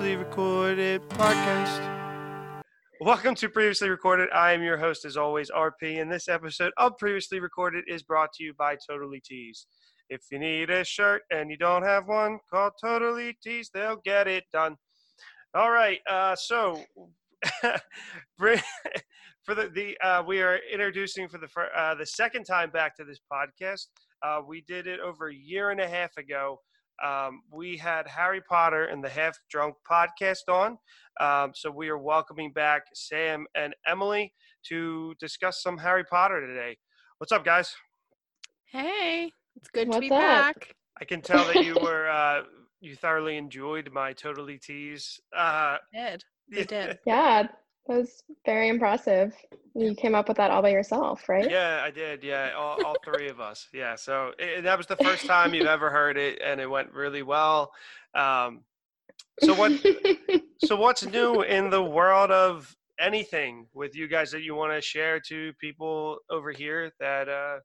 previously 0.00 0.24
recorded 0.24 1.02
podcast. 1.10 2.64
Welcome 3.02 3.34
to 3.34 3.50
Previously 3.50 3.90
Recorded. 3.90 4.30
I 4.32 4.52
am 4.52 4.62
your 4.62 4.78
host, 4.78 5.04
as 5.04 5.18
always, 5.18 5.50
RP, 5.50 6.00
and 6.00 6.10
this 6.10 6.26
episode 6.26 6.72
of 6.78 6.96
Previously 6.96 7.38
Recorded 7.38 7.84
is 7.86 8.02
brought 8.02 8.32
to 8.34 8.44
you 8.44 8.54
by 8.54 8.78
Totally 8.88 9.20
Tees. 9.22 9.66
If 10.08 10.22
you 10.32 10.38
need 10.38 10.70
a 10.70 10.84
shirt 10.84 11.20
and 11.30 11.50
you 11.50 11.58
don't 11.58 11.82
have 11.82 12.08
one, 12.08 12.38
call 12.50 12.70
Totally 12.82 13.36
Tees. 13.42 13.68
They'll 13.74 14.00
get 14.02 14.26
it 14.26 14.44
done. 14.54 14.76
All 15.54 15.70
right, 15.70 15.98
uh, 16.08 16.34
so 16.34 16.82
for 18.38 18.56
the, 19.54 19.68
the 19.68 19.98
uh, 20.02 20.22
we 20.26 20.40
are 20.40 20.60
introducing 20.72 21.28
for 21.28 21.36
the 21.36 21.48
uh, 21.76 21.94
the 21.94 22.06
second 22.06 22.44
time 22.44 22.70
back 22.70 22.96
to 22.96 23.04
this 23.04 23.20
podcast. 23.30 23.88
Uh, 24.22 24.40
we 24.48 24.62
did 24.66 24.86
it 24.86 25.00
over 25.00 25.28
a 25.28 25.34
year 25.34 25.70
and 25.70 25.80
a 25.80 25.88
half 25.88 26.16
ago 26.16 26.58
um, 27.04 27.42
we 27.52 27.76
had 27.76 28.06
Harry 28.06 28.40
Potter 28.48 28.84
and 28.84 29.02
the 29.02 29.08
Half 29.08 29.38
Drunk 29.50 29.74
podcast 29.90 30.48
on. 30.48 30.78
Um, 31.20 31.52
so 31.54 31.70
we 31.70 31.88
are 31.88 31.98
welcoming 31.98 32.52
back 32.52 32.82
Sam 32.94 33.46
and 33.54 33.74
Emily 33.86 34.32
to 34.68 35.14
discuss 35.20 35.62
some 35.62 35.78
Harry 35.78 36.04
Potter 36.04 36.46
today. 36.46 36.76
What's 37.18 37.32
up, 37.32 37.44
guys? 37.44 37.74
Hey, 38.66 39.32
it's 39.56 39.68
good 39.68 39.88
What's 39.88 39.96
to 39.96 40.00
be 40.00 40.10
up? 40.10 40.20
back. 40.20 40.74
I 41.00 41.04
can 41.04 41.20
tell 41.22 41.44
that 41.46 41.64
you 41.64 41.74
were 41.82 42.08
uh, 42.08 42.42
you 42.80 42.94
thoroughly 42.96 43.36
enjoyed 43.36 43.90
my 43.92 44.12
totally 44.12 44.58
tease. 44.58 45.20
Uh, 45.36 45.76
Did 45.92 46.24
we 46.50 46.64
did? 46.64 46.98
Yeah, 47.06 47.48
that 47.86 47.96
was 47.96 48.22
very 48.44 48.68
impressive. 48.68 49.34
You 49.74 49.94
came 49.94 50.14
up 50.14 50.28
with 50.28 50.36
that 50.36 50.50
all 50.50 50.62
by 50.62 50.70
yourself, 50.70 51.28
right? 51.28 51.50
yeah, 51.50 51.80
I 51.84 51.90
did. 51.90 52.22
Yeah, 52.22 52.50
all, 52.56 52.84
all 52.84 52.96
three 53.04 53.28
of 53.28 53.40
us. 53.40 53.68
Yeah, 53.72 53.94
so 53.96 54.32
it, 54.38 54.62
that 54.62 54.76
was 54.76 54.86
the 54.86 54.96
first 54.96 55.26
time 55.26 55.54
you've 55.54 55.66
ever 55.66 55.90
heard 55.90 56.16
it, 56.16 56.40
and 56.44 56.60
it 56.60 56.68
went 56.68 56.92
really 56.92 57.22
well. 57.22 57.72
Um, 58.14 58.62
so 59.40 59.54
what? 59.54 59.72
so 60.64 60.76
what's 60.76 61.04
new 61.06 61.42
in 61.42 61.70
the 61.70 61.82
world 61.82 62.30
of 62.30 62.74
anything 63.00 63.66
with 63.72 63.96
you 63.96 64.06
guys 64.06 64.30
that 64.30 64.42
you 64.42 64.54
want 64.54 64.72
to 64.72 64.80
share 64.80 65.18
to 65.18 65.52
people 65.60 66.18
over 66.28 66.50
here 66.52 66.92
that 67.00 67.28
uh, 67.28 67.58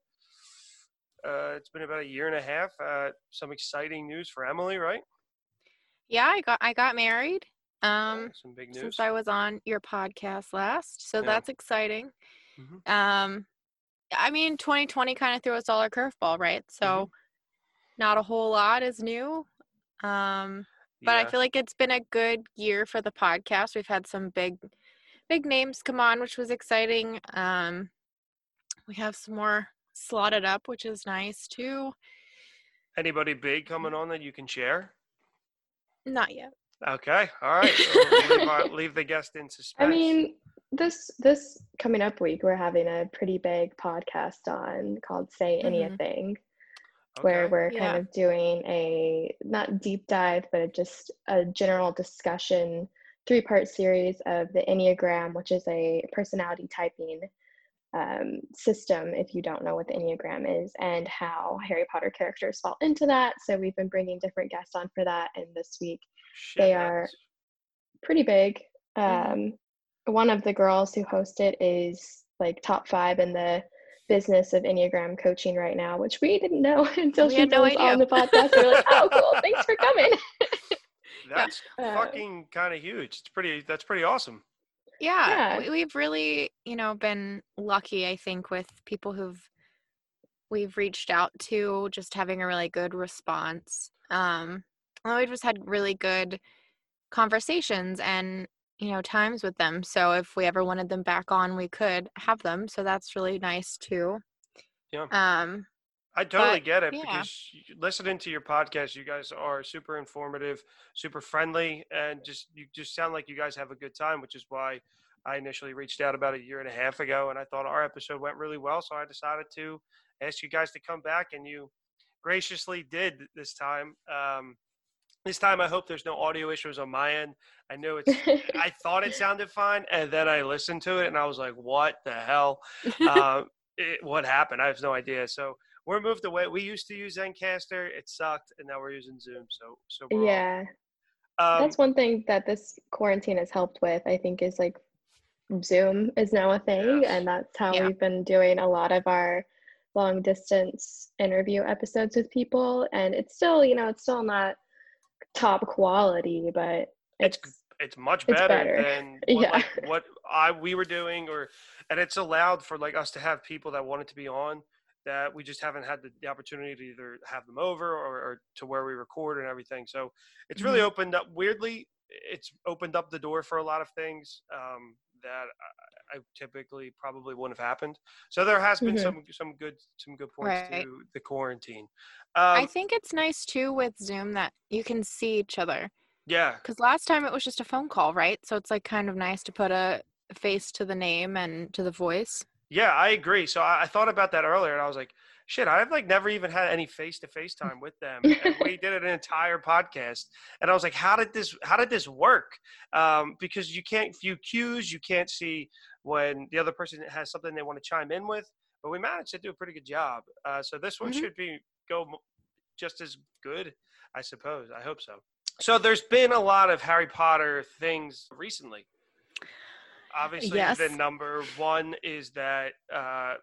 uh, 1.27 1.53
it's 1.57 1.69
been 1.69 1.81
about 1.81 1.99
a 1.99 2.07
year 2.07 2.27
and 2.27 2.35
a 2.35 2.41
half 2.41 2.69
uh, 2.83 3.09
some 3.31 3.51
exciting 3.51 4.07
news 4.07 4.29
for 4.29 4.45
emily 4.45 4.77
right 4.77 5.01
Yeah, 6.07 6.27
I 6.27 6.41
got 6.41 6.57
I 6.61 6.73
got 6.73 6.95
married. 6.95 7.45
Um, 7.85 8.31
some 8.41 8.53
big 8.53 8.69
news 8.69 8.79
since 8.81 8.99
I 8.99 9.11
was 9.11 9.27
on 9.27 9.61
your 9.65 9.79
podcast 9.79 10.53
last, 10.53 11.09
so 11.09 11.19
Yeah. 11.19 11.25
that's 11.25 11.49
exciting. 11.49 12.11
Mhm. 12.59 12.87
Um, 12.89 13.45
I 14.13 14.29
mean, 14.31 14.57
2020 14.57 15.15
kind 15.15 15.35
of 15.35 15.41
threw 15.43 15.53
us 15.53 15.67
all 15.69 15.81
a 15.81 15.89
curveball, 15.89 16.39
right? 16.39 16.63
So, 16.69 16.85
Mm-hmm. 16.85 17.11
not 17.97 18.17
a 18.17 18.23
whole 18.23 18.51
lot 18.51 18.83
is 18.83 18.99
new. 18.99 19.47
Um, 20.03 20.65
but 21.01 21.15
I 21.17 21.25
feel 21.25 21.39
like 21.39 21.55
it's 21.55 21.73
been 21.73 21.91
a 21.91 21.99
good 21.99 22.47
year 22.55 22.85
for 22.85 23.01
the 23.01 23.11
podcast. 23.11 23.75
We've 23.75 23.87
had 23.87 24.07
some 24.07 24.29
big, 24.29 24.57
big 25.29 25.45
names 25.45 25.81
come 25.83 25.99
on, 25.99 26.19
which 26.19 26.37
was 26.37 26.49
exciting. 26.51 27.19
Um, 27.33 27.89
we 28.87 28.95
have 28.95 29.15
some 29.15 29.35
more 29.35 29.69
slotted 29.93 30.45
up, 30.45 30.67
which 30.67 30.85
is 30.85 31.05
nice 31.05 31.47
too. 31.47 31.93
anybody 32.97 33.33
big 33.33 33.65
coming 33.65 33.93
on 33.93 34.07
that 34.09 34.21
you 34.21 34.31
can 34.31 34.47
share 34.47 34.93
Not 36.05 36.33
yet. 36.33 36.53
Okay 36.87 37.29
all 37.41 37.55
right 37.59 37.73
so 37.73 37.99
leave, 38.37 38.47
our- 38.47 38.67
leave 38.67 38.95
the 38.95 39.03
guest 39.03 39.35
in 39.35 39.49
suspense 39.49 39.87
I 39.87 39.89
mean, 39.89 40.35
this 40.71 41.09
this 41.19 41.57
coming 41.79 42.01
up 42.01 42.19
week, 42.19 42.41
we're 42.43 42.55
having 42.55 42.87
a 42.87 43.05
pretty 43.13 43.37
big 43.37 43.75
podcast 43.77 44.47
on 44.47 44.97
called 45.07 45.31
"Say 45.31 45.61
Mhm. 45.63 45.65
Anything," 45.65 46.37
where 47.21 47.43
Okay. 47.43 47.51
we're 47.51 47.69
kind 47.71 47.83
Yeah. 47.83 47.95
of 47.97 48.11
doing 48.11 48.63
a 48.65 49.35
not 49.43 49.79
deep 49.79 50.05
dive, 50.07 50.45
but 50.51 50.73
just 50.73 51.11
a 51.27 51.45
general 51.45 51.91
discussion, 51.93 52.89
three 53.25 53.41
part 53.41 53.67
series 53.69 54.19
of 54.25 54.51
the 54.53 54.63
Enneagram, 54.67 55.33
which 55.33 55.51
is 55.51 55.65
a 55.67 56.03
personality 56.11 56.67
typing 56.75 57.21
um, 57.93 58.41
system. 58.53 59.13
If 59.13 59.33
you 59.33 59.41
don't 59.41 59.63
know 59.63 59.75
what 59.75 59.87
the 59.87 59.93
Enneagram 59.93 60.63
is, 60.65 60.73
and 60.79 61.07
how 61.07 61.57
Harry 61.65 61.85
Potter 61.89 62.09
characters 62.11 62.59
fall 62.59 62.75
into 62.81 63.05
that, 63.05 63.35
so 63.45 63.55
we've 63.55 63.75
been 63.77 63.87
bringing 63.87 64.19
different 64.19 64.51
guests 64.51 64.75
on 64.75 64.89
for 64.93 65.05
that, 65.05 65.29
and 65.37 65.45
this 65.55 65.77
week 65.79 66.01
Shit, 66.35 66.61
they 66.61 66.73
are 66.73 67.07
pretty 68.03 68.23
big. 68.23 68.61
Mhm. 68.97 69.31
Um, 69.31 69.53
One 70.13 70.29
of 70.29 70.43
the 70.43 70.53
girls 70.53 70.93
who 70.93 71.03
host 71.03 71.39
it 71.39 71.55
is 71.59 72.23
like 72.39 72.61
top 72.61 72.87
five 72.87 73.19
in 73.19 73.33
the 73.33 73.63
business 74.07 74.53
of 74.53 74.61
Enneagram 74.63 75.17
coaching 75.17 75.55
right 75.55 75.75
now, 75.75 75.97
which 75.97 76.21
we 76.21 76.37
didn't 76.37 76.61
know 76.61 76.85
until 76.97 77.27
We 77.27 77.33
she 77.33 77.39
had 77.39 77.49
no 77.49 77.63
on 77.63 77.97
the 77.97 78.05
podcast. 78.05 78.55
We 78.55 78.63
We're 78.63 78.73
like, 78.73 78.85
oh, 78.91 79.09
cool, 79.11 79.33
thanks 79.41 79.65
for 79.65 79.75
coming. 79.75 80.11
that's 81.33 81.61
Uh, 81.79 81.95
fucking 81.95 82.47
kind 82.51 82.73
of 82.73 82.81
huge 82.81 83.17
it's 83.19 83.29
pretty 83.29 83.61
that's 83.67 83.83
pretty 83.83 84.03
awesome 84.03 84.43
yeah, 84.99 85.57
Yeah. 85.57 85.59
We, 85.59 85.69
we've 85.71 85.95
really 85.95 86.51
you 86.65 86.75
know 86.75 86.93
been 86.93 87.41
lucky 87.57 88.07
i 88.07 88.15
think 88.15 88.51
with 88.51 88.67
people 88.85 89.11
who've 89.13 89.41
we've 90.51 90.77
reached 90.77 91.09
out 91.09 91.31
to 91.39 91.89
just 91.91 92.13
having 92.13 92.41
a 92.43 92.47
really 92.47 92.69
good 92.69 92.93
response 92.93 93.89
um 94.11 94.63
and 95.05 95.15
we've 95.15 95.29
just 95.29 95.43
had 95.43 95.57
really 95.65 95.93
good 95.93 96.39
conversations 97.11 97.99
and 98.01 98.47
you 98.79 98.91
know 98.91 99.01
times 99.01 99.43
with 99.43 99.55
them 99.57 99.83
so 99.83 100.11
if 100.11 100.35
we 100.35 100.45
ever 100.45 100.63
wanted 100.63 100.89
them 100.89 101.03
back 101.03 101.31
on 101.31 101.55
we 101.55 101.67
could 101.67 102.09
have 102.17 102.41
them 102.41 102.67
so 102.67 102.83
that's 102.83 103.15
really 103.15 103.39
nice 103.39 103.77
too 103.77 104.19
Yeah. 104.91 105.05
um 105.11 105.65
I 106.17 106.23
totally 106.23 106.59
But, 106.59 106.65
get 106.65 106.83
it 106.83 106.93
yeah. 106.93 107.01
because 107.01 107.51
listening 107.77 108.17
to 108.19 108.29
your 108.29 108.39
podcast, 108.39 108.95
you 108.95 109.03
guys 109.03 109.33
are 109.33 109.63
super 109.63 109.97
informative, 109.97 110.63
super 110.93 111.19
friendly, 111.19 111.83
and 111.91 112.23
just 112.23 112.47
you 112.53 112.67
just 112.73 112.95
sound 112.95 113.11
like 113.11 113.27
you 113.27 113.35
guys 113.35 113.53
have 113.57 113.69
a 113.71 113.75
good 113.75 113.93
time, 113.93 114.21
which 114.21 114.33
is 114.33 114.45
why 114.47 114.79
I 115.25 115.35
initially 115.35 115.73
reached 115.73 115.99
out 115.99 116.15
about 116.15 116.33
a 116.33 116.39
year 116.41 116.61
and 116.61 116.69
a 116.69 116.71
half 116.71 117.01
ago, 117.01 117.31
and 117.31 117.37
I 117.37 117.43
thought 117.43 117.65
our 117.65 117.83
episode 117.83 118.21
went 118.21 118.37
really 118.37 118.57
well, 118.57 118.81
so 118.81 118.95
I 118.95 119.03
decided 119.03 119.47
to 119.55 119.81
ask 120.21 120.41
you 120.41 120.47
guys 120.47 120.71
to 120.71 120.79
come 120.79 121.01
back, 121.01 121.33
and 121.33 121.45
you 121.45 121.69
graciously 122.23 122.81
did 122.81 123.23
this 123.35 123.53
time. 123.53 123.95
Um, 124.09 124.55
this 125.25 125.39
time, 125.39 125.59
I 125.59 125.67
hope 125.67 125.87
there's 125.87 126.05
no 126.05 126.15
audio 126.15 126.51
issues 126.51 126.77
on 126.77 126.89
my 126.89 127.15
end. 127.15 127.33
I 127.71 127.75
know 127.75 127.97
it's. 127.97 128.13
I 128.55 128.71
thought 128.83 129.03
it 129.05 129.15
sounded 129.15 129.49
fine, 129.49 129.83
and 129.91 130.09
then 130.11 130.29
I 130.29 130.43
listened 130.43 130.83
to 130.83 130.99
it, 130.99 131.07
and 131.07 131.17
I 131.17 131.25
was 131.25 131.39
like, 131.39 131.53
"What 131.55 131.95
the 132.05 132.13
hell? 132.13 132.59
uh, 133.07 133.41
it, 133.77 134.03
what 134.03 134.23
happened? 134.25 134.61
I 134.61 134.67
have 134.67 134.81
no 134.83 134.93
idea." 134.93 135.27
So 135.27 135.57
we're 135.87 135.99
moved 135.99 136.25
away. 136.25 136.45
We 136.47 136.61
used 136.61 136.87
to 136.87 136.95
use 136.95 137.17
Zencastr. 137.17 137.87
It 137.89 138.07
sucked, 138.07 138.53
and 138.59 138.67
now 138.67 138.79
we're 138.79 138.91
using 138.91 139.19
Zoom. 139.19 139.47
So, 139.49 139.77
so 139.87 140.07
yeah, 140.23 140.63
Um, 141.39 141.59
that's 141.61 141.77
one 141.79 141.95
thing 141.95 142.23
that 142.27 142.45
this 142.45 142.77
quarantine 142.91 143.37
has 143.37 143.49
helped 143.49 143.79
with. 143.81 144.03
I 144.05 144.17
think 144.17 144.43
is 144.43 144.59
like 144.59 144.77
Zoom 145.63 146.11
is 146.17 146.33
now 146.33 146.51
a 146.51 146.59
thing, 146.59 147.01
Yes. 147.01 147.11
and 147.11 147.27
that's 147.27 147.57
how 147.57 147.73
Yeah. 147.73 147.87
we've 147.87 147.99
been 147.99 148.23
doing 148.23 148.59
a 148.59 148.67
lot 148.67 148.91
of 148.91 149.01
our 149.07 149.43
long 149.95 150.21
distance 150.21 151.11
interview 151.17 151.63
episodes 151.63 152.15
with 152.15 152.29
people. 152.29 152.87
And 152.91 153.15
it's 153.15 153.35
still, 153.35 153.63
you 153.65 153.75
know, 153.75 153.87
it's 153.87 154.01
still 154.03 154.21
not 154.23 154.57
top 155.35 155.67
quality, 155.67 156.51
but 156.53 156.93
It's 157.19 157.37
it's 157.43 157.61
it's 157.79 157.97
much 157.97 158.27
It's 158.27 158.39
better, 158.39 158.47
better. 158.47 158.77
than 158.77 159.19
what, 159.27 159.41
Yeah. 159.41 159.51
like, 159.51 159.65
what 159.83 160.03
I 160.29 160.51
we 160.51 160.75
were 160.75 160.85
doing, 160.85 161.29
or 161.29 161.49
and 161.89 161.99
it's 161.99 162.17
allowed 162.17 162.63
for 162.63 162.77
like 162.77 162.95
us 162.95 163.11
to 163.11 163.19
have 163.19 163.43
people 163.43 163.71
that 163.71 163.85
wanted 163.85 164.07
to 164.09 164.15
be 164.15 164.27
on 164.27 164.61
that 165.05 165.33
we 165.35 165.43
just 165.43 165.61
haven't 165.61 165.83
had 165.85 166.01
the, 166.01 166.09
the 166.21 166.27
opportunity 166.27 166.75
to 166.75 166.81
either 166.81 167.19
have 167.27 167.45
them 167.45 167.59
over 167.59 167.93
or, 167.93 168.15
or 168.17 168.41
to 168.55 168.65
where 168.65 168.85
we 168.85 168.93
record 168.93 169.37
and 169.37 169.45
everything. 169.47 169.85
So 169.85 170.11
it's 170.49 170.63
really 170.63 170.79
Mm-hmm. 170.79 170.87
opened 170.87 171.13
up. 171.15 171.27
Weirdly, 171.31 171.87
it's 172.09 172.51
opened 172.65 172.95
up 172.95 173.09
the 173.11 173.19
door 173.19 173.43
for 173.43 173.59
a 173.59 173.63
lot 173.63 173.81
of 173.81 173.89
things 173.89 174.41
um, 174.53 174.95
that 175.25 175.45
I, 176.13 176.17
I 176.17 176.19
typically 176.35 176.93
probably 176.97 177.35
wouldn't 177.35 177.59
have 177.59 177.65
happened. 177.67 177.97
So 178.29 178.45
there 178.45 178.59
has 178.61 178.81
been 178.81 178.95
Mhm. 178.95 179.01
some 179.03 179.23
some 179.31 179.55
good 179.55 179.75
some 179.97 180.15
good 180.15 180.31
points 180.33 180.61
Right. 180.61 180.69
to 180.71 181.03
the 181.13 181.19
quarantine. 181.19 181.87
i 182.53 182.65
Um, 182.65 182.67
think 182.67 182.91
it's 182.91 183.13
nice 183.13 183.45
too 183.45 183.73
with 183.73 183.97
zoom 183.99 184.33
that 184.33 184.53
you 184.69 184.83
can 184.83 185.03
see 185.03 185.39
each 185.39 185.57
other 185.59 185.89
yeah, 186.27 186.57
Because 186.63 186.79
last 186.79 187.05
time 187.07 187.25
it 187.25 187.33
was 187.33 187.43
just 187.43 187.61
a 187.61 187.65
phone 187.65 187.89
call, 187.89 188.13
right? 188.13 188.39
So 188.45 188.55
it's 188.57 188.71
like 188.71 188.83
kind 188.85 189.09
of 189.09 189.15
nice 189.15 189.43
to 189.43 189.53
put 189.53 189.71
a 189.71 190.03
face 190.35 190.71
to 190.73 190.85
the 190.85 190.95
name 190.95 191.37
and 191.37 191.73
to 191.75 191.83
the 191.83 191.91
voice. 191.91 192.45
Yeah, 192.69 192.91
I 192.93 193.09
agree. 193.09 193.45
So 193.47 193.61
I, 193.61 193.83
I 193.83 193.87
thought 193.87 194.09
about 194.09 194.31
that 194.31 194.43
earlier, 194.45 194.73
and 194.73 194.81
I 194.81 194.87
was 194.87 194.95
like, 194.95 195.13
"Shit, 195.47 195.67
I've 195.67 195.91
like 195.91 196.07
never 196.07 196.29
even 196.29 196.51
had 196.51 196.69
any 196.71 196.85
face 196.87 197.19
to 197.19 197.27
face 197.27 197.55
time 197.55 197.79
with 197.79 197.97
them." 197.99 198.21
And 198.23 198.55
we 198.61 198.77
did 198.77 198.93
an 199.03 199.05
entire 199.07 199.59
podcast, 199.59 200.25
and 200.61 200.69
I 200.69 200.73
was 200.73 200.83
like, 200.83 200.93
"How 200.93 201.15
did 201.15 201.33
this? 201.33 201.55
How 201.63 201.77
did 201.77 201.89
this 201.89 202.07
work?" 202.07 202.51
Um, 202.93 203.35
because 203.39 203.75
you 203.75 203.83
can't 203.83 204.15
view 204.19 204.35
cues, 204.37 204.91
you 204.91 204.99
can't 204.99 205.29
see 205.29 205.69
when 206.03 206.47
the 206.51 206.59
other 206.59 206.71
person 206.71 207.01
has 207.09 207.31
something 207.31 207.53
they 207.55 207.61
want 207.61 207.77
to 207.81 207.87
chime 207.87 208.11
in 208.11 208.27
with. 208.27 208.49
But 208.83 208.89
we 208.91 208.99
managed 208.99 209.31
to 209.31 209.37
do 209.39 209.49
a 209.49 209.53
pretty 209.53 209.73
good 209.73 209.85
job. 209.85 210.23
Uh, 210.45 210.61
so 210.61 210.77
this 210.77 210.99
one 210.99 211.11
Mhm. 211.11 211.19
should 211.19 211.35
be 211.35 211.59
go 211.89 212.05
just 212.77 213.01
as 213.01 213.17
good, 213.41 213.73
I 214.13 214.21
suppose. 214.21 214.69
I 214.75 214.81
hope 214.81 215.01
so. 215.01 215.23
So 215.61 215.77
there's 215.77 216.01
been 216.01 216.31
a 216.33 216.39
lot 216.39 216.69
of 216.69 216.81
Harry 216.81 217.07
Potter 217.07 217.63
things 217.79 218.27
recently. 218.31 218.85
Obviously, 220.13 220.57
Yes. 220.57 220.77
the 220.77 220.89
number 220.89 221.43
one 221.57 221.95
is 222.03 222.31
that 222.31 222.73
uh, 222.93 223.35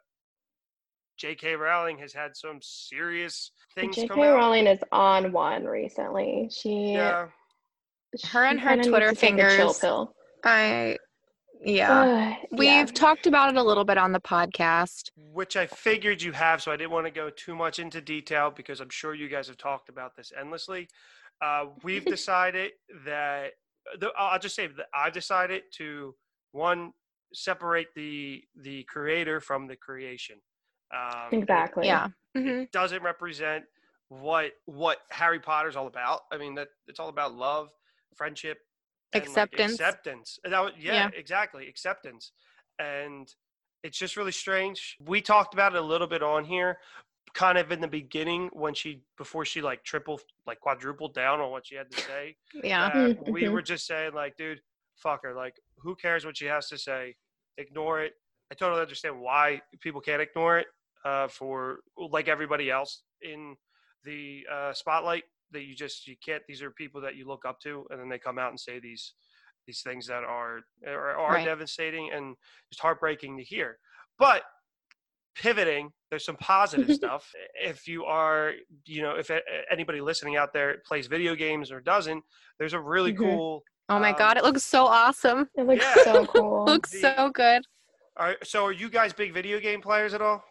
J.K. 1.22 1.54
Rowling 1.54 1.98
has 1.98 2.12
had 2.12 2.36
some 2.36 2.58
serious 2.60 3.52
things 3.76 3.94
J.K. 3.94 4.08
come 4.08 4.18
out. 4.18 4.34
Rowling 4.34 4.66
is 4.66 4.80
on 4.90 5.30
one 5.30 5.64
recently. 5.64 6.48
She 6.50 6.94
Yeah, 6.94 7.28
Her 8.24 8.44
and 8.44 8.58
her 8.58 8.74
Twitter 8.82 9.10
to 9.10 9.14
chill 9.14 9.14
fingers. 9.14 9.78
pill. 9.78 10.16
I 10.44 10.98
yeah. 11.64 12.32
Ugh, 12.32 12.48
We've 12.50 12.64
yeah. 12.64 12.84
talked 12.86 13.28
about 13.28 13.50
it 13.50 13.56
a 13.56 13.62
little 13.62 13.84
bit 13.84 13.98
on 13.98 14.10
the 14.10 14.18
podcast. 14.18 15.10
which 15.16 15.56
I 15.56 15.68
figured 15.68 16.20
you 16.22 16.32
have, 16.32 16.60
so 16.60 16.72
I 16.72 16.76
didn't 16.76 16.90
want 16.90 17.06
to 17.06 17.12
go 17.12 17.30
too 17.30 17.54
much 17.54 17.78
into 17.78 18.00
detail 18.00 18.50
because 18.50 18.80
I'm 18.80 18.90
sure 18.90 19.14
you 19.14 19.28
guys 19.28 19.46
have 19.46 19.58
talked 19.58 19.88
about 19.88 20.16
this 20.16 20.32
endlessly. 20.36 20.88
Uh, 21.40 21.66
we've 21.84 22.04
decided 22.16 22.72
that 23.06 23.52
the, 24.00 24.10
I'll 24.18 24.40
just 24.40 24.56
say 24.56 24.66
that 24.66 24.86
I've 24.92 25.12
decided 25.12 25.62
to 25.76 26.16
one 26.50 26.94
separate 27.32 27.94
the 27.94 28.42
the 28.60 28.82
creator 28.88 29.40
from 29.40 29.68
the 29.68 29.76
creation. 29.76 30.38
Um, 30.94 31.28
exactly. 31.40 31.86
Yeah. 31.86 32.08
Mm-hmm. 32.36 32.48
It 32.62 32.72
doesn't 32.72 33.02
represent 33.02 33.64
what 34.08 34.52
what 34.66 34.98
Harry 35.10 35.40
Potter's 35.40 35.76
all 35.76 35.86
about. 35.86 36.20
I 36.32 36.38
mean, 36.38 36.54
that 36.56 36.68
it's 36.86 37.00
all 37.00 37.08
about 37.08 37.34
love, 37.34 37.70
friendship, 38.14 38.58
and, 39.12 39.22
like, 39.22 39.28
Acceptance. 39.28 39.72
acceptance. 39.74 40.38
That 40.44 40.60
was, 40.60 40.72
yeah, 40.78 40.92
Yeah. 40.94 41.10
exactly, 41.14 41.68
acceptance. 41.68 42.32
And 42.78 43.28
it's 43.82 43.98
just 43.98 44.16
really 44.16 44.32
strange. 44.32 44.96
We 45.00 45.20
talked 45.22 45.54
about 45.54 45.74
it 45.74 45.78
a 45.78 45.84
little 45.84 46.06
bit 46.06 46.22
on 46.22 46.44
here, 46.44 46.78
kind 47.34 47.56
of 47.58 47.72
in 47.72 47.80
the 47.80 47.88
beginning 47.88 48.48
when 48.52 48.74
she 48.74 49.02
before 49.16 49.44
she 49.44 49.60
like 49.62 49.82
triple 49.84 50.20
like 50.46 50.60
quadrupled 50.60 51.14
down 51.14 51.40
on 51.40 51.50
what 51.50 51.66
she 51.66 51.74
had 51.74 51.90
to 51.90 52.00
say. 52.02 52.36
Yeah. 52.62 52.86
Uh, 52.86 52.92
Mhm, 53.14 53.30
we 53.30 53.48
were 53.48 53.62
just 53.62 53.86
saying 53.86 54.12
like, 54.14 54.36
dude, 54.36 54.60
fuck 54.96 55.22
her. 55.24 55.34
Like, 55.34 55.56
who 55.78 55.96
cares 55.96 56.24
what 56.24 56.36
she 56.36 56.46
has 56.46 56.68
to 56.68 56.78
say? 56.78 57.16
Ignore 57.58 58.02
it. 58.02 58.12
I 58.50 58.54
totally 58.54 58.82
understand 58.82 59.18
why 59.20 59.62
people 59.80 60.00
can't 60.02 60.20
ignore 60.22 60.58
it. 60.58 60.66
Uh, 61.04 61.26
for 61.28 61.78
like 61.96 62.28
everybody 62.28 62.70
else 62.70 63.02
in 63.22 63.56
the 64.04 64.44
uh, 64.52 64.72
spotlight, 64.72 65.24
that 65.50 65.62
you 65.64 65.74
just 65.74 66.06
you 66.06 66.14
can't. 66.24 66.42
These 66.46 66.62
are 66.62 66.70
people 66.70 67.00
that 67.00 67.16
you 67.16 67.26
look 67.26 67.44
up 67.44 67.58
to, 67.62 67.86
and 67.90 67.98
then 68.00 68.08
they 68.08 68.18
come 68.18 68.38
out 68.38 68.50
and 68.50 68.60
say 68.60 68.78
these 68.78 69.14
these 69.66 69.80
things 69.82 70.06
that 70.06 70.22
are 70.24 70.60
are, 70.86 71.16
are 71.16 71.32
Right. 71.34 71.44
devastating 71.44 72.10
and 72.12 72.36
just 72.70 72.80
heartbreaking 72.80 73.36
to 73.38 73.42
hear. 73.44 73.78
But 74.18 74.42
pivoting, 75.34 75.90
there's 76.10 76.24
some 76.24 76.36
positive 76.36 76.90
stuff. 76.94 77.30
If 77.60 77.88
you 77.88 78.04
are, 78.04 78.52
you 78.86 79.02
know, 79.02 79.16
if 79.16 79.30
anybody 79.70 80.00
listening 80.00 80.36
out 80.36 80.52
there 80.52 80.82
plays 80.86 81.06
video 81.06 81.34
games 81.34 81.72
or 81.72 81.80
doesn't, 81.80 82.22
there's 82.58 82.74
a 82.74 82.80
really 82.80 83.12
Mhm. 83.12 83.18
cool. 83.18 83.64
Oh 83.88 83.98
my 83.98 84.10
Um, 84.10 84.18
god, 84.18 84.36
it 84.36 84.44
looks 84.44 84.62
so 84.62 84.86
awesome. 84.86 85.48
It 85.56 85.66
looks 85.66 85.84
Yeah. 85.84 86.04
so 86.04 86.26
cool. 86.26 86.64
Looks 86.64 86.90
the- 86.92 87.00
so 87.16 87.30
good. 87.30 87.62
Are, 88.16 88.36
so, 88.44 88.66
are 88.66 88.72
you 88.72 88.90
guys 88.90 89.12
big 89.14 89.32
video 89.32 89.58
game 89.58 89.80
players 89.80 90.12
at 90.12 90.20
all? 90.20 90.44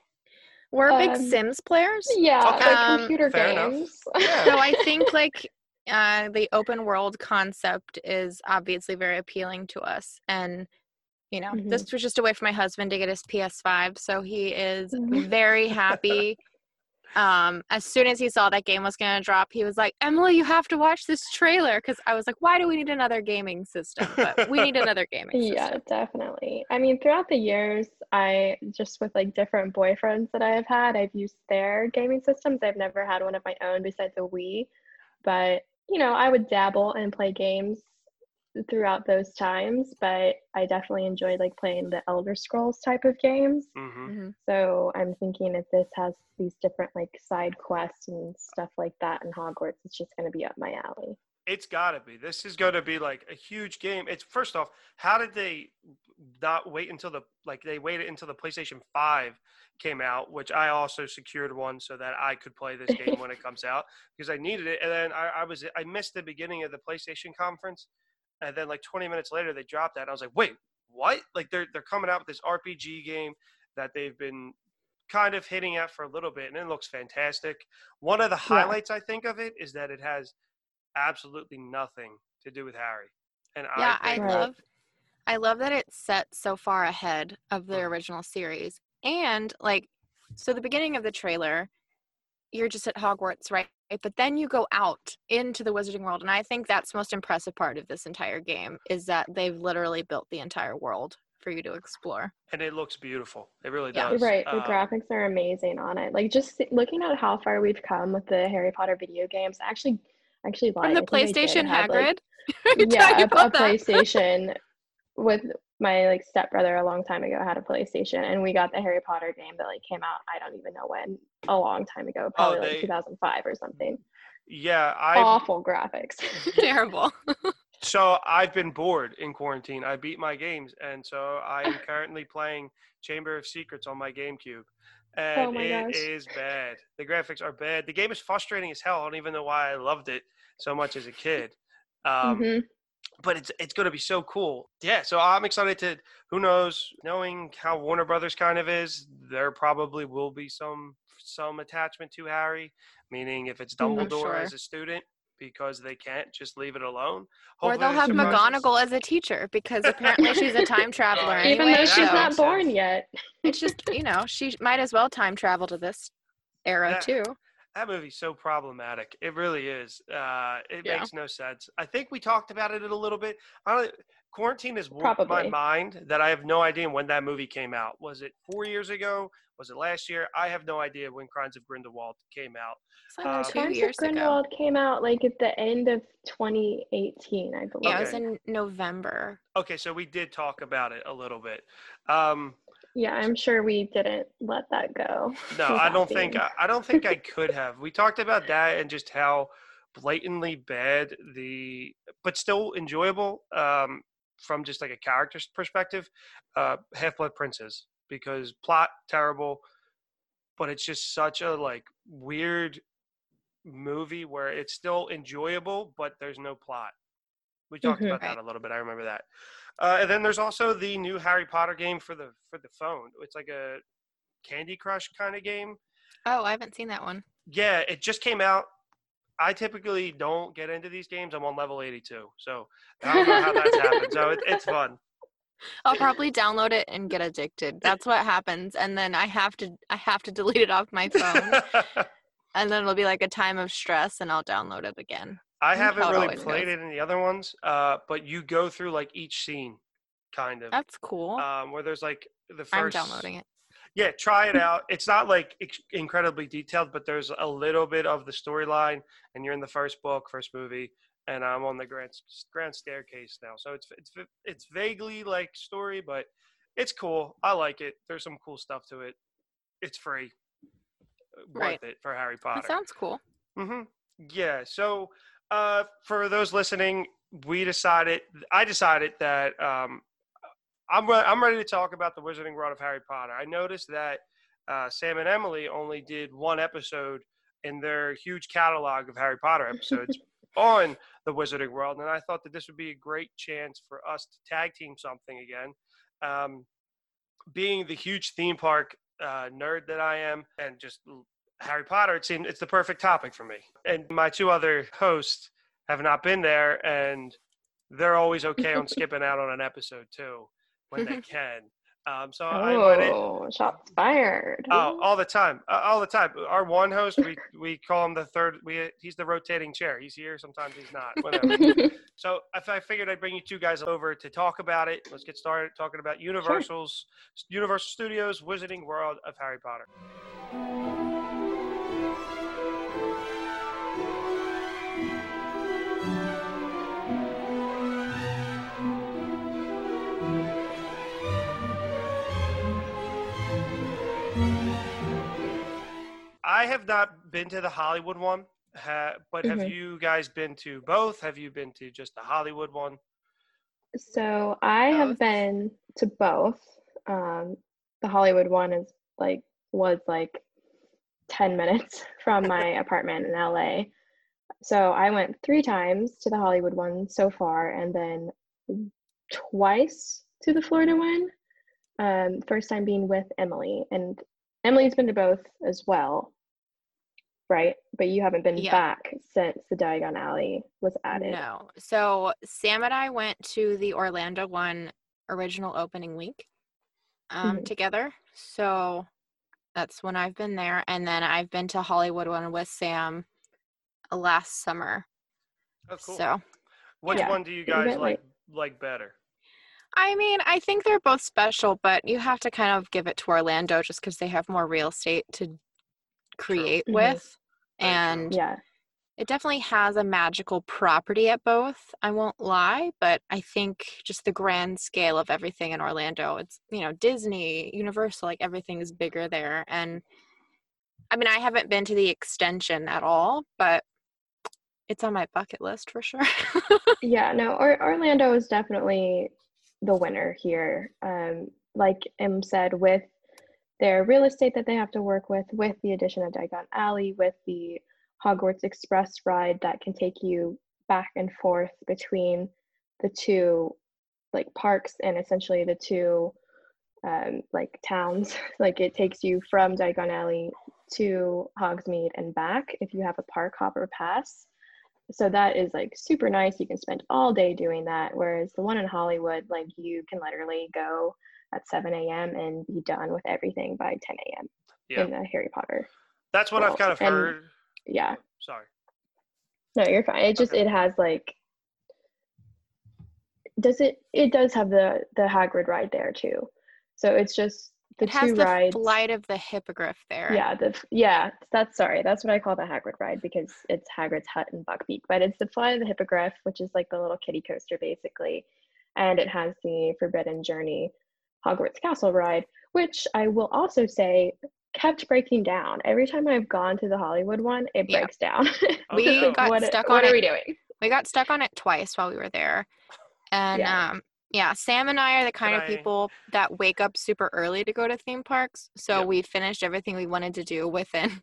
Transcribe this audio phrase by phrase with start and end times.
[0.71, 2.07] We're big Um, Sims players.
[2.18, 2.65] yeah, Okay.
[2.69, 4.03] like Um, computer Fair games.
[4.18, 4.45] Yeah.
[4.45, 5.51] So I think like
[5.88, 10.68] uh, the open world concept is obviously very appealing to us, and
[11.31, 11.69] you know Mhm.
[11.69, 14.91] this was just a way for my husband to get his PS5, so he is
[14.94, 15.27] Mhm.
[15.29, 16.38] very happy.
[17.16, 19.94] um, as soon as he saw that game was going to drop, he was like,
[20.02, 22.90] "Emily, you have to watch this trailer," because I was like, "Why do we need
[22.90, 25.56] another gaming system?" But we need another gaming system.
[25.56, 26.66] Yeah, definitely.
[26.69, 30.96] I mean, throughout the years, I just with like different boyfriends that I have had,
[30.96, 32.60] I've used their gaming systems.
[32.63, 34.68] I've never had one of my own besides a Wii,
[35.24, 37.80] but you know, I would dabble and play games
[38.69, 43.68] throughout those times, but I definitely enjoyed like playing the Elder Scrolls type of games.
[43.75, 44.33] hmm Mhm.
[44.50, 49.24] So I'm thinking if this has these different like side quests and stuff like that
[49.24, 51.18] in Hogwarts, it's just going to be up my alley.
[51.48, 52.18] It's got to be.
[52.18, 54.07] This is going to be like a huge game.
[54.07, 55.71] It's first off, how did they
[56.42, 59.39] not wait until the like they waited until the PlayStation Five
[59.80, 63.31] came out, which I also secured one so that I could play this game when
[63.31, 64.80] it comes out because I needed it.
[64.83, 67.88] And then I, I was I missed the beginning of the PlayStation conference,
[68.41, 70.01] and then like 20 minutes later they dropped that.
[70.01, 70.53] And I was like, wait,
[70.89, 71.21] what?
[71.35, 73.33] Like they're they're coming out with this RPG game
[73.75, 74.53] that they've been
[75.09, 77.57] kind of hitting at for a little bit, and it looks fantastic.
[77.99, 78.63] One of the Yeah.
[78.63, 80.33] highlights I think of it is that it has
[80.95, 83.07] absolutely nothing to do with Harry.
[83.55, 84.55] And yeah I i love
[85.27, 89.89] i love that it's set so far ahead of the original series and like
[90.35, 91.69] so the beginning of the trailer
[92.51, 93.68] you're just at hogwarts right
[94.01, 97.13] but then you go out into the wizarding world and i think that's the most
[97.13, 101.50] impressive part of this entire game is that they've literally built the entire world for
[101.51, 103.50] you to explore and it looks beautiful.
[103.63, 104.12] It really Yeah.
[104.12, 104.21] does.
[104.21, 106.13] Right, the Um, graphics are amazing on it.
[106.13, 109.57] Like just looking at how far we've come with the Harry Potter video games.
[109.62, 109.98] Actually,
[110.45, 110.95] actually, lied.
[110.98, 112.19] from the I think playstation have, like, hagrid
[112.77, 113.51] You're yeah, a, a.
[113.51, 114.56] PlayStation
[115.15, 115.42] with
[115.81, 119.01] my like stepbrother a long time ago had a PlayStation, and we got the Harry
[119.01, 120.19] Potter game that like came out.
[120.33, 121.17] I don't even know when,
[121.48, 123.98] a long time ago, probably Oh, they- like 2005 or something.
[124.48, 126.17] Yeah, I Awful graphics.
[126.60, 127.12] terrible
[127.84, 129.84] so I've been bored in quarantine.
[129.84, 132.70] I beat my games, and so I am currently playing
[133.01, 134.63] Chamber of Secrets on my GameCube,
[135.17, 135.96] and Oh my it gosh.
[135.96, 136.77] is bad.
[137.00, 137.88] The graphics are bad.
[137.88, 139.01] The game is frustrating as hell.
[139.01, 140.24] I don't even know why I loved it
[140.60, 141.55] so much as a kid.
[142.05, 142.63] Um, Mhm.
[143.22, 144.70] But it's it's going to be so cool.
[144.82, 145.98] Yeah, so I'm excited to.
[146.30, 146.88] Who knows?
[147.04, 152.25] Knowing how Warner Brothers kind of is, there probably will be some some attachment to
[152.25, 152.74] Harry.
[153.12, 153.98] Meaning, if it's Mhm.
[154.10, 154.36] Dumbledore Sure.
[154.38, 155.04] as a student,
[155.40, 157.25] because they can't just leave it alone.
[157.62, 158.62] or they'll have there's surprises.
[158.63, 161.48] McGonagall as a teacher because apparently she's a time traveler Right.
[161.48, 162.74] Even though she's so- not born sense.
[162.75, 163.08] yet.
[163.44, 166.10] it's just you know she might as well time travel to this
[166.66, 167.00] era Yeah.
[167.00, 167.24] too
[167.75, 169.16] That movie's so problematic.
[169.22, 170.01] It really is.
[170.13, 170.98] Uh, it Yeah.
[170.98, 171.70] makes no sense.
[171.78, 173.38] I think we talked about it a little bit.
[173.66, 173.96] I don't,
[174.32, 178.00] quarantine has warped my mind that I have no idea when that movie came out.
[178.01, 179.32] Was it four years ago?
[179.58, 180.28] Was it last year?
[180.36, 182.78] I have no idea when Crimes of Grindelwald came out.
[183.08, 186.01] it's like two Crimes years of ago Grindelwald came out like at the end of
[186.25, 187.84] 2018, I believe.
[187.84, 191.66] yeah it was in november Okay, so we did talk about it a little bit.
[192.08, 192.54] Um,
[192.95, 195.33] Yeah, I'm sure we didn't let that go.
[195.50, 197.79] No, I don't think I, I don't think I could have.
[197.79, 199.50] We talked about that and just how
[199.93, 201.93] blatantly bad the
[202.24, 204.01] but still enjoyable um
[204.38, 206.10] from just like a character's perspective
[206.55, 209.60] uh half blood princess because plot terrible
[210.57, 212.81] but it's just such a like weird
[213.65, 216.91] movie where it's still enjoyable but there's no plot
[217.69, 218.10] We talked Mhm.
[218.10, 218.71] about that a little bit.
[218.71, 219.24] I remember that.
[219.81, 223.09] Uh, and then there's also the new Harry Potter game for the for the phone.
[223.21, 223.77] It's like a
[224.43, 225.75] Candy Crush kind of game.
[226.25, 227.23] Oh, I haven't seen that one.
[227.47, 228.65] Yeah, it just came out.
[229.39, 231.33] I typically don't get into these games.
[231.33, 232.67] I'm on level 82, so
[233.03, 234.13] I don't know how that's happened.
[234.13, 235.00] So it, it's fun.
[235.83, 237.81] I'll probably download it and get addicted.
[237.81, 241.09] That's what happens, and then I have to I have to delete it off my
[241.09, 241.61] phone,
[242.55, 245.39] and then it'll be like a time of stress, and I'll download it again.
[245.62, 246.74] I haven't really played goes.
[246.74, 249.77] it in the other ones, uh, but you go through like each scene,
[250.36, 251.32] kind of, That's cool.
[251.38, 253.46] um, where there's like the 1st I'm downloading it.
[253.94, 254.84] Yeah, try it out.
[254.89, 255.56] It's not like
[255.91, 259.01] incredibly detailed, but there's a little bit of the storyline,
[259.36, 260.91] and you're in the first book, first movie,
[261.27, 262.12] and I'm on the grand
[262.51, 263.53] grand staircase now.
[263.58, 264.12] So it's it's
[264.46, 266.25] it's vaguely like story, but
[266.77, 267.36] it's cool.
[267.44, 267.96] I like it.
[268.08, 269.15] There's some cool stuff to it.
[269.82, 270.32] It's free,
[271.53, 271.74] Right.
[271.82, 272.62] worth it for Harry Potter.
[272.62, 273.20] That sounds cool.
[273.58, 273.82] Mm-hmm.
[274.32, 274.63] Yeah.
[274.63, 275.10] So,
[275.51, 277.05] uh, for those listening,
[277.46, 278.22] we decided.
[278.51, 280.01] I decided that um,
[280.89, 283.34] I'm re- I'm ready to talk about the Wizarding World of Harry Potter.
[283.34, 284.20] I noticed that
[284.67, 287.22] uh, Sam and Emily only did one episode
[287.63, 290.17] in their huge catalog of Harry Potter episodes
[290.58, 294.01] on the Wizarding World, and I thought that this would be a great chance for
[294.08, 295.74] us to tag team something again.
[296.24, 296.65] Um,
[297.53, 301.01] being the huge theme park uh, nerd that I am, and just
[301.62, 303.58] Harry Potter, it seemed it's the perfect topic for me.
[303.86, 305.50] And my two other hosts
[305.88, 307.36] have not been there, and
[307.89, 310.48] they're always okay on skipping out on an episode too
[310.89, 311.62] when they can.
[312.08, 313.12] Um, so I invited.
[313.13, 314.65] Oh, shots fired.
[314.72, 316.32] Oh, all the time, uh, all the time.
[316.50, 318.56] Our one host, we we call him the third.
[318.63, 320.00] We he's the rotating chair.
[320.00, 320.74] He's here sometimes.
[320.75, 321.12] He's not.
[321.24, 321.89] Whatever.
[322.18, 325.08] So if I figured I'd bring you two guys over to talk about it.
[325.10, 327.08] Let's get started talking about Universal's
[327.50, 331.00] Universal Studios Wizarding World of Harry Potter.
[346.51, 349.70] I have not been to the Hollywood one, ha, but have Mhm.
[349.74, 351.22] you guys been to both?
[351.22, 352.98] Have you been to just the Hollywood one?
[353.98, 356.62] So I have been to both.
[357.08, 357.58] Um,
[358.01, 360.43] the Hollywood one is like was like
[361.29, 363.86] 10 minutes from my apartment in LA.
[364.63, 368.91] So I went three times to the Hollywood one so far, and then
[369.31, 371.29] twice to the Florida one.
[372.00, 374.20] Um, first time being with Emily, and
[374.63, 376.34] Emily's been to both as well,
[377.51, 377.75] right?
[377.98, 378.72] But you haven't been Yeah.
[378.72, 381.31] back since the Diagon Alley was added.
[381.31, 381.70] No.
[381.77, 384.91] So Sam and I went to the Orlando one
[385.29, 386.48] original opening week
[387.29, 387.65] um, Mhm.
[387.65, 388.13] together.
[388.34, 389.05] So
[389.75, 390.84] that's when I've been there.
[390.88, 393.25] And then I've been to Hollywood one with Sam
[394.12, 395.05] last summer.
[395.89, 396.15] Oh, cool.
[396.17, 396.41] So
[397.01, 397.29] Which Yeah.
[397.29, 399.15] one do you You guys like like- like better?
[399.98, 403.17] I mean, I think they're both special, but you have to kind of give it
[403.17, 405.60] to Orlando just because they have more real estate to
[406.38, 406.93] create Mhm.
[406.93, 407.38] with.
[407.81, 408.57] And Yeah.
[409.17, 414.25] it definitely has a magical property at both i won't lie but i think just
[414.25, 418.91] the grand scale of everything in orlando it's you know disney universal like everything is
[418.91, 420.01] bigger there and
[421.11, 423.83] i mean i haven't been to the extension at all but
[424.89, 426.21] it's on my bucket list for sure
[427.01, 429.31] Yeah, no, or, Orlando is definitely
[429.81, 430.91] the winner here.
[431.01, 433.01] Um, like Em said, with
[433.81, 437.13] their real estate that they have to work with, with the addition of Diagon Alley,
[437.17, 437.81] with the
[438.23, 440.57] Hogwarts Express ride that can take you
[440.88, 442.47] back and forth between
[443.01, 443.75] the two
[444.31, 446.31] like parks and essentially the two
[447.05, 448.35] um, like towns.
[448.59, 450.51] like it takes you from Diagon Alley
[450.93, 454.45] to Hogsmeade and back if you have a park hopper pass
[455.11, 458.61] so that is like super nice you can spend all day doing that whereas the
[458.61, 461.15] one in hollywood like you can literally go
[461.53, 464.48] at 7 a.m and be done with everything by 10 a.m
[464.89, 465.03] Yeah.
[465.03, 465.88] in the harry potter
[466.34, 467.43] That's what I've kind of and- heard.
[467.86, 468.65] yeah Sorry.
[469.75, 470.62] no you're fine it just Okay.
[470.62, 471.34] it has like
[473.60, 476.50] does it it does have the the hagrid ride there too
[476.96, 480.55] so it's just the it has two the rides flight of the hippogriff there Yeah,
[480.55, 482.01] the yeah, that's sorry.
[482.01, 485.38] That's what I call the Hagrid ride because it's Hagrid's hut in Buckbeak, but it's
[485.38, 488.46] the Flight of the Hippogriff, which is like the little kiddie coaster basically,
[488.96, 490.89] and it has the Forbidden Journey
[491.45, 494.33] Hogwarts Castle ride, which I will also say
[494.74, 497.67] kept breaking down every time I've gone to the Hollywood one.
[497.75, 498.00] It Yeah.
[498.00, 498.48] breaks down.
[498.89, 499.31] Oh, We no.
[499.31, 500.13] got what, stuck what on are it.
[500.13, 500.55] we doing?
[500.81, 502.65] we got stuck on it twice while we were there
[503.31, 503.89] and Yeah.
[503.91, 507.29] um yeah sam and i are the kind of I- people that wake up super
[507.33, 509.07] early to go to theme parks so Yep.
[509.07, 511.21] we finished everything we wanted to do within It's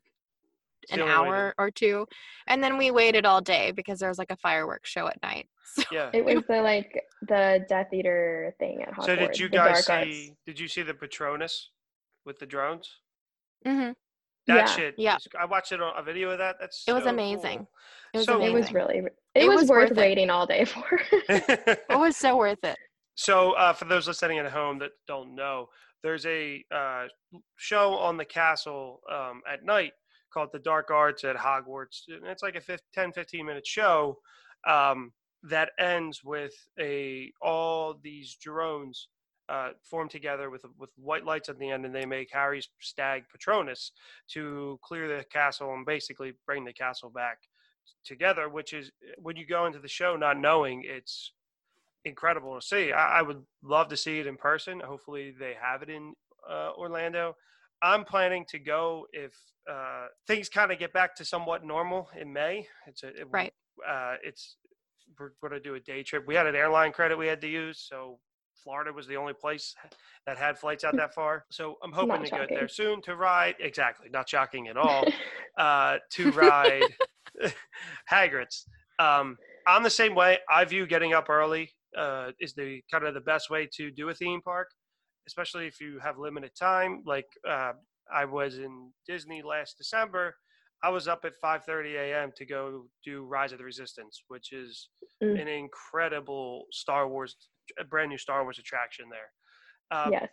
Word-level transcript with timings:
an 0.91 0.99
the 1.01 1.05
only 1.05 1.31
way 1.31 1.37
hour 1.37 1.55
or 1.59 1.71
two, 1.71 2.07
and 2.47 2.63
then 2.63 2.77
we 2.79 2.91
waited 2.91 3.25
all 3.27 3.41
day 3.41 3.71
because 3.73 3.99
there 3.99 4.09
was 4.09 4.19
like 4.19 4.31
a 4.31 4.37
fireworks 4.37 4.91
show 4.91 5.07
at 5.07 5.21
night. 5.23 5.49
So 5.75 5.83
Yeah. 5.93 6.11
It 6.15 6.25
was 6.25 6.43
the 6.49 6.63
like 6.63 6.99
the 7.23 7.65
Death 7.69 7.93
Eater 7.93 8.55
thing 8.59 8.83
at 8.83 8.95
Hogwarts. 8.95 9.05
So 9.07 9.17
did 9.17 9.39
you 9.39 9.49
guys 9.51 9.85
Dark 9.87 10.01
Arts. 10.01 10.11
see? 10.17 10.33
Did 10.47 10.59
you 10.59 10.67
see 10.67 10.81
the 10.83 10.95
Patronus 10.95 11.71
with 12.25 12.39
the 12.39 12.47
drones? 12.47 12.91
Mm-hmm. 13.67 13.93
That 14.47 14.57
Yeah. 14.57 14.65
shit. 14.67 14.95
Yeah. 14.97 15.17
is- 15.17 15.29
I 15.39 15.45
watched 15.45 15.73
it 15.73 15.83
on 15.83 15.93
a 15.97 16.03
video 16.03 16.31
of 16.31 16.39
that. 16.39 16.57
That's 16.59 16.85
It 16.89 16.93
was 16.95 17.05
so 17.05 17.11
amazing. 17.11 17.59
cool. 17.59 17.69
it 18.15 18.17
was 18.19 18.27
So- 18.27 18.43
It 18.43 18.53
was 18.53 18.73
really. 18.73 18.99
It, 18.99 19.15
It 19.35 19.49
was, 19.49 19.61
was 19.63 19.69
worth, 19.69 19.91
worth 19.91 19.99
it. 19.99 20.01
waiting 20.01 20.31
all 20.31 20.47
day 20.47 20.65
for. 20.65 20.85
It 21.29 21.85
was 21.99 22.17
so 22.17 22.37
worth 22.39 22.65
it. 22.65 22.79
So, 23.15 23.53
uh, 23.53 23.73
for 23.75 23.85
those 23.85 24.07
listening 24.09 24.39
at 24.39 24.51
home 24.51 24.79
that 24.79 24.93
don't 25.07 25.35
know, 25.35 25.69
there's 26.03 26.25
a 26.25 26.65
uh, 26.75 27.09
show 27.57 27.95
on 27.97 28.17
the 28.17 28.25
castle 28.25 29.01
um, 29.13 29.43
at 29.53 29.65
night 29.65 29.93
called 30.33 30.51
The 30.53 30.59
Dark 30.59 30.91
Arts 30.91 31.25
at 31.25 31.37
Hogwarts. 31.37 32.03
And 32.09 32.27
it's 32.27 32.43
like 32.43 32.57
a 32.57 32.61
15, 32.61 32.85
10, 32.95 33.13
15 33.13 33.47
minute 33.47 33.67
show 33.67 34.19
um, 34.67 35.13
that 35.43 35.71
ends 35.79 36.25
with 36.25 36.55
a 36.79 37.33
all 37.41 37.99
these 38.03 38.37
drones 38.41 39.09
uh, 39.49 39.71
form 39.83 40.09
together 40.09 40.51
with 40.51 40.65
with 40.79 40.91
white 40.97 41.25
lights 41.25 41.49
at 41.49 41.59
the 41.59 41.71
end, 41.71 41.87
and 41.87 41.95
they 41.95 42.05
make 42.05 42.31
Harry's 42.33 42.69
stag 42.81 43.25
Patronus 43.33 43.93
to 44.29 44.79
clear 44.83 45.09
the 45.09 45.25
castle 45.25 45.73
and 45.73 45.87
basically 45.87 46.35
bring 46.47 46.65
the 46.65 46.73
castle 46.73 47.11
back 47.11 47.39
together. 48.05 48.49
Which 48.49 48.73
is 48.73 48.91
when 49.17 49.37
you 49.37 49.47
go 49.47 49.67
into 49.67 49.79
the 49.79 49.89
show 49.89 50.17
not 50.17 50.39
knowing 50.39 50.83
it's 50.85 51.33
incredible 52.05 52.59
to 52.59 52.67
see. 52.67 52.93
I, 52.93 53.21
I 53.21 53.23
would 53.23 53.43
love 53.63 53.89
to 53.89 53.97
see 53.97 54.19
it 54.19 54.27
in 54.27 54.37
person. 54.37 54.81
Hopefully, 54.81 55.35
they 55.39 55.55
have 55.61 55.83
it 55.83 55.89
in 55.89 56.15
uh, 56.49 56.71
Orlando. 56.77 57.37
I'm 57.83 58.05
planning 58.05 58.45
to 58.51 58.59
go 58.59 59.07
if 59.13 59.35
uh, 59.71 60.07
things 60.27 60.49
kind 60.49 60.73
of 60.73 60.79
get 60.79 60.93
back 60.93 61.15
to 61.17 61.25
somewhat 61.25 61.65
normal 61.65 62.09
in 62.19 62.33
May. 62.33 62.67
It's 62.87 63.03
a 63.03 63.09
it, 63.09 63.27
Right. 63.31 63.53
Uh, 63.87 64.15
it's 64.23 64.57
we're 65.19 65.33
going 65.41 65.53
to 65.53 65.61
do 65.61 65.75
a 65.75 65.81
day 65.81 66.03
trip. 66.03 66.25
We 66.27 66.35
had 66.35 66.47
an 66.47 66.57
airline 66.57 66.93
credit 66.93 67.17
we 67.17 67.27
had 67.27 67.41
to 67.41 67.49
use, 67.49 67.85
so 67.89 68.19
Florida 68.63 68.93
was 68.93 69.07
the 69.07 69.17
only 69.17 69.33
place 69.33 69.75
that 70.27 70.37
had 70.37 70.59
flights 70.59 70.85
out 70.85 70.97
that 70.97 71.15
far. 71.15 71.45
So 71.51 71.77
I'm 71.83 71.93
hoping 71.93 72.09
Not 72.09 72.25
to 72.27 72.31
get 72.31 72.49
there 72.51 72.69
soon 72.69 73.01
to 73.03 73.17
ride. 73.17 73.55
Exactly, 73.61 74.09
not 74.11 74.29
shocking 74.29 74.69
at 74.69 74.77
all 74.77 75.05
uh, 75.59 75.99
to 76.13 76.31
ride 76.33 76.83
Hagrid's. 78.11 78.67
Um, 78.99 79.37
I'm 79.67 79.83
the 79.83 79.91
same 79.91 80.15
way. 80.15 80.39
I 80.51 80.65
view 80.65 80.87
getting 80.87 81.13
up 81.15 81.29
early 81.31 81.71
uh, 81.97 82.33
is 82.41 82.55
the 82.55 82.83
kind 82.91 83.05
of 83.05 83.15
the 83.15 83.21
best 83.21 83.51
way 83.51 83.69
to 83.75 83.91
do 83.91 84.09
a 84.09 84.15
theme 84.15 84.41
park, 84.43 84.71
especially 85.29 85.67
if 85.67 85.81
you 85.81 85.99
have 86.01 86.19
limited 86.19 86.53
time. 86.59 87.03
Like 87.07 87.29
uh, 87.49 87.73
I 88.13 88.25
was 88.25 88.59
in 88.59 88.91
Disney 89.07 89.43
last 89.43 89.77
December. 89.79 90.35
I 90.83 90.89
was 90.91 91.07
up 91.09 91.25
at 91.25 91.35
5:30 91.45 91.97
a.m. 91.97 92.33
to 92.37 92.47
go 92.47 92.87
do 93.05 93.25
Rise 93.25 93.53
of 93.53 93.59
the 93.59 93.65
Resistance, 93.65 94.25
which 94.29 94.53
is 94.53 94.89
Mm. 95.21 95.41
an 95.43 95.49
incredible 95.49 96.67
Star 96.71 97.09
Wars, 97.09 97.37
a 97.77 97.83
brand 97.85 98.09
new 98.09 98.19
Star 98.19 98.45
Wars 98.45 98.61
attraction 98.61 99.07
there. 99.11 99.31
Um, 99.91 100.13
yes. 100.13 100.29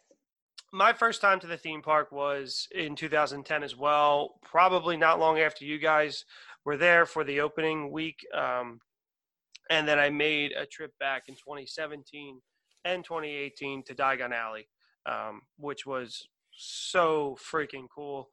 my 0.72 0.94
first 0.94 1.22
time 1.22 1.40
to 1.40 1.48
the 1.48 1.58
theme 1.58 1.82
park 1.82 2.12
was 2.12 2.68
in 2.72 2.96
2010 2.96 3.64
as 3.64 3.76
well. 3.76 4.40
Probably 4.44 4.96
not 4.96 5.20
long 5.20 5.40
after 5.40 5.66
you 5.66 5.80
guys 5.80 6.24
were 6.66 6.78
there 6.78 7.08
for 7.08 7.24
the 7.24 7.40
opening 7.42 7.92
week, 7.92 8.20
um, 8.36 8.80
and 9.72 9.88
then 9.88 9.98
I 9.98 10.12
made 10.12 10.52
a 10.52 10.68
trip 10.68 10.92
back 11.00 11.24
in 11.30 11.34
2017 11.34 12.40
and 12.86 13.04
2018 13.04 13.82
to 13.86 13.96
Diagon 13.96 14.32
Alley, 14.34 14.68
um, 15.06 15.42
which 15.58 15.86
was 15.86 16.28
so 16.52 17.38
freaking 17.52 17.88
cool 17.94 18.30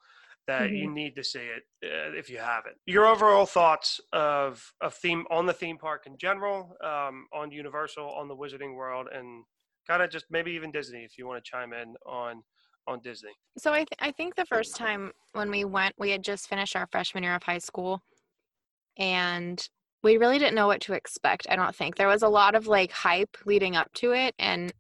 that 0.47 0.71
you 0.71 0.91
need 0.91 1.14
to 1.14 1.23
see 1.23 1.38
it 1.38 1.62
uh, 1.85 2.17
if 2.17 2.29
you 2.29 2.38
haven't. 2.38 2.76
Your 2.87 3.07
overall 3.07 3.46
thoughts 3.46 4.01
of 4.12 4.73
of 4.81 4.94
theme 4.94 5.25
on 5.31 5.46
the 5.46 5.53
theme 5.53 5.79
park 5.79 6.05
in 6.07 6.18
general, 6.18 6.77
um, 6.83 7.27
on 7.33 7.51
Universal, 7.51 8.11
on 8.11 8.29
the 8.29 8.37
Wizarding 8.37 8.75
World, 8.75 9.09
and 9.12 9.44
kind 9.87 10.03
of 10.03 10.11
just 10.11 10.27
maybe 10.31 10.53
even 10.53 10.70
Disney 10.73 11.05
if 11.05 11.16
you 11.16 11.27
want 11.27 11.42
to 11.42 11.49
chime 11.49 11.73
in 11.73 11.94
on 12.07 12.42
on 12.88 13.01
Disney. 13.01 13.31
So 13.59 13.73
I, 13.73 13.79
th- 13.79 13.99
I 14.01 14.11
think 14.11 14.35
the 14.35 14.44
first 14.46 14.75
time 14.75 15.12
when 15.33 15.51
we 15.51 15.64
went, 15.64 15.94
we 15.99 16.11
had 16.11 16.25
just 16.25 16.49
finished 16.49 16.75
our 16.75 16.88
freshman 16.90 17.23
year 17.23 17.37
of 17.37 17.42
high 17.44 17.59
school, 17.59 18.03
and 18.99 19.64
we 20.03 20.16
really 20.16 20.40
didn't 20.40 20.57
know 20.57 20.66
what 20.66 20.81
to 20.83 20.94
expect. 20.94 21.46
I 21.49 21.55
don't 21.55 21.75
think 21.75 21.94
there 21.94 22.09
was 22.09 22.23
a 22.23 22.29
lot 22.29 22.57
of 22.57 22.66
like 22.66 22.90
hype 22.90 23.37
leading 23.46 23.77
up 23.77 23.92
to 23.94 24.12
it, 24.12 24.35
and 24.38 24.73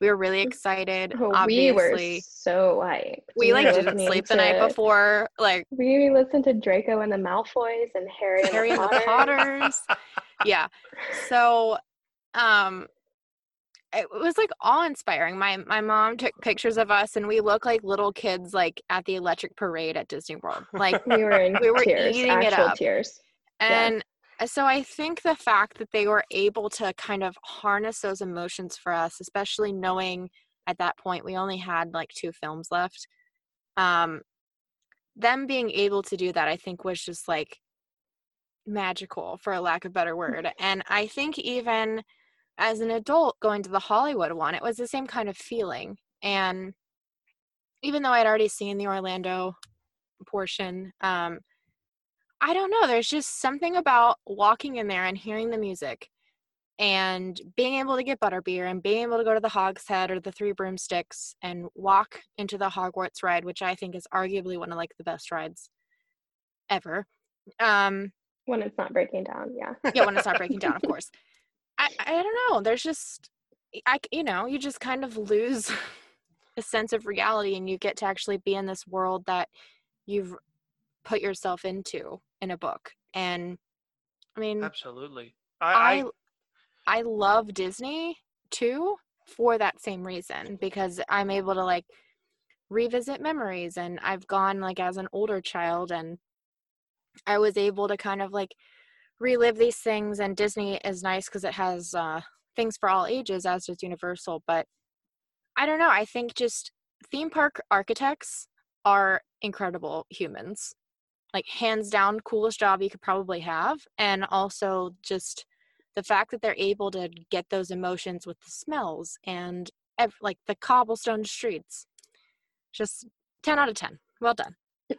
we 0.00 0.08
were 0.08 0.16
really 0.16 0.40
excited. 0.40 1.14
Oh, 1.16 1.44
we 1.46 1.72
were 1.72 1.84
obviously, 1.92 2.22
so 2.26 2.80
hyped. 2.82 3.20
we 3.36 3.52
like 3.52 3.72
didn't 3.72 3.98
sleep 3.98 4.26
the 4.26 4.36
night 4.36 4.58
before. 4.66 5.28
Like 5.38 5.66
We 5.70 6.10
listened 6.10 6.44
to 6.44 6.54
Draco 6.54 7.00
and 7.00 7.12
the 7.12 7.16
Malfoys 7.16 7.90
and 7.94 8.08
Harry 8.18 8.42
and 8.42 8.50
Harry 8.50 8.70
the 8.70 8.80
and 8.80 8.90
the 8.90 9.02
Potters. 9.04 9.82
Potters. 9.86 9.98
yeah. 10.44 10.68
So, 11.28 11.76
um, 12.34 12.86
it 13.92 14.06
was 14.12 14.38
like 14.38 14.50
awe 14.60 14.86
inspiring. 14.86 15.36
My 15.36 15.56
my 15.58 15.80
mom 15.80 16.16
took 16.16 16.32
pictures 16.40 16.78
of 16.78 16.90
us, 16.90 17.16
and 17.16 17.26
we 17.26 17.40
look 17.40 17.66
like 17.66 17.82
little 17.82 18.12
kids, 18.12 18.54
like 18.54 18.80
at 18.88 19.04
the 19.04 19.16
Electric 19.16 19.56
Parade 19.56 19.96
at 19.96 20.06
Disney 20.08 20.36
World. 20.36 20.64
Like 20.72 21.04
We 21.06 21.24
were 21.24 21.40
in 21.40 21.58
We 21.60 21.70
were 21.72 21.84
tears, 21.84 22.16
eating 22.16 22.42
it 22.42 22.52
up. 22.52 22.76
tears. 22.76 23.20
And 23.58 23.96
uh, 23.96 24.00
so 24.46 24.64
I 24.64 24.82
think 24.82 25.22
the 25.22 25.34
fact 25.36 25.78
that 25.78 25.90
they 25.92 26.06
were 26.06 26.24
able 26.30 26.70
to 26.70 26.92
kind 26.94 27.22
of 27.22 27.36
harness 27.44 28.00
those 28.00 28.20
emotions 28.20 28.76
for 28.76 28.92
us, 28.92 29.20
especially 29.20 29.72
knowing 29.72 30.30
at 30.66 30.78
that 30.78 30.98
point 30.98 31.24
we 31.24 31.36
only 31.36 31.58
had 31.58 31.92
like 31.92 32.10
two 32.10 32.32
films 32.32 32.68
left, 32.70 33.06
um, 33.76 34.22
them 35.16 35.46
being 35.46 35.70
able 35.70 36.02
to 36.02 36.16
do 36.16 36.32
that, 36.32 36.48
I 36.48 36.56
think 36.56 36.84
was 36.84 37.02
just 37.02 37.28
like 37.28 37.58
magical, 38.66 39.38
for 39.42 39.52
a 39.52 39.60
lack 39.60 39.84
of 39.84 39.90
a 39.90 39.92
better 39.92 40.16
word. 40.16 40.48
And 40.58 40.82
I 40.88 41.06
think 41.06 41.38
even 41.38 42.02
as 42.58 42.80
an 42.80 42.90
adult 42.90 43.36
going 43.40 43.62
to 43.62 43.70
the 43.70 43.78
Hollywood 43.78 44.32
one, 44.32 44.54
it 44.54 44.62
was 44.62 44.76
the 44.76 44.86
same 44.86 45.06
kind 45.06 45.28
of 45.28 45.36
feeling. 45.36 45.96
And 46.22 46.72
even 47.82 48.02
though 48.02 48.10
I'd 48.10 48.26
already 48.26 48.48
seen 48.48 48.78
the 48.78 48.86
Orlando 48.86 49.54
portion, 50.28 50.92
um, 51.00 51.40
I 52.40 52.54
don't 52.54 52.70
know. 52.70 52.86
There's 52.86 53.08
just 53.08 53.40
something 53.40 53.76
about 53.76 54.16
walking 54.26 54.76
in 54.76 54.88
there 54.88 55.04
and 55.04 55.16
hearing 55.16 55.50
the 55.50 55.58
music 55.58 56.08
and 56.78 57.38
being 57.56 57.74
able 57.74 57.96
to 57.96 58.02
get 58.02 58.20
butterbeer 58.20 58.70
and 58.70 58.82
being 58.82 59.02
able 59.02 59.18
to 59.18 59.24
go 59.24 59.34
to 59.34 59.40
the 59.40 59.50
Hog's 59.50 59.86
Head 59.86 60.10
or 60.10 60.18
the 60.18 60.32
Three 60.32 60.52
Broomsticks 60.52 61.34
and 61.42 61.66
walk 61.74 62.20
into 62.38 62.56
the 62.56 62.70
Hogwarts 62.70 63.22
ride, 63.22 63.44
which 63.44 63.60
I 63.60 63.74
think 63.74 63.94
is 63.94 64.06
arguably 64.14 64.58
one 64.58 64.72
of 64.72 64.78
like 64.78 64.92
the 64.96 65.04
best 65.04 65.30
rides 65.30 65.68
ever. 66.70 67.06
Um, 67.60 68.12
when 68.46 68.62
it's 68.62 68.78
not 68.78 68.94
breaking 68.94 69.24
down, 69.24 69.52
yeah. 69.54 69.74
yeah, 69.94 70.06
when 70.06 70.16
it's 70.16 70.24
not 70.24 70.38
breaking 70.38 70.58
down, 70.58 70.76
of 70.76 70.82
course. 70.86 71.10
I, 71.78 71.90
I 71.98 72.22
don't 72.22 72.36
know. 72.48 72.62
There's 72.62 72.82
just, 72.82 73.28
I 73.84 73.98
you 74.10 74.24
know, 74.24 74.46
you 74.46 74.58
just 74.58 74.80
kind 74.80 75.04
of 75.04 75.18
lose 75.18 75.70
a 76.56 76.62
sense 76.62 76.94
of 76.94 77.06
reality 77.06 77.56
and 77.56 77.68
you 77.68 77.76
get 77.76 77.98
to 77.98 78.06
actually 78.06 78.38
be 78.38 78.54
in 78.54 78.64
this 78.64 78.86
world 78.86 79.26
that 79.26 79.50
you've 80.06 80.34
put 81.04 81.20
yourself 81.20 81.66
into 81.66 82.20
in 82.40 82.50
a 82.50 82.58
book. 82.58 82.92
And 83.14 83.58
I 84.36 84.40
mean, 84.40 84.62
Absolutely. 84.62 85.34
I, 85.60 86.04
I, 86.86 86.98
I 86.98 87.02
love 87.02 87.52
Disney 87.52 88.16
too 88.50 88.96
for 89.26 89.58
that 89.58 89.80
same 89.80 90.06
reason 90.06 90.58
because 90.60 91.00
I'm 91.08 91.30
able 91.30 91.54
to 91.54 91.64
like 91.64 91.84
revisit 92.68 93.20
memories 93.20 93.76
and 93.76 93.98
I've 94.02 94.26
gone 94.26 94.60
like 94.60 94.80
as 94.80 94.96
an 94.96 95.08
older 95.12 95.40
child 95.40 95.92
and 95.92 96.18
I 97.26 97.38
was 97.38 97.56
able 97.56 97.88
to 97.88 97.96
kind 97.96 98.22
of 98.22 98.32
like 98.32 98.54
relive 99.18 99.58
these 99.58 99.76
things 99.76 100.20
and 100.20 100.36
Disney 100.36 100.78
is 100.84 101.02
nice 101.02 101.26
because 101.26 101.44
it 101.44 101.54
has 101.54 101.94
uh 101.94 102.20
things 102.56 102.76
for 102.76 102.88
all 102.88 103.06
ages 103.06 103.46
as 103.46 103.66
does 103.66 103.82
Universal 103.82 104.42
but 104.46 104.66
I 105.56 105.66
don't 105.66 105.78
know 105.78 105.90
I 105.90 106.04
think 106.04 106.34
just 106.34 106.72
theme 107.10 107.30
park 107.30 107.60
architects 107.70 108.48
are 108.84 109.20
incredible 109.42 110.06
humans 110.10 110.74
like 111.32 111.46
hands 111.46 111.90
down 111.90 112.20
coolest 112.20 112.58
job 112.58 112.82
you 112.82 112.90
could 112.90 113.00
probably 113.00 113.40
have 113.40 113.80
and 113.98 114.24
also 114.30 114.94
just 115.02 115.46
the 115.96 116.02
fact 116.02 116.30
that 116.30 116.40
they're 116.40 116.54
able 116.56 116.90
to 116.90 117.08
get 117.30 117.46
those 117.50 117.70
emotions 117.70 118.26
with 118.26 118.40
the 118.40 118.50
smells 118.50 119.18
and 119.24 119.70
ev- 119.98 120.14
like 120.20 120.38
the 120.46 120.54
cobblestone 120.54 121.24
streets 121.24 121.86
just 122.72 123.06
10 123.42 123.58
out 123.58 123.68
of 123.68 123.74
10 123.74 123.98
well 124.20 124.34
done 124.34 124.54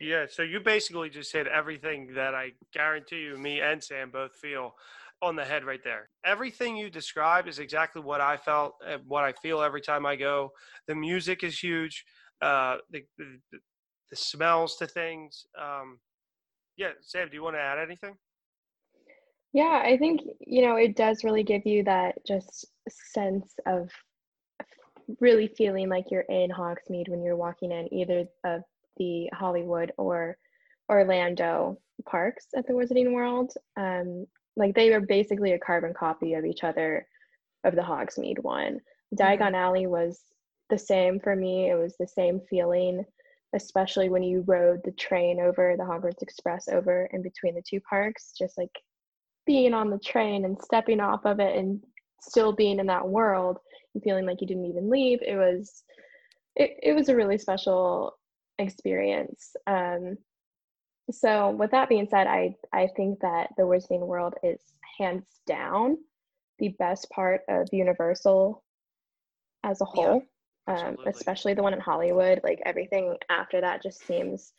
Yeah, 0.00 0.26
so 0.28 0.42
you 0.42 0.58
basically 0.58 1.10
just 1.10 1.32
hit 1.32 1.46
everything 1.46 2.12
that 2.14 2.34
I 2.34 2.52
guarantee 2.72 3.20
you, 3.20 3.38
me 3.38 3.60
and 3.60 3.82
Sam 3.82 4.10
both 4.10 4.34
feel 4.34 4.74
on 5.22 5.36
the 5.36 5.44
head 5.44 5.64
right 5.64 5.82
there. 5.84 6.08
Everything 6.24 6.76
you 6.76 6.90
describe 6.90 7.46
is 7.46 7.60
exactly 7.60 8.02
what 8.02 8.20
I 8.20 8.36
felt, 8.36 8.74
and 8.84 9.02
what 9.06 9.22
I 9.22 9.32
feel 9.32 9.62
every 9.62 9.80
time 9.80 10.04
I 10.04 10.16
go. 10.16 10.50
The 10.88 10.96
music 10.96 11.44
is 11.44 11.58
huge. 11.58 12.04
Uh, 12.40 12.78
the, 12.90 13.04
the 13.18 13.38
the- 14.12 14.16
smells 14.16 14.76
to 14.76 14.86
things. 14.86 15.46
Um, 15.58 15.98
yeah, 16.76 16.90
Sam, 17.00 17.28
do 17.28 17.34
you 17.34 17.42
want 17.42 17.56
to 17.56 17.60
add 17.60 17.78
anything? 17.78 18.16
Yeah, 19.52 19.82
I 19.84 19.98
think, 19.98 20.22
you 20.40 20.62
know, 20.62 20.76
it 20.76 20.96
does 20.96 21.24
really 21.24 21.42
give 21.42 21.66
you 21.66 21.84
that 21.84 22.14
just 22.26 22.66
sense 23.12 23.52
of 23.66 23.90
really 25.20 25.48
feeling 25.48 25.88
like 25.88 26.10
you're 26.10 26.22
in 26.22 26.50
Hogsmeade 26.50 27.08
when 27.08 27.22
you're 27.22 27.36
walking 27.36 27.72
in 27.72 27.92
either 27.92 28.24
of 28.44 28.62
the 28.96 29.28
Hollywood 29.34 29.92
or 29.98 30.38
Orlando 30.90 31.78
parks 32.06 32.46
at 32.56 32.66
the 32.66 32.72
Wizarding 32.72 33.12
World. 33.12 33.52
Um, 33.76 34.26
like 34.56 34.74
they 34.74 34.90
were 34.90 35.00
basically 35.00 35.52
a 35.52 35.58
carbon 35.58 35.92
copy 35.92 36.34
of 36.34 36.44
each 36.44 36.64
other 36.64 37.06
of 37.64 37.74
the 37.74 37.82
Hogsmeade 37.82 38.42
one. 38.42 38.80
Diagon 39.14 39.54
Alley 39.54 39.86
was 39.86 40.22
the 40.70 40.78
same 40.78 41.20
for 41.20 41.36
me. 41.36 41.70
It 41.70 41.74
was 41.74 41.94
the 41.98 42.08
same 42.08 42.40
feeling, 42.48 43.04
especially 43.54 44.08
when 44.08 44.22
you 44.22 44.42
rode 44.46 44.80
the 44.84 44.92
train 44.92 45.40
over 45.40 45.74
the 45.76 45.84
Hogwarts 45.84 46.22
Express 46.22 46.68
over 46.68 47.08
in 47.12 47.22
between 47.22 47.54
the 47.54 47.62
two 47.62 47.80
parks, 47.80 48.32
just 48.38 48.56
like 48.56 48.70
being 49.46 49.74
on 49.74 49.90
the 49.90 49.98
train 49.98 50.44
and 50.44 50.60
stepping 50.62 51.00
off 51.00 51.24
of 51.24 51.40
it 51.40 51.56
and 51.56 51.82
still 52.20 52.52
being 52.52 52.78
in 52.78 52.86
that 52.86 53.06
world 53.06 53.58
and 53.94 54.02
feeling 54.02 54.24
like 54.24 54.40
you 54.40 54.46
didn't 54.46 54.66
even 54.66 54.88
leave. 54.88 55.20
It 55.22 55.36
was 55.36 55.82
it, 56.54 56.76
it 56.82 56.92
was 56.92 57.08
a 57.08 57.16
really 57.16 57.38
special 57.38 58.14
experience. 58.58 59.56
Um, 59.66 60.18
so 61.10 61.50
with 61.50 61.70
that 61.72 61.88
being 61.88 62.06
said, 62.08 62.26
I 62.26 62.54
I 62.72 62.88
think 62.96 63.20
that 63.20 63.48
the 63.56 63.64
Wizarding 63.64 64.06
World 64.06 64.34
is 64.42 64.60
hands 64.98 65.24
down 65.46 65.98
the 66.58 66.68
best 66.78 67.10
part 67.10 67.42
of 67.48 67.68
Universal 67.72 68.62
as 69.64 69.80
a 69.80 69.84
whole, 69.84 70.22
um, 70.66 70.96
especially 71.06 71.54
the 71.54 71.62
one 71.62 71.74
in 71.74 71.80
Hollywood. 71.80 72.40
Like 72.42 72.60
everything 72.64 73.16
after 73.30 73.60
that 73.60 73.82
just 73.82 74.06
seems 74.06 74.52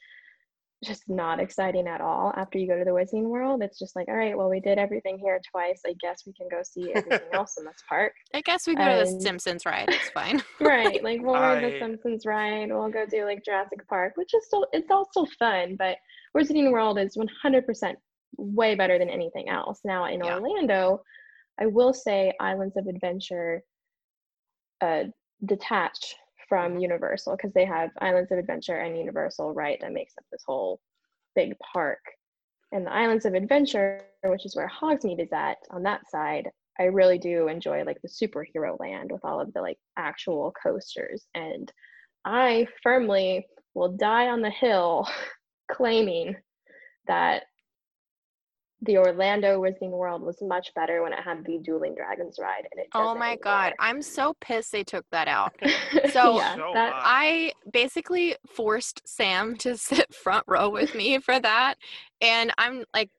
just 0.83 1.03
not 1.07 1.39
exciting 1.39 1.87
at 1.87 2.01
all 2.01 2.33
after 2.35 2.57
you 2.57 2.67
go 2.67 2.77
to 2.77 2.83
the 2.83 2.91
Wizarding 2.91 3.29
World. 3.29 3.63
It's 3.63 3.79
just 3.79 3.95
like, 3.95 4.07
all 4.07 4.15
right, 4.15 4.37
well, 4.37 4.49
we 4.49 4.59
did 4.59 4.77
everything 4.77 5.17
here 5.17 5.39
twice. 5.49 5.81
I 5.85 5.93
guess 6.01 6.23
we 6.25 6.33
can 6.33 6.47
go 6.49 6.61
see 6.63 6.91
everything 6.93 7.27
else 7.33 7.55
in 7.57 7.65
this 7.65 7.81
park. 7.87 8.13
I 8.33 8.41
guess 8.41 8.67
we 8.67 8.75
go 8.75 8.81
and, 8.81 9.07
to 9.07 9.15
the 9.15 9.21
Simpsons 9.21 9.65
ride. 9.65 9.89
It's 9.89 10.09
fine. 10.13 10.43
right. 10.59 11.03
Like 11.03 11.21
we'll 11.21 11.35
I... 11.35 11.55
ride 11.55 11.63
the 11.63 11.79
Simpsons 11.79 12.25
ride. 12.25 12.69
We'll 12.69 12.89
go 12.89 13.05
do 13.05 13.25
like 13.25 13.43
Jurassic 13.45 13.87
Park, 13.87 14.13
which 14.15 14.33
is 14.33 14.45
still 14.45 14.67
it's 14.73 14.91
all 14.91 15.07
still 15.09 15.27
fun, 15.39 15.75
but 15.77 15.97
Wizarding 16.37 16.71
World 16.71 16.99
is 16.99 17.17
100% 17.17 17.93
way 18.37 18.75
better 18.75 18.99
than 18.99 19.09
anything 19.09 19.49
else. 19.49 19.79
Now 19.85 20.05
in 20.05 20.23
yeah. 20.23 20.35
Orlando, 20.35 21.01
I 21.59 21.67
will 21.67 21.93
say 21.93 22.33
Islands 22.39 22.75
of 22.77 22.87
Adventure 22.87 23.61
uh, 24.81 25.03
detached 25.45 26.15
from 26.47 26.73
mm-hmm. 26.73 26.81
Universal 26.81 27.35
because 27.35 27.53
they 27.53 27.65
have 27.65 27.89
Islands 27.99 28.31
of 28.31 28.37
Adventure 28.37 28.77
and 28.77 28.97
Universal, 28.97 29.53
right? 29.53 29.79
That 29.81 29.93
makes 29.93 30.13
up 30.17 30.25
this 30.31 30.43
whole 30.45 30.79
big 31.35 31.53
park. 31.59 31.99
And 32.71 32.85
the 32.85 32.93
Islands 32.93 33.25
of 33.25 33.33
Adventure, 33.33 34.01
which 34.23 34.45
is 34.45 34.55
where 34.55 34.69
Hogsmeade 34.69 35.21
is 35.21 35.31
at, 35.31 35.57
on 35.71 35.83
that 35.83 36.09
side, 36.09 36.49
I 36.79 36.83
really 36.83 37.19
do 37.19 37.47
enjoy 37.47 37.83
like 37.83 38.01
the 38.01 38.09
superhero 38.09 38.79
land 38.79 39.11
with 39.11 39.23
all 39.23 39.39
of 39.39 39.53
the 39.53 39.61
like 39.61 39.77
actual 39.97 40.51
coasters. 40.61 41.25
And 41.35 41.71
I 42.25 42.67
firmly 42.81 43.45
will 43.75 43.95
die 43.95 44.27
on 44.27 44.41
the 44.41 44.49
hill 44.49 45.07
claiming 45.71 46.35
that 47.07 47.43
the 48.85 48.97
Orlando 48.97 49.61
Wizarding 49.61 49.91
World 49.91 50.21
was 50.21 50.41
much 50.41 50.73
better 50.75 51.01
when 51.03 51.13
it 51.13 51.19
had 51.19 51.45
the 51.45 51.57
Dueling 51.59 51.95
Dragons 51.95 52.37
ride. 52.39 52.67
And 52.71 52.81
it 52.81 52.87
oh 52.93 53.15
my 53.15 53.29
anymore. 53.29 53.43
god, 53.43 53.73
I'm 53.79 54.01
so 54.01 54.35
pissed 54.41 54.71
they 54.71 54.83
took 54.83 55.05
that 55.11 55.27
out. 55.27 55.53
So, 56.11 56.37
yeah, 56.37 56.55
that, 56.73 56.93
I 56.95 57.53
basically 57.71 58.35
forced 58.47 59.01
Sam 59.05 59.55
to 59.57 59.77
sit 59.77 60.13
front 60.13 60.43
row 60.47 60.69
with 60.69 60.93
me 60.93 61.17
for 61.19 61.39
that, 61.39 61.75
and 62.21 62.51
I'm 62.57 62.83
like, 62.93 63.09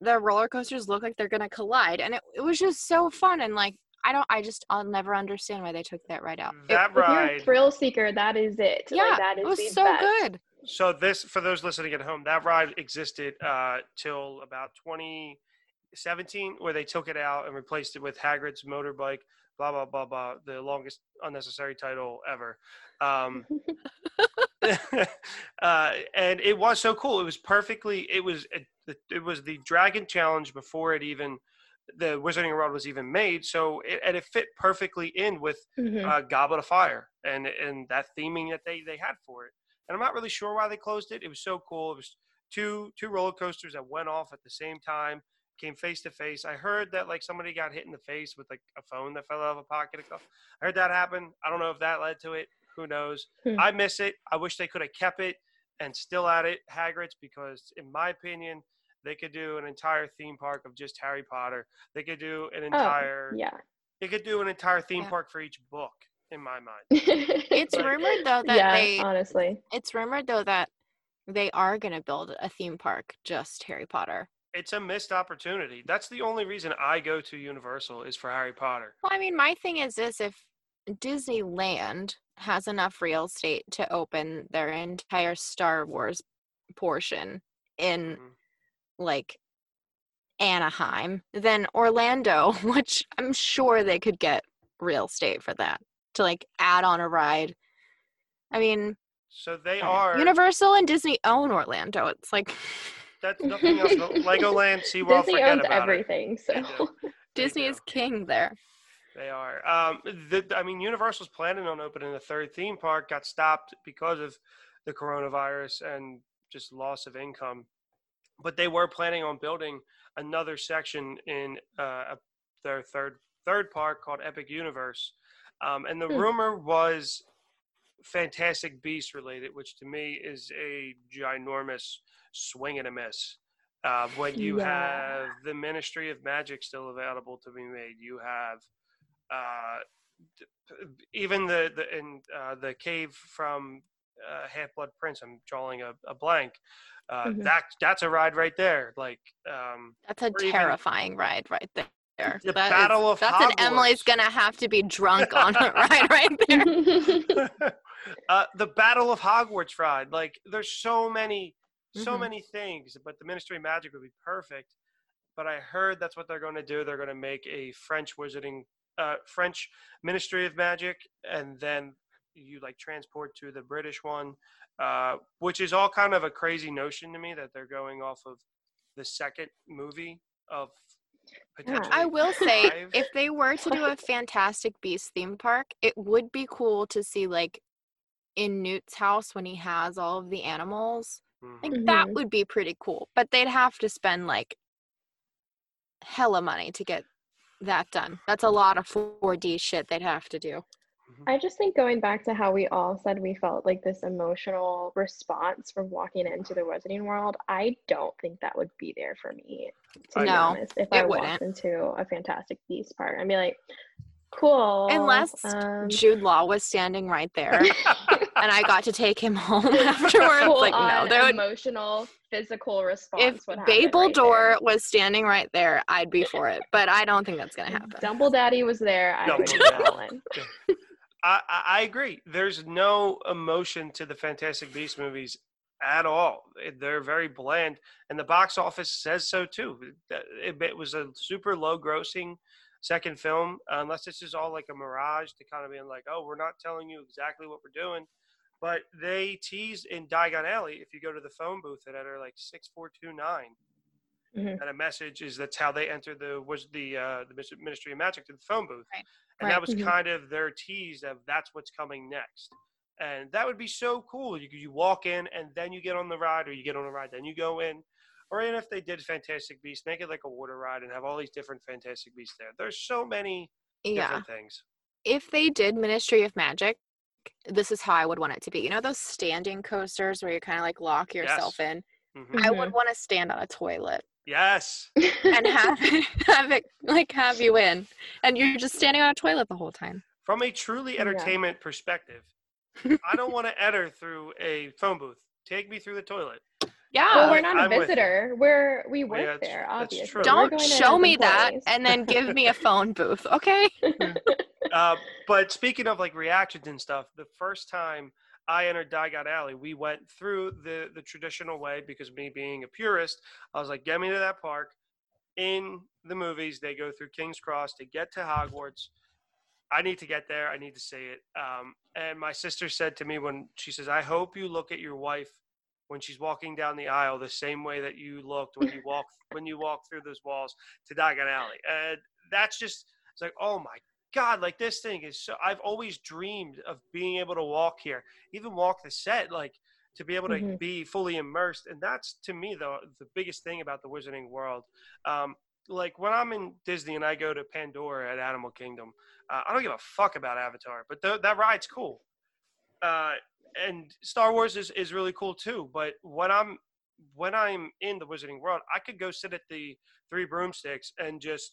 the 0.00 0.18
roller 0.18 0.48
coasters 0.48 0.88
look 0.88 1.02
like 1.02 1.16
they're 1.16 1.28
gonna 1.28 1.48
collide, 1.48 2.00
and 2.00 2.14
it, 2.14 2.22
it 2.34 2.40
was 2.40 2.58
just 2.58 2.88
so 2.88 3.10
fun 3.10 3.40
and 3.40 3.54
like. 3.54 3.74
I 4.02 4.12
don't. 4.12 4.24
I 4.30 4.40
just. 4.40 4.64
I'll 4.70 4.82
never 4.82 5.14
understand 5.14 5.62
why 5.62 5.72
they 5.72 5.82
took 5.82 6.00
that 6.08 6.22
right 6.22 6.40
out. 6.40 6.54
That 6.70 6.92
if, 6.92 6.96
ride. 6.96 7.10
If 7.10 7.30
you're 7.30 7.36
a 7.36 7.40
thrill 7.44 7.70
seeker, 7.70 8.10
that 8.10 8.34
is 8.34 8.58
it. 8.58 8.84
Yeah, 8.90 9.02
like, 9.02 9.18
that 9.18 9.36
is 9.36 9.42
it 9.42 9.46
was 9.46 9.72
so 9.74 9.84
best. 9.84 10.00
good. 10.00 10.40
So 10.64 10.92
this, 10.92 11.22
for 11.24 11.40
those 11.40 11.64
listening 11.64 11.92
at 11.94 12.02
home, 12.02 12.22
that 12.24 12.44
ride 12.44 12.74
existed 12.76 13.34
uh, 13.44 13.78
till 13.96 14.40
about 14.42 14.70
2017, 14.84 16.56
where 16.58 16.72
they 16.72 16.84
took 16.84 17.08
it 17.08 17.16
out 17.16 17.46
and 17.46 17.54
replaced 17.54 17.96
it 17.96 18.02
with 18.02 18.18
Hagrid's 18.18 18.62
motorbike. 18.62 19.20
Blah 19.58 19.72
blah 19.72 19.84
blah 19.84 20.06
blah. 20.06 20.34
The 20.46 20.60
longest 20.60 21.00
unnecessary 21.22 21.74
title 21.74 22.20
ever. 22.30 22.58
Um, 23.00 23.44
uh, 25.62 25.92
and 26.14 26.40
it 26.40 26.56
was 26.56 26.80
so 26.80 26.94
cool. 26.94 27.20
It 27.20 27.24
was 27.24 27.36
perfectly. 27.36 28.06
It 28.10 28.24
was. 28.24 28.46
It, 28.52 28.66
it 29.10 29.22
was 29.22 29.42
the 29.42 29.58
Dragon 29.64 30.06
Challenge 30.06 30.52
before 30.54 30.94
it 30.94 31.02
even 31.02 31.38
the 31.96 32.20
Wizarding 32.20 32.54
World 32.54 32.72
was 32.72 32.88
even 32.88 33.10
made. 33.10 33.44
So 33.44 33.82
it, 33.86 34.00
and 34.04 34.16
it 34.16 34.24
fit 34.24 34.46
perfectly 34.56 35.08
in 35.08 35.40
with 35.40 35.58
mm-hmm. 35.78 36.08
uh, 36.08 36.22
Goblet 36.22 36.60
of 36.60 36.66
Fire 36.66 37.08
and 37.24 37.46
and 37.46 37.88
that 37.88 38.06
theming 38.18 38.50
that 38.50 38.60
they 38.64 38.82
they 38.86 38.96
had 38.96 39.14
for 39.24 39.46
it 39.46 39.52
and 39.90 39.96
I'm 39.96 40.00
not 40.00 40.14
really 40.14 40.28
sure 40.28 40.54
why 40.54 40.68
they 40.68 40.76
closed 40.76 41.10
it. 41.10 41.24
It 41.24 41.28
was 41.28 41.42
so 41.42 41.60
cool. 41.68 41.90
It 41.90 41.96
was 41.96 42.16
two 42.52 42.92
two 42.96 43.08
roller 43.08 43.32
coasters 43.32 43.72
that 43.72 43.88
went 43.88 44.08
off 44.08 44.32
at 44.32 44.38
the 44.44 44.50
same 44.50 44.78
time, 44.78 45.20
came 45.60 45.74
face 45.74 46.00
to 46.02 46.12
face. 46.12 46.44
I 46.44 46.52
heard 46.52 46.92
that 46.92 47.08
like 47.08 47.24
somebody 47.24 47.52
got 47.52 47.72
hit 47.74 47.86
in 47.86 47.90
the 47.90 47.98
face 47.98 48.34
with 48.38 48.46
like 48.50 48.60
a 48.78 48.82
phone 48.82 49.14
that 49.14 49.26
fell 49.26 49.42
out 49.42 49.50
of 49.50 49.58
a 49.58 49.62
pocket. 49.64 50.04
I 50.12 50.16
heard 50.64 50.76
that 50.76 50.92
happen. 50.92 51.32
I 51.44 51.50
don't 51.50 51.58
know 51.58 51.72
if 51.72 51.80
that 51.80 52.00
led 52.00 52.20
to 52.20 52.34
it. 52.34 52.46
Who 52.76 52.86
knows? 52.86 53.26
Hmm. 53.42 53.58
I 53.58 53.72
miss 53.72 53.98
it. 53.98 54.14
I 54.30 54.36
wish 54.36 54.56
they 54.56 54.68
could 54.68 54.80
have 54.80 54.92
kept 54.96 55.18
it 55.18 55.34
and 55.80 55.96
still 55.96 56.28
at 56.28 56.44
it, 56.44 56.60
Hagrid's, 56.70 57.16
because 57.20 57.72
in 57.76 57.90
my 57.90 58.10
opinion, 58.10 58.62
they 59.04 59.16
could 59.16 59.32
do 59.32 59.58
an 59.58 59.66
entire 59.66 60.06
theme 60.18 60.36
park 60.36 60.62
of 60.66 60.76
just 60.76 60.98
Harry 61.02 61.24
Potter. 61.24 61.66
They 61.96 62.04
could 62.04 62.20
do 62.20 62.48
an 62.54 62.62
oh, 62.62 62.66
entire 62.66 63.30
oh, 63.34 63.36
yeah. 63.36 63.56
They 64.00 64.06
could 64.06 64.22
do 64.22 64.40
an 64.40 64.46
entire 64.46 64.82
theme 64.82 65.02
yeah. 65.02 65.10
park 65.10 65.32
for 65.32 65.40
each 65.40 65.58
book 65.68 65.90
in 66.32 66.40
my 66.40 66.58
mind. 66.60 66.84
it's 66.90 67.76
rumored 67.76 68.18
though 68.24 68.42
that 68.46 68.56
yeah, 68.56 68.74
they 68.74 68.98
honestly. 68.98 69.60
It's 69.72 69.94
rumored 69.94 70.26
though 70.26 70.44
that 70.44 70.68
they 71.26 71.50
are 71.52 71.78
going 71.78 71.94
to 71.94 72.02
build 72.02 72.34
a 72.40 72.48
theme 72.48 72.78
park 72.78 73.14
just 73.24 73.64
Harry 73.64 73.86
Potter. 73.86 74.28
It's 74.52 74.72
a 74.72 74.80
missed 74.80 75.12
opportunity. 75.12 75.84
That's 75.86 76.08
the 76.08 76.22
only 76.22 76.44
reason 76.44 76.72
I 76.80 76.98
go 76.98 77.20
to 77.20 77.36
Universal 77.36 78.02
is 78.02 78.16
for 78.16 78.30
Harry 78.30 78.52
Potter. 78.52 78.94
Well, 79.02 79.12
I 79.12 79.18
mean, 79.18 79.36
my 79.36 79.54
thing 79.62 79.76
is 79.76 79.94
this 79.94 80.20
if 80.20 80.34
Disneyland 80.88 82.16
has 82.36 82.66
enough 82.66 83.00
real 83.00 83.26
estate 83.26 83.64
to 83.72 83.92
open 83.92 84.46
their 84.50 84.68
entire 84.68 85.36
Star 85.36 85.86
Wars 85.86 86.20
portion 86.74 87.42
in 87.78 88.00
mm-hmm. 88.00 88.24
like 88.98 89.38
Anaheim, 90.40 91.22
then 91.32 91.66
Orlando, 91.74 92.52
which 92.64 93.04
I'm 93.18 93.32
sure 93.32 93.84
they 93.84 94.00
could 94.00 94.18
get 94.18 94.42
real 94.80 95.06
estate 95.06 95.42
for 95.42 95.54
that 95.54 95.80
to 96.14 96.22
like 96.22 96.46
add 96.58 96.84
on 96.84 97.00
a 97.00 97.08
ride. 97.08 97.54
I 98.52 98.58
mean, 98.58 98.96
so 99.28 99.56
they 99.56 99.80
are 99.80 100.18
Universal 100.18 100.74
and 100.74 100.86
Disney 100.86 101.18
own 101.24 101.50
Orlando. 101.50 102.06
It's 102.06 102.32
like 102.32 102.52
that's 103.22 103.42
nothing 103.42 103.78
else. 103.78 103.92
Legoland, 103.92 104.82
SeaWorld, 104.82 105.26
Disney 105.26 105.42
owns 105.42 105.62
everything. 105.70 106.38
It. 106.48 106.66
So 106.78 106.90
Disney 107.34 107.66
is 107.66 107.80
king 107.86 108.26
there. 108.26 108.54
They 109.16 109.28
are. 109.28 109.66
Um, 109.66 110.00
the, 110.04 110.44
I 110.56 110.62
mean, 110.62 110.80
Universal's 110.80 111.28
planning 111.28 111.66
on 111.66 111.80
opening 111.80 112.14
a 112.14 112.20
third 112.20 112.54
theme 112.54 112.76
park. 112.76 113.10
Got 113.10 113.26
stopped 113.26 113.74
because 113.84 114.20
of 114.20 114.36
the 114.86 114.92
coronavirus 114.92 115.82
and 115.94 116.20
just 116.52 116.72
loss 116.72 117.06
of 117.06 117.16
income. 117.16 117.66
But 118.42 118.56
they 118.56 118.68
were 118.68 118.88
planning 118.88 119.22
on 119.22 119.38
building 119.40 119.80
another 120.16 120.56
section 120.56 121.18
in 121.26 121.58
uh, 121.78 122.14
their 122.64 122.82
third 122.82 123.16
third 123.46 123.70
park 123.70 124.02
called 124.02 124.20
Epic 124.24 124.48
Universe, 124.48 125.12
um, 125.62 125.86
and 125.86 126.00
the 126.00 126.06
hmm. 126.06 126.16
rumor 126.16 126.56
was 126.56 127.22
Fantastic 128.04 128.82
Beast 128.82 129.14
related, 129.14 129.50
which 129.54 129.76
to 129.76 129.84
me 129.84 130.12
is 130.12 130.50
a 130.58 130.94
ginormous 131.14 131.96
swing 132.32 132.78
and 132.78 132.88
a 132.88 132.90
miss. 132.90 133.36
Uh, 133.84 134.08
when 134.16 134.38
you 134.38 134.58
yeah. 134.58 134.64
have 134.64 135.28
the 135.44 135.54
Ministry 135.54 136.10
of 136.10 136.22
Magic 136.22 136.62
still 136.62 136.90
available 136.90 137.40
to 137.44 137.50
be 137.50 137.62
made, 137.62 137.94
you 137.98 138.18
have 138.18 138.58
uh, 139.32 139.78
even 141.14 141.46
the 141.46 141.70
the 141.74 141.98
in 141.98 142.20
uh, 142.36 142.54
the 142.56 142.74
cave 142.74 143.14
from 143.14 143.82
uh, 144.30 144.46
Half 144.48 144.74
Blood 144.74 144.90
Prince. 144.98 145.20
I'm 145.22 145.40
drawing 145.46 145.80
a, 145.82 145.92
a 146.06 146.14
blank. 146.14 146.52
Uh, 147.08 147.26
mm-hmm. 147.26 147.42
That 147.42 147.64
that's 147.80 148.02
a 148.02 148.10
ride 148.10 148.36
right 148.36 148.56
there. 148.56 148.92
Like 148.98 149.20
um, 149.48 149.94
that's 150.06 150.22
a 150.22 150.30
terrifying 150.30 151.12
even, 151.12 151.18
ride 151.18 151.46
right 151.50 151.70
there 151.74 151.86
there. 152.20 152.40
The 152.44 152.52
that 152.52 152.70
Battle 152.70 153.08
is, 153.08 153.12
of 153.12 153.20
that's 153.20 153.36
Hogwarts. 153.36 153.50
an 153.50 153.54
Emily's 153.58 154.02
gonna 154.02 154.22
have 154.22 154.56
to 154.58 154.68
be 154.68 154.82
drunk 154.82 155.34
on 155.34 155.56
a 155.56 155.72
ride 155.74 156.10
right 156.10 156.40
there. 156.48 157.50
uh, 158.28 158.44
the 158.56 158.66
Battle 158.68 159.12
of 159.12 159.20
Hogwarts 159.20 159.78
ride. 159.78 160.12
Like 160.12 160.40
there's 160.50 160.72
so 160.72 161.10
many, 161.10 161.54
so 161.94 162.12
mm-hmm. 162.12 162.20
many 162.20 162.44
things, 162.52 162.96
but 163.04 163.18
the 163.18 163.24
Ministry 163.24 163.56
of 163.56 163.62
Magic 163.62 163.92
would 163.92 164.02
be 164.02 164.12
perfect. 164.24 164.74
But 165.36 165.46
I 165.46 165.56
heard 165.56 165.98
that's 166.00 166.16
what 166.16 166.28
they're 166.28 166.40
going 166.40 166.56
to 166.56 166.62
do. 166.62 166.84
They're 166.84 166.96
going 166.96 167.08
to 167.08 167.14
make 167.14 167.46
a 167.46 167.72
French 167.72 168.16
wizarding, 168.18 168.62
uh, 168.98 169.14
French 169.26 169.70
Ministry 170.02 170.44
of 170.44 170.56
Magic, 170.56 170.96
and 171.24 171.58
then 171.60 171.94
you 172.34 172.60
like 172.62 172.78
transport 172.78 173.34
to 173.36 173.50
the 173.50 173.62
British 173.62 174.02
one, 174.02 174.34
uh, 174.82 175.16
which 175.38 175.60
is 175.60 175.72
all 175.72 175.88
kind 175.88 176.14
of 176.14 176.24
a 176.24 176.30
crazy 176.30 176.70
notion 176.70 177.12
to 177.12 177.18
me 177.18 177.34
that 177.34 177.50
they're 177.54 177.66
going 177.66 178.02
off 178.02 178.20
of 178.26 178.38
the 178.96 179.04
second 179.04 179.48
movie 179.68 180.20
of 180.50 180.68
I 181.92 182.06
will 182.06 182.32
say, 182.32 182.70
if 182.92 183.10
they 183.12 183.30
were 183.30 183.56
to 183.56 183.70
do 183.70 183.84
a 183.84 183.96
Fantastic 183.96 184.80
Beast 184.80 185.12
theme 185.14 185.36
park, 185.36 185.68
it 185.82 185.94
would 185.96 186.32
be 186.32 186.46
cool 186.50 186.86
to 186.88 187.02
see 187.02 187.26
like 187.26 187.60
in 188.36 188.62
Newt's 188.62 188.94
house 188.96 189.34
when 189.34 189.44
he 189.46 189.56
has 189.56 189.98
all 189.98 190.18
of 190.18 190.30
the 190.30 190.42
animals 190.44 191.22
Mhm. 191.42 191.62
Like 191.62 191.84
that 191.86 192.06
Mhm. 192.08 192.14
would 192.14 192.30
be 192.30 192.44
pretty 192.44 192.76
cool. 192.80 193.08
But 193.14 193.30
they'd 193.30 193.48
have 193.48 193.78
to 193.78 193.88
spend 193.88 194.26
like 194.26 194.56
hella 196.04 196.42
money 196.42 196.72
to 196.72 196.84
get 196.84 197.04
that 197.60 197.90
done. 197.90 198.20
That's 198.26 198.44
a 198.44 198.50
lot 198.50 198.78
of 198.78 198.86
4D 198.86 199.58
shit 199.58 199.88
they'd 199.88 200.02
have 200.02 200.28
to 200.30 200.38
do. 200.38 200.64
I 201.26 201.38
just 201.38 201.58
think 201.58 201.76
going 201.76 202.00
back 202.00 202.24
to 202.24 202.34
how 202.34 202.50
we 202.52 202.66
all 202.68 202.98
said 203.02 203.20
we 203.20 203.34
felt 203.34 203.64
like 203.66 203.82
this 203.82 204.02
emotional 204.02 204.92
response 204.94 205.70
from 205.70 205.90
walking 205.90 206.26
into 206.26 206.54
the 206.54 206.62
Wizarding 206.62 207.02
World, 207.04 207.36
I 207.48 207.76
don't 207.86 208.14
think 208.20 208.40
that 208.40 208.56
would 208.56 208.70
be 208.78 208.94
there 208.96 209.16
for 209.20 209.32
me, 209.32 209.70
to 210.12 210.20
be 210.20 210.24
No, 210.26 210.32
honest. 210.34 210.72
If 210.76 210.88
I 210.92 211.00
it 211.00 211.08
walked 211.08 211.20
wouldn't. 211.22 211.42
into 211.42 211.78
a 211.98 212.04
Fantastic 212.04 212.58
Beast 212.68 212.96
park, 212.96 213.16
I'd 213.20 213.28
be 213.28 213.36
like, 213.36 213.56
cool. 214.32 214.88
Unless 214.90 215.44
um, 215.44 215.88
Jude 215.88 216.22
Law 216.22 216.44
was 216.46 216.62
standing 216.64 217.08
right 217.08 217.30
there 217.34 217.60
and 217.60 217.70
I 218.36 218.62
got 218.62 218.84
to 218.84 218.92
take 218.92 219.18
him 219.18 219.34
home 219.34 219.66
afterwards. 219.66 220.44
full 220.44 220.60
like 220.60 220.72
no, 220.72 220.78
on 220.78 221.08
there 221.08 221.22
would 221.24 221.34
emotional, 221.34 222.06
physical 222.30 222.84
response. 222.84 223.22
if 223.40 223.46
would 223.48 223.58
happen 223.58 223.74
Babel 223.82 224.00
right 224.02 224.14
Door 224.14 224.36
there. 224.36 224.58
was 224.74 224.84
standing 224.84 225.24
right 225.24 225.50
there, 225.52 225.82
I'd 225.88 226.10
be 226.10 226.24
for 226.24 226.48
it. 226.48 226.62
But 226.72 226.88
I 226.88 227.04
don't 227.04 227.24
think 227.24 227.38
that's 227.38 227.56
gonna 227.56 227.70
happen. 227.72 227.92
Dumble 228.00 228.30
Daddy 228.30 228.62
was 228.62 228.78
there, 228.78 229.16
I 229.16 229.36
would 229.36 229.46
be 229.46 229.52
Dumbledore. 229.58 229.90
all 229.90 229.98
in. 229.98 230.22
I, 231.22 231.40
I 231.66 231.82
agree. 231.82 232.20
There's 232.26 232.64
no 232.66 233.18
emotion 233.30 233.90
to 233.92 234.06
the 234.06 234.14
Fantastic 234.14 234.72
Beast 234.72 234.98
movies 234.98 235.36
at 235.82 236.06
all. 236.06 236.44
They're 236.78 237.00
very 237.00 237.28
bland, 237.28 237.78
and 238.08 238.18
the 238.18 238.24
box 238.24 238.58
office 238.58 238.90
says 238.90 239.28
so 239.28 239.46
too. 239.46 239.78
It, 240.10 240.56
it 240.60 240.76
was 240.76 240.94
a 240.94 241.08
super 241.14 241.56
low 241.56 241.78
grossing 241.78 242.36
second 242.80 243.18
film, 243.18 243.58
unless 243.68 244.04
this 244.04 244.22
is 244.22 244.34
all 244.34 244.52
like 244.52 244.66
a 244.70 244.74
mirage 244.74 245.32
to 245.32 245.44
kind 245.44 245.64
of 245.64 245.70
being 245.70 245.88
like, 245.88 246.04
oh, 246.10 246.24
we're 246.24 246.36
not 246.36 246.58
telling 246.58 246.88
you 246.88 247.02
exactly 247.02 247.46
what 247.46 247.60
we're 247.62 247.82
doing. 247.82 248.06
But 248.60 248.80
they 249.00 249.38
teased 249.42 249.86
in 249.86 250.06
Diagon 250.06 250.50
Alley, 250.50 250.74
if 250.74 250.92
you 250.92 251.00
go 251.00 251.12
to 251.12 251.20
the 251.20 251.30
phone 251.30 251.60
booth 251.62 251.80
at 251.88 251.94
enter 251.94 252.18
like 252.18 252.34
6429, 252.36 253.44
Mhm. 254.36 254.60
and 254.60 254.70
a 254.70 254.74
message 254.74 255.22
is 255.22 255.36
that's 255.36 255.56
how 255.56 255.72
they 255.72 255.88
enter 255.90 256.14
the 256.14 256.40
was 256.42 256.68
the 256.70 256.96
uh, 256.96 257.24
the 257.24 257.34
Ministry 257.58 257.92
of 257.92 257.98
Magic 257.98 258.26
to 258.26 258.32
the 258.34 258.38
phone 258.46 258.66
booth, 258.68 258.86
Right. 258.94 259.06
and 259.40 259.48
Right. 259.48 259.50
that 259.50 259.60
was 259.60 259.74
Mhm. 259.74 259.76
kind 259.76 260.08
of 260.08 260.30
their 260.30 260.50
tease 260.50 261.02
of 261.02 261.18
that's 261.26 261.50
what's 261.54 261.70
coming 261.70 262.08
next, 262.10 262.50
and 263.00 263.32
that 263.32 263.46
would 263.46 263.58
be 263.58 263.66
so 263.68 264.02
cool. 264.02 264.40
You 264.40 264.48
you 264.52 264.72
walk 264.72 265.06
in 265.06 265.26
and 265.28 265.54
then 265.54 265.72
you 265.72 265.80
get 265.82 265.96
on 265.96 266.08
the 266.08 266.18
ride, 266.18 266.48
or 266.48 266.52
you 266.52 266.64
get 266.64 266.76
on 266.76 266.84
the 266.84 266.90
ride 266.92 267.10
then 267.12 267.24
you 267.24 267.34
go 267.34 267.60
in, 267.60 267.84
or 268.30 268.42
even 268.42 268.54
if 268.56 268.68
they 268.70 268.80
did 268.80 269.02
Fantastic 269.04 269.62
Beasts, 269.62 269.86
make 269.86 270.00
it 270.02 270.08
like 270.10 270.24
a 270.24 270.30
water 270.30 270.58
ride 270.58 270.82
and 270.82 270.92
have 270.92 271.04
all 271.04 271.16
these 271.18 271.30
different 271.30 271.62
Fantastic 271.64 272.14
Beasts 272.16 272.36
there. 272.38 272.52
There's 272.58 272.78
so 272.80 273.04
many 273.06 273.50
Yeah. 273.84 273.94
different 273.94 274.26
things. 274.26 274.62
If 275.04 275.30
they 275.30 275.50
did 275.50 275.76
Ministry 275.76 276.22
of 276.24 276.36
Magic, 276.36 276.78
this 277.46 277.72
is 277.72 277.82
how 277.82 277.94
I 277.94 278.06
would 278.06 278.18
want 278.20 278.34
it 278.34 278.42
to 278.44 278.50
be. 278.52 278.60
You 278.60 278.70
know 278.70 278.80
those 278.82 278.98
standing 278.98 279.62
coasters 279.62 280.22
where 280.22 280.32
you 280.32 280.40
kind 280.40 280.58
of 280.58 280.62
like 280.64 280.80
lock 280.80 281.14
yourself 281.14 281.60
in? 281.60 281.82
Mhm. 282.14 282.44
I 282.44 282.50
would 282.52 282.72
want 282.72 282.88
to 282.90 282.96
stand 282.96 283.32
on 283.32 283.40
a 283.40 283.46
toilet 283.48 284.04
Yes, 284.26 284.90
and 284.96 285.46
have 285.46 285.78
it, 285.80 286.04
have 286.26 286.52
it 286.52 286.64
like 286.82 287.10
have 287.12 287.40
you 287.40 287.56
in, 287.56 287.86
and 288.22 288.36
you're 288.38 288.56
just 288.58 288.74
standing 288.76 289.02
on 289.02 289.10
a 289.10 289.14
toilet 289.14 289.48
the 289.48 289.56
whole 289.56 289.72
time. 289.72 290.02
from 290.24 290.42
a 290.42 290.50
truly 290.50 290.94
Yeah. 290.94 291.00
entertainment 291.00 291.60
perspective, 291.60 292.22
I 292.84 293.16
don't 293.16 293.32
want 293.32 293.46
to 293.46 293.62
enter 293.62 293.88
through 293.90 294.32
a 294.40 294.70
phone 294.78 294.98
booth. 294.98 295.18
Take 295.46 295.68
me 295.68 295.78
through 295.78 295.96
the 295.96 296.02
toilet. 296.02 296.40
Yeah. 296.92 297.14
well, 297.16 297.30
we're 297.30 297.36
I'm 297.38 297.42
not 297.56 297.66
a 297.72 297.78
visitor. 297.80 298.34
We're 298.36 298.84
we 298.88 299.04
Well, 299.04 299.20
work 299.20 299.40
yeah, 299.42 299.48
there, 299.48 299.66
that's 299.68 299.94
obviously. 299.94 300.08
true. 300.08 300.22
Don't 300.24 300.60
show 300.60 300.96
as 300.96 301.00
me 301.00 301.16
that 301.16 301.52
and 301.66 301.84
then 301.84 302.04
give 302.04 302.34
me 302.34 302.48
a 302.48 302.54
phone 302.54 302.92
booth, 303.00 303.26
okay? 303.26 303.68
Uh, 304.72 304.96
but 305.26 305.50
speaking 305.50 305.86
of 305.86 305.98
like 305.98 306.14
reactions 306.14 306.66
and 306.66 306.80
stuff, 306.80 307.06
the 307.16 307.24
first 307.38 307.68
time 307.68 308.12
I 308.50 308.66
entered 308.66 308.90
Diagon 308.90 309.26
Alley, 309.26 309.54
we 309.54 309.74
went 309.74 310.10
through 310.10 310.54
the 310.64 310.88
the 310.92 311.02
traditional 311.02 311.60
way 311.60 311.82
because 311.86 312.10
me 312.10 312.32
being 312.34 312.64
a 312.64 312.68
purist, 312.68 313.20
I 313.54 313.60
was 313.60 313.68
like, 313.68 313.84
get 313.84 314.00
me 314.00 314.08
to 314.08 314.18
that 314.18 314.42
park. 314.42 314.72
In 315.36 315.78
the 316.04 316.16
movies, 316.16 316.58
they 316.58 316.74
go 316.74 316.90
through 316.90 317.10
King's 317.16 317.38
Cross 317.38 317.74
to 317.74 317.86
get 317.86 318.12
to 318.14 318.20
Hogwarts. 318.20 318.88
I 319.70 319.82
need 319.82 319.98
to 319.98 320.06
get 320.06 320.24
there. 320.28 320.48
I 320.48 320.58
need 320.58 320.74
to 320.74 320.80
see 320.80 320.96
it. 320.96 321.20
Um, 321.38 321.74
and 321.94 322.18
my 322.18 322.32
sister 322.32 322.68
said 322.68 322.96
to 322.96 323.04
me 323.04 323.20
when 323.20 323.48
she 323.54 323.70
says, 323.70 323.88
"I 323.88 324.02
hope 324.02 324.36
you 324.36 324.48
look 324.48 324.72
at 324.72 324.80
your 324.80 324.96
wife 324.96 325.30
when 325.86 326.00
she's 326.00 326.18
walking 326.18 326.56
down 326.56 326.76
the 326.76 326.88
aisle 326.88 327.20
the 327.20 327.28
same 327.28 327.62
way 327.62 327.80
that 327.80 327.96
you 327.98 328.20
looked 328.20 328.56
when 328.56 328.70
you 328.72 328.82
walk 328.84 329.06
when 329.30 329.46
you 329.46 329.60
walk 329.60 329.82
through 329.88 330.02
those 330.04 330.20
walls 330.24 330.56
to 330.88 330.94
Diagon 330.96 331.28
Alley." 331.28 331.60
And 331.70 331.98
that's 332.32 332.58
just 332.58 332.86
it's 333.12 333.22
like, 333.22 333.34
oh 333.40 333.60
my 333.60 333.76
God, 334.12 334.40
like 334.40 334.58
this 334.58 334.80
thing 334.80 335.02
is 335.02 335.20
so. 335.20 335.34
I've 335.44 335.60
always 335.60 335.98
dreamed 335.98 336.58
of 336.66 336.80
being 336.92 337.18
able 337.18 337.34
to 337.34 337.44
walk 337.44 337.78
here, 337.82 338.04
even 338.32 338.54
walk 338.54 338.82
the 338.82 338.90
set, 338.90 339.30
like 339.30 339.54
to 339.96 340.04
be 340.04 340.16
able 340.16 340.28
to 340.28 340.40
Mhm. 340.40 340.58
be 340.58 340.84
fully 340.84 341.16
immersed. 341.16 341.66
And 341.66 341.80
that's 341.80 342.14
to 342.24 342.34
me 342.34 342.54
the 342.54 342.78
the 342.98 343.06
biggest 343.14 343.44
thing 343.44 343.60
about 343.60 343.82
the 343.82 343.88
Wizarding 343.88 344.28
World. 344.28 344.64
Um, 345.04 345.36
like 345.68 345.98
when 345.98 346.12
I'm 346.12 346.32
in 346.32 346.54
Disney 346.64 346.96
and 346.96 347.04
I 347.04 347.14
go 347.14 347.32
to 347.32 347.44
Pandora 347.44 348.12
at 348.12 348.18
Animal 348.18 348.50
Kingdom, 348.50 348.92
uh, 349.28 349.42
I 349.46 349.52
don't 349.52 349.62
give 349.62 349.72
a 349.72 349.78
fuck 349.78 350.16
about 350.16 350.38
Avatar, 350.38 350.84
but 350.88 351.00
th- 351.02 351.22
that 351.22 351.36
ride's 351.36 351.66
cool. 351.66 352.02
Uh, 352.82 353.14
and 353.56 353.94
Star 354.02 354.32
Wars 354.32 354.56
is, 354.56 354.70
is 354.72 354.92
really 354.92 355.12
cool 355.12 355.34
too. 355.34 355.70
But 355.72 355.94
when 356.02 356.30
I'm 356.30 356.58
when 357.14 357.34
I'm 357.34 357.70
in 357.80 357.98
the 357.98 358.06
Wizarding 358.06 358.40
World, 358.40 358.62
I 358.74 358.78
could 358.78 358.98
go 358.98 359.10
sit 359.10 359.32
at 359.34 359.42
the 359.48 359.78
Three 360.10 360.24
Broomsticks 360.24 360.92
and 360.98 361.20
just 361.20 361.52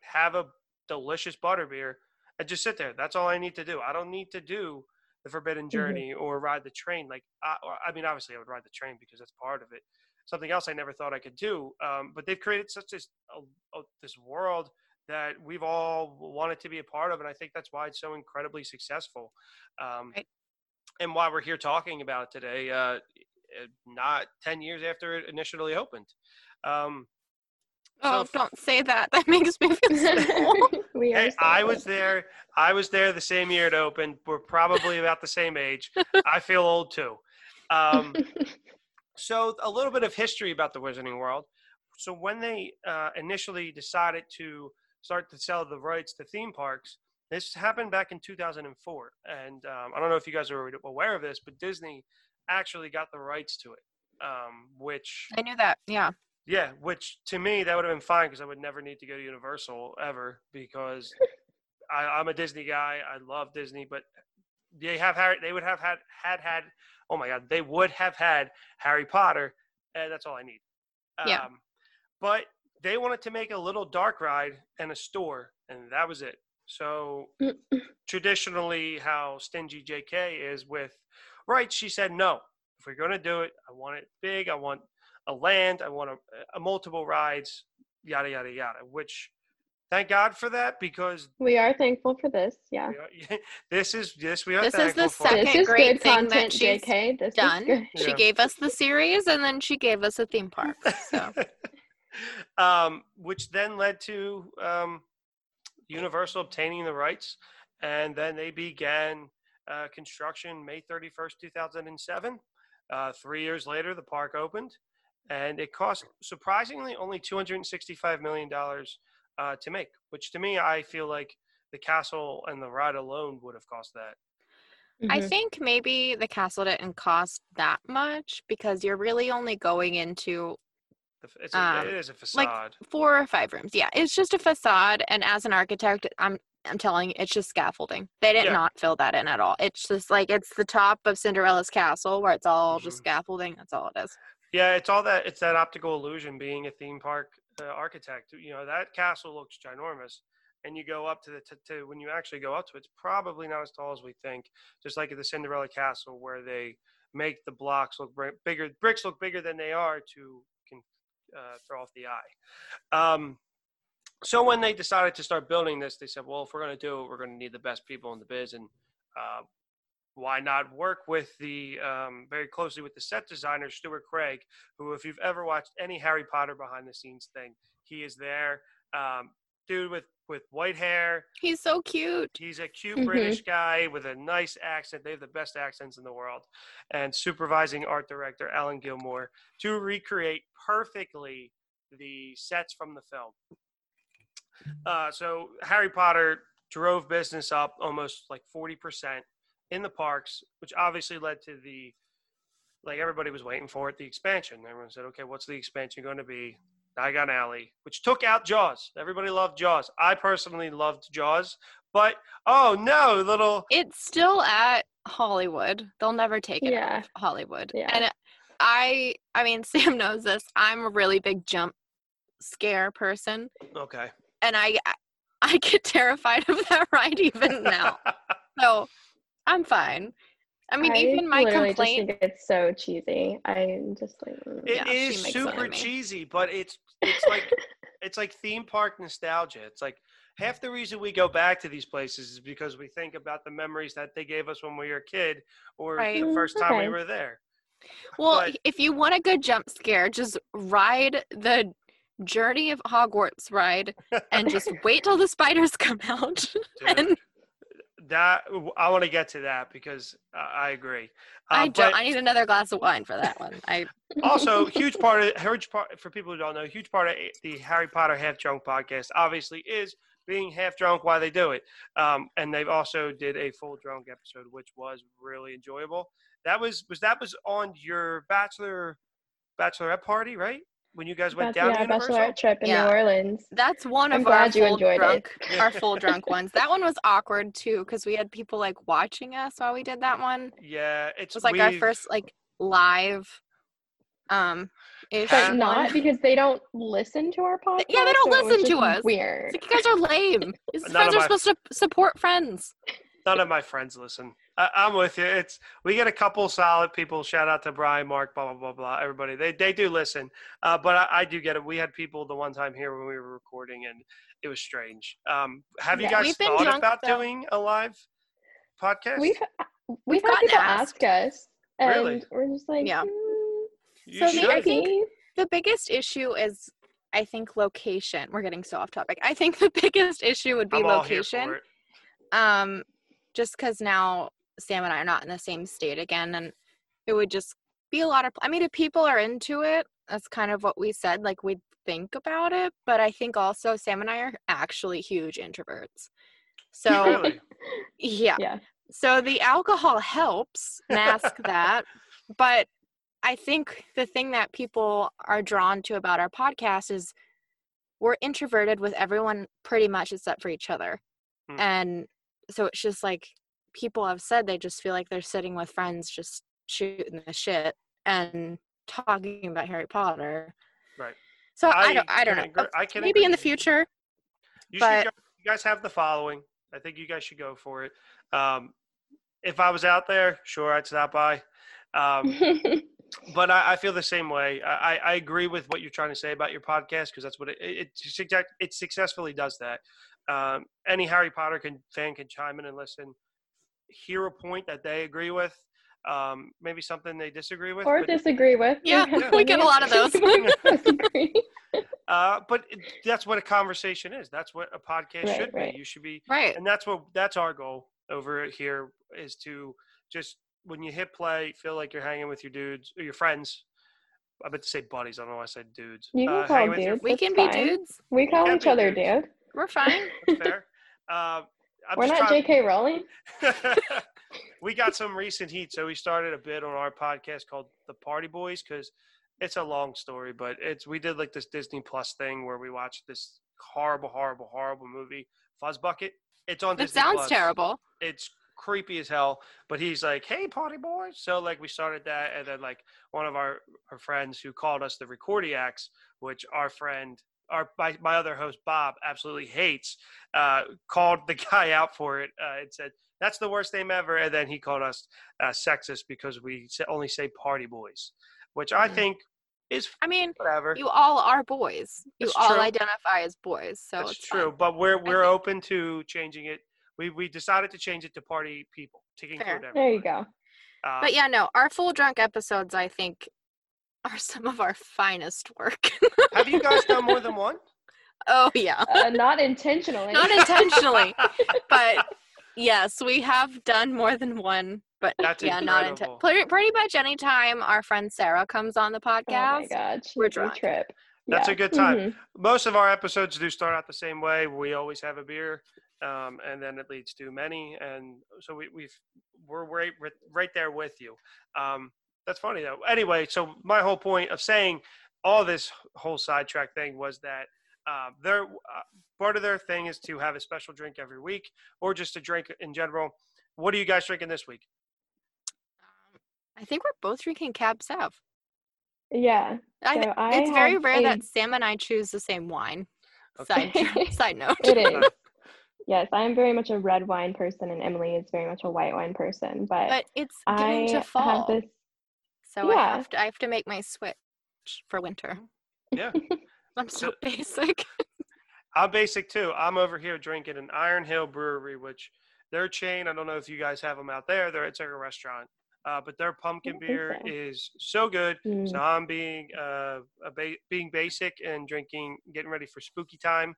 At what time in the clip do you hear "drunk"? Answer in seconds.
268.38-268.64, 270.76-271.04, 273.82-274.08, 284.98-285.30, 285.96-286.28, 316.62-316.78, 471.92-472.18, 490.28-490.54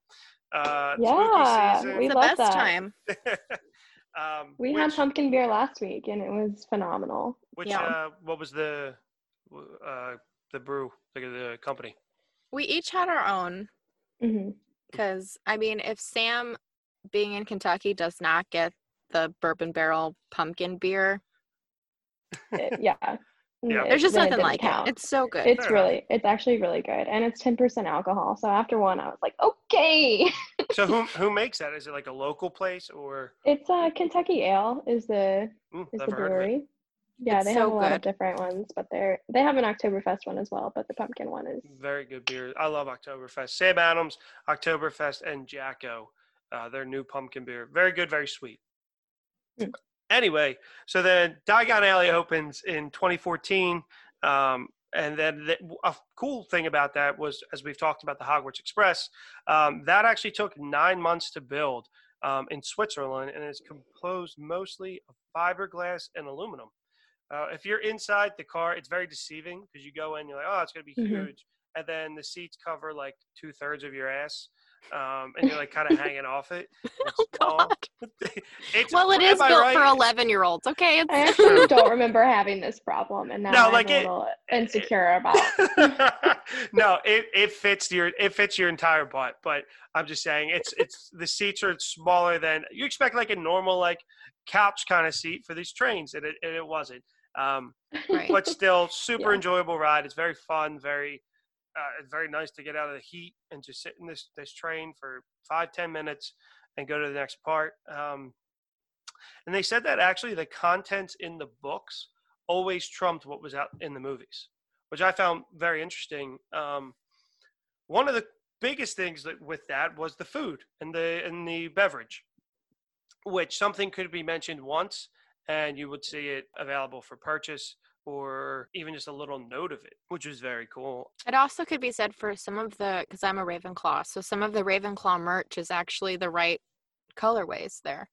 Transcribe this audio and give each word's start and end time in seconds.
Uh, 0.55 0.95
Yeah, 0.99 1.80
spooky 1.80 1.99
we 1.99 2.05
It's 2.07 2.14
the 2.14 2.20
love 2.20 2.36
best 2.36 2.53
that. 2.53 2.53
time. 2.55 2.95
season. 4.16 4.30
um, 4.40 4.54
we 4.58 4.72
which, 4.72 4.80
had 4.80 4.94
pumpkin 4.94 5.30
beer 5.30 5.46
last 5.46 5.80
week, 5.80 6.08
and 6.08 6.22
it 6.22 6.30
was 6.30 6.64
phenomenal. 6.68 7.38
which 7.54 7.68
Yeah. 7.68 7.82
uh, 7.82 8.11
what 8.22 8.38
was 8.38 8.50
the 8.50 8.94
uh, 9.84 10.14
the 10.52 10.61
brew 10.61 10.90
like 11.14 11.24
the 11.24 11.58
company? 11.62 11.94
We 12.52 12.64
each 12.64 12.90
had 12.90 13.08
our 13.08 13.26
own 13.26 13.68
hmm 14.20 14.50
because 14.90 15.38
I 15.46 15.56
mean, 15.56 15.80
if 15.80 16.00
Sam, 16.00 16.56
being 17.12 17.34
in 17.34 17.44
Kentucky, 17.44 17.94
does 17.94 18.20
not 18.20 18.48
get 18.50 18.72
the 19.11 19.32
bourbon 19.40 19.72
barrel 19.72 20.14
pumpkin 20.30 20.78
beer, 20.78 21.20
yeah. 22.80 23.16
Yeah. 23.62 23.84
there's 23.88 24.00
just 24.02 24.14
nothing 24.14 24.38
like 24.38 24.61
count. 24.61 24.88
it. 24.88 24.92
It's 24.92 25.08
so 25.08 25.26
good. 25.26 25.46
It's 25.46 25.66
Fair 25.66 25.76
enough. 25.76 25.84
really, 25.90 26.06
it's 26.08 26.24
actually 26.24 26.61
really 26.62 26.80
good, 26.80 27.06
and 27.08 27.22
it's 27.24 27.40
ten 27.40 27.56
percent 27.56 27.86
alcohol. 27.86 28.36
So 28.36 28.48
after 28.48 28.78
one, 28.78 28.98
I 29.00 29.08
was 29.08 29.18
like, 29.22 29.34
okay. 29.42 30.30
so 30.72 30.86
who 30.92 31.02
who 31.02 31.30
makes 31.30 31.58
that? 31.58 31.74
Is 31.74 31.86
it 31.86 31.92
like 31.92 32.06
a 32.06 32.12
local 32.12 32.48
place 32.48 32.88
or? 32.90 33.34
It's 33.44 33.68
uh, 33.68 33.90
Kentucky 33.94 34.42
Ale 34.44 34.82
is 34.86 35.06
the 35.06 35.50
Mm, 35.74 35.86
is 35.92 36.00
the 36.00 36.04
heard 36.06 36.08
it. 36.11 36.16
brewery. 36.16 36.62
Yeah, 37.22 37.36
It's 37.40 37.48
they 37.48 37.54
so 37.54 37.61
have 37.61 37.72
a 37.72 37.74
lot 37.74 37.92
of 37.92 38.00
different 38.00 38.40
ones, 38.40 38.66
but 38.74 38.86
they're 38.90 39.18
they 39.28 39.40
have 39.40 39.56
an 39.58 39.64
Oktoberfest 39.64 40.20
one 40.24 40.38
as 40.38 40.50
well. 40.50 40.72
But 40.74 40.88
the 40.88 40.94
pumpkin 40.94 41.30
one 41.30 41.46
is 41.46 41.61
Very 41.78 42.06
good 42.06 42.24
beer. 42.24 42.54
I 42.58 42.66
love 42.66 42.86
Oktoberfest. 42.88 43.50
Sam 43.50 43.78
Adams, 43.78 44.16
Oktoberfest, 44.48 45.20
and 45.30 45.46
Jacko. 45.46 46.11
Uh, 46.50 46.68
their 46.70 46.84
new 46.86 47.04
pumpkin 47.04 47.44
beer. 47.44 47.68
Very 47.72 47.92
good, 47.92 48.08
very 48.11 48.26
sweet. 48.26 48.58
Mm. 49.61 49.70
Anyway, 50.11 50.56
so 50.86 51.02
then 51.02 51.36
Diagon 51.46 51.82
Alley 51.82 52.11
opens 52.11 52.62
in 52.66 52.90
2014. 52.90 53.82
Um, 54.22 54.68
and 54.92 55.16
then 55.16 55.46
the, 55.46 55.56
a 55.84 55.94
cool 56.16 56.44
thing 56.50 56.66
about 56.66 56.92
that 56.94 57.16
was, 57.16 57.42
as 57.52 57.62
we've 57.62 57.78
talked 57.78 58.02
about 58.02 58.18
the 58.18 58.24
Hogwarts 58.24 58.58
Express, 58.58 59.08
um, 59.46 59.82
that 59.86 60.04
actually 60.04 60.32
took 60.32 60.58
nine 60.58 61.00
months 61.00 61.30
to 61.30 61.40
build 61.40 61.86
um, 62.22 62.48
in 62.50 62.61
Switzerland 62.61 63.30
and 63.34 63.44
is 63.44 63.62
composed 63.66 64.36
mostly 64.36 65.00
of 65.08 65.14
fiberglass 65.34 66.08
and 66.16 66.26
aluminum. 66.26 66.68
Uh, 67.32 67.46
if 67.52 67.64
you're 67.64 67.78
inside 67.78 68.32
the 68.36 68.42
car, 68.44 68.74
it's 68.74 68.88
very 68.88 69.06
deceiving 69.06 69.64
because 69.72 69.86
you 69.86 69.92
go 69.92 70.16
in, 70.16 70.28
you're 70.28 70.36
like, 70.36 70.46
oh, 70.48 70.61
it's 70.61 70.72
going 70.72 70.84
to 70.84 70.92
be 70.92 71.00
Mhm. 71.00 71.06
huge. 71.26 71.46
And 71.76 71.86
then 71.86 72.16
the 72.16 72.24
seats 72.24 72.56
cover 72.62 72.92
like 72.92 73.14
two 73.40 73.52
thirds 73.52 73.84
of 73.84 73.94
your 73.94 74.08
ass. 74.11 74.48
Um, 74.93 75.33
and 75.39 75.49
you're 75.49 75.57
like 75.59 75.70
kind 75.70 75.91
of 75.91 75.99
hanging 75.99 76.24
off 76.24 76.53
it. 76.53 76.68
It's 77.07 77.39
oh. 77.41 77.66
God. 77.68 77.76
it's, 78.74 78.93
Well, 78.93 79.11
it 79.12 79.22
am 79.22 79.35
is 79.35 79.41
I 79.41 79.49
built 79.49 79.61
right? 79.62 79.76
for 79.76 79.85
11 79.85 80.28
year 80.28 80.43
olds. 80.45 80.66
Okay. 80.66 81.03
I 81.09 81.18
actually 81.28 81.66
don't 81.66 81.91
remember 81.91 82.22
having 82.22 82.61
this 82.61 82.78
problem, 82.81 83.31
and 83.31 83.43
now 83.43 83.51
No, 83.53 83.66
I'm 83.68 83.72
like 83.72 83.89
a 83.91 83.99
it- 83.99 84.03
little 84.03 84.26
insecure 84.53 85.14
about. 85.14 85.37
no, 86.72 86.99
it, 87.05 87.26
it 87.35 87.53
fits 87.53 87.91
your 87.91 88.11
it 88.18 88.35
fits 88.35 88.59
your 88.59 88.68
entire 88.68 89.05
butt. 89.05 89.35
But 89.43 89.62
I'm 89.95 90.07
just 90.07 90.22
saying 90.22 90.51
it's 90.51 90.72
it's 90.76 91.11
the 91.12 91.26
seats 91.26 91.62
are 91.62 91.76
smaller 91.78 92.39
than 92.39 92.64
you 92.72 92.85
expect 92.85 93.14
like 93.14 93.31
a 93.31 93.37
normal 93.37 93.78
like 93.78 94.01
couch 94.47 94.85
kind 94.89 95.07
of 95.07 95.14
seat 95.14 95.43
for 95.47 95.55
these 95.55 95.72
trains, 95.72 96.14
and 96.14 96.24
it 96.24 96.35
and 96.43 96.55
it 96.55 96.66
wasn't. 96.66 97.03
Um, 97.39 97.74
right. 98.11 98.28
but 98.28 98.47
still 98.49 98.89
super 98.91 99.31
Yeah. 99.31 99.37
enjoyable 99.37 99.78
ride. 99.78 100.05
It's 100.05 100.14
very 100.14 100.35
fun, 100.35 100.78
very 100.81 101.22
uh, 101.77 102.01
it's 102.01 102.11
very 102.11 102.29
nice 102.29 102.51
to 102.53 102.62
get 102.62 102.77
out 102.77 102.89
of 102.89 102.95
the 102.95 103.01
heat 103.01 103.35
and 103.51 103.62
just 103.62 103.83
sit 103.83 103.95
in 104.01 104.07
this 104.07 104.31
this 104.37 104.53
train 104.53 104.93
for 104.99 105.23
five 105.49 105.73
ten 105.73 105.93
minutes 105.93 106.35
and 106.77 106.89
go 106.89 106.99
to 106.99 107.09
the 107.09 107.14
next 107.14 107.43
part. 107.45 107.75
Um, 107.93 108.33
and 109.47 109.55
they 109.55 109.62
said 109.62 109.85
that 109.85 109.99
actually 109.99 110.35
the 110.35 110.47
contents 110.47 111.16
in 111.21 111.39
the 111.39 111.49
books 111.62 112.09
always 112.47 112.89
trumped 112.89 113.27
what 113.27 113.43
was 113.43 113.55
out 113.55 113.68
in 113.81 113.95
the 113.95 114.01
movies, 114.01 114.49
which 114.89 115.03
I 115.03 115.12
found 115.12 115.45
very 115.55 115.83
interesting. 115.83 116.39
Um, 116.53 116.95
one 117.87 118.09
of 118.09 118.14
the 118.14 118.27
biggest 118.61 118.97
things 118.97 119.23
that 119.25 119.41
with 119.41 119.66
that 119.68 119.99
was 119.99 120.16
the 120.16 120.25
food 120.25 120.61
and 120.81 120.95
the 120.95 121.23
and 121.25 121.47
the 121.47 121.68
beverage, 121.68 122.25
which 123.25 123.57
something 123.57 123.91
could 123.91 124.11
be 124.11 124.23
mentioned 124.23 124.61
once 124.61 125.09
and 125.49 125.77
you 125.77 125.89
would 125.89 126.05
see 126.05 126.29
it 126.29 126.45
available 126.57 127.03
for 127.03 127.16
purchase 127.16 127.77
or 128.07 128.68
even 128.74 128.94
just 128.94 129.09
a 129.09 129.12
little 129.12 129.38
note 129.38 129.72
of 129.72 129.84
it, 129.84 129.94
which 130.09 130.26
was 130.26 130.40
very 130.40 130.66
cool. 130.72 131.12
It 131.26 131.34
also 131.34 131.64
could 131.64 131.80
be 131.80 131.92
said 131.92 132.14
for 132.14 132.34
some 132.34 132.59
of 132.59 132.78
the, 132.78 133.05
because 133.09 133.22
I'm 133.22 133.38
a 133.38 133.44
Ravenclaw, 133.44 134.07
so 134.07 134.20
some 134.20 134.42
of 134.42 134.53
the 134.53 134.62
Ravenclaw 134.62 135.20
merch 135.20 135.59
is 135.59 135.70
actually 135.70 136.16
the 136.16 136.30
right 136.30 136.61
colorways 137.16 137.82
there. 137.82 138.11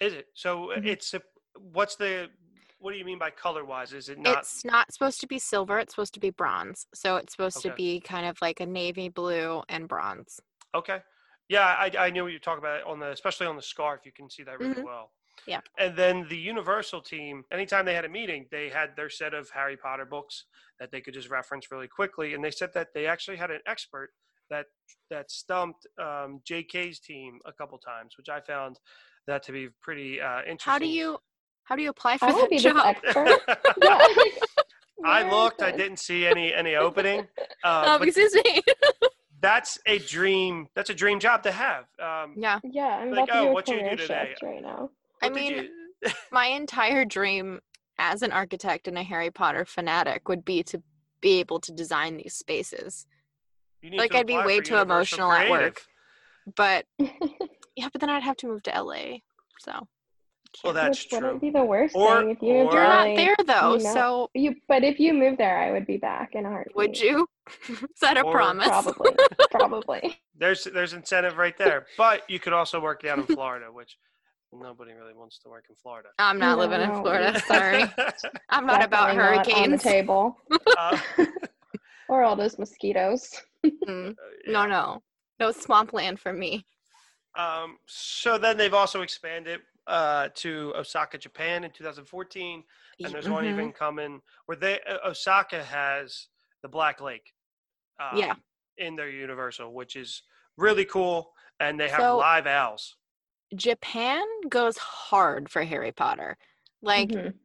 Is 0.00 0.12
it? 0.12 0.26
So 0.34 0.70
Mhm. 0.70 0.84
it's 0.86 1.14
a, 1.14 1.22
what's 1.58 1.96
the 1.96 2.30
what 2.78 2.92
do 2.92 2.98
you 2.98 3.04
mean 3.04 3.18
by 3.18 3.30
color 3.30 3.64
wise? 3.64 3.92
Is 3.92 4.08
it 4.08 4.18
not 4.18 4.46
It's 4.46 4.64
not 4.64 4.92
supposed 4.92 5.20
to 5.20 5.26
be 5.26 5.38
silver, 5.38 5.78
it's 5.78 5.92
supposed 5.92 6.14
to 6.14 6.20
be 6.20 6.30
bronze. 6.30 6.86
So 6.94 7.16
it's 7.16 7.32
supposed 7.32 7.62
to 7.62 7.70
be 7.70 8.00
kind 8.00 8.26
of 8.26 8.40
like 8.40 8.60
a 8.60 8.66
navy 8.66 9.08
blue 9.08 9.62
and 9.68 9.88
bronze. 9.88 10.40
Okay. 10.74 11.00
Yeah, 11.48 11.64
I, 11.66 11.90
I 11.98 12.10
knew 12.10 12.24
what 12.24 12.30
you're 12.32 12.40
talking 12.40 12.58
about 12.58 12.84
on 12.84 13.00
the, 13.00 13.10
especially 13.10 13.46
on 13.46 13.56
the 13.56 13.62
scarf. 13.62 14.02
You 14.04 14.12
can 14.12 14.28
see 14.28 14.42
that 14.42 14.58
really 14.58 14.76
Mhm. 14.76 14.84
well. 14.84 15.12
Yeah. 15.46 15.60
And 15.78 15.96
then 15.96 16.26
the 16.28 16.36
Universal 16.36 17.02
team, 17.02 17.44
anytime 17.52 17.84
they 17.84 17.94
had 17.94 18.04
a 18.04 18.08
meeting, 18.08 18.46
they 18.50 18.68
had 18.68 18.90
their 18.96 19.10
set 19.10 19.34
of 19.34 19.48
Harry 19.50 19.76
Potter 19.76 20.04
books 20.04 20.44
that 20.80 20.90
they 20.90 21.00
could 21.00 21.14
just 21.14 21.30
reference 21.30 21.70
really 21.70 21.88
quickly. 21.88 22.34
And 22.34 22.44
they 22.44 22.50
said 22.50 22.70
that 22.74 22.88
they 22.94 23.06
actually 23.06 23.36
had 23.36 23.50
an 23.50 23.60
expert 23.66 24.10
that 24.50 24.66
that 25.10 25.30
stumped 25.30 25.86
um, 26.00 26.40
J.K.'s 26.44 27.00
team 27.00 27.38
a 27.46 27.52
couple 27.52 27.78
times, 27.78 28.14
which 28.16 28.28
I 28.28 28.40
found 28.40 28.78
that 29.26 29.42
to 29.44 29.52
be 29.52 29.68
pretty 29.82 30.20
uh, 30.20 30.38
interesting. 30.40 30.70
How 30.72 30.78
do 30.78 30.86
you 30.86 31.18
how 31.64 31.76
do 31.76 31.82
you 31.82 31.90
apply 31.90 32.16
for 32.16 32.26
I 32.26 32.32
that 32.32 32.58
job? 32.58 32.96
expert. 33.04 33.40
yeah. 33.82 33.98
I 35.04 35.30
looked. 35.30 35.62
I 35.62 35.70
didn't 35.70 35.98
see 35.98 36.26
any 36.26 36.52
any 36.52 36.74
opening. 36.74 37.28
Uh, 37.62 37.98
oh, 38.00 38.02
excuse 38.02 38.34
me. 38.34 38.62
that's 39.40 39.78
a 39.86 39.98
dream. 39.98 40.66
That's 40.74 40.90
a 40.90 40.94
dream 40.94 41.20
job 41.20 41.42
to 41.44 41.52
have. 41.52 41.84
Um, 42.02 42.34
yeah. 42.36 42.58
Yeah, 42.64 42.98
I'm 43.00 43.10
Like, 43.10 43.24
about 43.28 43.32
to 43.34 43.38
oh, 43.38 43.46
do 43.46 43.52
what 43.52 43.68
you 43.68 43.90
do 43.90 43.96
today? 43.96 44.34
right 44.42 44.62
now. 44.62 44.90
I 45.22 45.26
what 45.28 45.34
did 45.34 45.42
mean, 45.56 45.68
you- 46.04 46.10
my 46.32 46.46
entire 46.46 47.04
dream 47.04 47.60
as 47.98 48.22
an 48.22 48.30
architect 48.32 48.86
and 48.88 48.96
a 48.96 49.02
Harry 49.02 49.30
Potter 49.30 49.64
fanatic 49.64 50.28
would 50.28 50.44
be 50.44 50.62
to 50.64 50.82
be 51.20 51.40
able 51.40 51.58
to 51.60 51.72
design 51.72 52.16
these 52.16 52.34
spaces. 52.34 53.06
you 53.82 53.90
need 53.90 53.98
like, 53.98 54.12
to 54.12 54.18
I'd 54.18 54.26
be 54.26 54.36
way 54.36 54.60
too 54.60 54.74
Universal 54.74 54.80
emotional 54.82 55.32
at 55.32 55.50
work. 55.50 55.82
But 56.56 56.86
yeah, 56.98 57.88
but 57.92 58.00
then 58.00 58.08
I'd 58.10 58.22
have 58.22 58.36
to 58.38 58.46
move 58.46 58.62
to 58.64 58.70
LA. 58.82 59.18
So 59.58 59.72
Well, 59.72 60.72
can't. 60.72 60.74
that's 60.76 61.04
Which 61.04 61.08
wouldn't 61.12 61.40
be 61.40 61.50
the 61.50 61.64
worst 61.64 61.96
Or- 61.96 62.20
thing 62.20 62.30
if 62.30 62.40
you 62.40 62.52
moved 62.54 62.74
or- 62.74 62.78
you're 62.78 62.88
not 62.88 63.16
there 63.16 63.36
though. 63.44 63.74
you 63.76 63.82
know. 63.82 63.92
So 63.94 64.30
You, 64.34 64.54
but 64.68 64.84
if 64.84 65.00
you 65.00 65.12
move 65.12 65.36
there, 65.36 65.58
I 65.58 65.72
would 65.72 65.86
be 65.86 65.96
back 65.96 66.34
in 66.36 66.46
a 66.46 66.48
heartbeat. 66.48 66.76
would 66.76 66.98
you? 67.00 67.26
Is 67.68 67.80
that 68.00 68.16
a 68.16 68.22
Or 68.22 68.30
promise? 68.32 68.68
Probably. 68.68 69.10
Probably. 69.50 70.20
There's 70.36 70.64
there's 70.64 70.92
incentive 70.92 71.36
right 71.36 71.56
there, 71.58 71.86
but 71.96 72.22
you 72.30 72.38
could 72.38 72.52
also 72.52 72.78
work 72.80 73.02
down 73.02 73.18
in 73.20 73.26
Florida, 73.26 73.66
which 73.72 73.96
nobody 74.52 74.92
really 74.92 75.14
wants 75.14 75.38
to 75.40 75.48
work 75.48 75.64
in 75.68 75.76
Florida. 75.76 76.08
I'm 76.18 76.38
not 76.38 76.58
living 76.58 76.80
in 76.80 76.88
No. 76.88 77.02
Florida. 77.02 77.40
Sorry, 77.46 77.84
I'm 78.50 78.66
not 78.66 78.82
about 78.84 79.14
Definitely 79.14 79.16
not 79.16 79.38
on 79.38 79.44
the 79.44 79.52
hurricanes. 79.52 79.82
table. 79.82 80.36
Uh, 80.78 80.98
or 82.08 82.22
all 82.22 82.36
those 82.36 82.58
mosquitoes. 82.58 83.30
Mm, 83.66 84.14
No, 84.46 84.66
no, 84.66 85.02
no 85.40 85.50
swampland 85.52 86.18
for 86.20 86.32
me. 86.32 86.64
Um, 87.36 87.76
so 87.86 88.38
then 88.38 88.56
they've 88.56 88.72
also 88.74 89.02
expanded 89.02 89.60
uh, 89.86 90.28
to 90.36 90.72
Osaka, 90.76 91.18
Japan 91.18 91.64
in 91.64 91.70
2014, 91.70 92.62
and 93.04 93.12
there's 93.12 93.28
one 93.28 93.44
Mhm. 93.44 93.50
even 93.50 93.72
coming 93.72 94.20
where 94.46 94.56
they 94.56 94.80
uh, 94.88 94.98
Osaka 95.08 95.62
has 95.64 96.28
the 96.62 96.68
Black 96.68 97.00
Lake. 97.00 97.32
Um, 98.00 98.18
Yeah. 98.18 98.34
In 98.78 98.94
their 98.96 99.10
Universal, 99.10 99.72
which 99.74 99.96
is 99.96 100.22
really 100.56 100.84
cool, 100.84 101.32
and 101.60 101.78
they 101.80 101.88
have 101.88 102.00
So- 102.00 102.18
live 102.18 102.46
owls. 102.46 102.96
Japan 103.54 104.24
goes 104.48 104.78
hard 104.78 105.50
for 105.50 105.64
Harry 105.64 105.92
Potter. 105.92 106.36
Like 106.82 107.16
Mhm. 107.16 107.38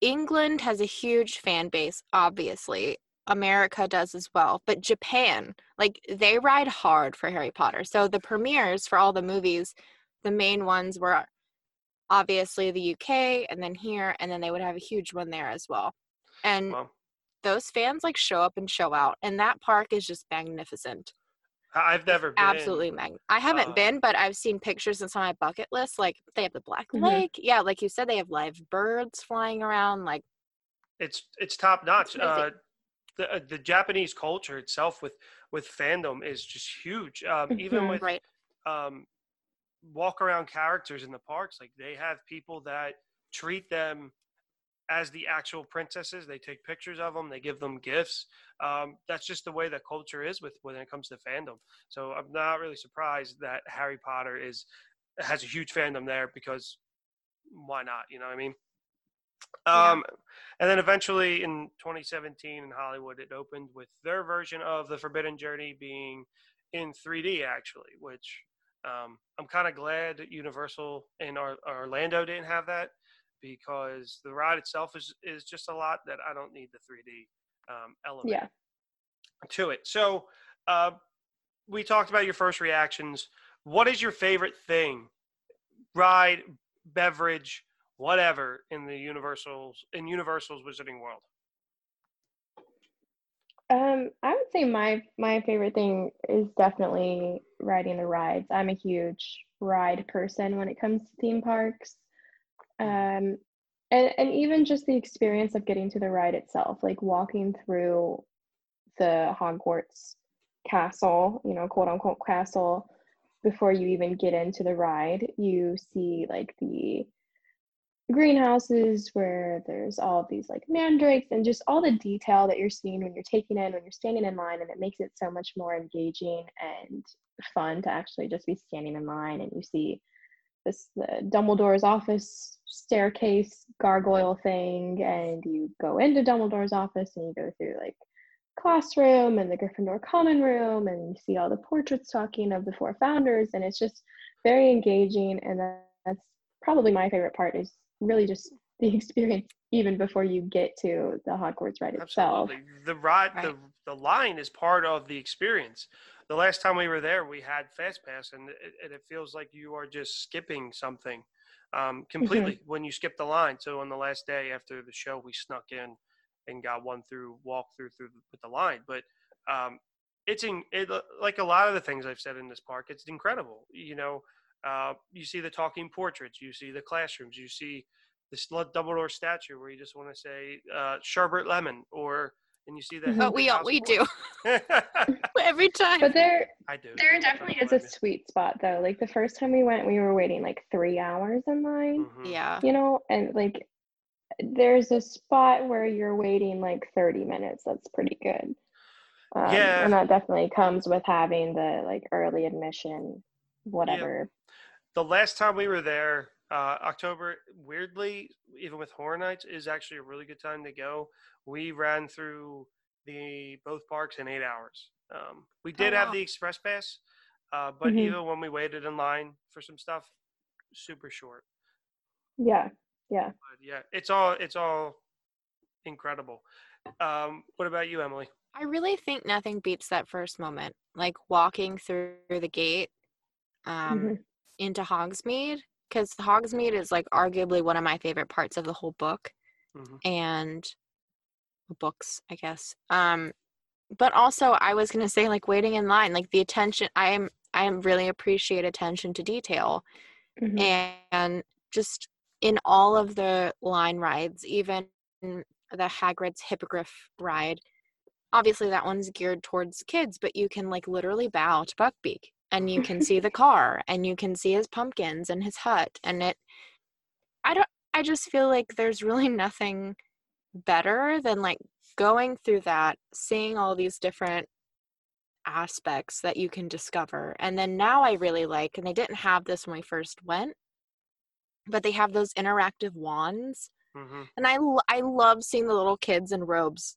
England 0.00 0.60
has 0.60 0.80
a 0.80 0.84
huge 0.84 1.38
fan 1.38 1.68
base, 1.68 2.02
obviously. 2.12 2.98
America 3.26 3.88
does 3.88 4.14
as 4.14 4.28
well. 4.34 4.62
But 4.66 4.80
Japan, 4.82 5.54
like 5.78 6.00
they 6.08 6.38
ride 6.38 6.68
hard 6.68 7.16
for 7.16 7.30
Harry 7.30 7.50
Potter. 7.50 7.84
So 7.84 8.06
the 8.08 8.20
premieres 8.20 8.86
for 8.86 8.98
all 8.98 9.12
the 9.12 9.22
movies, 9.22 9.74
the 10.22 10.30
main 10.30 10.64
ones 10.66 10.98
were 10.98 11.26
obviously 12.10 12.70
the 12.70 12.80
UK 12.82 13.46
and 13.50 13.62
then 13.62 13.74
here, 13.76 14.16
and 14.20 14.30
then 14.32 14.40
they 14.42 14.50
would 14.50 14.62
have 14.62 14.76
a 14.76 14.80
huge 14.80 15.14
one 15.14 15.30
there 15.30 15.50
as 15.50 15.66
well. 15.68 15.94
And 16.44 16.72
Well, 16.72 16.90
those 17.42 17.70
fans 17.70 18.04
like 18.04 18.16
show 18.18 18.40
up 18.42 18.54
and 18.56 18.70
show 18.70 18.94
out. 18.94 19.18
And 19.22 19.40
that 19.40 19.60
park 19.62 19.92
is 19.92 20.06
just 20.06 20.26
magnificent. 20.30 21.14
I've 21.74 22.06
never 22.06 22.32
been. 22.32 22.76
Absolutely. 22.76 23.16
I 23.28 23.38
haven't 23.38 23.74
Um, 23.74 23.76
been, 23.76 24.00
but 24.00 24.16
I've 24.16 24.36
seen 24.36 24.58
pictures 24.58 24.98
that's 24.98 25.14
on 25.14 25.22
my 25.22 25.32
bucket 25.34 25.68
list. 25.70 25.98
Like 25.98 26.16
they 26.34 26.42
have 26.42 26.52
the 26.52 26.60
Black 26.60 26.88
Mhm. 26.92 27.00
Lake. 27.00 27.38
Yeah, 27.38 27.60
like 27.60 27.80
you 27.80 27.88
said, 27.88 28.08
they 28.08 28.16
have 28.16 28.30
live 28.30 28.58
birds 28.70 29.22
flying 29.22 29.62
around. 29.62 30.04
Like 30.04 30.22
it's 30.98 31.28
it's 31.38 31.56
top 31.56 31.84
notch. 31.84 32.16
Uh, 32.18 32.50
the 33.18 33.32
uh, 33.32 33.40
the 33.48 33.58
Japanese 33.58 34.14
culture 34.14 34.58
itself 34.58 35.02
with 35.02 35.14
with 35.52 35.68
fandom 35.68 36.26
is 36.26 36.44
just 36.44 36.84
huge. 36.84 37.24
Um, 37.24 37.54
even 37.58 37.86
Mhm. 37.86 37.88
with 37.88 38.02
right. 38.02 38.22
um, 38.66 39.06
walk 39.82 40.22
around 40.22 40.48
characters 40.48 41.04
in 41.04 41.12
the 41.12 41.18
parks, 41.20 41.58
like 41.60 41.72
they 41.78 41.96
have 41.96 42.18
people 42.28 42.62
that 42.62 42.96
treat 43.32 43.70
them 43.70 44.12
as 44.90 45.10
the 45.10 45.26
actual 45.26 45.64
princesses. 45.64 46.26
They 46.26 46.38
take 46.38 46.64
pictures 46.64 46.98
of 47.00 47.14
them. 47.14 47.30
They 47.30 47.40
give 47.40 47.60
them 47.60 47.78
gifts. 47.78 48.26
Um, 48.62 48.96
that's 49.08 49.26
just 49.26 49.44
the 49.44 49.52
way 49.52 49.68
that 49.68 49.82
culture 49.88 50.22
is 50.22 50.42
with 50.42 50.54
when 50.62 50.76
it 50.76 50.90
comes 50.90 51.08
to 51.08 51.16
fandom. 51.16 51.58
So 51.88 52.12
I'm 52.12 52.32
not 52.32 52.60
really 52.60 52.76
surprised 52.76 53.36
that 53.40 53.62
Harry 53.66 53.98
Potter 53.98 54.36
is 54.36 54.66
has 55.20 55.42
a 55.44 55.46
huge 55.46 55.72
fandom 55.72 56.06
there 56.06 56.30
because 56.34 56.78
why 57.52 57.82
not? 57.82 58.04
You 58.10 58.18
know 58.18 58.26
what 58.26 58.34
I 58.34 58.36
mean? 58.36 58.54
Yeah. 59.66 59.92
Um, 59.92 60.02
and 60.58 60.68
then 60.68 60.78
eventually 60.78 61.42
in 61.42 61.70
2017 61.78 62.64
in 62.64 62.70
Hollywood, 62.76 63.20
it 63.20 63.32
opened 63.32 63.68
with 63.74 63.88
their 64.02 64.24
version 64.24 64.60
of 64.62 64.88
the 64.88 64.98
Forbidden 64.98 65.38
Journey 65.38 65.76
being 65.78 66.24
in 66.72 66.92
3D 66.92 67.44
actually, 67.46 67.92
which 68.00 68.42
um, 68.84 69.18
I'm 69.38 69.46
kind 69.46 69.68
of 69.68 69.74
glad 69.74 70.18
that 70.18 70.32
Universal 70.32 71.06
in 71.20 71.38
Or- 71.38 71.58
Orlando 71.66 72.24
didn't 72.24 72.46
have 72.46 72.66
that 72.66 72.90
because 73.44 74.20
the 74.24 74.32
ride 74.32 74.56
itself 74.56 74.96
is 74.96 75.14
is 75.22 75.44
just 75.44 75.68
a 75.68 75.74
lot 75.74 76.00
that 76.06 76.18
I 76.28 76.32
don't 76.32 76.52
need 76.54 76.70
the 76.72 76.78
3D 76.78 77.28
um, 77.68 77.94
element 78.06 78.30
Yeah. 78.30 78.46
to 79.50 79.68
it. 79.68 79.80
So 79.84 80.24
uh, 80.66 80.92
we 81.68 81.84
talked 81.84 82.08
about 82.08 82.24
your 82.24 82.32
first 82.32 82.60
reactions. 82.60 83.28
What 83.64 83.86
is 83.86 84.00
your 84.00 84.12
favorite 84.12 84.54
thing, 84.66 85.08
ride, 85.94 86.42
beverage, 86.86 87.64
whatever, 87.98 88.64
in 88.70 88.86
the 88.86 88.96
Universal's 88.96 89.84
in 89.92 90.08
Universal's 90.08 90.62
Wizarding 90.62 91.00
World? 91.02 91.20
Um, 93.68 94.10
I 94.22 94.30
would 94.30 94.50
say 94.52 94.64
my 94.64 95.02
my 95.18 95.42
favorite 95.42 95.74
thing 95.74 96.12
is 96.30 96.48
definitely 96.56 97.42
riding 97.60 97.98
the 97.98 98.06
rides. 98.06 98.46
I'm 98.50 98.70
a 98.70 98.74
huge 98.74 99.44
ride 99.60 100.06
person 100.08 100.56
when 100.56 100.68
it 100.68 100.80
comes 100.80 101.02
to 101.02 101.16
theme 101.20 101.42
parks. 101.42 101.96
Um, 102.80 103.38
and 103.90 104.10
and 104.18 104.32
even 104.32 104.64
just 104.64 104.86
the 104.86 104.96
experience 104.96 105.54
of 105.54 105.66
getting 105.66 105.90
to 105.90 106.00
the 106.00 106.10
ride 106.10 106.34
itself, 106.34 106.78
like 106.82 107.02
walking 107.02 107.54
through 107.64 108.22
the 108.98 109.34
Hogwarts 109.38 110.16
castle, 110.68 111.40
you 111.44 111.54
know, 111.54 111.68
quote 111.68 111.88
unquote 111.88 112.18
castle, 112.26 112.88
before 113.42 113.72
you 113.72 113.88
even 113.88 114.16
get 114.16 114.34
into 114.34 114.62
the 114.62 114.74
ride, 114.74 115.32
you 115.36 115.76
see 115.92 116.26
like 116.28 116.54
the 116.60 117.06
greenhouses 118.12 119.10
where 119.14 119.62
there's 119.66 119.98
all 119.98 120.26
these 120.28 120.48
like 120.50 120.62
mandrakes 120.68 121.28
and 121.30 121.44
just 121.44 121.62
all 121.66 121.80
the 121.80 121.92
detail 121.92 122.46
that 122.46 122.58
you're 122.58 122.68
seeing 122.68 123.02
when 123.02 123.14
you're 123.14 123.22
taking 123.22 123.56
in 123.56 123.72
when 123.72 123.82
you're 123.82 123.90
standing 123.90 124.26
in 124.26 124.36
line 124.36 124.60
and 124.60 124.68
it 124.68 124.78
makes 124.78 125.00
it 125.00 125.10
so 125.14 125.30
much 125.30 125.52
more 125.56 125.74
engaging 125.74 126.44
and 126.60 127.02
fun 127.54 127.80
to 127.80 127.90
actually 127.90 128.28
just 128.28 128.44
be 128.44 128.54
standing 128.54 128.94
in 128.94 129.06
line 129.06 129.40
and 129.40 129.50
you 129.54 129.62
see 129.62 130.00
this 130.64 130.88
the 130.96 131.28
Dumbledore's 131.28 131.84
office 131.84 132.58
staircase 132.66 133.64
gargoyle 133.80 134.38
thing 134.42 135.02
and 135.02 135.42
you 135.44 135.70
go 135.80 135.98
into 135.98 136.22
Dumbledore's 136.22 136.72
office 136.72 137.12
and 137.16 137.26
you 137.28 137.34
go 137.34 137.50
through 137.58 137.76
like 137.80 137.96
classroom 138.58 139.38
and 139.38 139.50
the 139.50 139.56
Gryffindor 139.56 140.00
common 140.02 140.42
room 140.42 140.88
and 140.88 141.08
you 141.08 141.14
see 141.24 141.36
all 141.36 141.48
the 141.48 141.56
portraits 141.56 142.10
talking 142.10 142.52
of 142.52 142.64
the 142.64 142.72
four 142.72 142.96
founders 143.00 143.50
and 143.54 143.64
it's 143.64 143.78
just 143.78 144.02
very 144.44 144.70
engaging 144.70 145.38
and 145.42 145.60
that's 146.04 146.20
probably 146.62 146.92
my 146.92 147.08
favorite 147.08 147.34
part 147.34 147.54
is 147.54 147.72
really 148.00 148.26
just 148.26 148.52
the 148.80 148.94
experience 148.94 149.46
even 149.70 149.96
before 149.96 150.24
you 150.24 150.42
get 150.42 150.76
to 150.80 151.20
the 151.24 151.32
Hogwarts 151.32 151.80
ride 151.80 151.94
itself. 151.94 152.50
Absolutely, 152.50 152.84
the 152.84 152.94
ride, 152.94 153.30
the 153.42 153.56
the 153.86 153.94
line 153.94 154.38
is 154.38 154.50
part 154.50 154.84
of 154.84 155.08
the 155.08 155.16
experience. 155.16 155.88
The 156.28 156.36
last 156.36 156.62
time 156.62 156.76
we 156.76 156.88
were 156.88 157.00
there, 157.00 157.24
we 157.24 157.40
had 157.40 157.70
Fast 157.70 158.00
Pass, 158.04 158.32
and 158.32 158.48
it, 158.48 158.56
and 158.82 158.92
it 158.92 159.02
feels 159.08 159.34
like 159.34 159.50
you 159.52 159.74
are 159.74 159.86
just 159.86 160.22
skipping 160.22 160.72
something 160.72 161.22
um, 161.72 162.06
completely 162.08 162.60
when 162.66 162.84
you 162.84 162.92
skip 162.92 163.16
the 163.16 163.24
line. 163.24 163.56
So 163.60 163.80
on 163.80 163.88
the 163.88 163.96
last 163.96 164.26
day 164.26 164.52
after 164.52 164.82
the 164.82 164.92
show, 164.92 165.20
we 165.22 165.32
snuck 165.32 165.64
in 165.70 165.96
and 166.46 166.62
got 166.62 166.84
one 166.84 167.02
through 167.08 167.38
walk 167.42 167.66
through 167.76 167.90
through 167.90 168.08
the- 168.08 168.22
with 168.32 168.40
the 168.40 168.48
line. 168.48 168.80
But 168.86 169.04
um, 169.48 169.80
it's 170.26 170.44
in 170.44 170.62
it, 170.72 170.88
like 171.20 171.38
a 171.38 171.44
lot 171.44 171.68
of 171.68 171.74
the 171.74 171.80
things 171.80 172.06
I've 172.06 172.20
said 172.20 172.36
in 172.36 172.48
this 172.48 172.60
park. 172.60 172.86
It's 172.88 173.04
incredible. 173.04 173.66
You 173.70 173.96
know, 173.96 174.22
uh, 174.64 174.94
you 175.12 175.24
see 175.24 175.40
the 175.40 175.50
talking 175.50 175.90
portraits, 175.90 176.40
you 176.40 176.52
see 176.52 176.70
the 176.70 176.80
classrooms, 176.80 177.36
you 177.36 177.48
see 177.48 177.84
this 178.30 178.50
le- 178.50 178.72
Dumbledore 178.72 179.10
statue 179.10 179.60
where 179.60 179.70
you 179.70 179.78
just 179.78 179.94
want 179.94 180.08
to 180.14 180.18
say 180.18 180.60
uh, 180.74 180.96
sherbet 181.02 181.46
lemon, 181.46 181.84
or 181.90 182.34
and 182.66 182.76
you 182.76 182.82
see 182.82 182.98
the. 182.98 183.08
Mhm. 183.08 183.18
But 183.18 183.34
we 183.34 183.48
all 183.50 183.62
we 183.64 183.80
do 183.80 184.04
every 185.40 185.68
time. 185.70 186.00
But 186.00 186.14
there 186.14 186.48
I 186.68 186.76
do. 186.76 186.90
there 186.96 187.20
definitely 187.20 187.56
is 187.62 187.72
a 187.72 187.80
sweet 187.80 188.28
spot 188.28 188.58
though. 188.60 188.80
Like 188.82 188.98
the 188.98 189.06
first 189.06 189.38
time 189.38 189.52
we 189.52 189.62
went, 189.62 189.86
we 189.86 189.98
were 189.98 190.14
waiting 190.14 190.42
like 190.42 190.64
three 190.70 190.98
hours 190.98 191.42
in 191.46 191.62
line. 191.62 191.98
me. 191.98 192.04
Mhm. 192.04 192.30
yeah. 192.32 192.60
you 192.62 192.72
know 192.72 193.00
and 193.10 193.34
like 193.34 193.66
there's 194.42 194.90
a 194.90 195.00
spot 195.00 195.68
where 195.68 195.84
you're 195.86 196.16
waiting 196.16 196.60
like 196.60 196.88
30 196.94 197.24
minutes 197.24 197.62
that's 197.64 197.86
pretty 197.88 198.18
good 198.20 198.54
um, 199.36 199.52
Yeah. 199.54 199.84
and 199.84 199.92
that 199.92 200.08
definitely 200.08 200.50
comes 200.50 200.88
with 200.88 201.02
having 201.04 201.54
the 201.54 201.82
like 201.84 202.04
early 202.10 202.46
admission 202.46 203.22
whatever 203.64 204.28
The 204.94 205.04
last 205.04 205.38
time 205.38 205.54
we 205.56 205.68
were 205.68 205.82
there, 205.82 206.30
uh, 206.50 206.76
October, 206.82 207.36
weirdly, 207.54 208.30
even 208.60 208.78
with 208.78 208.90
Horror 208.92 209.18
Nights, 209.18 209.44
is 209.44 209.66
actually 209.68 209.98
a 209.98 210.02
really 210.02 210.24
good 210.24 210.40
time 210.40 210.64
to 210.64 210.72
go. 210.72 211.08
We 211.46 211.72
ran 211.72 212.08
through 212.08 212.66
the 213.06 213.58
both 213.64 213.86
parks 213.88 214.16
in 214.18 214.28
eight 214.28 214.42
hours. 214.42 214.90
Um, 215.14 215.46
we 215.64 215.72
did 215.72 215.92
have 215.92 216.08
wow. 216.08 216.12
the 216.12 216.20
express 216.20 216.58
pass, 216.58 216.98
uh, 217.52 217.72
but 217.78 217.92
Mhm. 217.92 217.98
even 217.98 218.24
when 218.24 218.40
we 218.40 218.48
waited 218.48 218.84
in 218.84 218.96
line 218.96 219.36
for 219.50 219.60
some 219.60 219.78
stuff, 219.78 220.10
super 220.72 221.10
short. 221.10 221.44
Yeah, 222.36 222.70
yeah. 223.10 223.28
But 223.28 223.58
yeah, 223.60 223.82
it's 223.92 224.10
all 224.10 224.32
it's 224.32 224.56
all 224.56 225.02
incredible. 225.84 226.42
Um, 227.00 227.44
what 227.56 227.66
about 227.66 227.88
you, 227.88 228.00
Emily? 228.00 228.28
I 228.54 228.62
really 228.64 228.96
think 228.96 229.26
nothing 229.26 229.60
beats 229.60 229.88
that 229.88 230.08
first 230.08 230.38
moment, 230.38 230.74
like 230.94 231.16
walking 231.28 231.78
through 231.78 232.16
the 232.28 232.48
gate 232.48 232.90
um, 233.66 233.98
Mhm. 233.98 234.24
into 234.58 234.82
Hogsmeade, 234.82 235.60
because 235.88 236.10
Hogsmeade 236.14 236.72
is 236.74 236.92
like 236.92 237.06
arguably 237.12 237.62
one 237.62 237.76
of 237.76 237.84
my 237.84 237.98
favorite 237.98 238.28
parts 238.28 238.56
of 238.56 238.64
the 238.64 238.72
whole 238.72 238.92
book 238.98 239.32
Mhm. 239.74 240.00
and 240.04 240.64
books, 241.80 242.20
I 242.30 242.36
guess. 242.36 242.74
Um, 242.90 243.32
but 243.98 244.12
also, 244.14 244.52
I 244.60 244.74
was 244.74 244.90
gonna 244.90 245.08
say 245.08 245.28
like 245.28 245.48
waiting 245.48 245.74
in 245.74 245.88
line, 245.88 246.12
like 246.12 246.30
the 246.30 246.40
attention. 246.40 246.88
I 246.96 247.10
am 247.10 247.30
I 247.54 247.64
am 247.64 247.80
really 247.82 248.08
appreciate 248.08 248.64
attention 248.64 249.14
to 249.14 249.22
detail 249.22 249.84
Mhm. 250.40 250.68
and 251.10 251.44
just 251.72 252.08
in 252.40 252.58
all 252.64 252.96
of 252.96 253.14
the 253.16 253.54
line 253.62 253.98
rides, 253.98 254.46
even 254.46 254.88
the 255.22 255.44
Hagrid's 255.88 256.42
Hippogriff 256.42 257.10
ride, 257.20 257.60
obviously 258.32 258.70
that 258.70 258.86
one's 258.86 259.10
geared 259.10 259.42
towards 259.44 259.82
kids, 259.84 260.18
but 260.18 260.36
you 260.36 260.48
can 260.48 260.70
like 260.70 260.88
literally 260.88 261.28
bow 261.28 261.64
to 261.64 261.76
Buckbeak 261.76 262.33
and 262.54 262.70
you 262.70 262.82
can 262.82 263.00
see 263.02 263.20
the 263.20 263.30
car 263.44 263.82
and 263.88 264.06
you 264.06 264.16
can 264.16 264.34
see 264.36 264.52
his 264.52 264.68
pumpkins 264.68 265.30
and 265.30 265.44
his 265.44 265.56
hut 265.58 265.98
and 266.04 266.22
it 266.22 266.36
I 267.44 267.54
don't 267.54 267.68
I 267.92 268.02
just 268.02 268.30
feel 268.30 268.48
like 268.48 268.74
there's 268.76 269.02
really 269.02 269.28
nothing 269.44 269.96
better 270.54 271.20
than 271.22 271.42
like 271.42 271.58
going 271.96 272.36
through 272.44 272.60
that, 272.62 272.98
seeing 273.14 273.56
all 273.58 273.74
these 273.76 273.98
different 273.98 274.48
aspects 275.46 276.20
that 276.22 276.36
you 276.36 276.48
can 276.48 276.68
discover. 276.68 277.36
And 277.38 277.58
then 277.58 277.76
now 277.76 278.02
I 278.02 278.14
really 278.14 278.46
like, 278.46 278.78
and 278.78 278.86
they 278.86 278.92
didn't 278.92 279.16
have 279.16 279.44
this 279.44 279.66
when 279.66 279.76
we 279.76 279.82
first 279.82 280.24
went, 280.24 280.54
but 281.66 281.82
they 281.82 281.92
have 281.92 282.12
those 282.12 282.34
interactive 282.34 282.94
wands. 282.94 283.70
hmm 283.94 284.22
And 284.36 284.46
I 284.46 285.00
love 285.00 285.44
seeing 285.44 285.66
the 285.66 285.74
little 285.74 285.96
kids 285.96 286.32
in 286.32 286.44
robes 286.44 286.96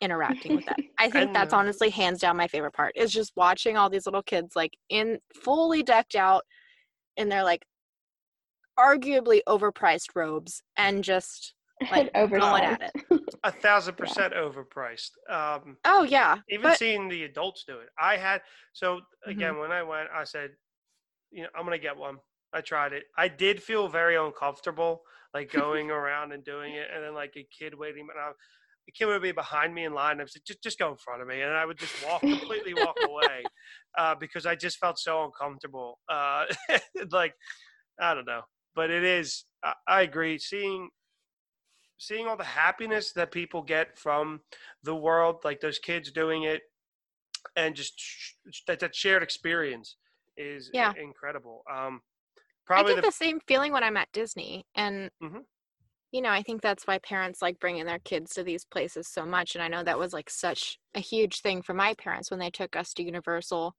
interacting 0.00 0.54
with 0.54 0.64
that. 0.66 0.78
I 0.98 1.10
think 1.10 1.26
And, 1.28 1.34
that's 1.36 1.52
honestly 1.52 1.90
hands 1.90 2.20
down 2.20 2.36
my 2.36 2.48
favorite 2.48 2.72
part 2.74 2.92
is 2.96 3.12
just 3.12 3.32
watching 3.36 3.76
all 3.76 3.90
these 3.90 4.06
little 4.06 4.22
kids 4.22 4.54
like 4.56 4.76
in 4.88 5.18
fully 5.34 5.82
decked 5.82 6.14
out 6.14 6.42
in 7.16 7.28
their 7.28 7.42
like 7.44 7.64
arguably 8.78 9.40
overpriced 9.48 10.14
robes 10.14 10.62
and 10.76 11.02
just 11.02 11.54
like 11.90 12.10
And 12.14 12.30
going 12.30 12.64
at 12.64 12.80
it. 13.10 13.20
A 13.44 13.50
thousand 13.52 13.96
percent 13.96 14.34
overpriced. 14.34 15.10
Um, 15.28 15.76
Oh 15.84 16.02
yeah. 16.04 16.38
even 16.48 16.62
but- 16.70 16.78
seeing 16.78 17.08
the 17.08 17.24
adults 17.24 17.64
do 17.66 17.78
it. 17.78 17.88
I 17.98 18.16
had 18.16 18.42
so 18.72 19.00
Mm-hmm. 19.26 19.30
again 19.30 19.58
when 19.58 19.72
I 19.72 19.82
went, 19.82 20.08
I 20.14 20.24
said, 20.24 20.50
you 21.32 21.42
know, 21.42 21.48
I'm 21.56 21.64
gonna 21.64 21.78
get 21.78 21.96
one. 21.96 22.18
I 22.52 22.60
tried 22.62 22.92
it. 22.92 23.04
I 23.18 23.28
did 23.28 23.62
feel 23.62 23.88
very 23.88 24.16
uncomfortable, 24.16 25.02
like 25.34 25.52
going 25.52 25.90
around 25.90 26.32
and 26.32 26.42
doing 26.44 26.74
it, 26.74 26.86
and 26.94 27.02
then 27.04 27.14
like 27.14 27.34
a 27.36 27.46
kid 27.56 27.74
waiting, 27.74 28.06
and 28.10 28.18
I, 28.18 28.30
the 28.88 28.92
kid 28.92 29.04
would 29.04 29.20
be 29.20 29.32
behind 29.32 29.74
me 29.74 29.84
in 29.84 29.92
line. 29.92 30.18
I 30.18 30.22
was 30.22 30.34
like, 30.34 30.44
just 30.46 30.62
just 30.62 30.78
go 30.78 30.90
in 30.90 30.96
front 30.96 31.20
of 31.20 31.28
me, 31.28 31.42
and 31.42 31.52
I 31.52 31.66
would 31.66 31.78
just 31.78 31.94
walk 31.98 32.22
completely 32.30 32.72
walk 32.74 32.96
away 33.04 33.50
uh, 33.98 34.14
because 34.14 34.46
I 34.46 34.56
just 34.56 34.78
felt 34.78 34.98
so 34.98 35.24
uncomfortable. 35.26 36.00
Uh, 36.08 36.46
like 37.12 37.34
I 38.00 38.14
don't 38.14 38.26
know, 38.26 38.42
but 38.74 38.90
it 38.90 39.04
is. 39.04 39.44
I, 39.62 39.74
I 39.86 40.02
agree. 40.02 40.38
Seeing 40.38 40.88
seeing 41.98 42.26
all 42.26 42.36
the 42.36 42.44
happiness 42.44 43.12
that 43.12 43.30
people 43.32 43.62
get 43.62 43.98
from 43.98 44.40
the 44.82 44.94
world, 44.94 45.40
like 45.44 45.60
those 45.60 45.78
kids 45.78 46.10
doing 46.10 46.44
it, 46.44 46.62
and 47.56 47.74
just 47.76 47.94
sh- 47.98 48.34
that 48.66 48.80
that 48.80 48.94
shared 48.94 49.22
experience 49.22 49.96
is 50.36 50.70
Yeah. 50.72 50.92
incredible. 50.96 51.62
Um, 51.70 52.02
I 52.76 52.84
probably 52.84 52.94
get 52.94 53.02
the 53.02 53.02
the 53.02 53.12
same 53.12 53.40
feeling 53.40 53.72
when 53.72 53.84
I'm 53.84 53.96
at 53.96 54.12
Disney, 54.12 54.66
and 54.74 55.10
Mhm. 55.22 55.44
You 56.12 56.22
know, 56.22 56.30
I 56.30 56.42
think 56.42 56.62
that's 56.62 56.86
why 56.86 56.98
parents 56.98 57.42
like 57.42 57.60
bringing 57.60 57.84
their 57.86 57.98
kids 57.98 58.32
to 58.34 58.42
these 58.42 58.64
places 58.64 59.08
so 59.08 59.26
much. 59.26 59.54
And 59.54 59.62
I 59.62 59.68
know 59.68 59.82
that 59.84 59.98
was 59.98 60.12
like 60.12 60.30
such 60.30 60.78
a 60.94 61.00
huge 61.00 61.40
thing 61.40 61.62
for 61.62 61.74
my 61.74 61.94
parents 61.94 62.30
when 62.30 62.40
they 62.40 62.50
took 62.50 62.76
us 62.76 62.94
to 62.94 63.02
Universal 63.02 63.74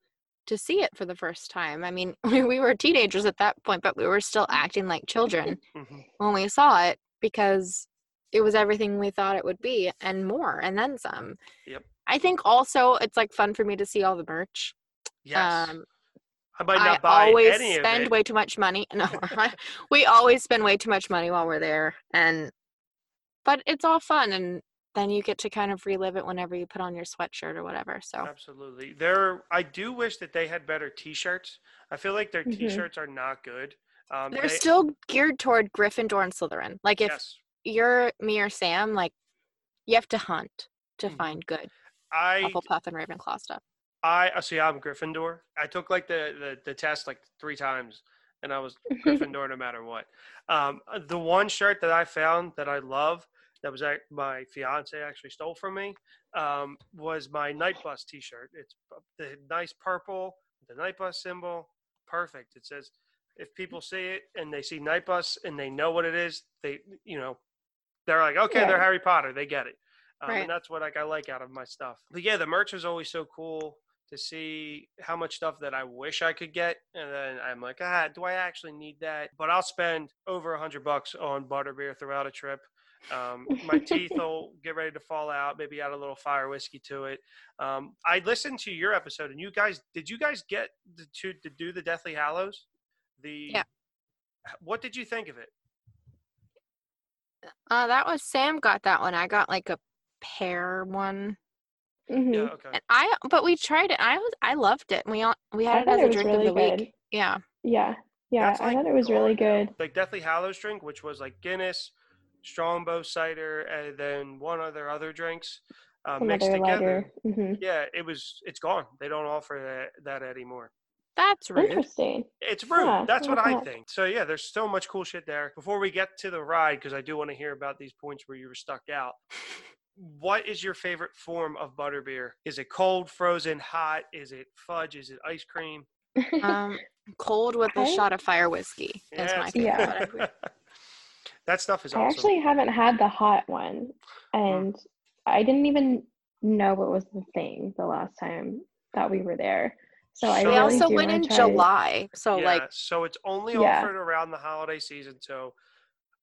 to 0.47 0.57
see 0.57 0.81
it 0.81 0.89
for 0.95 1.05
the 1.05 1.15
first 1.15 1.49
time. 1.51 1.83
I 1.83 1.91
mean, 1.91 2.13
we, 2.23 2.43
we 2.43 2.59
were 2.59 2.75
teenagers 2.75 3.25
at 3.25 3.37
that 3.37 3.55
point, 3.63 3.81
but 3.81 3.97
we 3.97 4.05
were 4.05 4.21
still 4.21 4.45
acting 4.49 4.87
like 4.87 5.03
children 5.07 5.57
Mhm. 5.75 6.03
when 6.17 6.33
we 6.33 6.47
saw 6.47 6.83
it 6.85 6.99
because 7.19 7.87
it 8.31 8.41
was 8.41 8.53
everything 8.55 8.99
we 8.99 9.09
thought 9.09 9.35
it 9.35 9.43
would 9.45 9.59
be 9.59 9.91
and 10.01 10.27
more, 10.27 10.59
and 10.61 10.77
then 10.77 10.97
some. 10.99 11.35
Yep. 11.65 11.83
I 12.07 12.19
think 12.19 12.41
also 12.45 12.95
it's 12.95 13.17
like 13.17 13.33
fun 13.33 13.53
for 13.55 13.63
me 13.65 13.75
to 13.75 13.85
see 13.85 14.03
all 14.03 14.15
the 14.15 14.23
merch. 14.27 14.73
yes. 15.23 15.69
Um, 15.69 15.83
I 16.59 16.63
might 16.63 16.79
I 16.81 16.85
not 16.85 17.01
buy 17.01 17.27
always 17.27 17.53
any 17.55 17.75
of 17.77 17.85
spend 17.85 18.03
it. 18.05 18.11
way 18.11 18.23
too 18.23 18.33
much 18.33 18.57
money. 18.57 18.85
No, 18.93 19.07
we 19.91 20.05
always 20.05 20.43
spend 20.43 20.63
way 20.63 20.77
too 20.77 20.89
much 20.89 21.09
money 21.09 21.31
while 21.31 21.45
we're 21.47 21.59
there, 21.59 21.95
and 22.13 22.51
but 23.45 23.61
it's 23.65 23.85
all 23.85 23.99
fun, 23.99 24.31
and 24.33 24.61
then 24.95 25.09
you 25.09 25.21
get 25.21 25.37
to 25.39 25.49
kind 25.49 25.71
of 25.71 25.85
relive 25.85 26.17
it 26.17 26.25
whenever 26.25 26.55
you 26.55 26.65
put 26.67 26.81
on 26.81 26.95
your 26.95 27.05
sweatshirt 27.05 27.55
or 27.55 27.63
whatever. 27.63 28.01
So 28.03 28.17
Absolutely. 28.27 28.93
There, 28.93 29.43
I 29.51 29.61
do 29.61 29.93
wish 29.93 30.17
that 30.17 30.33
they 30.33 30.47
had 30.47 30.65
better 30.65 30.89
T-shirts. 30.89 31.59
I 31.91 31.95
feel 31.97 32.13
like 32.13 32.31
their 32.31 32.43
Mhm. 32.43 32.57
T-shirts 32.57 32.97
are 32.97 33.07
not 33.07 33.43
good. 33.43 33.75
Um, 34.11 34.31
they're 34.31 34.41
they- 34.41 34.47
still 34.47 34.89
geared 35.07 35.37
toward 35.37 35.71
Gryffindor 35.71 36.23
and 36.23 36.33
Slytherin. 36.33 36.79
Like 36.83 37.01
if 37.01 37.11
yes. 37.11 37.37
you're 37.63 38.11
me 38.19 38.41
or 38.41 38.49
Sam, 38.49 38.93
like 38.93 39.13
you 39.85 39.93
have 39.95 40.07
to 40.09 40.17
hunt 40.17 40.67
to 40.97 41.09
Mhm. 41.09 41.17
find 41.17 41.45
good 41.45 41.69
I 42.11 42.41
Hufflepuff 42.43 42.87
and 42.87 42.95
Ravenclaw 42.97 43.39
stuff. 43.39 43.61
I 44.03 44.29
uh, 44.29 44.41
see. 44.41 44.59
I'm 44.59 44.79
Gryffindor. 44.79 45.39
I 45.61 45.67
took 45.67 45.89
like 45.89 46.07
the, 46.07 46.33
the 46.39 46.57
the 46.65 46.73
test 46.73 47.07
like 47.07 47.19
three 47.39 47.55
times, 47.55 48.01
and 48.43 48.53
I 48.53 48.59
was 48.59 48.75
Gryffindor 49.05 49.49
no 49.49 49.57
matter 49.57 49.83
what. 49.83 50.05
Um, 50.47 50.79
the 51.07 51.19
one 51.19 51.49
shirt 51.49 51.81
that 51.81 51.91
I 51.91 52.05
found 52.05 52.53
that 52.57 52.69
I 52.69 52.79
love 52.79 53.27
that 53.61 53.71
was 53.71 53.81
ac- 53.81 54.01
my 54.09 54.45
fiance 54.45 54.97
actually 54.97 55.31
stole 55.31 55.55
from 55.55 55.75
me 55.75 55.93
um, 56.35 56.77
was 56.95 57.29
my 57.29 57.51
night 57.51 57.75
bus 57.83 58.05
T-shirt. 58.05 58.51
It's 58.53 58.75
the 59.17 59.35
nice 59.49 59.73
purple, 59.73 60.35
the 60.69 60.75
night 60.75 60.97
bus 60.97 61.21
symbol, 61.21 61.67
perfect. 62.07 62.55
It 62.55 62.65
says 62.65 62.91
if 63.35 63.53
people 63.55 63.81
see 63.81 64.05
it 64.05 64.23
and 64.35 64.51
they 64.53 64.61
see 64.61 64.79
night 64.79 65.05
bus 65.05 65.37
and 65.43 65.59
they 65.59 65.69
know 65.69 65.91
what 65.91 66.05
it 66.05 66.15
is, 66.15 66.43
they 66.63 66.79
you 67.03 67.19
know 67.19 67.37
they're 68.07 68.21
like 68.21 68.37
okay, 68.37 68.65
they're 68.65 68.79
Harry 68.79 68.99
Potter, 68.99 69.33
they 69.33 69.45
get 69.45 69.67
it. 69.67 69.75
Um, 70.21 70.29
Right. 70.29 70.41
And 70.41 70.49
that's 70.49 70.69
what 70.69 70.81
like 70.81 70.97
I 70.97 71.03
like 71.03 71.29
out 71.29 71.41
of 71.41 71.51
my 71.51 71.63
stuff. 71.65 71.97
But 72.11 72.23
yeah, 72.23 72.37
the 72.37 72.45
merch 72.45 72.73
was 72.73 72.85
always 72.85 73.09
so 73.09 73.25
cool 73.25 73.77
to 74.09 74.17
see 74.17 74.89
how 74.99 75.15
much 75.15 75.35
stuff 75.35 75.55
that 75.61 75.73
I 75.73 75.83
wish 75.83 76.21
I 76.21 76.33
could 76.33 76.53
get, 76.53 76.77
and 76.93 77.11
then 77.11 77.37
I'm 77.43 77.61
like, 77.61 77.77
ah, 77.81 78.07
do 78.13 78.23
I 78.23 78.33
actually 78.33 78.73
need 78.73 78.97
that? 79.01 79.29
But 79.37 79.49
I'll 79.49 79.61
spend 79.61 80.13
over 80.27 80.53
a 80.53 80.59
hundred 80.59 80.83
bucks 80.83 81.15
on 81.15 81.45
butterbeer 81.45 81.97
throughout 81.97 82.27
a 82.27 82.31
trip. 82.31 82.59
Um, 83.11 83.47
my 83.65 83.79
teeth 83.79 84.11
will 84.15 84.53
get 84.63 84.75
ready 84.75 84.91
to 84.91 84.99
fall 84.99 85.29
out. 85.29 85.57
Maybe 85.57 85.81
add 85.81 85.91
a 85.91 85.97
little 85.97 86.15
fire 86.15 86.49
whiskey 86.49 86.79
to 86.87 87.05
it. 87.05 87.19
Um, 87.59 87.93
I 88.05 88.19
listened 88.19 88.59
to 88.59 88.71
your 88.71 88.93
episode, 88.93 89.31
and 89.31 89.39
you 89.39 89.51
guys, 89.51 89.81
did 89.93 90.09
you 90.09 90.17
guys 90.17 90.43
get 90.49 90.69
the, 90.95 91.05
to 91.21 91.33
to 91.33 91.49
do 91.49 91.71
the 91.71 91.81
Deathly 91.81 92.13
Hallows? 92.13 92.65
The 93.21 93.51
Yeah. 93.53 93.63
What 94.61 94.81
did 94.81 94.95
you 94.95 95.05
think 95.05 95.27
of 95.27 95.37
it? 95.37 95.49
Uh, 97.69 97.87
that 97.87 98.05
was 98.05 98.23
Sam 98.23 98.59
got 98.59 98.83
that 98.83 99.01
one. 99.01 99.13
I 99.13 99.27
got 99.27 99.49
like 99.49 99.69
a 99.69 99.77
pear 100.21 100.83
one. 100.85 101.37
Mhm. 102.11 102.33
Yeah, 102.33 102.39
okay. 102.53 102.69
And 102.73 102.81
I 102.89 103.15
but 103.29 103.43
we 103.43 103.55
tried 103.55 103.91
it. 103.91 103.99
I 103.99 104.17
was 104.17 104.31
I 104.41 104.55
loved 104.55 104.91
it. 104.91 105.03
We 105.05 105.21
all 105.21 105.35
we 105.53 105.65
I 105.65 105.77
had 105.77 105.87
it 105.87 105.91
as 105.91 106.01
it 106.01 106.05
a 106.07 106.09
drink 106.09 106.27
really 106.29 106.47
of 106.47 106.55
the 106.55 106.61
good. 106.61 106.79
week. 106.81 106.93
Yeah. 107.11 107.37
Yeah, 107.63 107.95
yeah. 108.31 108.47
That's 108.47 108.61
I 108.61 108.65
like 108.67 108.73
thought 108.75 108.87
it 108.87 108.93
was 108.93 109.09
really 109.09 109.35
good. 109.35 109.69
Like 109.79 109.93
Deathly 109.93 110.19
Hallows 110.21 110.57
drink, 110.57 110.81
which 110.81 111.03
was 111.03 111.19
like 111.19 111.41
Guinness, 111.41 111.91
Strongbow 112.43 113.03
cider, 113.03 113.61
and 113.61 113.97
then 113.97 114.39
one 114.39 114.59
other 114.59 114.89
other 114.89 115.11
drinks 115.13 115.61
uh, 116.05 116.19
mixed 116.19 116.47
Another 116.47 116.63
together. 116.63 117.11
lighter. 117.25 117.35
hmm 117.35 117.53
Yeah, 117.59 117.85
it 117.93 118.05
was. 118.05 118.39
It's 118.43 118.59
gone. 118.59 118.85
They 118.99 119.07
don't 119.09 119.25
offer 119.25 119.89
that 119.93 120.03
that 120.05 120.23
anymore. 120.23 120.71
That's 121.17 121.49
rude. 121.51 121.69
Interesting. 121.71 122.23
It's 122.39 122.63
rude. 122.71 122.85
Yeah, 122.85 123.05
That's 123.05 123.27
what 123.27 123.37
I 123.37 123.55
that. 123.55 123.65
think. 123.65 123.89
So 123.89 124.05
yeah, 124.05 124.23
there's 124.23 124.51
so 124.53 124.67
much 124.69 124.87
cool 124.87 125.03
shit 125.03 125.25
there. 125.25 125.51
Before 125.55 125.79
we 125.79 125.91
get 125.91 126.17
to 126.19 126.31
the 126.31 126.41
ride, 126.41 126.75
because 126.75 126.93
I 126.93 127.01
do 127.01 127.17
want 127.17 127.29
to 127.29 127.35
hear 127.35 127.51
about 127.51 127.77
these 127.77 127.91
points 127.91 128.23
where 128.27 128.37
you 128.37 128.47
were 128.47 128.55
stuck 128.55 128.83
out. 128.89 129.13
What 130.19 130.47
is 130.47 130.63
your 130.63 130.73
favorite 130.73 131.11
form 131.13 131.57
of 131.57 131.75
butterbeer? 131.75 132.31
Is 132.45 132.57
it 132.57 132.69
cold, 132.69 133.09
frozen, 133.09 133.59
hot? 133.59 134.03
Is 134.13 134.31
it 134.31 134.47
fudge? 134.55 134.95
Is 134.95 135.09
it 135.09 135.19
ice 135.25 135.43
cream? 135.43 135.85
Um 136.41 136.77
cold 137.17 137.55
with 137.55 137.71
a 137.75 137.81
I- 137.81 137.95
shot 137.95 138.13
of 138.13 138.21
fire 138.21 138.49
whiskey 138.49 139.01
is 139.11 139.31
Yeah, 139.31 139.39
my 139.39 139.51
favorite. 139.51 140.09
Yeah. 140.15 140.27
that 141.47 141.59
stuff 141.61 141.85
is 141.85 141.93
I 141.93 141.99
awesome. 142.01 142.09
actually 142.17 142.39
haven't 142.39 142.69
had 142.69 142.97
the 142.97 143.07
hot 143.07 143.43
one, 143.47 143.89
Mm. 144.33 144.57
and 144.57 144.75
I 145.25 145.43
didn't 145.43 145.65
even 145.65 146.03
know 146.41 146.75
what 146.75 146.89
was 146.91 147.05
the 147.13 147.23
thing 147.33 147.73
the 147.77 147.85
last 147.85 148.13
time 148.19 148.61
that 148.93 149.09
we 149.11 149.21
were 149.21 149.35
there. 149.35 149.75
So 150.13 150.29
I 150.29 150.43
So- 150.43 150.49
We 150.49 150.55
really 150.55 150.59
also 150.75 150.89
went 150.89 151.11
in 151.11 151.23
try- 151.27 151.35
July. 151.35 152.09
So 152.15 152.37
yeah, 152.37 152.45
like 152.45 152.63
so 152.71 153.03
it's 153.03 153.17
only 153.25 153.53
Yeah. 153.53 153.79
offered 153.81 153.95
around 153.97 154.31
the 154.31 154.37
holiday 154.37 154.79
season, 154.79 155.19
so 155.19 155.53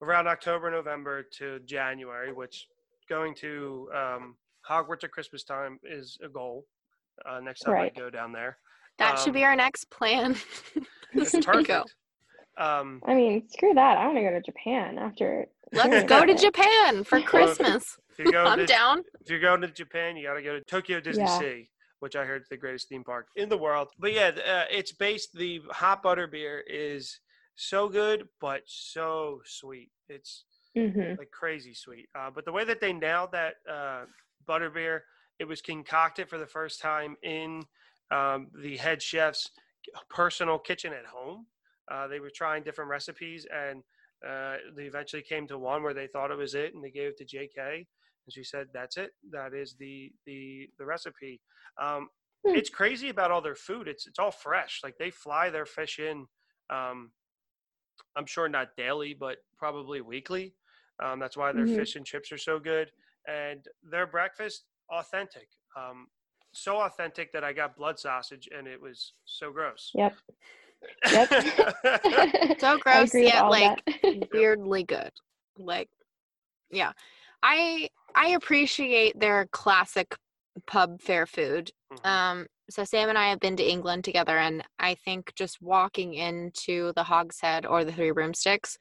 around 0.03 0.29
October, 0.29 0.70
November 0.70 1.22
to 1.39 1.59
January, 1.61 2.33
which 2.33 2.68
going 3.09 3.35
to 3.37 3.89
um, 3.95 4.37
Hogwarts 4.69 5.05
at 5.05 5.11
Christmas 5.13 5.45
time 5.45 5.79
is 5.85 6.19
a 6.25 6.29
goal. 6.29 6.65
Uh, 7.29 7.41
next 7.41 7.61
time 7.61 7.75
Right. 7.75 7.93
I 7.97 7.99
go 7.99 8.11
down 8.11 8.33
there, 8.33 8.59
that 8.99 9.19
should 9.19 9.29
um, 9.29 9.35
be 9.35 9.45
our 9.45 9.57
next 9.57 9.89
plan. 9.91 10.37
it's 11.15 11.33
is 11.35 11.45
perfect. 11.47 11.69
go. 11.69 11.85
Um, 12.59 13.01
I 13.07 13.15
mean, 13.15 13.49
screw 13.49 13.73
that. 13.75 13.97
I 13.99 14.07
want 14.07 14.19
to 14.19 14.23
go 14.23 14.31
to 14.31 14.41
Japan 14.43 14.99
after. 14.99 15.47
Let's 15.73 16.05
go 16.05 16.25
to. 16.25 16.35
Japan 16.35 17.05
for 17.05 17.21
Christmas. 17.23 17.97
if 18.19 18.25
you 18.25 18.33
go 18.33 18.45
I'm 18.45 18.59
to, 18.61 18.67
down. 18.67 19.03
if 19.21 19.31
you're 19.31 19.41
going 19.41 19.61
to 19.63 19.69
Japan, 19.69 20.17
you 20.17 20.27
got 20.27 20.35
to 20.35 20.43
go 20.43 20.55
to 20.59 20.65
Tokyo 20.65 21.01
Disney 21.01 21.25
Yeah. 21.25 21.39
Sea, 21.39 21.69
which 22.01 22.17
I 22.17 22.25
heard 22.25 22.43
is 22.43 22.49
the 22.49 22.57
greatest 22.57 22.89
theme 22.89 23.05
park 23.05 23.29
in 23.37 23.49
the 23.49 23.59
world. 23.59 23.89
But 23.99 24.13
yeah, 24.13 24.31
uh, 24.47 24.65
it's 24.71 24.93
based. 24.93 25.31
The 25.35 25.61
hot 25.71 26.03
butter 26.03 26.27
beer 26.27 26.63
is 26.67 27.19
so 27.57 27.89
good, 27.89 28.29
but 28.41 28.63
so 28.67 29.41
sweet. 29.45 29.91
It's 30.09 30.45
Mhm. 30.77 31.18
like 31.18 31.31
crazy 31.31 31.74
sweet. 31.74 32.09
Uh, 32.14 32.31
but 32.31 32.45
the 32.45 32.53
way 32.53 32.64
that 32.64 32.81
they 32.81 32.93
nailed 32.93 33.33
that 33.33 33.57
uh, 33.68 34.07
butterbeer, 34.47 35.03
it 35.39 35.45
was 35.45 35.62
concocted 35.62 36.29
for 36.29 36.39
the 36.39 36.47
first 36.47 36.81
time 36.81 37.16
in 37.22 37.64
um, 38.11 38.51
the 38.62 38.77
head 38.77 39.03
chef's 39.03 39.51
personal 40.09 40.59
kitchen 40.59 40.93
at 40.93 41.07
home. 41.07 41.47
Uh, 41.91 42.09
they 42.09 42.20
were 42.20 42.31
trying 42.35 42.62
different 42.62 42.91
recipes, 42.91 43.47
and 43.53 43.83
uh, 44.27 44.57
they 44.74 44.85
eventually 44.87 45.22
came 45.22 45.47
to 45.47 45.59
one 45.59 45.83
where 45.83 45.95
they 45.95 46.07
thought 46.07 46.31
it 46.31 46.37
was 46.37 46.55
it, 46.55 46.74
and 46.74 46.83
they 46.83 46.91
gave 46.91 47.11
it 47.11 47.16
to 47.18 47.24
J.K. 47.24 47.87
And 48.27 48.33
she 48.33 48.43
said, 48.43 48.68
"That's 48.72 48.97
it. 48.97 49.12
That 49.31 49.55
is 49.55 49.77
the 49.77 50.12
the 50.24 50.68
the 50.79 50.85
recipe." 50.87 51.43
Um, 51.81 52.09
Hmm. 52.45 52.61
It's 52.61 52.70
crazy 52.70 53.09
about 53.11 53.31
all 53.31 53.43
their 53.43 53.55
food. 53.57 53.87
It's 53.89 54.07
it's 54.07 54.18
all 54.18 54.31
fresh. 54.31 54.81
Like 54.83 54.97
they 54.99 55.11
fly 55.11 55.51
their 55.51 55.66
fish 55.66 55.99
in. 55.99 56.27
Um, 56.70 57.12
I'm 58.14 58.27
sure 58.27 58.49
not 58.49 58.77
daily, 58.77 59.14
but 59.14 59.39
probably 59.59 60.01
weekly. 60.01 60.55
Um, 61.03 61.18
that's 61.18 61.36
why 61.36 61.53
their 61.53 61.66
Mhm. 61.66 61.76
fish 61.76 61.97
and 61.97 62.07
chips 62.07 62.32
are 62.32 62.38
so 62.38 62.59
good, 62.59 62.90
and 63.26 63.66
their 63.82 64.07
breakfast 64.07 64.66
authentic. 64.90 65.49
Um, 65.76 66.09
so 66.53 66.80
authentic 66.80 67.32
that 67.32 67.44
I 67.44 67.53
got 67.53 67.76
blood 67.76 67.99
sausage, 67.99 68.49
and 68.57 68.66
it 68.66 68.80
was 68.80 69.12
so 69.24 69.53
gross. 69.53 69.92
Yep. 69.94 70.16
Yep. 71.12 71.28
So 72.59 72.78
gross, 72.78 73.11
agree 73.11 73.26
yet 73.26 73.49
like 73.49 73.82
that. 73.86 74.28
weirdly 74.32 74.84
good. 74.84 75.11
Like, 75.59 75.88
yeah, 76.70 76.92
I 77.42 77.88
I 78.14 78.28
appreciate 78.28 79.18
their 79.18 79.47
classic 79.47 80.16
pub 80.66 81.03
fair 81.03 81.26
food. 81.26 81.70
Mhm. 81.92 82.07
Um, 82.07 82.47
so 82.70 82.84
Sam 82.84 83.09
and 83.09 83.18
I 83.18 83.28
have 83.28 83.40
been 83.40 83.57
to 83.57 83.62
England 83.68 84.05
together, 84.05 84.38
and 84.38 84.64
I 84.78 84.94
think 84.94 85.34
just 85.34 85.61
walking 85.61 86.14
into 86.14 86.92
the 86.94 87.05
Hogshead 87.05 87.66
or 87.66 87.84
the 87.84 87.92
Three 87.92 88.11
Broomsticks, 88.11 88.78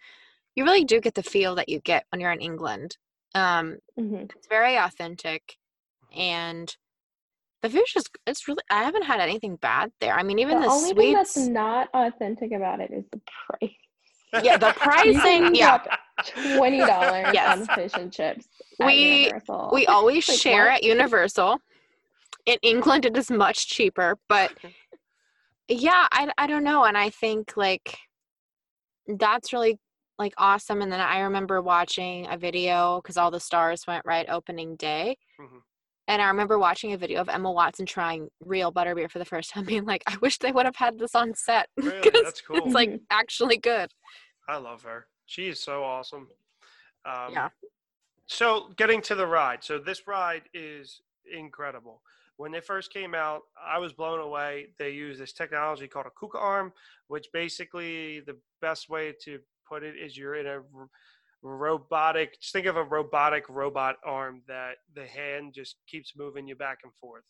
you 0.55 0.63
really 0.63 0.83
do 0.85 0.99
get 1.01 1.13
the 1.15 1.23
feel 1.23 1.55
that 1.55 1.69
you 1.69 1.79
get 1.79 2.05
when 2.09 2.21
you're 2.21 2.31
in 2.31 2.41
England. 2.41 2.97
Um, 3.33 3.77
Mhm. 3.99 4.31
it's 4.33 4.47
very 4.47 4.77
authentic, 4.77 5.57
and 6.15 6.73
the 7.61 7.69
food 7.69 7.83
just 7.87 8.09
it's 8.25 8.47
really 8.47 8.61
I 8.69 8.83
haven't 8.83 9.03
had 9.03 9.19
anything 9.19 9.57
bad 9.57 9.91
there. 9.99 10.13
I 10.17 10.23
mean, 10.23 10.39
even 10.39 10.59
the 10.61 10.67
the, 10.67 10.71
only 10.71 10.93
thing 10.93 11.13
that's 11.13 11.33
sweets. 11.33 11.47
not 11.49 11.89
authentic 11.93 12.51
about 12.53 12.79
it 12.79 12.91
is 12.91 13.03
the 13.11 13.21
price. 13.47 14.43
Yeah, 14.43 14.57
the 14.57 14.73
pricing. 14.77 15.55
Yeah, 15.55 15.79
twenty 16.25 16.77
dollars 16.79 17.27
Yes. 17.33 17.67
on 17.67 17.75
fish 17.75 17.93
and 17.95 18.11
chips. 18.11 18.47
We- 18.79 19.31
we 19.71 19.85
always 19.87 20.27
Like, 20.27 20.37
share 20.39 20.65
what? 20.65 20.75
at 20.75 20.83
Universal. 20.83 21.59
In 22.45 22.57
England, 22.61 23.05
it 23.05 23.17
is 23.17 23.31
much 23.31 23.67
cheaper, 23.67 24.17
but 24.29 24.53
yeah, 25.67 26.07
I, 26.11 26.31
I 26.37 26.45
don't 26.47 26.63
know. 26.63 26.83
And 26.83 26.97
I 26.97 27.09
think 27.09 27.57
like 27.57 27.97
that's 29.07 29.51
really 29.51 29.79
like 30.17 30.33
awesome. 30.37 30.81
And 30.81 30.91
then 30.91 30.99
I 31.01 31.19
remember 31.21 31.61
watching 31.61 32.27
a 32.29 32.37
video 32.37 33.01
because 33.01 33.17
all 33.17 33.31
the 33.31 33.39
stars 33.39 33.85
went 33.87 34.05
right 34.05 34.25
opening 34.29 34.75
day. 34.75 35.17
Mhm. 35.39 35.61
And 36.07 36.21
I 36.21 36.27
remember 36.27 36.59
watching 36.59 36.93
a 36.93 36.97
video 36.97 37.19
of 37.19 37.29
Emma 37.29 37.51
Watson 37.51 37.85
trying 37.85 38.29
real 38.39 38.71
butterbeer 38.71 39.09
for 39.09 39.19
the 39.19 39.25
first 39.25 39.49
time, 39.51 39.65
being 39.81 39.85
like, 39.85 40.03
I 40.07 40.17
wish 40.17 40.37
they 40.37 40.51
would 40.51 40.65
have 40.65 40.75
had 40.75 40.99
this 40.99 41.15
on 41.15 41.33
set. 41.33 41.69
Really? 41.77 42.09
That's 42.23 42.41
cool. 42.41 42.57
It's 42.57 42.73
like 42.73 43.01
actually 43.09 43.57
good. 43.57 43.91
I 44.47 44.57
love 44.57 44.83
her. 44.83 45.07
She 45.25 45.47
is 45.47 45.59
so 45.59 45.83
awesome. 45.83 46.29
Um, 47.05 47.33
Yeah. 47.33 47.49
So 48.27 48.69
getting 48.77 49.01
to 49.03 49.15
the 49.15 49.27
ride. 49.27 49.63
So 49.63 49.77
this 49.77 50.07
ride 50.07 50.43
is 50.53 51.01
incredible. 51.31 52.01
When 52.37 52.51
they 52.51 52.59
first 52.59 52.91
came 52.91 53.15
out, 53.15 53.43
I 53.63 53.77
was 53.77 53.93
blown 53.93 54.19
away. 54.19 54.73
They 54.77 54.91
use 54.91 55.17
this 55.17 55.31
technology 55.31 55.87
called 55.87 56.05
a 56.07 56.09
KUKA 56.09 56.39
arm, 56.39 56.73
which 57.07 57.27
basically 57.31 58.19
the 58.21 58.37
best 58.61 58.89
way 58.89 59.13
to 59.23 59.39
put 59.67 59.83
it 59.83 59.95
is 59.95 60.17
you're 60.17 60.35
in 60.35 60.47
a 60.47 60.61
robotic. 61.41 62.39
Just 62.41 62.53
think 62.53 62.65
of 62.65 62.77
a 62.77 62.83
robotic 62.83 63.47
robot 63.49 63.95
arm 64.05 64.41
that 64.47 64.75
the 64.95 65.05
hand 65.05 65.53
just 65.53 65.75
keeps 65.87 66.13
moving 66.17 66.47
you 66.47 66.55
back 66.55 66.79
and 66.83 66.93
forth. 66.95 67.23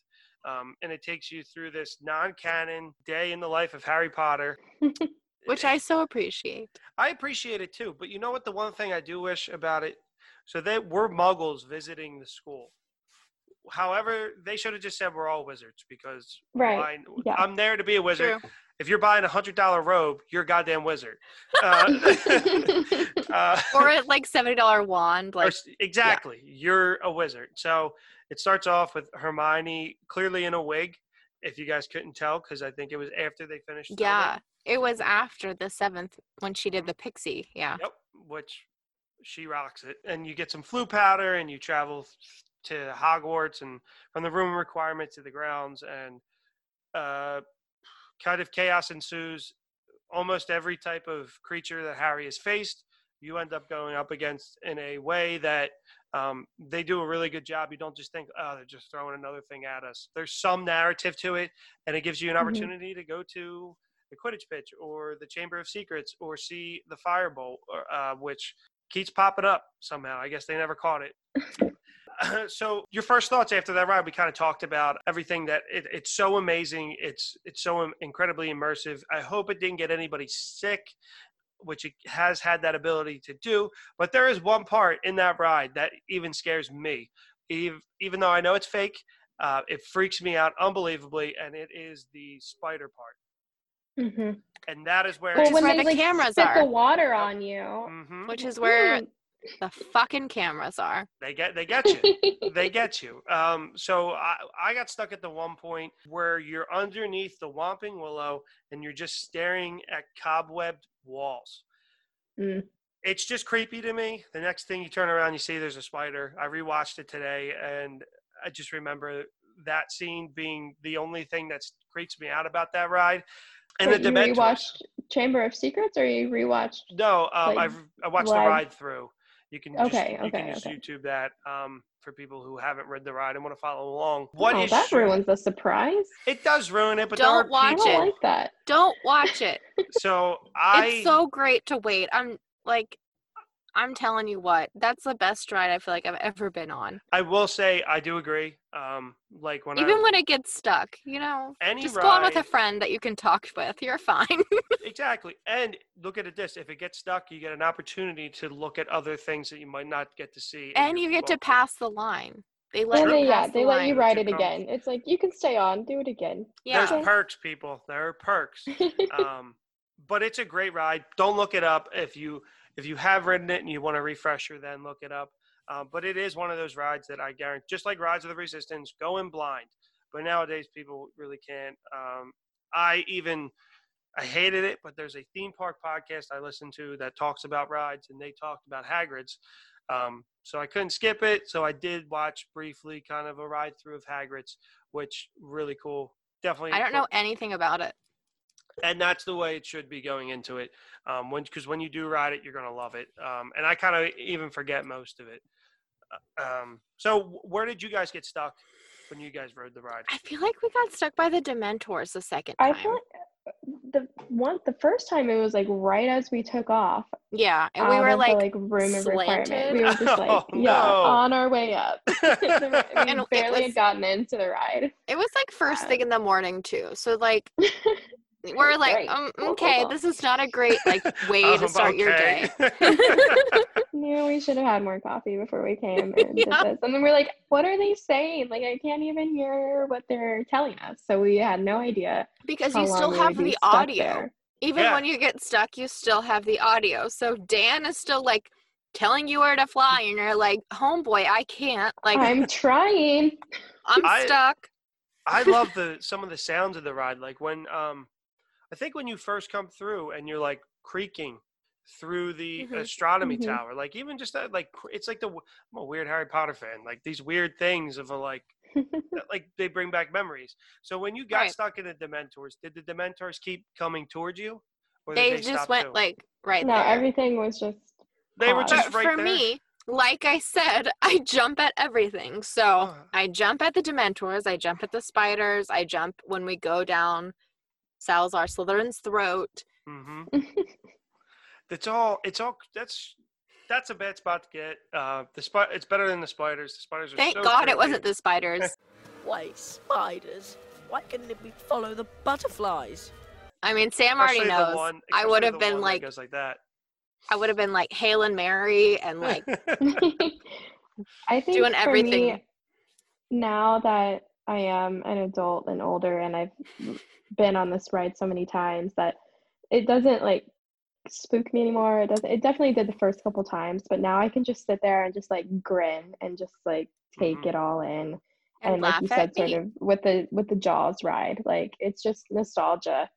Um, 0.48 0.76
and 0.84 0.92
it 0.92 1.02
takes 1.02 1.32
you 1.32 1.44
through 1.44 1.72
this 1.72 1.98
non-canon 2.02 2.94
day 3.06 3.32
in 3.32 3.40
the 3.40 3.48
life 3.48 3.74
of 3.74 3.84
Harry 3.84 4.10
Potter. 4.10 4.58
Which 5.48 5.66
I 5.66 5.78
so 5.78 6.02
appreciate. 6.02 6.70
I 6.98 7.10
appreciate 7.10 7.62
it 7.62 7.74
too, 7.74 7.96
but 8.00 8.10
you 8.10 8.20
know 8.20 8.32
what? 8.32 8.46
The 8.46 8.52
one 8.52 8.74
thing 8.74 8.94
I 8.94 9.00
do 9.00 9.20
wish 9.22 9.48
about 9.48 9.84
it, 9.84 9.96
so 10.46 10.60
they 10.60 10.80
we're 10.80 11.08
Muggles 11.10 11.68
visiting 11.68 12.20
the 12.20 12.26
school. 12.26 12.70
However, 13.70 14.30
they 14.44 14.58
should 14.58 14.74
have 14.74 14.82
just 14.82 14.98
said 14.98 15.14
we're 15.14 15.28
all 15.28 15.46
wizards 15.46 15.86
because 15.90 16.42
Right, 16.56 16.78
why- 16.78 16.98
yeah. 17.26 17.36
I'm 17.38 17.56
there 17.56 17.78
to 17.78 17.84
be 17.84 17.96
a 17.98 18.02
wizard. 18.02 18.40
True. 18.40 18.50
If 18.80 18.90
you're 18.90 19.00
buying 19.00 19.24
a 19.24 19.28
hundred 19.30 19.56
dollar 19.56 19.82
robe, 19.82 20.20
you're 20.32 20.42
a 20.44 20.46
goddamn 20.46 20.84
wizard. 20.84 21.18
Uh, 21.64 21.86
uh, 23.34 23.62
Or 23.74 23.90
a 23.90 24.02
like 24.06 24.26
seventy 24.26 24.56
dollar 24.56 24.84
wand, 24.84 25.34
like 25.36 25.48
s- 25.48 25.64
exactly, 25.80 26.42
you're 26.44 26.96
a 27.04 27.12
wizard. 27.12 27.50
So 27.56 27.94
it 28.30 28.40
starts 28.40 28.68
off 28.68 28.94
with 28.96 29.10
Hermione 29.14 29.98
clearly 30.08 30.46
in 30.46 30.54
a 30.54 30.62
wig. 30.62 30.96
If 31.42 31.58
you 31.58 31.66
guys 31.68 31.88
couldn't 31.88 32.16
tell, 32.16 32.40
because 32.40 32.62
I 32.64 32.72
think 32.72 32.92
it 32.92 32.98
was 32.98 33.10
after 33.18 33.46
they 33.46 33.60
finished. 33.68 33.90
filming. 33.90 34.02
Yeah, 34.02 34.40
it 34.66 34.82
was 34.82 35.00
after 35.00 35.54
the 35.54 35.70
seventh 35.70 36.20
when 36.40 36.54
she 36.56 36.70
did 36.72 36.86
the 36.88 36.96
pixie. 36.96 37.48
Yeah. 37.54 37.78
Yep, 37.80 37.92
which 38.28 38.64
she 39.24 39.46
rocks 39.46 39.84
it. 39.84 39.98
And 40.08 40.26
you 40.26 40.34
get 40.34 40.50
some 40.52 40.64
Floo 40.64 40.90
powder 40.90 41.36
and 41.36 41.50
you 41.50 41.60
travel 41.60 42.08
to 42.66 42.92
Hogwarts 42.96 43.62
and 43.62 43.80
from 44.12 44.24
the 44.24 44.32
room 44.32 44.56
requirement 44.56 45.12
to 45.12 45.22
the 45.22 45.30
grounds 45.30 45.84
and 45.88 46.20
uh, 46.96 47.42
kind 48.24 48.42
of 48.42 48.52
chaos 48.52 48.92
ensues. 48.92 49.54
Almost 50.12 50.50
every 50.50 50.78
type 50.78 51.08
of 51.08 51.32
creature 51.44 51.84
that 51.84 51.98
Harry 51.98 52.26
has 52.26 52.38
faced, 52.38 52.84
you 53.22 53.38
end 53.38 53.54
up 53.54 53.68
going 53.70 53.96
up 53.96 54.12
against 54.12 54.58
in 54.64 54.78
a 54.78 54.98
way 55.00 55.38
that 55.40 55.72
um, 56.14 56.46
they 56.60 56.84
do 56.84 57.02
a 57.02 57.08
really 57.08 57.30
good 57.30 57.46
job. 57.46 57.70
You 57.72 57.78
don't 57.78 57.96
just 57.96 58.12
think, 58.12 58.30
oh, 58.40 58.56
they're 58.56 58.66
just 58.66 58.90
throwing 58.92 59.16
another 59.16 59.42
thing 59.50 59.66
at 59.66 59.84
us. 59.84 60.10
There's 60.16 60.34
some 60.34 60.64
narrative 60.64 61.18
to 61.18 61.36
it, 61.36 61.52
and 61.88 61.96
it 61.96 62.02
gives 62.02 62.22
you 62.22 62.30
an 62.30 62.38
Mhm. 62.38 62.42
opportunity 62.42 62.94
to 62.94 63.04
go 63.04 63.24
to 63.34 63.76
the 64.12 64.16
Quidditch 64.16 64.48
pitch 64.50 64.70
or 64.80 65.18
the 65.20 65.26
Chamber 65.28 65.58
of 65.60 65.68
Secrets 65.68 66.16
or 66.20 66.38
see 66.38 66.84
the 66.88 66.98
Firebolt, 66.98 67.58
uh, 67.92 68.16
which 68.16 68.54
keeps 68.92 69.10
popping 69.10 69.46
up 69.46 69.66
somehow. 69.80 70.20
I 70.20 70.30
guess 70.30 70.46
they 70.46 70.56
never 70.56 70.76
caught 70.76 71.02
it. 71.02 71.16
so 72.48 72.86
your 72.92 73.04
first 73.04 73.30
thoughts 73.30 73.52
after 73.52 73.74
that 73.74 73.88
ride 73.88 74.06
we 74.06 74.12
kind 74.12 74.30
of 74.30 74.36
talked 74.36 74.64
about 74.64 74.98
everything 75.08 75.46
that 75.46 75.64
it, 75.72 75.86
it's 75.92 76.12
so 76.16 76.38
amazing 76.38 76.96
it's 77.00 77.36
it's 77.46 77.62
so 77.64 77.92
incredibly 78.02 78.50
immersive 78.50 79.02
i 79.12 79.22
hope 79.22 79.50
it 79.50 79.60
didn't 79.60 79.78
get 79.78 79.92
anybody 79.92 80.26
sick 80.28 80.82
which 81.60 81.86
it 81.86 81.94
has 82.06 82.40
had 82.42 82.62
that 82.62 82.76
ability 82.76 83.20
to 83.20 83.34
do 83.42 83.70
but 83.98 84.12
there 84.12 84.28
is 84.28 84.42
one 84.42 84.64
part 84.64 85.00
in 85.04 85.16
that 85.16 85.38
ride 85.40 85.74
that 85.76 85.92
even 86.10 86.34
scares 86.34 86.72
me 86.72 87.10
even, 87.50 87.82
even 88.02 88.20
though 88.20 88.30
i 88.32 88.42
know 88.42 88.54
it's 88.56 88.68
fake 88.68 88.98
uh, 89.42 89.62
it 89.68 89.82
freaks 89.92 90.22
me 90.22 90.38
out 90.38 90.54
unbelievably 90.62 91.36
and 91.42 91.56
it 91.56 91.70
is 91.74 92.08
the 92.14 92.40
spider 92.40 92.90
part 92.96 93.16
Mhm. 94.00 94.42
and 94.68 94.86
that 94.88 95.06
is 95.06 95.20
where 95.20 95.42
Well, 95.42 95.52
is 95.52 95.54
when 95.54 95.64
where 95.64 95.74
they 95.74 95.78
the 95.78 95.84
like 95.84 95.98
cameras 95.98 96.34
spit 96.34 96.38
are. 96.38 96.56
the 96.56 96.66
water 96.66 97.14
Yep. 97.14 97.14
on 97.14 97.42
you. 97.42 97.90
Mhm. 97.90 98.28
Which 98.28 98.44
is 98.44 98.60
where 98.60 99.02
Mm. 99.02 99.08
The 99.60 99.70
fucking 99.70 100.28
cameras 100.28 100.80
are. 100.80 101.08
they 101.22 101.34
get 101.34 101.56
they 101.56 101.66
get 101.66 101.86
you 101.86 102.50
they 102.54 102.70
get 102.70 103.02
you. 103.02 103.22
Um, 103.30 103.72
so 103.76 104.12
I, 104.12 104.36
I 104.64 104.74
got 104.74 104.90
stuck 104.90 105.14
at 105.14 105.22
the 105.22 105.30
one 105.30 105.56
point 105.56 105.92
where 106.08 106.40
you're 106.40 106.68
underneath 106.74 107.40
the 107.40 107.50
Whomping 107.50 108.00
Willow 108.00 108.42
and 108.72 108.84
you're 108.84 108.94
just 108.94 109.22
staring 109.22 109.82
at 109.92 110.06
cobwebbed 110.24 110.84
walls. 111.06 111.64
Mm. 112.40 112.64
It's 113.04 113.26
just 113.26 113.46
creepy 113.46 113.82
to 113.82 113.94
me. 113.94 114.26
The 114.34 114.42
next 114.42 114.68
thing 114.68 114.82
you 114.82 114.90
turn 114.90 115.10
around, 115.10 115.34
you 115.34 115.40
see 115.40 115.60
there's 115.60 115.78
a 115.78 115.82
spider. 115.82 116.34
I 116.42 116.48
rewatched 116.48 116.98
it 116.98 117.08
today, 117.08 117.54
and 117.64 118.04
I 118.44 118.50
just 118.50 118.74
remember 118.74 119.26
that 119.66 119.92
scene 119.92 120.32
being 120.34 120.76
the 120.82 120.98
only 120.98 121.24
thing 121.24 121.48
that 121.50 121.62
creeps 121.94 122.20
me 122.20 122.30
out 122.30 122.48
about 122.48 122.74
that 122.74 122.90
ride. 122.90 123.24
And 123.80 123.92
Wait, 123.92 124.04
the 124.04 124.10
you 124.10 124.16
rewatched 124.16 124.82
Chamber 125.12 125.44
of 125.44 125.54
Secrets, 125.54 125.98
or 125.98 126.06
you 126.06 126.30
rewatched? 126.30 126.82
No, 126.92 127.30
um, 127.34 127.56
like, 127.56 127.58
I've 127.58 127.84
I 128.04 128.08
watched 128.08 128.30
live? 128.30 128.44
the 128.44 128.50
ride 128.50 128.72
through. 128.74 129.10
You 129.56 129.62
can 129.62 129.72
just, 129.74 129.86
Okay, 129.86 130.20
you 130.22 130.30
can 130.32 130.54
just 130.54 130.68
okay. 130.68 130.76
YouTube 130.76 131.02
that 131.04 131.32
um, 131.50 131.82
for 132.02 132.12
people 132.12 132.44
who 132.44 132.58
haven't 132.58 132.90
read 132.90 133.06
the 133.06 133.14
ride 133.14 133.36
and 133.38 133.44
want 133.46 133.56
to 133.56 133.60
follow 133.62 133.88
along. 133.88 134.28
What 134.34 134.54
oh, 134.58 134.64
is 134.64 134.70
that 134.72 134.90
true- 134.90 135.04
ruins 135.06 135.26
the 135.28 135.38
surprise. 135.38 136.04
It 136.28 136.44
does 136.44 136.72
ruin 136.72 137.00
it, 137.00 137.08
but 137.08 137.18
Don't 137.20 137.34
there 137.34 137.46
are 137.46 137.48
watch 137.50 137.64
I 137.64 137.70
people. 137.70 137.86
don't 137.86 137.96
it. 137.96 138.06
like 138.08 138.22
that. 138.22 138.52
Don't 138.66 138.98
watch 139.06 139.42
it. 139.42 139.62
So 139.92 140.40
I 140.58 140.88
It's 140.88 141.06
so 141.06 141.28
great 141.28 141.66
to 141.68 141.78
wait. 141.78 142.10
I'm 142.12 142.38
like 142.66 142.98
I'm 143.76 143.94
telling 143.94 144.28
you 144.28 144.40
what, 144.40 144.70
that's 144.76 145.04
the 145.04 145.16
best 145.16 145.52
ride 145.52 145.70
I 145.70 145.80
feel 145.80 145.94
like 145.94 146.06
I've 146.06 146.16
ever 146.16 146.50
been 146.50 146.72
on. 146.72 147.02
I 147.12 147.22
will 147.22 147.48
say 147.48 147.84
I 147.88 148.00
do 148.00 148.18
agree. 148.18 148.56
Um, 148.74 149.16
like 149.42 149.66
when 149.66 149.78
Even 149.78 149.98
I, 149.98 150.02
when 150.02 150.16
it 150.16 150.26
gets 150.28 150.54
stuck, 150.54 150.96
you 151.06 151.20
know, 151.20 151.54
any 151.62 151.82
just 151.82 151.96
ride, 151.96 152.04
go 152.04 152.08
on 152.08 152.24
with 152.24 152.36
a 152.38 152.44
friend 152.44 152.82
that 152.82 152.92
you 152.92 153.00
can 153.00 153.16
talk 153.16 153.48
with. 153.56 153.82
You're 153.82 153.98
fine. 153.98 154.28
exactly. 154.86 155.36
And 155.46 155.76
look 156.02 156.18
at 156.18 156.26
it 156.26 156.36
this: 156.36 156.58
if 156.58 156.70
it 156.70 156.80
gets 156.80 157.00
stuck, 157.00 157.32
you 157.32 157.40
get 157.40 157.52
an 157.52 157.62
opportunity 157.62 158.30
to 158.30 158.50
look 158.50 158.80
at 158.80 158.88
other 158.90 159.18
things 159.18 159.50
that 159.50 159.60
you 159.60 159.68
might 159.68 159.88
not 159.88 160.08
get 160.18 160.34
to 160.34 160.42
see. 160.42 160.74
and 160.76 160.98
you 160.98 161.12
get 161.12 161.28
to 161.28 161.38
pass 161.38 161.76
the 161.76 161.90
line. 161.90 162.44
They 162.74 162.84
let 162.86 163.02
And 163.02 163.12
you 163.12 163.16
they, 163.18 163.28
yeah, 163.28 163.42
pass 163.42 163.48
the 163.48 163.60
they 163.60 163.66
let 163.66 163.88
you 163.88 163.96
ride 163.96 164.18
it 164.18 164.28
it 164.28 164.34
again. 164.34 164.66
It's 164.70 164.88
like 164.88 165.04
you 165.06 165.18
can 165.18 165.32
stay 165.32 165.58
on, 165.58 165.84
do 165.86 166.00
it 166.00 166.08
again. 166.08 166.46
Yeah. 166.64 166.86
There's 166.86 167.06
perks, 167.06 167.38
people. 167.42 167.84
There 167.88 168.08
are 168.08 168.14
perks. 168.14 168.66
um, 169.18 169.56
but 170.08 170.24
it's 170.24 170.40
a 170.40 170.46
great 170.46 170.74
ride. 170.74 171.06
Don't 171.18 171.38
look 171.38 171.54
it 171.54 171.64
up 171.64 171.90
if 171.94 172.18
you 172.18 172.42
if 172.78 172.86
you 172.86 172.96
have 172.96 173.26
ridden 173.26 173.50
it 173.50 173.62
and 173.62 173.70
you 173.70 173.82
want 173.82 173.98
a 173.98 174.02
refresher. 174.02 174.60
Then 174.60 174.84
look 174.84 174.98
it 175.02 175.12
up. 175.12 175.32
Um, 175.70 175.90
but 175.92 176.06
it 176.06 176.18
is 176.18 176.36
one 176.36 176.52
of 176.52 176.58
those 176.58 176.76
rides 176.76 177.08
that 177.08 177.20
I 177.20 177.32
guarantee, 177.32 177.66
just 177.70 177.86
like 177.86 178.00
Rise 178.00 178.24
of 178.24 178.30
the 178.30 178.36
Resistance, 178.36 178.94
go 179.00 179.18
in 179.18 179.30
blind. 179.30 179.68
But 180.14 180.24
nowadays, 180.24 180.68
people 180.74 181.10
really 181.18 181.40
can't. 181.48 181.76
Um, 181.94 182.32
I 182.74 183.04
even 183.08 183.50
I 184.18 184.24
hated 184.24 184.64
it, 184.64 184.80
but 184.84 184.96
there's 184.96 185.16
a 185.16 185.26
theme 185.34 185.52
park 185.58 185.78
podcast 185.86 186.28
I 186.32 186.40
listen 186.40 186.72
to 186.78 186.96
that 186.98 187.18
talks 187.18 187.44
about 187.44 187.70
rides, 187.70 188.08
and 188.10 188.20
they 188.20 188.34
talked 188.40 188.68
about 188.68 188.86
Hagrid's. 188.86 189.40
Um, 189.90 190.24
so 190.44 190.60
I 190.60 190.68
couldn't 190.68 190.92
skip 190.92 191.22
it. 191.22 191.50
So 191.50 191.66
I 191.66 191.72
did 191.72 192.10
watch 192.10 192.48
briefly, 192.54 193.04
kind 193.08 193.28
of 193.28 193.40
a 193.40 193.48
ride 193.48 193.74
through 193.82 193.96
of 193.96 194.06
Hagrid's, 194.06 194.58
which 194.92 195.30
really 195.42 195.76
cool. 195.82 196.16
Definitely. 196.44 196.74
I 196.74 196.80
don't 196.80 196.94
know 196.94 197.08
anything 197.12 197.54
about 197.54 197.82
it. 197.82 197.94
And 198.84 199.00
that's 199.00 199.24
the 199.24 199.36
way 199.36 199.56
it 199.56 199.66
should 199.66 199.90
be 199.90 200.02
going 200.02 200.30
into 200.30 200.58
it. 200.58 200.72
Um, 201.08 201.32
when 201.32 201.44
because 201.44 201.68
when 201.68 201.80
you 201.80 201.90
do 201.90 202.08
ride 202.08 202.34
it, 202.34 202.42
you're 202.44 202.54
gonna 202.54 202.74
love 202.74 202.96
it. 202.96 203.08
Um, 203.24 203.52
and 203.58 203.66
I 203.66 203.76
kind 203.76 203.96
of 203.96 204.12
even 204.18 204.50
forget 204.50 204.86
most 204.86 205.20
of 205.20 205.28
it. 205.28 205.42
Uh, 206.40 206.62
Um, 206.64 206.80
so 206.98 207.40
where 207.44 207.66
did 207.66 207.82
you 207.82 207.90
guys 207.90 208.12
get 208.12 208.26
stuck 208.26 208.56
when 209.10 209.20
you 209.20 209.30
guys 209.32 209.56
rode 209.56 209.74
the 209.74 209.82
ride? 209.82 210.04
I 210.10 210.18
feel 210.20 210.42
like 210.42 210.56
we 210.62 210.70
got 210.70 210.92
stuck 210.94 211.16
by 211.16 211.30
the 211.30 211.42
Dementors 211.42 212.12
the 212.14 212.22
second 212.22 212.56
time. 212.60 212.74
I 212.76 212.82
feel 212.82 212.94
like 212.94 213.02
the 213.94 214.08
one 214.30 214.58
the 214.66 214.74
first 214.74 215.08
time 215.08 215.30
it 215.30 215.36
was 215.38 215.54
like 215.54 215.68
right 215.70 216.10
as 216.10 216.32
we 216.32 216.42
took 216.42 216.70
off. 216.72 217.06
yeah, 217.32 217.70
and 217.76 217.88
we 217.88 218.00
were 218.00 218.16
like, 218.16 218.32
the, 218.40 218.46
like 218.46 218.56
room 218.56 218.94
of 218.96 219.06
requirement. 219.06 219.48
slanted. 219.48 219.74
We 219.74 219.84
were 219.84 219.92
just 219.94 220.02
like 220.20 220.30
Oh, 220.32 220.46
yeah, 220.54 220.72
no. 220.74 221.02
on 221.04 221.32
our 221.34 221.48
way 221.50 221.74
up. 221.76 222.02
we 222.24 222.50
And 222.96 223.20
it 223.20 223.30
barely 223.30 223.52
was- 223.52 223.62
had 223.68 223.76
gotten 223.76 224.04
into 224.04 224.38
the 224.38 224.50
ride. 224.50 224.92
it 225.08 225.16
was 225.18 225.28
like 225.36 225.52
first 225.52 225.84
Yeah. 225.84 225.90
thing 225.90 226.02
in 226.02 226.10
the 226.10 226.18
morning 226.20 226.64
too. 226.64 226.90
So 226.96 227.16
like 227.16 227.52
we're 228.56 228.78
like, 228.78 228.96
Great. 228.96 229.10
um, 229.10 229.32
Cool, 229.38 229.46
cool, 229.46 229.52
okay, 229.54 229.80
cool. 229.82 229.90
this 229.90 230.04
is 230.04 230.22
not 230.22 230.40
a 230.40 230.48
great 230.48 230.78
like 230.86 231.04
way 231.30 231.42
to 231.42 231.64
Um, 231.64 231.68
start 231.68 231.96
your 231.96 232.12
day. 232.12 232.50
okay. 232.60 232.98
Yeah, 233.98 234.28
we 234.28 234.40
should 234.42 234.58
have 234.58 234.66
had 234.66 234.84
more 234.84 235.00
coffee 235.00 235.38
before 235.38 235.64
we 235.64 235.76
came 235.78 236.14
and 236.18 236.38
Yeah. 236.38 236.46
did 236.64 236.74
this. 236.74 236.80
And 236.84 236.94
then 236.94 237.02
we're 237.02 237.14
like, 237.14 237.32
what 237.50 237.64
are 237.66 237.78
they 237.78 237.94
saying? 237.96 238.50
Like 238.50 238.62
I 238.64 238.78
can't 238.78 239.02
even 239.02 239.34
hear 239.34 239.86
what 239.88 240.04
they're 240.10 240.44
telling 240.44 240.78
us. 240.80 241.00
So 241.08 241.22
we 241.22 241.38
had 241.38 241.60
no 241.62 241.78
idea. 241.78 242.28
because 242.46 242.76
you 242.76 242.86
still 242.88 243.12
have 243.12 243.38
the 243.38 243.58
audio. 243.64 244.04
there. 244.04 244.34
Even 244.62 244.84
Yeah. 244.84 244.94
when 244.94 245.06
you 245.06 245.18
get 245.18 245.42
stuck, 245.42 245.78
you 245.78 245.88
still 245.88 246.22
have 246.22 246.44
the 246.46 246.60
audio. 246.60 247.08
So 247.08 247.36
Dan 247.36 247.86
is 247.86 247.98
still 247.98 248.24
like 248.24 248.52
telling 248.94 249.28
you 249.28 249.40
where 249.40 249.56
to 249.56 249.66
fly, 249.68 250.02
and 250.08 250.18
you're 250.18 250.36
like, 250.36 250.60
homeboy, 250.74 251.26
I 251.28 251.44
can't. 251.46 251.94
Like 252.04 252.18
I'm, 252.18 252.46
trying. 252.48 253.32
I'm 253.86 254.02
trying. 254.02 254.22
I- 254.22 254.26
stuck. 254.26 254.58
I 255.28 255.42
love 255.44 255.74
the 255.74 255.98
some 256.02 256.24
of 256.24 256.30
the 256.30 256.38
sounds 256.38 256.78
of 256.78 256.84
the 256.84 256.94
ride. 256.94 257.18
Like 257.20 257.42
when 257.42 257.66
um, 257.70 258.08
I 258.72 258.76
think 258.76 258.96
when 258.96 259.08
you 259.08 259.18
first 259.18 259.52
come 259.52 259.68
through 259.68 260.12
and 260.12 260.28
you're 260.28 260.40
like 260.40 260.62
creaking 260.84 261.40
through 262.00 262.34
the 262.34 262.68
Mhm. 262.68 262.78
astronomy 262.80 263.38
Mhm. 263.38 263.46
tower. 263.46 263.74
Like 263.76 263.96
even 263.96 264.18
just 264.18 264.34
that, 264.34 264.52
like 264.52 264.70
it's 264.92 265.08
like 265.08 265.20
the 265.20 265.28
w- 265.28 265.42
I'm 265.72 265.80
a 265.80 265.84
weird 265.84 266.08
Harry 266.08 266.26
Potter 266.26 266.54
fan. 266.56 266.84
Like 266.84 267.02
these 267.04 267.22
weird 267.22 267.58
things 267.60 267.98
of 267.98 268.10
a 268.10 268.18
like 268.18 268.44
that, 269.14 269.26
like 269.32 269.50
they 269.58 269.68
bring 269.68 269.92
back 269.92 270.12
memories. 270.12 270.56
So 270.82 270.98
when 270.98 271.16
you 271.16 271.26
got 271.28 271.42
Right. 271.42 271.52
stuck 271.52 271.78
in 271.78 271.86
the 271.86 271.94
Dementors, 271.94 272.56
did 272.62 272.74
the 272.74 272.82
Dementors 272.82 273.40
keep 273.40 273.66
coming 273.78 274.08
towards 274.08 274.40
you? 274.40 274.62
Or 275.06 275.14
did 275.14 275.24
They, 275.24 275.30
they 275.36 275.42
just 275.42 275.50
stop 275.64 275.70
went 275.70 275.86
too? 275.88 275.92
like 275.94 276.26
right 276.44 276.66
no, 276.66 276.74
there. 276.74 276.86
everything 276.86 277.38
was 277.38 277.60
just 277.60 277.78
they 278.38 278.52
were 278.52 278.64
just 278.64 278.92
right 278.94 279.04
for 279.08 279.16
there. 279.16 279.24
me, 279.26 279.60
like 279.88 280.26
I 280.26 280.40
said, 280.40 280.90
I 281.04 281.20
jump 281.20 281.60
at 281.60 281.74
everything. 281.78 282.42
So. 282.42 282.96
I 283.14 283.28
jump 283.28 283.62
at 283.62 283.74
the 283.76 283.82
Dementors, 283.82 284.46
I 284.46 284.58
jump 284.58 284.84
at 284.84 284.92
the 284.92 285.00
spiders, 285.02 285.70
I 285.70 285.86
jump 285.86 286.20
when 286.26 286.44
we 286.46 286.58
go 286.58 286.84
down 286.84 287.34
Salazar 288.06 288.46
Slytherin's 288.46 289.00
throat. 289.00 289.64
Mm-hmm. 289.90 290.40
It's 291.72 291.88
all. 291.88 292.20
It's 292.24 292.40
all. 292.40 292.60
That's 292.76 293.16
that's 293.68 293.90
a 293.90 293.96
bad 293.96 294.18
spot 294.18 294.44
to 294.44 294.50
get. 294.56 294.76
Uh, 294.94 295.24
the 295.34 295.42
spot. 295.42 295.70
It's 295.74 295.84
better 295.84 296.08
than 296.08 296.22
the 296.22 296.28
spiders. 296.28 296.76
The 296.76 296.82
spiders 296.82 297.12
are. 297.12 297.18
Thank 297.18 297.38
so 297.38 297.44
God 297.44 297.68
it 297.70 297.76
wasn't 297.76 298.04
the 298.04 298.14
spiders. 298.14 298.78
Why 299.26 299.50
spiders? 299.56 300.58
Why 300.90 301.02
couldn't 301.02 301.34
we 301.44 301.50
follow 301.68 301.96
the 301.96 302.06
butterflies? 302.24 303.12
I 303.64 303.74
mean, 303.74 303.90
Sam 303.92 304.20
already 304.20 304.42
Especially 304.42 304.52
the 304.52 304.66
knows. 304.68 304.76
one- 304.76 305.02
I 305.12 305.26
would 305.26 305.42
have 305.42 305.58
been 305.58 305.74
one 305.74 305.82
that 305.82 305.88
like, 305.88 306.02
goes 306.04 306.20
like 306.20 306.30
that. 306.32 306.58
I 307.32 307.36
would 307.36 307.50
have 307.50 307.58
been 307.58 307.74
like 307.74 307.92
Hail 307.92 308.22
and 308.22 308.36
Mary 308.36 309.00
and 309.02 309.20
like 309.20 309.44
I 311.28 311.42
think 311.42 311.58
Doing 311.58 311.72
for 311.74 311.78
everything. 311.80 312.26
me, 312.36 312.46
now 313.32 313.80
that 313.80 314.28
I 314.48 314.60
am 314.60 315.02
an 315.04 315.18
adult 315.18 315.66
and 315.68 315.82
older 315.82 316.20
and 316.20 316.36
I've 316.36 316.52
been 317.38 317.56
on 317.56 317.70
this 317.70 317.88
ride 317.94 318.18
so 318.18 318.26
many 318.26 318.46
times 318.46 318.94
that 318.98 319.16
it 319.72 319.88
doesn't 319.88 320.24
like 320.24 320.46
spook 321.08 321.54
me 321.54 321.62
anymore. 321.62 322.02
It 322.02 322.10
doesn't 322.10 322.30
it 322.30 322.42
definitely 322.42 322.74
did 322.74 322.88
the 322.88 322.98
first 323.00 323.24
couple 323.24 323.44
times, 323.44 323.84
but 323.90 324.00
now 324.00 324.20
I 324.20 324.30
can 324.30 324.44
just 324.44 324.66
sit 324.66 324.80
there 324.82 325.04
and 325.04 325.14
just 325.14 325.30
like 325.32 325.46
grin 325.62 326.16
and 326.22 326.38
just 326.38 326.56
like 326.66 326.90
take 327.20 327.42
Mhm. 327.42 327.48
it 327.48 327.56
all 327.56 327.82
in. 327.82 328.20
and, 328.62 328.74
And, 328.74 328.82
like 328.82 329.02
you 329.02 329.08
said, 329.08 329.36
sort 329.36 329.50
me. 329.50 329.56
of 329.56 329.72
with 329.80 330.02
the 330.02 330.28
with 330.32 330.48
the 330.48 330.56
Jaws 330.56 331.04
ride, 331.04 331.42
like 331.46 331.74
it's 331.80 332.02
just 332.02 332.26
nostalgia 332.32 333.10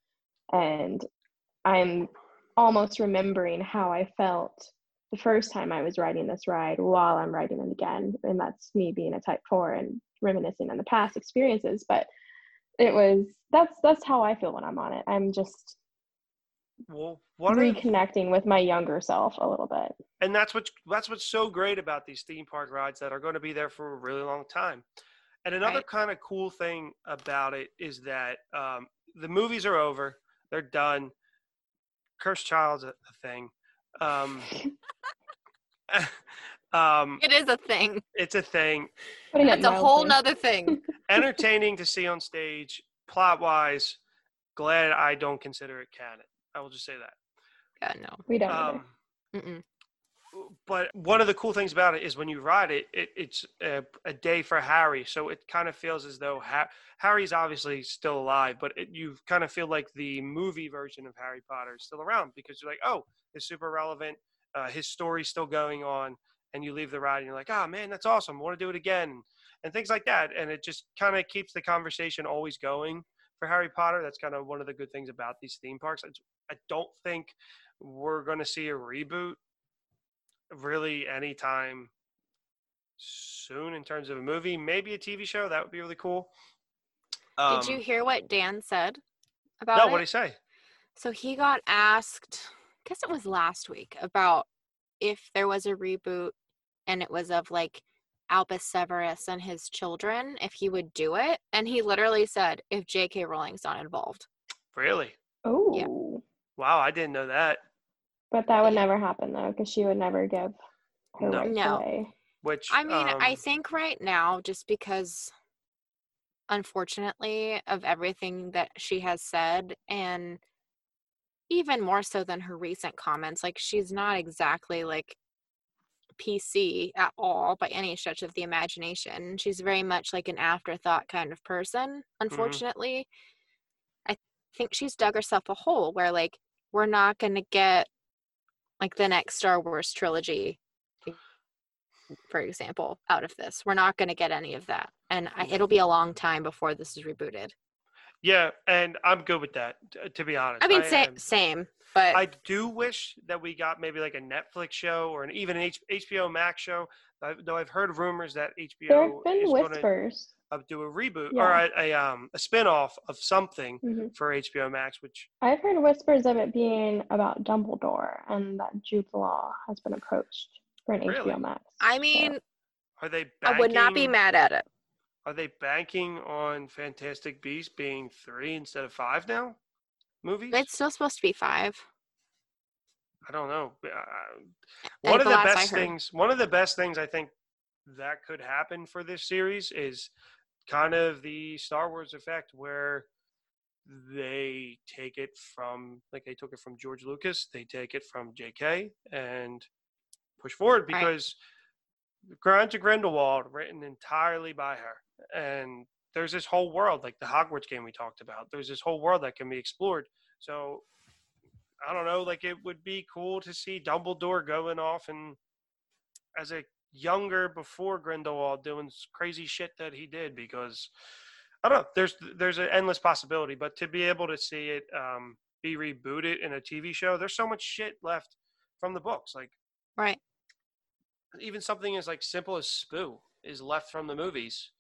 and 0.53 1.05
I'm 1.65 2.09
almost 2.57 3.01
remembering 3.01 3.61
how 3.61 3.93
I 3.93 4.11
felt 4.17 4.73
the 5.13 5.19
first 5.19 5.53
time 5.53 5.73
I 5.73 5.83
was 5.83 5.99
riding 5.99 6.27
this 6.27 6.47
ride 6.47 6.79
while 6.79 7.17
I'm 7.17 7.35
riding 7.35 7.61
it 7.61 7.73
again. 7.73 8.15
And 8.23 8.39
that's 8.39 8.71
me 8.75 8.93
being 8.93 9.15
a 9.15 9.21
type 9.21 9.41
four 9.49 9.73
and 9.73 10.01
reminiscing 10.21 10.71
on 10.71 10.77
the 10.77 10.85
past 10.85 11.17
experiences. 11.17 11.85
But 11.89 12.07
it 12.79 12.95
was 12.95 13.27
that's 13.51 13.75
that's 13.83 14.05
how 14.05 14.23
I 14.23 14.35
feel 14.35 14.53
when 14.53 14.65
I'm 14.65 14.79
on 14.79 14.93
it. 14.93 15.05
I'm 15.07 15.33
just 15.33 15.77
well, 16.89 17.21
reconnecting 17.49 18.31
with 18.31 18.47
my 18.47 18.59
younger 18.59 19.01
self 19.01 19.37
a 19.39 19.49
little 19.49 19.67
bit. 19.67 19.93
and 20.21 20.35
that's 20.35 20.55
what 20.55 20.69
that's 20.87 21.09
what's 21.09 21.25
so 21.25 21.49
great 21.49 21.79
about 21.79 22.07
these 22.07 22.23
theme 22.23 22.47
park 22.47 22.71
rides 22.71 23.01
that 23.01 23.13
are 23.13 23.21
going 23.21 23.35
to 23.35 23.41
be 23.41 23.53
there 23.53 23.71
for 23.71 23.93
a 23.93 23.97
really 23.97 24.23
long 24.23 24.45
time. 24.53 24.83
And 25.45 25.55
another 25.55 25.77
Right. 25.79 25.87
kind 25.87 26.11
of 26.11 26.21
cool 26.21 26.51
thing 26.51 26.93
about 27.07 27.55
it 27.55 27.69
is 27.79 28.01
that 28.03 28.39
um, 28.53 28.87
the 29.15 29.29
movies 29.29 29.65
are 29.67 29.77
over; 29.77 30.17
they're 30.51 30.63
done. 30.63 31.11
Cursed 32.21 32.47
Child's 32.47 32.85
a, 32.85 32.89
a 32.89 33.13
thing. 33.23 33.51
Um, 34.01 34.43
um, 36.73 37.19
It 37.23 37.33
is 37.33 37.49
a 37.49 37.57
thing. 37.57 38.03
it's 38.15 38.35
a 38.35 38.43
thing. 38.43 38.89
Putting 39.33 39.49
it 39.49 39.63
That's 39.63 39.75
a 39.77 39.79
whole 39.79 40.05
mildly. 40.05 40.09
nother 40.09 40.35
thing. 40.35 40.81
Entertaining 41.11 41.77
to 41.79 41.87
see 41.87 42.07
on 42.07 42.21
stage, 42.21 42.83
plot 43.09 43.41
wise. 43.41 43.97
Glad 44.57 44.93
I 44.93 45.15
don't 45.15 45.41
consider 45.41 45.81
it 45.81 45.89
canon. 45.97 46.27
I 46.55 46.61
will 46.61 46.71
just 46.71 46.85
say 46.85 46.95
that. 46.99 47.13
Yeah, 47.97 48.03
no. 48.03 48.17
We 48.27 48.39
don't. 48.39 48.51
Um, 48.51 49.63
but 50.67 50.95
one 50.95 51.21
of 51.21 51.27
the 51.27 51.35
cool 51.35 51.53
things 51.53 51.73
about 51.73 51.95
it 51.95 52.03
is 52.03 52.17
when 52.17 52.29
you 52.29 52.41
ride 52.41 52.71
it, 52.71 52.87
it 52.93 53.09
it's 53.17 53.45
a, 53.63 53.83
a 54.05 54.13
day 54.13 54.43
for 54.43 54.61
Harry. 54.61 55.05
So 55.05 55.31
it 55.31 55.41
kind 55.51 55.69
of 55.69 55.75
feels 55.77 56.05
as 56.05 56.19
though 56.19 56.41
ha- 56.45 56.69
Harry's 56.99 57.33
obviously 57.33 57.83
still 57.83 58.19
alive, 58.19 58.57
but 58.61 58.73
it, 58.77 58.89
you 58.93 59.17
kind 59.27 59.43
of 59.43 59.51
feel 59.51 59.69
like 59.69 59.87
the 59.95 60.21
movie 60.21 60.69
version 60.69 61.07
of 61.07 61.15
Harry 61.17 61.41
Potter 61.49 61.75
is 61.77 61.85
still 61.85 62.03
around 62.03 62.33
because 62.37 62.61
you're 62.61 62.71
like, 62.71 62.81
oh, 62.85 63.05
it's 63.35 63.47
super 63.49 63.71
relevant. 63.71 64.19
Uh, 64.55 64.69
his 64.69 64.87
story's 64.87 65.29
still 65.29 65.47
going 65.47 65.83
on, 65.83 66.17
and 66.55 66.65
you 66.65 66.73
leave 66.73 66.91
the 66.91 67.01
ride 67.01 67.19
and 67.19 67.27
you're 67.27 67.35
like, 67.35 67.51
oh 67.51 67.67
man, 67.67 67.91
that's 67.91 68.07
awesome. 68.07 68.37
I 68.39 68.43
want 68.43 68.59
to 68.59 68.65
do 68.65 68.71
it 68.71 68.77
again, 68.77 69.23
and 69.65 69.73
things 69.73 69.91
like 69.91 70.05
that. 70.07 70.31
And 70.39 70.51
it 70.51 70.65
just 70.65 70.85
kind 70.99 71.17
of 71.17 71.27
keeps 71.29 71.53
the 71.53 71.63
conversation 71.63 72.27
always 72.27 72.57
going 72.57 73.03
for 73.39 73.49
Harry 73.49 73.69
Potter. 73.69 74.03
That's 74.03 74.19
kind 74.19 74.35
of 74.35 74.47
one 74.47 74.61
of 74.61 74.67
the 74.67 74.75
good 74.75 74.91
things 74.93 75.09
about 75.09 75.37
these 75.41 75.59
theme 75.63 75.79
parks. 75.79 76.03
I 76.51 76.55
don't 76.69 76.89
think 77.05 77.27
we're 77.81 78.25
going 78.25 78.39
to 78.39 78.45
see 78.45 78.69
a 78.69 78.75
reboot 78.75 79.35
really 80.51 81.07
anytime 81.07 81.89
soon 82.97 83.75
in 83.75 83.85
terms 83.85 84.11
of 84.11 84.19
a 84.19 84.23
movie, 84.23 84.57
maybe 84.57 84.95
a 84.95 84.99
TV 84.99 85.25
show. 85.25 85.49
That 85.49 85.63
would 85.63 85.71
be 85.71 85.81
really 85.81 85.95
cool. 85.95 86.29
Um, 87.37 87.61
Did 87.61 87.69
you 87.69 87.79
hear 87.79 88.05
what 88.05 88.29
Dan 88.29 88.61
said 88.63 88.99
about 89.61 89.79
No, 89.79 89.87
it? 89.87 89.93
what 89.93 89.99
did 89.99 90.03
he 90.03 90.07
say? 90.07 90.35
So 90.97 91.13
he 91.13 91.37
got 91.37 91.61
asked, 91.67 92.49
I 92.53 92.89
guess 92.89 92.99
it 93.05 93.11
was 93.11 93.25
last 93.25 93.71
week, 93.71 93.97
about 94.03 94.47
if 95.01 95.31
there 95.35 95.47
was 95.47 95.65
a 95.67 95.75
reboot 95.75 96.31
and 96.89 97.03
it 97.03 97.11
was 97.11 97.31
of 97.31 97.51
like 97.51 97.83
Albus 98.31 98.65
Severus 98.65 99.29
and 99.29 99.41
his 99.41 99.69
children, 99.69 100.37
if 100.41 100.55
he 100.55 100.69
would 100.69 100.93
do 100.95 101.15
it. 101.15 101.39
And 101.53 101.69
he 101.69 101.83
literally 101.83 102.27
said, 102.27 102.61
if 102.71 102.87
J.K. 102.87 103.25
Rowling's 103.27 103.65
not 103.65 103.81
involved. 103.81 104.27
Really? 104.77 105.13
Oh, 105.45 105.73
Yeah. 105.75 105.87
Wow, 106.57 106.81
I 106.81 106.91
didn't 106.91 107.13
know 107.13 107.29
that. 107.29 107.59
But 108.31 108.47
that 108.49 108.63
would 108.63 108.75
never 108.75 108.99
happen 108.99 109.33
though, 109.33 109.53
because 109.53 109.69
she 109.69 109.85
would 109.85 109.97
never 109.97 110.27
give 110.27 110.53
her 111.21 111.31
No. 111.31 111.45
rights 111.45 111.57
No. 111.57 111.77
away. 111.77 112.15
Which 112.43 112.69
I 112.73 112.85
mean, 112.85 113.07
I 113.21 113.31
um, 113.31 113.37
think 113.37 113.73
right 113.73 113.99
now, 114.01 114.41
just 114.41 114.67
because, 114.67 115.31
unfortunately, 116.49 117.61
of 117.67 117.85
everything 117.85 118.53
that 118.53 118.71
she 118.77 119.01
has 119.01 119.23
said, 119.23 119.75
and 119.89 120.39
even 121.51 121.81
more 121.81 122.03
so 122.03 122.25
than 122.25 122.41
her 122.41 122.57
recent 122.57 122.97
comments, 122.97 123.43
like 123.43 123.59
she's 123.59 123.91
not 123.91 124.19
exactly 124.19 124.85
like 124.85 125.17
PC 126.19 126.91
at 126.97 127.13
all 127.17 127.57
by 127.57 127.69
any 127.69 127.97
stretch 127.97 128.23
of 128.23 128.35
the 128.35 128.43
imagination. 128.43 129.37
She's 129.39 129.61
very 129.61 129.83
much 129.83 130.13
like 130.13 130.29
an 130.29 130.39
afterthought 130.39 131.09
kind 131.09 131.33
of 131.33 131.43
person, 131.45 131.89
mm-hmm. 131.89 132.01
unfortunately. 132.21 133.07
I 134.09 134.17
think 134.57 134.71
she's 134.73 134.95
dug 134.95 135.15
herself 135.15 135.45
a 135.49 135.55
hole 135.55 135.93
where, 135.93 136.13
like, 136.13 136.39
we're 136.73 136.87
not 136.87 137.19
going 137.19 137.35
to 137.35 137.45
get 137.51 137.89
like 138.81 138.95
the 138.95 139.09
next 139.09 139.37
Star 139.37 139.61
Wars 139.61 139.93
trilogy 139.93 140.61
for 142.29 142.41
example, 142.41 142.99
out 143.09 143.25
of 143.25 143.35
this. 143.37 143.63
We're 143.65 143.75
not 143.75 143.97
going 143.97 144.09
to 144.09 144.15
get 144.15 144.31
any 144.31 144.55
of 144.55 144.67
that. 144.67 144.91
And 145.11 145.29
I, 145.37 145.47
it'll 145.47 145.67
be 145.67 145.79
a 145.79 145.83
mm-hmm. 145.83 145.89
long 145.89 146.15
time 146.15 146.43
before 146.43 146.75
this 146.75 146.97
is 146.97 147.05
rebooted. 147.05 147.51
Yeah, 148.23 148.51
and 148.67 148.97
I'm 149.05 149.23
good 149.23 149.41
with 149.41 149.53
that. 149.55 149.77
t- 149.93 150.01
To 150.09 150.25
be 150.25 150.37
honest, 150.37 150.65
I 150.65 150.69
mean, 150.69 150.83
I 150.83 150.87
same, 150.87 151.09
am- 151.09 151.17
same, 151.19 151.67
but 151.95 152.15
I 152.17 152.29
do 152.45 152.69
wish 152.69 153.15
that 153.27 153.41
we 153.41 153.55
got 153.55 153.81
maybe 153.81 154.01
like 154.01 154.15
a 154.15 154.21
Netflix 154.21 154.73
show 154.73 155.11
or 155.11 155.25
an 155.25 155.31
even 155.33 155.57
an 155.57 155.63
H- 155.63 155.81
HBO 155.91 156.31
Max 156.31 156.63
show. 156.63 156.87
I, 157.23 157.35
though 157.45 157.57
I've 157.57 157.69
heard 157.69 157.97
rumors 157.99 158.35
that 158.35 158.53
There 158.57 158.67
HBO 158.67 159.15
have 159.17 159.25
been 159.25 159.37
is 159.39 159.49
going 159.51 159.63
to 159.65 159.69
whispers. 159.71 160.35
do 160.69 160.83
a 160.83 160.91
reboot 160.91 161.31
Yeah. 161.33 161.43
or 161.43 161.51
a, 161.77 161.87
a 161.89 161.93
um 161.93 162.31
a 162.35 162.39
spinoff 162.39 162.91
of 163.09 163.17
something 163.19 163.81
Mhm. 163.81 164.17
for 164.17 164.33
HBO 164.33 164.71
Max, 164.71 165.03
which 165.03 165.29
I've 165.43 165.61
heard 165.61 165.83
whispers 165.83 166.27
of 166.27 166.37
it 166.37 166.53
being 166.55 167.03
about 167.11 167.43
Dumbledore 167.45 168.21
and 168.29 168.59
that 168.61 168.71
Jude 168.83 169.07
Law 169.13 169.53
has 169.67 169.81
been 169.81 169.95
approached 169.95 170.49
for 170.87 170.95
an 170.95 171.07
Really? 171.07 171.33
HBO 171.33 171.41
Max. 171.41 171.65
I 171.81 171.97
show. 171.97 172.01
mean, 172.03 172.39
are 173.03 173.09
they? 173.09 173.27
I 173.43 173.59
would 173.59 173.73
not 173.73 173.95
be 173.95 174.07
mad 174.07 174.35
at 174.37 174.53
it. 174.53 174.65
Are 175.29 175.35
they 175.35 175.49
banking 175.61 176.17
on 176.21 176.69
Fantastic 176.69 177.43
Beasts 177.43 177.71
being 177.77 178.09
three 178.25 178.55
instead 178.55 178.85
of 178.85 178.95
five 178.95 179.29
now? 179.29 179.57
Movies? 180.23 180.55
It's 180.57 180.73
still 180.73 180.91
supposed 180.91 181.17
to 181.17 181.23
be 181.23 181.35
five. 181.35 181.77
I 183.29 183.33
don't 183.33 183.49
know. 183.51 183.73
Uh, 183.85 183.89
Uh, 183.89 185.11
One 185.11 185.21
of 185.21 185.25
the 185.25 185.31
the 185.33 185.37
last 185.37 185.49
I 185.49 185.55
best 185.55 185.73
things. 185.75 186.09
One 186.15 186.31
of 186.31 186.39
the 186.39 186.47
best 186.47 186.77
things 186.77 186.97
I 186.97 187.05
think 187.05 187.29
that 187.99 188.25
could 188.27 188.41
happen 188.41 188.87
for 188.87 189.05
this 189.05 189.29
series 189.29 189.71
is 189.71 190.09
kind 190.67 190.95
of 190.95 191.21
the 191.21 191.59
Star 191.59 191.91
Wars 191.91 192.15
effect, 192.15 192.53
where 192.55 193.05
they 193.87 194.79
take 194.87 195.19
it 195.19 195.37
from 195.55 196.01
like 196.11 196.25
they 196.25 196.35
took 196.35 196.55
it 196.55 196.59
from 196.61 196.79
George 196.79 197.05
Lucas, 197.05 197.49
they 197.53 197.65
take 197.65 197.95
it 197.95 198.05
from 198.11 198.33
J.K. 198.35 198.93
and 199.13 199.63
push 200.41 200.55
forward 200.55 200.91
Right. 200.91 201.01
because 201.03 201.37
Grind 202.41 202.71
to 202.71 202.79
Grindelwald 202.79 203.45
written 203.53 203.83
entirely 203.83 204.55
by 204.55 204.77
her, 204.77 204.97
and 205.35 205.87
there's 206.15 206.33
this 206.33 206.47
whole 206.47 206.73
world 206.73 207.03
like 207.03 207.19
the 207.21 207.27
Hogwarts 207.27 207.69
game 207.69 207.85
we 207.85 207.93
talked 207.93 208.21
about. 208.21 208.49
There's 208.51 208.69
this 208.69 208.81
whole 208.81 209.01
world 209.01 209.23
that 209.23 209.37
can 209.37 209.49
be 209.49 209.59
explored. 209.59 210.07
So 210.41 210.83
I 211.89 211.93
don't 211.93 212.07
know, 212.07 212.23
like 212.23 212.45
it 212.45 212.57
would 212.65 212.83
be 212.83 213.07
cool 213.13 213.41
to 213.41 213.53
see 213.53 213.83
Dumbledore 213.85 214.47
going 214.47 214.79
off 214.79 215.09
and 215.09 215.37
as 216.39 216.53
a 216.53 216.65
younger 216.93 217.49
before 217.49 217.99
Grindelwald 217.99 218.65
doing 218.65 218.91
crazy 219.13 219.47
shit 219.47 219.73
that 219.79 219.93
he 219.95 220.07
did 220.07 220.35
because 220.35 220.91
I 221.63 221.69
don't 221.69 221.79
know. 221.79 221.89
There's 221.95 222.15
there's 222.37 222.59
an 222.59 222.69
endless 222.73 222.99
possibility, 222.99 223.55
but 223.55 223.77
to 223.77 223.89
be 223.89 224.05
able 224.05 224.27
to 224.29 224.39
see 224.39 224.71
it 224.71 224.85
um, 224.97 225.37
be 225.63 225.77
rebooted 225.77 226.37
in 226.45 226.55
a 226.55 226.61
TV 226.61 226.95
show, 226.95 227.17
there's 227.17 227.37
so 227.37 227.49
much 227.49 227.63
shit 227.63 227.95
left 228.03 228.37
from 228.81 228.95
the 228.95 229.01
books. 229.01 229.35
Like 229.35 229.51
Right. 229.97 230.19
even 231.41 231.61
something 231.61 231.97
as 231.97 232.07
like 232.07 232.23
simple 232.23 232.57
as 232.57 232.67
Spoo 232.67 233.19
is 233.43 233.61
left 233.61 233.91
from 233.91 234.07
the 234.07 234.15
movies, 234.15 234.71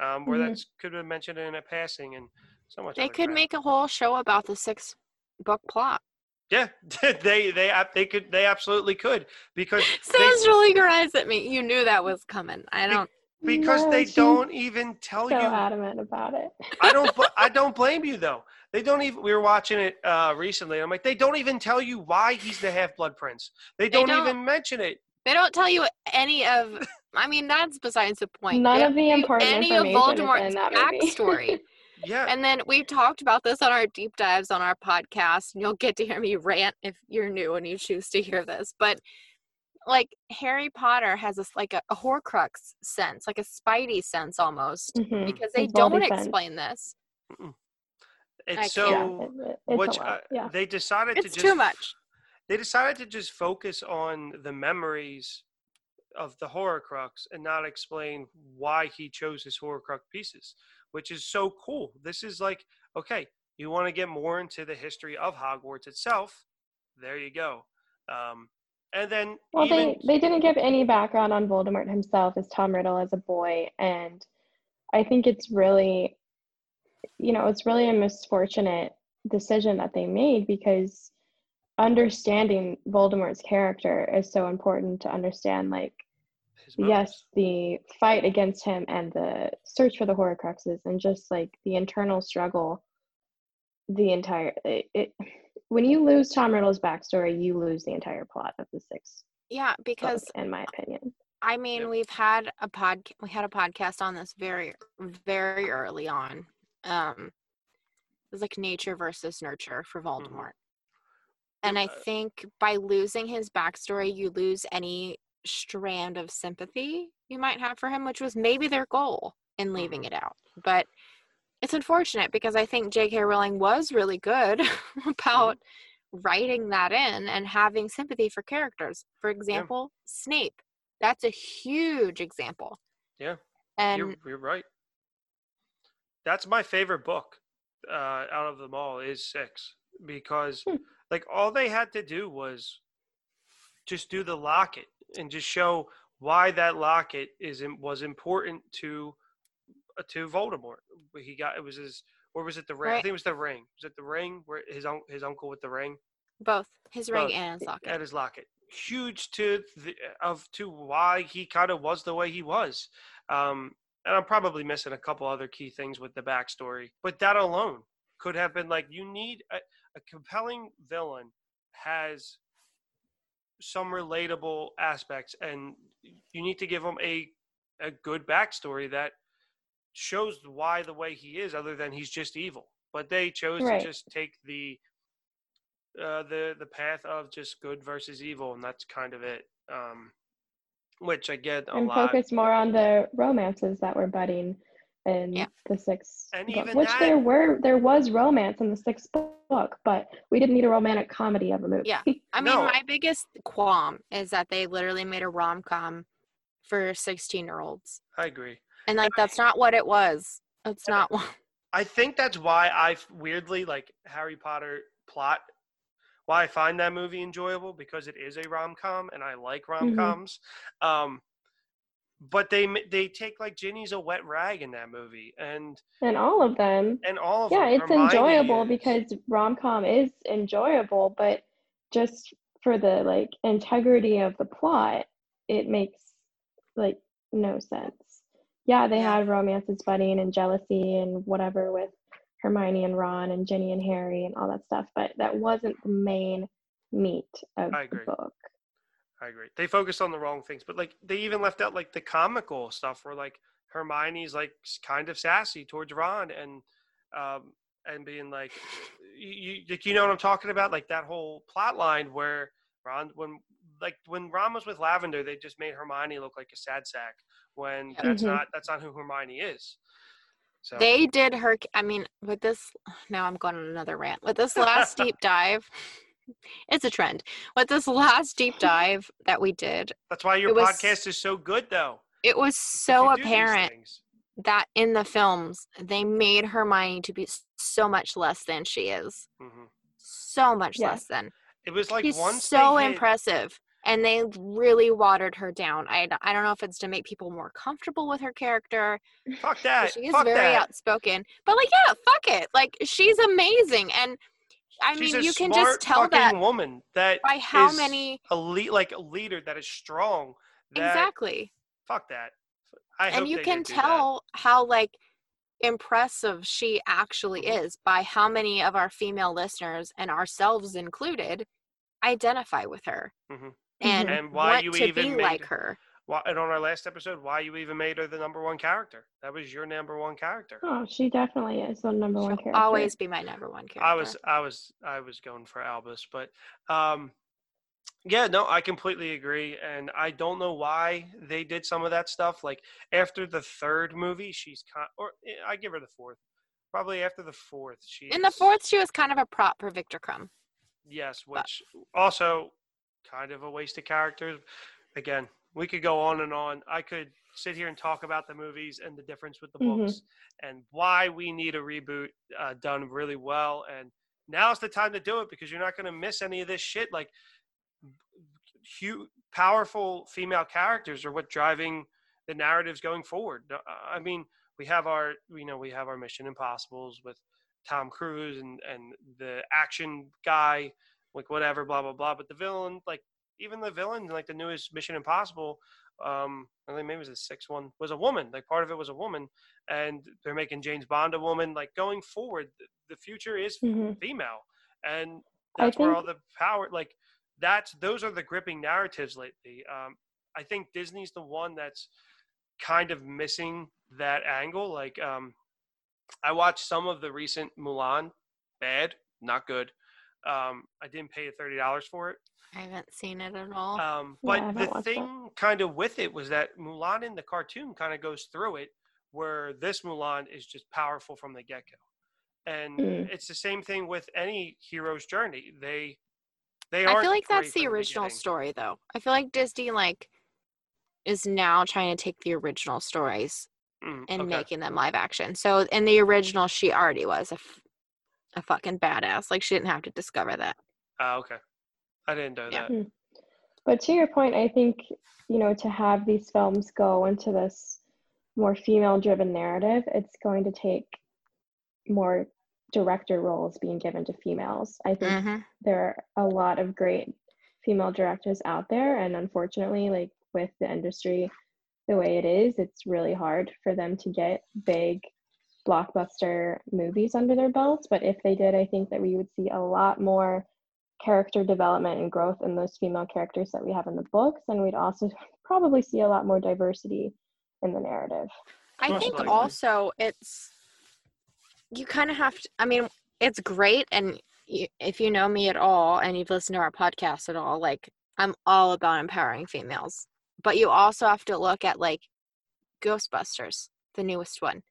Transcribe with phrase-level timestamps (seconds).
[0.00, 0.48] um, where Mhm.
[0.48, 2.28] that's could have been mentioned in a passing and
[2.68, 2.96] so much.
[2.96, 3.34] They could crap.
[3.34, 4.94] make a whole show about the six
[5.40, 6.02] book plot.
[6.50, 6.68] Yeah,
[7.22, 11.48] they they ab- they could they absolutely could because Sam's rolling her eyes at me.
[11.48, 12.62] You knew that was coming.
[12.72, 13.10] I don't.
[13.44, 15.46] because No, they don't even tell so you.
[15.46, 16.50] adamant about it.
[16.80, 18.44] I don't I don't blame you though.
[18.72, 19.22] They don't even.
[19.22, 20.80] We were watching it uh, recently.
[20.80, 23.50] I'm like, they don't even tell you why he's the half blood prince.
[23.78, 24.26] They don't, don't.
[24.26, 24.98] even mention it.
[25.24, 26.86] They don't tell you any of.
[27.16, 28.62] I mean, that's besides the point.
[28.62, 31.10] None They of the don't important any of information is in Voldemort's that movie.
[31.10, 31.60] backstory.
[32.06, 35.62] Yeah, And then we've talked about this on our deep dives on our podcast, and
[35.62, 38.74] you'll get to hear me rant if you're new and you choose to hear this.
[38.78, 38.98] But
[39.86, 44.92] like Harry Potter has this like a, a Horcrux sense, like a Spidey sense almost,
[44.98, 45.24] Mhm.
[45.24, 46.20] because they His don't Voldy sense.
[46.20, 46.94] explain this.
[47.40, 47.44] I
[48.48, 48.70] it's can't.
[48.72, 48.90] so.
[48.90, 50.08] yeah, it- it- it's which a lot.
[50.10, 50.48] uh, yeah.
[50.52, 51.94] they decided It's to just too much.
[52.50, 55.42] they decided to just focus on the memories
[56.16, 60.54] of the Horcrux and not explain why he chose his Horcrux pieces,
[60.92, 61.92] which is so cool.
[62.02, 62.64] This is like,
[62.96, 66.44] okay, you want to get more into the history of Hogwarts itself.
[67.00, 67.64] There you go.
[68.08, 68.48] Um,
[68.92, 72.74] and then Well, even they, they didn't give any background on Voldemort himself as Tom
[72.74, 74.24] Riddle as a boy, and
[74.92, 76.16] I think it's really,
[77.18, 78.92] you know, it's really a misfortunate
[79.28, 81.10] decision that they made because
[81.78, 85.94] understanding Voldemort's character is so important to understand, like.
[86.76, 91.76] Yes, the fight against him and the search for the Horcruxes and just like the
[91.76, 92.82] internal struggle,
[93.88, 95.12] the entire it, it
[95.68, 99.72] when you lose Tom Riddle's backstory, you lose the entire plot of the six Yeah,
[99.72, 101.12] book, because in my opinion.
[101.42, 101.90] I mean, Yep.
[101.90, 104.74] we've had a pod we had a podcast on this very
[105.26, 106.46] very early on.
[106.84, 110.52] Um it was like nature versus nurture for Voldemort.
[111.62, 117.38] And I uh, think by losing his backstory, you lose any strand of sympathy you
[117.38, 120.06] might have for him, which was maybe their goal in leaving Mhm.
[120.06, 120.36] it out.
[120.62, 120.86] But
[121.62, 123.22] it's unfortunate because I think J.K.
[123.22, 124.60] Rowling was really good
[125.06, 125.58] about
[126.12, 129.04] writing that in and having sympathy for characters.
[129.20, 130.60] For example, Snape.
[131.00, 132.78] That's a huge example.
[133.18, 133.36] Yeah,
[133.78, 134.64] And you're, you're right.
[136.24, 137.36] That's my favorite book
[137.90, 139.74] uh, out of them all is six
[140.04, 140.76] because Hmm.
[141.10, 142.80] like all they had to do was
[143.86, 144.86] just do the locket
[145.18, 145.88] and just show
[146.18, 149.14] why that locket is was important to
[149.98, 150.76] uh, to Voldemort.
[151.22, 152.02] He got it was his
[152.34, 152.92] or was it the ring?
[152.92, 153.64] I think it was the ring.
[153.76, 155.96] Was it the ring where his un- his uncle with the ring
[156.40, 157.34] both his ring Both.
[157.36, 157.88] and his locket.
[157.88, 158.46] at his locket?
[158.70, 162.88] Huge to the, of to why he kind of was the way he was.
[163.28, 163.72] Um,
[164.04, 167.82] and I'm probably missing a couple other key things with the backstory, but that alone
[168.18, 169.56] could have been like you need a,
[169.96, 171.30] a compelling villain
[171.72, 172.38] has
[173.60, 175.74] some relatable aspects, and
[176.32, 177.28] you need to give him a
[177.80, 179.12] a good backstory that
[179.92, 182.68] shows why the way he is, other than he's just evil.
[182.92, 183.80] But they chose Right.
[183.80, 184.78] to just take the
[186.00, 189.44] uh, the the path of just good versus evil, and that's kind of it.
[189.72, 190.12] Um,
[191.00, 192.10] which I get a and lot.
[192.10, 194.56] focus more on the romances that were budding
[195.06, 195.46] in Yeah.
[195.68, 199.10] the sixth And book, even which that- there were there was romance in the sixth
[199.12, 201.88] book, but we didn't need a romantic comedy of a movie.
[201.88, 202.02] Yeah.
[202.32, 202.64] I mean, No.
[202.64, 206.06] my biggest qualm is that they literally made a rom com
[206.62, 208.00] for 16 year olds.
[208.16, 208.58] I agree.
[208.86, 210.40] And like, that's not what it was.
[210.64, 211.26] It's not what.
[211.72, 215.40] I think that's why I weirdly like Harry Potter plot.
[216.26, 219.68] Why I find that movie enjoyable because it is a rom com and I like
[219.68, 220.40] rom coms.
[220.80, 221.20] Um,
[222.20, 226.42] but they they take like Ginny's a wet rag in that movie, and and all
[226.42, 226.98] of them.
[227.06, 231.42] and all of Yeah, them, it's Hermione enjoyable is- because rom com is enjoyable, but
[231.92, 235.06] just for the like integrity of the plot,
[235.48, 236.00] it makes
[236.76, 236.98] like
[237.32, 238.22] no sense.
[238.66, 241.90] Yeah, they had romances budding and jealousy and whatever with
[242.40, 245.90] Hermione and Ron and Ginny and Harry and all that stuff, but that wasn't the
[245.90, 246.48] main
[246.92, 248.32] meat of the book.
[249.24, 249.48] I agree.
[249.56, 252.70] They focused on the wrong things, but like they even left out like the comical
[252.70, 254.52] stuff where like Hermione's like
[254.86, 256.62] kind of sassy towards Ron and
[257.16, 257.52] um
[257.86, 258.52] and being like
[259.18, 262.50] you, you like, you know what I'm talking about like that whole plot line where
[262.84, 263.40] Ron when
[263.80, 267.14] like when Ron was with Lavender they just made Hermione look like a sad sack
[267.54, 268.04] when Yep.
[268.04, 269.78] that's not that's not who Hermione is.
[270.62, 271.58] So They did her.
[271.74, 272.70] I mean, with this,
[273.10, 274.22] now I'm going on another rant.
[274.22, 275.68] With this last deep dive,
[276.68, 277.22] it's a trend.
[277.56, 281.36] With this last deep dive that we did, that's why your was- podcast is so
[281.36, 282.00] good though.
[282.22, 283.88] it was so you do these apparent
[284.44, 289.28] that in the films they made Hermione to be so much less than she is.
[289.40, 289.68] Mhm.
[289.96, 290.90] So much Yeah.
[290.90, 291.30] less than.
[291.66, 293.58] It was like She's once so hit- impressive.
[293.86, 295.86] And they really watered her down.
[295.88, 298.98] I, I don't know if it's to make people more comfortable with her character.
[299.42, 299.92] Fuck 'cause that.
[299.92, 300.62] She is fuck very that.
[300.62, 301.22] outspoken.
[301.44, 302.48] But like, yeah, fuck it.
[302.54, 303.92] Like she's amazing.
[303.92, 304.16] And
[304.82, 308.72] I She's mean, you can just tell that woman that by how is many elite,
[308.72, 310.34] like a leader that is strong.
[310.74, 311.52] That, exactly.
[311.86, 312.30] Fuck that.
[312.98, 313.82] I and you can didn't do that.
[313.82, 314.90] tell how like
[315.60, 317.64] impressive she actually Mhm.
[317.64, 321.46] is by how many of our female listeners and ourselves included
[322.04, 323.54] identify with her Mhm.
[323.80, 326.60] and, And why want you to even be made like her Why, and on our
[326.60, 329.06] last episode, why you even made her the number one character?
[329.22, 330.58] That was your number one character.
[330.62, 332.60] Oh, she definitely is the number one she'll character.
[332.60, 336.06] always be my number one character I was, I was, I was going for Albus,
[336.12, 336.30] but
[336.68, 337.10] um,
[338.04, 342.10] yeah, no, I completely agree, and I don't know why they did some of that
[342.10, 342.44] stuff.
[342.44, 346.18] Like after the third movie, she's kind, or eh, I give her the fourth.
[346.70, 349.70] Probably after the fourth, she in the fourth she was kind of a prop for
[349.70, 350.28] Viktor Krum
[350.86, 351.62] Yes, which
[351.94, 352.50] also
[353.10, 354.40] kind of a waste of characters.
[354.96, 356.62] Again, we could go on and on.
[356.68, 359.78] I could sit here and talk about the movies and the difference with the Mhm.
[359.78, 360.02] books
[360.42, 363.64] and why we need a reboot uh, done really well.
[363.70, 363.92] And
[364.28, 366.60] now's the time to do it because you're not going to miss any of this
[366.60, 366.92] shit.
[366.92, 367.10] Like,
[368.78, 371.86] huge, powerful female characters are what driving
[372.26, 373.44] the narratives going forward.
[373.66, 374.24] I mean,
[374.58, 377.18] we have our, you know, we have our Mission Impossibles with
[377.68, 380.72] Tom Cruise and and the action guy,
[381.14, 382.14] like whatever, blah blah blah.
[382.14, 383.02] But the villain, like
[383.40, 385.58] even the villain, like the newest Mission Impossible,
[386.04, 388.30] um, I think maybe it was the sixth one, was a woman.
[388.32, 389.28] Like part of it was a woman,
[389.68, 391.54] and they're making James Bond a woman.
[391.54, 392.48] Like going forward,
[392.88, 393.98] the, future is Mhm.
[394.00, 394.40] female,
[394.84, 395.22] and
[395.56, 396.68] that's where all the power.
[396.70, 396.94] Like
[397.38, 399.64] that's those are the gripping narratives lately.
[399.66, 399.96] Um,
[400.36, 401.88] I think Disney's the one that's
[402.60, 404.72] kind of missing that angle.
[404.72, 405.34] Like, um,
[406.22, 408.12] I watched some of the recent Mulan.
[408.60, 409.72] Bad, not good.
[410.26, 412.16] Um, I didn't pay thirty dollars for it.
[412.56, 414.94] i haven't seen it at all Um, but haven't the watched it.
[414.94, 418.56] thing kind of with it was that Mulan in the cartoon kind of goes through
[418.56, 418.70] it,
[419.12, 422.52] where this Mulan is just powerful from the get go.
[422.52, 423.08] And Mm.
[423.12, 425.52] it's the same thing with any hero's journey.
[425.60, 425.98] They
[426.70, 428.18] they i aren't feel like that's the original beginning.
[428.18, 430.08] story though i feel like disney like
[431.04, 433.48] is now trying to take the original stories
[433.84, 434.36] Mm, and okay.
[434.38, 435.34] making them live action.
[435.34, 437.60] So in the original, she already was a, f-
[438.36, 439.30] a fucking badass.
[439.30, 440.56] Like she didn't have to discover that.
[441.00, 441.36] Ah, okay.
[442.06, 442.68] I didn't know Yeah.
[442.68, 442.86] that.
[443.64, 444.78] But to your point, I think,
[445.28, 447.80] you know, to have these films go into this
[448.36, 450.86] more female driven narrative, it's going to take
[451.88, 452.26] more
[452.72, 454.78] director roles being given to females.
[454.84, 457.14] I think hmm there are a lot of great
[457.64, 461.30] female directors out there, and unfortunately, like with the industry
[461.88, 465.00] the way it is, it's really hard for them to get big
[465.66, 467.86] blockbuster movies under their belts.
[467.88, 470.46] But if they did, I think that we would see a lot more
[471.04, 474.62] character development and growth in those female characters that we have in the books, and
[474.62, 475.10] we'd also
[475.44, 477.12] probably see a lot more diversity
[477.62, 478.28] in the narrative.
[478.78, 480.50] I think also it's
[481.70, 482.48] you kind of have to.
[482.58, 482.88] I mean,
[483.20, 486.70] it's great, and y- if you know me at all and you've listened to our
[486.70, 487.88] podcast at all, like
[488.18, 490.06] I'm all about empowering females.
[490.42, 492.00] But you also have to look at like
[492.82, 494.62] Ghostbusters, the newest one.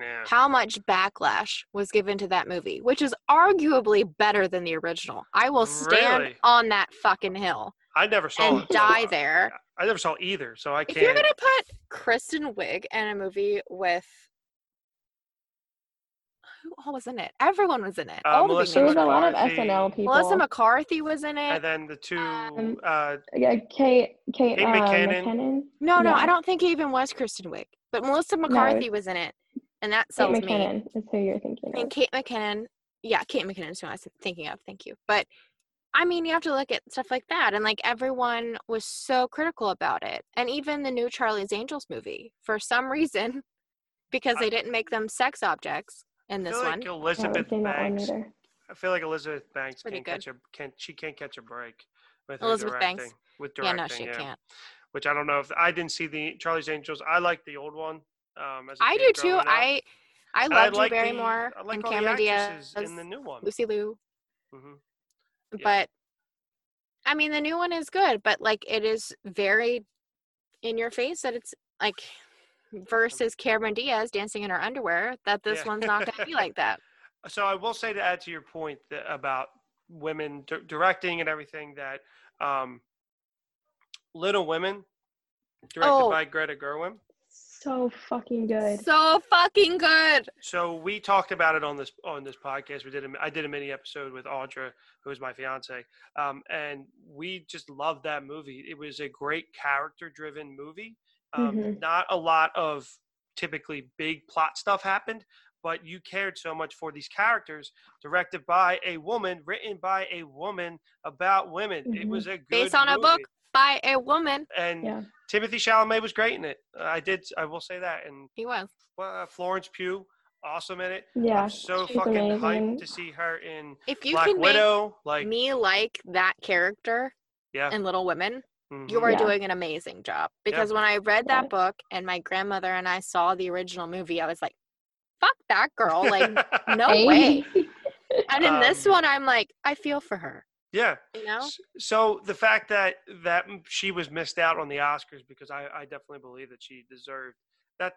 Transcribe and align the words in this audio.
Yeah. 0.00 0.24
How 0.26 0.48
much 0.48 0.78
backlash 0.86 1.62
was 1.72 1.90
given 1.90 2.16
to 2.18 2.28
that 2.28 2.48
movie, 2.48 2.80
which 2.80 3.02
is 3.02 3.14
arguably 3.30 4.04
better 4.18 4.48
than 4.48 4.64
the 4.64 4.76
original. 4.76 5.22
I 5.34 5.50
will 5.50 5.66
stand 5.66 6.22
Really? 6.22 6.36
on 6.42 6.68
that 6.70 6.92
fucking 7.02 7.34
hill 7.34 7.74
I 7.96 8.06
never 8.06 8.28
saw 8.30 8.48
and 8.48 8.62
it. 8.62 8.68
die 8.70 9.06
there. 9.06 9.52
I 9.78 9.84
never 9.86 9.98
saw 9.98 10.14
either, 10.20 10.54
so 10.56 10.74
I 10.74 10.84
can't. 10.84 10.98
If 10.98 11.02
you're 11.02 11.14
gonna 11.14 11.28
put 11.36 11.66
Kristen 11.88 12.54
Wiig 12.54 12.84
in 12.92 13.08
a 13.08 13.14
movie 13.14 13.60
with 13.68 14.06
who 16.62 16.70
all 16.86 16.92
was 16.92 17.06
in 17.06 17.18
it? 17.18 17.32
Everyone 17.40 17.82
was 17.82 17.96
in 17.98 18.10
it. 18.10 18.20
Uh, 18.24 18.28
all 18.28 18.48
the 18.48 18.64
There 18.64 18.84
was 18.84 18.94
a 18.94 19.04
lot 19.04 19.24
of 19.24 19.34
SNL 19.34 19.94
people. 19.96 20.12
Melissa 20.14 20.36
McCarthy 20.36 21.00
was 21.00 21.24
in 21.24 21.38
it. 21.38 21.40
and 21.54 21.64
then 21.64 21.86
the 21.86 21.96
two, 21.96 22.18
Um, 22.18 22.76
uh, 22.84 23.16
yeah, 23.34 23.56
Kate, 23.70 24.16
Kate, 24.34 24.58
Kate 24.58 24.60
uh, 24.60 24.66
McKinnon. 24.66 25.24
McKinnon. 25.24 25.60
no, 25.80 26.00
no, 26.00 26.10
yeah. 26.10 26.16
I 26.16 26.26
don't 26.26 26.44
think 26.44 26.62
it 26.62 26.66
even 26.66 26.90
was 26.90 27.12
Kristen 27.14 27.50
Wiig, 27.50 27.64
but 27.92 28.02
Melissa 28.04 28.36
McCarthy 28.36 28.90
was 28.90 29.06
in 29.06 29.16
it, 29.16 29.34
and 29.82 29.92
that 29.92 30.06
Kate 30.08 30.14
sells 30.14 30.40
me. 30.40 30.46
McKinnon 30.46 30.86
is 30.94 31.04
who 31.10 31.18
you're 31.18 31.38
thinking 31.40 31.72
And 31.74 31.84
of. 31.84 31.90
Kate 31.90 32.10
McKinnon, 32.12 32.66
yeah, 33.02 33.22
Kate 33.28 33.44
McKinnon 33.44 33.70
is 33.70 33.80
who 33.80 33.86
I 33.86 33.92
was 33.92 34.06
thinking 34.22 34.48
of. 34.48 34.58
Thank 34.66 34.86
you, 34.86 34.94
but. 35.06 35.26
I 35.92 36.04
mean, 36.04 36.24
you 36.24 36.32
have 36.34 36.42
to 36.42 36.54
look 36.54 36.70
at 36.70 36.82
stuff 36.88 37.10
like 37.10 37.24
that, 37.30 37.52
and 37.52 37.64
like 37.64 37.80
everyone 37.82 38.56
was 38.68 38.84
so 38.84 39.26
critical 39.26 39.70
about 39.70 40.04
it, 40.04 40.24
and 40.36 40.48
even 40.48 40.84
the 40.84 40.90
new 40.92 41.10
Charlie's 41.10 41.52
Angels 41.52 41.86
movie, 41.90 42.32
for 42.44 42.60
some 42.60 42.88
reason, 42.88 43.42
because 44.12 44.36
they 44.38 44.50
didn't 44.50 44.70
make 44.70 44.90
them 44.90 45.08
sex 45.08 45.42
objects 45.42 46.04
in 46.28 46.46
I 46.46 46.50
this 46.50 46.60
feel 46.60 46.70
one. 46.70 46.78
like 46.78 46.88
I 46.88 46.92
Elizabeth 46.92 47.48
seen 47.50 47.62
that 47.64 47.78
one 47.82 47.96
Banks. 47.96 48.10
I 48.70 48.74
feel 48.74 48.92
like 48.92 49.02
Elizabeth 49.02 49.52
Banks 49.52 49.82
Pretty 49.82 49.96
can't 49.96 50.06
catch 50.06 50.26
a 50.28 50.34
can 50.52 50.72
she 50.76 50.92
can't 50.92 51.16
catch 51.16 51.38
a 51.38 51.42
break 51.42 51.74
with 52.28 52.40
her 52.40 52.46
Elizabeth 52.46 52.78
Banks? 52.78 53.12
with 53.40 53.54
directing. 53.54 53.76
With 53.78 53.96
Yeah, 53.98 54.04
no, 54.04 54.12
she 54.14 54.18
can't. 54.22 54.38
Which 54.92 55.06
I 55.08 55.12
don't 55.14 55.26
know 55.26 55.40
if 55.40 55.50
I 55.58 55.72
didn't 55.72 55.90
see 55.90 56.06
the 56.06 56.36
Charlie's 56.38 56.68
Angels. 56.68 57.02
I 57.08 57.18
like 57.18 57.44
the 57.44 57.56
old 57.56 57.74
one. 57.74 58.00
Um, 58.36 58.70
I 58.80 58.96
do 58.96 59.12
too. 59.14 59.34
up. 59.36 59.46
I 59.48 59.82
I 60.34 60.46
love 60.46 60.74
like 60.74 60.90
Drew 60.90 60.98
the- 60.98 61.02
Barrymore 61.02 61.52
I 61.58 61.62
like 61.62 61.74
and 61.76 61.84
Cameron 61.84 62.16
Diaz, 62.16 62.74
in 62.76 62.96
the 62.96 63.04
new 63.04 63.20
one. 63.20 63.42
Lucy 63.42 63.66
Liu, 63.66 63.98
hmm 64.54 64.74
Yeah. 65.52 65.58
but 65.64 65.88
I 67.04 67.14
mean 67.14 67.32
the 67.32 67.40
new 67.40 67.56
one 67.56 67.72
is 67.72 67.90
good, 67.90 68.22
but 68.22 68.40
like 68.40 68.64
it 68.68 68.84
is 68.84 69.12
very 69.24 69.84
in 70.62 70.78
your 70.78 70.90
face 70.90 71.22
that 71.22 71.34
it's 71.34 71.54
like 71.80 71.94
versus 72.88 73.34
Cameron 73.34 73.74
Diaz 73.74 74.10
dancing 74.10 74.42
in 74.44 74.50
her 74.50 74.60
underwear 74.60 75.16
that 75.26 75.42
this 75.42 75.58
Yeah. 75.60 75.66
one's 75.72 75.86
not 75.86 76.06
going 76.06 76.16
to 76.18 76.26
be 76.26 76.34
like 76.34 76.54
that. 76.56 76.78
So 77.28 77.44
I 77.44 77.54
will 77.54 77.74
say 77.74 77.92
to 77.92 78.00
add 78.02 78.22
to 78.22 78.30
your 78.30 78.40
point 78.40 78.78
that, 78.88 79.04
about 79.12 79.48
women 79.90 80.42
di- 80.46 80.60
directing 80.66 81.20
and 81.20 81.28
everything 81.28 81.74
that 81.74 82.00
um, 82.42 82.80
Little 84.14 84.46
Women, 84.46 84.84
directed 85.74 85.92
Oh. 85.92 86.08
by 86.10 86.24
Greta 86.24 86.54
Gerwig. 86.56 86.94
So 87.60 87.90
fucking 88.08 88.46
good. 88.46 88.82
So 88.82 89.20
fucking 89.28 89.76
good. 89.76 90.30
So 90.40 90.76
we 90.76 90.98
talked 90.98 91.30
about 91.30 91.54
it 91.54 91.62
on 91.62 91.76
this 91.76 91.92
on 92.04 92.24
this 92.24 92.36
podcast. 92.42 92.86
We 92.86 92.90
did 92.90 93.04
a, 93.04 93.08
I 93.20 93.28
did 93.28 93.44
a 93.44 93.48
mini 93.48 93.70
episode 93.70 94.14
with 94.14 94.24
Audra, 94.24 94.70
who 95.04 95.10
is 95.10 95.20
my 95.20 95.34
fiance, 95.34 95.84
um, 96.18 96.42
and 96.48 96.86
we 97.06 97.44
just 97.50 97.68
loved 97.68 98.02
that 98.04 98.24
movie. 98.24 98.64
It 98.66 98.78
was 98.78 99.00
a 99.00 99.08
great 99.10 99.46
character 99.52 100.10
driven 100.14 100.56
movie. 100.56 100.96
Um, 101.34 101.56
Mhm. 101.56 101.80
Not 101.80 102.06
a 102.08 102.16
lot 102.16 102.50
of 102.56 102.88
typically 103.36 103.90
big 103.98 104.26
plot 104.26 104.56
stuff 104.56 104.82
happened, 104.82 105.26
but 105.62 105.84
you 105.84 106.00
cared 106.00 106.38
so 106.38 106.54
much 106.54 106.74
for 106.74 106.90
these 106.92 107.08
characters. 107.08 107.72
Directed 108.00 108.46
by 108.46 108.80
a 108.86 108.96
woman, 108.96 109.42
written 109.44 109.76
by 109.76 110.08
a 110.10 110.22
woman 110.22 110.78
about 111.04 111.50
women. 111.50 111.94
It 111.94 112.06
Mhm. 112.06 112.08
was 112.08 112.26
a 112.26 112.38
good 112.38 112.48
Based 112.48 112.74
on 112.74 112.88
a 112.88 112.98
book 112.98 113.20
by 113.52 113.80
a 113.84 113.98
woman. 113.98 114.46
and 114.56 114.84
Yeah. 114.84 115.02
Timothée 115.32 115.54
Chalamet 115.54 116.02
was 116.02 116.12
great 116.12 116.34
in 116.34 116.44
it. 116.44 116.58
I 116.78 117.00
did. 117.00 117.24
I 117.38 117.44
will 117.44 117.60
say 117.60 117.78
that. 117.78 118.06
And 118.06 118.28
He 118.34 118.46
was. 118.46 118.68
uh, 118.98 119.26
Florence 119.26 119.68
Pugh, 119.72 120.04
awesome 120.44 120.80
in 120.80 120.90
it. 120.92 121.04
Yeah. 121.14 121.44
I'm 121.44 121.50
so 121.50 121.86
fucking 121.86 122.16
amazing. 122.16 122.40
hyped 122.40 122.78
to 122.80 122.86
see 122.86 123.10
her 123.12 123.38
in 123.38 123.76
If 123.86 124.04
you 124.04 124.12
Black 124.12 124.26
can 124.26 124.40
Widow. 124.40 124.96
Like, 125.04 125.26
make 125.26 125.28
me 125.28 125.54
like 125.54 126.00
that 126.06 126.34
character 126.42 127.14
yeah, 127.52 127.70
in 127.72 127.82
Little 127.84 128.04
Women, 128.04 128.42
mhm. 128.72 128.90
you 128.90 129.00
are 129.02 129.12
Yeah. 129.12 129.18
doing 129.18 129.44
an 129.44 129.50
amazing 129.52 130.02
job. 130.02 130.30
Because 130.44 130.72
when 130.72 130.82
I 130.84 130.96
read 130.98 131.24
Yeah. 131.28 131.42
that 131.42 131.50
book 131.50 131.76
and 131.92 132.04
my 132.06 132.18
grandmother 132.20 132.72
and 132.74 132.88
I 132.88 133.00
saw 133.00 133.34
the 133.34 133.50
original 133.50 133.86
movie, 133.86 134.20
I 134.20 134.26
was 134.26 134.40
like, 134.42 134.54
fuck 135.20 135.36
that 135.48 135.68
girl. 135.76 136.02
Like, 136.08 136.30
no 136.68 136.88
way. 137.06 137.44
And 138.28 138.44
in 138.44 138.58
this 138.58 138.84
Um, 138.86 138.92
one, 138.92 139.04
I'm 139.04 139.24
like, 139.24 139.52
I 139.64 139.76
feel 139.76 140.00
for 140.00 140.16
her. 140.16 140.44
Yeah. 140.72 140.96
You 141.14 141.24
know? 141.24 141.48
So 141.78 142.20
the 142.24 142.34
fact 142.34 142.68
that 142.68 142.96
that 143.22 143.46
she 143.66 143.90
was 143.90 144.10
missed 144.10 144.38
out 144.38 144.58
on 144.58 144.68
the 144.68 144.76
Oscars 144.76 145.26
because 145.26 145.50
I, 145.50 145.66
I 145.74 145.82
definitely 145.84 146.20
believe 146.20 146.50
that 146.50 146.62
she 146.62 146.84
deserved 146.88 147.36
that. 147.78 147.94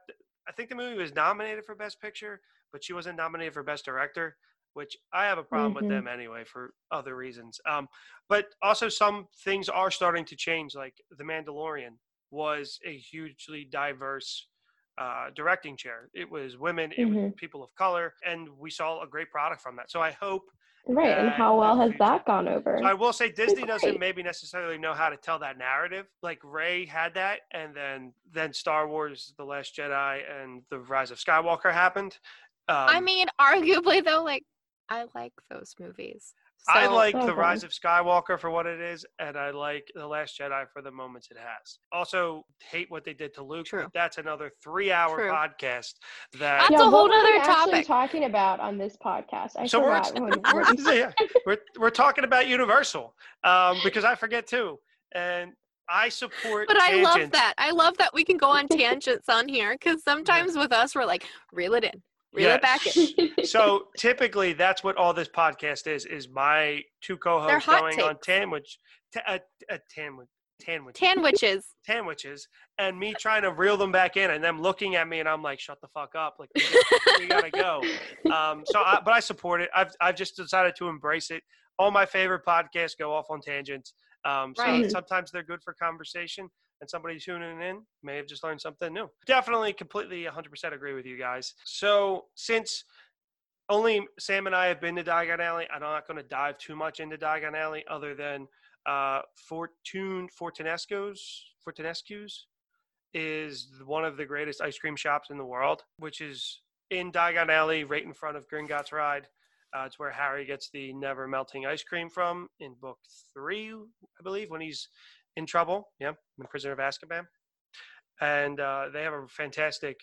I 0.47 0.51
think 0.51 0.69
the 0.69 0.75
movie 0.75 0.97
was 1.01 1.13
nominated 1.15 1.63
for 1.63 1.73
Best 1.73 2.01
Picture, 2.01 2.41
but 2.73 2.83
she 2.83 2.91
wasn't 2.91 3.15
nominated 3.15 3.53
for 3.53 3.63
Best 3.63 3.85
Director, 3.85 4.35
which 4.73 4.97
I 5.13 5.23
have 5.25 5.37
a 5.37 5.43
problem 5.43 5.73
with 5.73 5.85
Mhm. 5.85 5.89
them 5.89 6.07
anyway 6.07 6.43
for 6.43 6.73
other 6.91 7.15
reasons. 7.15 7.61
Um, 7.65 7.87
but 8.27 8.47
also 8.61 8.89
some 8.89 9.27
things 9.43 9.69
are 9.69 9.89
starting 9.89 10.25
to 10.25 10.35
change. 10.35 10.75
Like 10.75 11.01
The 11.11 11.23
Mandalorian 11.23 11.97
was 12.31 12.79
a 12.85 12.97
hugely 12.97 13.63
diverse 13.63 14.47
uh, 14.97 15.29
directing 15.31 15.77
chair. 15.77 16.09
It 16.13 16.29
was 16.29 16.57
women, 16.57 16.91
it 16.91 17.05
was 17.05 17.17
Mhm. 17.17 17.35
people 17.37 17.63
of 17.63 17.73
color, 17.75 18.13
and 18.25 18.49
we 18.57 18.69
saw 18.69 19.01
a 19.01 19.07
great 19.07 19.31
product 19.31 19.61
from 19.61 19.75
that. 19.77 19.89
So 19.89 20.01
I 20.01 20.11
hope 20.11 20.51
Right. 20.85 21.17
And 21.17 21.27
Yeah, 21.27 21.33
how 21.33 21.57
well 21.59 21.79
has 21.79 21.91
that 21.99 22.25
gone 22.25 22.47
over? 22.47 22.77
so 22.79 22.85
I 22.85 22.93
will 22.93 23.13
say 23.13 23.31
Disney 23.31 23.63
doesn't 23.63 23.89
great. 23.89 23.99
maybe 23.99 24.21
necessarily 24.23 24.77
know 24.77 24.93
how 24.93 25.09
to 25.09 25.17
tell 25.17 25.39
that 25.39 25.57
narrative. 25.57 26.07
Like 26.21 26.39
Rey 26.43 26.85
had 26.85 27.13
that, 27.13 27.41
and 27.51 27.73
then 27.73 28.13
then 28.31 28.51
Star 28.53 28.87
Wars: 28.87 29.33
The 29.37 29.45
Last 29.45 29.75
Jedi 29.77 30.21
and 30.41 30.63
The 30.69 30.79
Rise 30.79 31.11
of 31.11 31.17
Skywalker 31.19 31.71
happened. 31.71 32.17
Um, 32.67 32.75
I 32.77 32.99
mean, 33.01 33.27
arguably, 33.39 34.03
though, 34.03 34.23
like, 34.23 34.43
I 34.89 35.05
like 35.15 35.33
those 35.49 35.75
movies. 35.79 36.33
I 36.67 36.87
like 36.87 37.15
Oh, 37.15 37.25
The 37.25 37.33
Rise 37.35 37.63
of 37.63 37.71
Skywalker 37.71 38.39
for 38.39 38.49
what 38.49 38.65
it 38.65 38.79
is, 38.79 39.05
and 39.19 39.37
I 39.37 39.51
like 39.51 39.91
The 39.95 40.07
Last 40.07 40.39
Jedi 40.39 40.65
for 40.71 40.81
the 40.81 40.91
moments 40.91 41.29
it 41.29 41.37
has. 41.37 41.79
Also, 41.91 42.45
hate 42.61 42.89
what 42.89 43.03
they 43.03 43.13
did 43.13 43.33
to 43.35 43.43
Luke. 43.43 43.65
True. 43.65 43.87
That's 43.93 44.17
another 44.17 44.51
three-hour 44.63 45.15
True. 45.15 45.31
podcast. 45.31 45.93
That 46.39 46.59
That's 46.59 46.71
yeah, 46.71 46.81
a 46.81 46.89
whole 46.89 47.05
other 47.05 47.09
were 47.09 47.31
we 47.31 47.37
nother 47.39 47.45
topic. 47.45 47.87
talking 47.87 48.23
about 48.25 48.59
on 48.59 48.77
this 48.77 48.95
podcast? 49.03 49.51
I 49.57 49.67
so 49.67 49.81
we're, 49.81 50.03
forgot. 50.03 50.19
we're, 50.53 50.63
when- 50.63 50.97
yeah, 50.97 51.11
we're 51.45 51.57
we're 51.77 51.89
talking 51.89 52.23
about 52.23 52.47
Universal 52.47 53.13
um, 53.43 53.77
because 53.83 54.03
I 54.05 54.15
forget 54.15 54.47
too, 54.47 54.79
and 55.13 55.51
I 55.89 56.09
support. 56.09 56.67
But 56.67 56.77
I 56.81 57.01
love 57.01 57.31
that. 57.31 57.53
I 57.57 57.71
love 57.71 57.97
that 57.97 58.13
we 58.13 58.23
can 58.23 58.37
go 58.37 58.47
on 58.47 58.67
tangents 58.69 59.27
on 59.27 59.47
here 59.47 59.73
because 59.73 60.03
sometimes 60.03 60.55
with 60.57 60.71
us, 60.71 60.95
we're 60.95 61.05
like, 61.05 61.25
reel 61.51 61.73
it 61.73 61.83
in, 61.83 62.01
reel 62.33 62.49
it 62.51 62.61
back 62.61 62.81
in. 62.95 63.29
so 63.45 63.87
typically 63.97 64.53
that's 64.53 64.83
what 64.83 64.97
all 64.97 65.13
this 65.13 65.29
podcast 65.29 65.87
is 65.87 66.05
is 66.05 66.27
my 66.29 66.81
two 67.01 67.17
co-hosts 67.17 67.67
going 67.67 68.01
on 68.01 68.15
takes. 68.15 68.25
tanwich 68.27 68.79
ta- 69.13 69.21
uh, 69.27 69.37
uh, 69.71 69.77
tanwich 69.93 70.27
tanwich 70.61 70.95
Tanwitches. 70.95 71.63
sandwiches 71.85 72.47
and 72.77 72.97
me 72.97 73.13
trying 73.19 73.41
to 73.41 73.51
reel 73.51 73.75
them 73.75 73.91
back 73.91 74.17
in 74.17 74.31
and 74.31 74.43
them 74.43 74.61
looking 74.61 74.95
at 74.95 75.07
me 75.07 75.19
and 75.19 75.27
I'm 75.27 75.41
like 75.41 75.59
shut 75.59 75.79
the 75.81 75.87
fuck 75.89 76.15
up 76.15 76.35
like 76.39 76.49
we, 76.55 76.61
gotta- 76.61 77.19
we 77.19 77.27
gotta 77.27 77.49
go 77.51 77.81
um 78.31 78.63
so 78.65 78.79
I, 78.79 78.99
but 79.03 79.13
I 79.13 79.19
support 79.19 79.61
it 79.61 79.69
I've 79.75 79.91
I've 79.99 80.15
just 80.15 80.35
decided 80.37 80.75
to 80.77 80.87
embrace 80.87 81.31
it 81.31 81.43
all 81.79 81.91
my 81.91 82.05
favorite 82.05 82.41
podcasts 82.47 82.97
go 82.97 83.13
off 83.13 83.25
on 83.29 83.41
tangents 83.41 83.93
um 84.25 84.53
so 84.55 84.63
Right. 84.63 84.91
sometimes 84.91 85.31
they're 85.31 85.43
good 85.43 85.61
for 85.63 85.73
conversation 85.73 86.49
and 86.83 86.89
somebody 86.89 87.17
tuning 87.17 87.61
in 87.61 87.81
may 88.03 88.17
have 88.17 88.27
just 88.27 88.43
learned 88.43 88.59
something 88.59 88.93
new 88.93 89.09
definitely 89.25 89.71
completely 89.71 90.25
100% 90.25 90.73
agree 90.73 90.93
with 90.93 91.05
you 91.05 91.17
guys 91.17 91.53
so 91.63 92.25
since 92.35 92.83
only 93.69 94.05
Sam 94.19 94.45
and 94.45 94.55
I 94.55 94.67
have 94.67 94.81
been 94.81 94.95
to 94.97 95.03
Diagon 95.03 95.39
Alley. 95.39 95.67
I'm 95.73 95.81
not 95.81 96.07
going 96.07 96.17
to 96.17 96.23
dive 96.23 96.57
too 96.57 96.75
much 96.75 96.99
into 96.99 97.17
Diagon 97.17 97.55
Alley 97.55 97.83
other 97.89 98.13
than 98.13 98.47
uh, 98.85 99.21
Fortune 99.35 100.27
Fortunesco's 100.27 101.45
Fortunescu's 101.65 102.47
is 103.13 103.69
one 103.85 104.03
of 104.03 104.17
the 104.17 104.25
greatest 104.25 104.61
ice 104.61 104.77
cream 104.77 104.95
shops 104.95 105.29
in 105.29 105.37
the 105.37 105.45
world, 105.45 105.83
which 105.97 106.19
is 106.19 106.61
in 106.89 107.11
Diagon 107.11 107.49
Alley, 107.49 107.83
right 107.83 108.03
in 108.03 108.13
front 108.13 108.35
of 108.35 108.49
Gringotts 108.49 108.91
Ride. 108.91 109.27
Uh, 109.75 109.85
it's 109.85 109.97
where 109.97 110.11
Harry 110.11 110.45
gets 110.45 110.69
the 110.69 110.93
never 110.93 111.27
melting 111.27 111.65
ice 111.65 111.83
cream 111.83 112.09
from 112.09 112.49
in 112.59 112.75
book 112.79 112.99
three, 113.33 113.71
I 113.71 114.23
believe, 114.23 114.51
when 114.51 114.61
he's 114.61 114.87
in 115.37 115.45
trouble. 115.45 115.89
Yeah, 115.99 116.11
in 116.39 116.45
Prisoner 116.49 116.73
of 116.73 116.79
Azkaban. 116.79 117.25
And 118.21 118.59
uh, 118.59 118.85
they 118.93 119.03
have 119.03 119.13
a 119.13 119.27
fantastic 119.27 119.99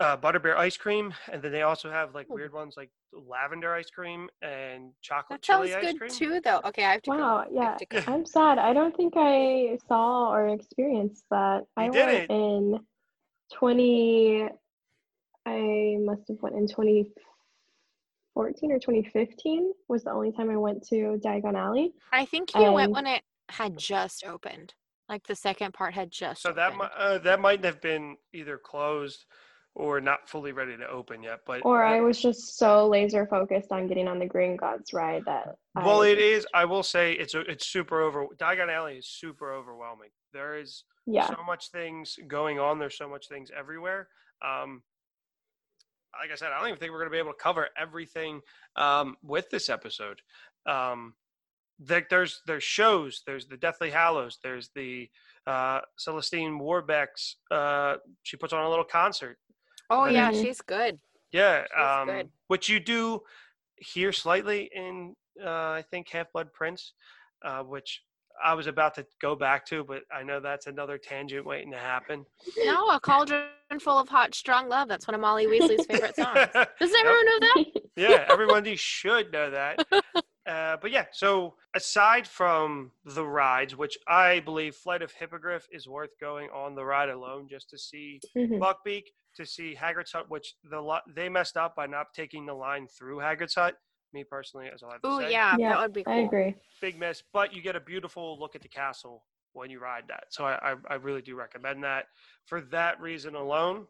uh, 0.00 0.16
butterbeer 0.16 0.56
ice 0.56 0.76
cream, 0.76 1.12
and 1.30 1.42
then 1.42 1.52
they 1.52 1.62
also 1.62 1.90
have 1.90 2.14
like 2.14 2.28
weird 2.30 2.52
ones 2.52 2.74
like 2.76 2.90
lavender 3.12 3.74
ice 3.74 3.90
cream 3.90 4.28
and 4.42 4.92
chocolate 5.02 5.40
That 5.42 5.46
sounds 5.46 5.68
chili 5.70 5.74
ice 5.74 5.92
good 5.92 5.98
cream. 5.98 6.10
too, 6.10 6.40
though. 6.42 6.60
Okay, 6.64 6.84
I 6.84 6.92
have 6.92 7.02
to. 7.02 7.10
Wow, 7.10 7.16
go. 7.16 7.60
I 7.60 7.64
have 7.64 7.72
yeah. 7.72 7.76
to 7.76 7.86
go. 7.86 8.12
I'm 8.12 8.24
sad. 8.24 8.58
I 8.58 8.72
don't 8.72 8.96
think 8.96 9.14
I 9.16 9.78
saw 9.88 10.32
or 10.32 10.48
experienced 10.48 11.24
that. 11.30 11.64
I 11.76 11.86
You 11.86 11.92
went 11.92 12.28
didn't. 12.28 12.30
in 12.30 12.80
20 13.54 14.48
I 15.46 15.96
must 16.00 16.22
have 16.28 16.36
went 16.42 16.56
in 16.56 16.66
2014 16.68 18.70
or 18.70 18.78
2015 18.78 19.72
was 19.88 20.04
the 20.04 20.12
only 20.12 20.30
time 20.32 20.50
I 20.50 20.56
went 20.56 20.86
to 20.88 21.18
Diagon 21.24 21.56
Alley. 21.56 21.92
I 22.12 22.26
think 22.26 22.54
you 22.54 22.70
went 22.72 22.92
when 22.92 23.06
it 23.06 23.22
had 23.50 23.76
just 23.78 24.24
opened. 24.24 24.74
Like 25.08 25.26
the 25.26 25.34
second 25.34 25.72
part 25.72 25.94
had 25.94 26.10
just. 26.10 26.42
So 26.42 26.52
that 26.52 26.76
might 26.76 26.90
uh, 26.96 27.18
that 27.18 27.40
might 27.40 27.64
have 27.64 27.80
been 27.80 28.16
either 28.34 28.58
closed 28.58 29.24
or 29.74 30.00
not 30.00 30.28
fully 30.28 30.52
ready 30.52 30.76
to 30.76 30.86
open 30.88 31.22
yet. 31.22 31.40
But 31.46 31.64
Or 31.64 31.82
I 31.82 32.00
was 32.00 32.20
just 32.20 32.58
so 32.58 32.88
laser 32.88 33.26
focused 33.26 33.72
on 33.72 33.86
getting 33.86 34.08
on 34.08 34.18
the 34.18 34.26
Gringotts 34.26 34.92
ride 34.92 35.24
that 35.24 35.56
well, 35.76 36.02
I, 36.02 36.08
it 36.08 36.18
is. 36.18 36.46
I 36.52 36.64
will 36.64 36.82
say 36.82 37.12
it's 37.12 37.34
a, 37.34 37.40
it's 37.40 37.66
super 37.66 38.02
over. 38.02 38.26
Diagon 38.36 38.70
Alley 38.70 38.98
is 38.98 39.06
super 39.06 39.54
overwhelming. 39.54 40.10
There 40.32 40.58
is 40.58 40.84
yeah. 41.06 41.26
so 41.28 41.42
much 41.46 41.70
things 41.70 42.18
going 42.26 42.58
on. 42.58 42.78
There's 42.78 42.98
so 42.98 43.08
much 43.08 43.28
things 43.28 43.50
everywhere. 43.56 44.08
Um, 44.44 44.82
like 46.20 46.32
I 46.32 46.34
said, 46.34 46.48
I 46.52 46.58
don't 46.58 46.68
even 46.68 46.78
think 46.78 46.92
we're 46.92 46.98
going 46.98 47.10
to 47.10 47.14
be 47.14 47.18
able 47.18 47.32
to 47.32 47.42
cover 47.42 47.68
everything 47.80 48.40
um, 48.76 49.16
with 49.22 49.48
this 49.50 49.68
episode. 49.68 50.20
Um, 50.66 51.14
there, 51.78 52.06
there's 52.10 52.42
there's 52.46 52.64
shows. 52.64 53.22
There's 53.26 53.46
the 53.46 53.56
Deathly 53.56 53.90
Hallows. 53.90 54.38
There's 54.42 54.70
the 54.74 55.08
uh, 55.46 55.80
Celestine 55.98 56.58
Warbeck's. 56.58 57.36
Uh, 57.50 57.96
she 58.22 58.36
puts 58.36 58.52
on 58.52 58.64
a 58.64 58.68
little 58.68 58.84
concert. 58.84 59.38
Oh 59.90 60.06
yeah, 60.06 60.30
Mhm. 60.30 60.42
she's 60.42 60.60
good. 60.60 60.98
Yeah, 61.32 61.62
She's 61.64 61.84
um, 61.86 62.06
good. 62.08 62.30
which 62.48 62.68
you 62.68 62.80
do 62.80 63.22
hear 63.76 64.12
slightly 64.12 64.70
in 64.74 65.14
uh, 65.44 65.48
I 65.48 65.84
think 65.90 66.08
Half 66.10 66.32
Blood 66.32 66.52
Prince, 66.52 66.94
uh, 67.44 67.62
which 67.62 68.02
I 68.42 68.54
was 68.54 68.66
about 68.66 68.94
to 68.96 69.06
go 69.20 69.34
back 69.36 69.64
to, 69.66 69.84
but 69.84 70.02
I 70.12 70.22
know 70.22 70.40
that's 70.40 70.66
another 70.66 70.96
tangent 70.98 71.44
waiting 71.46 71.70
to 71.72 71.78
happen. 71.78 72.24
No, 72.64 72.88
a 72.90 73.00
cauldron 73.00 73.46
full 73.80 73.98
of 73.98 74.08
hot, 74.08 74.34
strong 74.34 74.68
love. 74.68 74.88
That's 74.88 75.06
one 75.08 75.14
of 75.14 75.20
Molly 75.20 75.46
Weasley's 75.46 75.84
favorite 75.86 76.14
songs. 76.16 76.48
Doesn't 76.54 76.70
Yep. 76.80 77.04
everyone 77.04 77.24
know 77.26 77.38
that? 77.40 77.64
yeah, 77.96 78.26
everyone 78.30 78.64
should 78.76 79.32
know 79.32 79.50
that. 79.50 79.86
Uh, 80.48 80.78
but 80.80 80.90
yeah, 80.90 81.04
so 81.12 81.54
aside 81.74 82.26
from 82.26 82.90
the 83.04 83.24
rides, 83.24 83.76
which 83.76 83.98
I 84.08 84.40
believe 84.40 84.74
Flight 84.74 85.02
of 85.02 85.12
Hippogriff 85.12 85.68
is 85.70 85.86
worth 85.86 86.18
going 86.18 86.48
on 86.50 86.74
the 86.74 86.84
ride 86.86 87.10
alone 87.10 87.48
just 87.48 87.68
to 87.70 87.78
see 87.78 88.18
Mhm. 88.34 88.58
Buckbeak, 88.58 89.08
to 89.36 89.44
see 89.44 89.74
Hagrid's 89.74 90.12
Hut, 90.12 90.30
which 90.30 90.54
the 90.64 90.80
lo- 90.80 91.00
they 91.06 91.28
messed 91.28 91.58
up 91.58 91.76
by 91.76 91.86
not 91.86 92.14
taking 92.14 92.46
the 92.46 92.54
line 92.54 92.88
through 92.88 93.18
Hagrid's 93.18 93.54
Hut. 93.54 93.76
Me 94.14 94.24
personally, 94.24 94.70
as 94.72 94.82
I 94.82 94.86
like 94.86 95.02
to 95.02 95.08
Oh 95.08 95.20
say, 95.20 95.32
yeah, 95.32 95.54
Yeah, 95.58 95.68
that 95.74 95.82
would 95.82 95.92
be 95.92 96.02
cool. 96.02 96.14
I 96.14 96.16
agree. 96.20 96.54
big 96.80 96.98
miss. 96.98 97.22
But 97.30 97.52
you 97.52 97.60
get 97.60 97.76
a 97.76 97.80
beautiful 97.80 98.38
look 98.40 98.54
at 98.56 98.62
the 98.62 98.68
castle 98.68 99.26
when 99.52 99.68
you 99.70 99.80
ride 99.80 100.08
that. 100.08 100.32
So 100.32 100.46
I, 100.46 100.72
I, 100.72 100.76
I 100.88 100.94
really 100.94 101.20
do 101.20 101.36
recommend 101.36 101.84
that 101.84 102.06
for 102.46 102.62
that 102.62 102.98
reason 103.02 103.34
alone. 103.34 103.86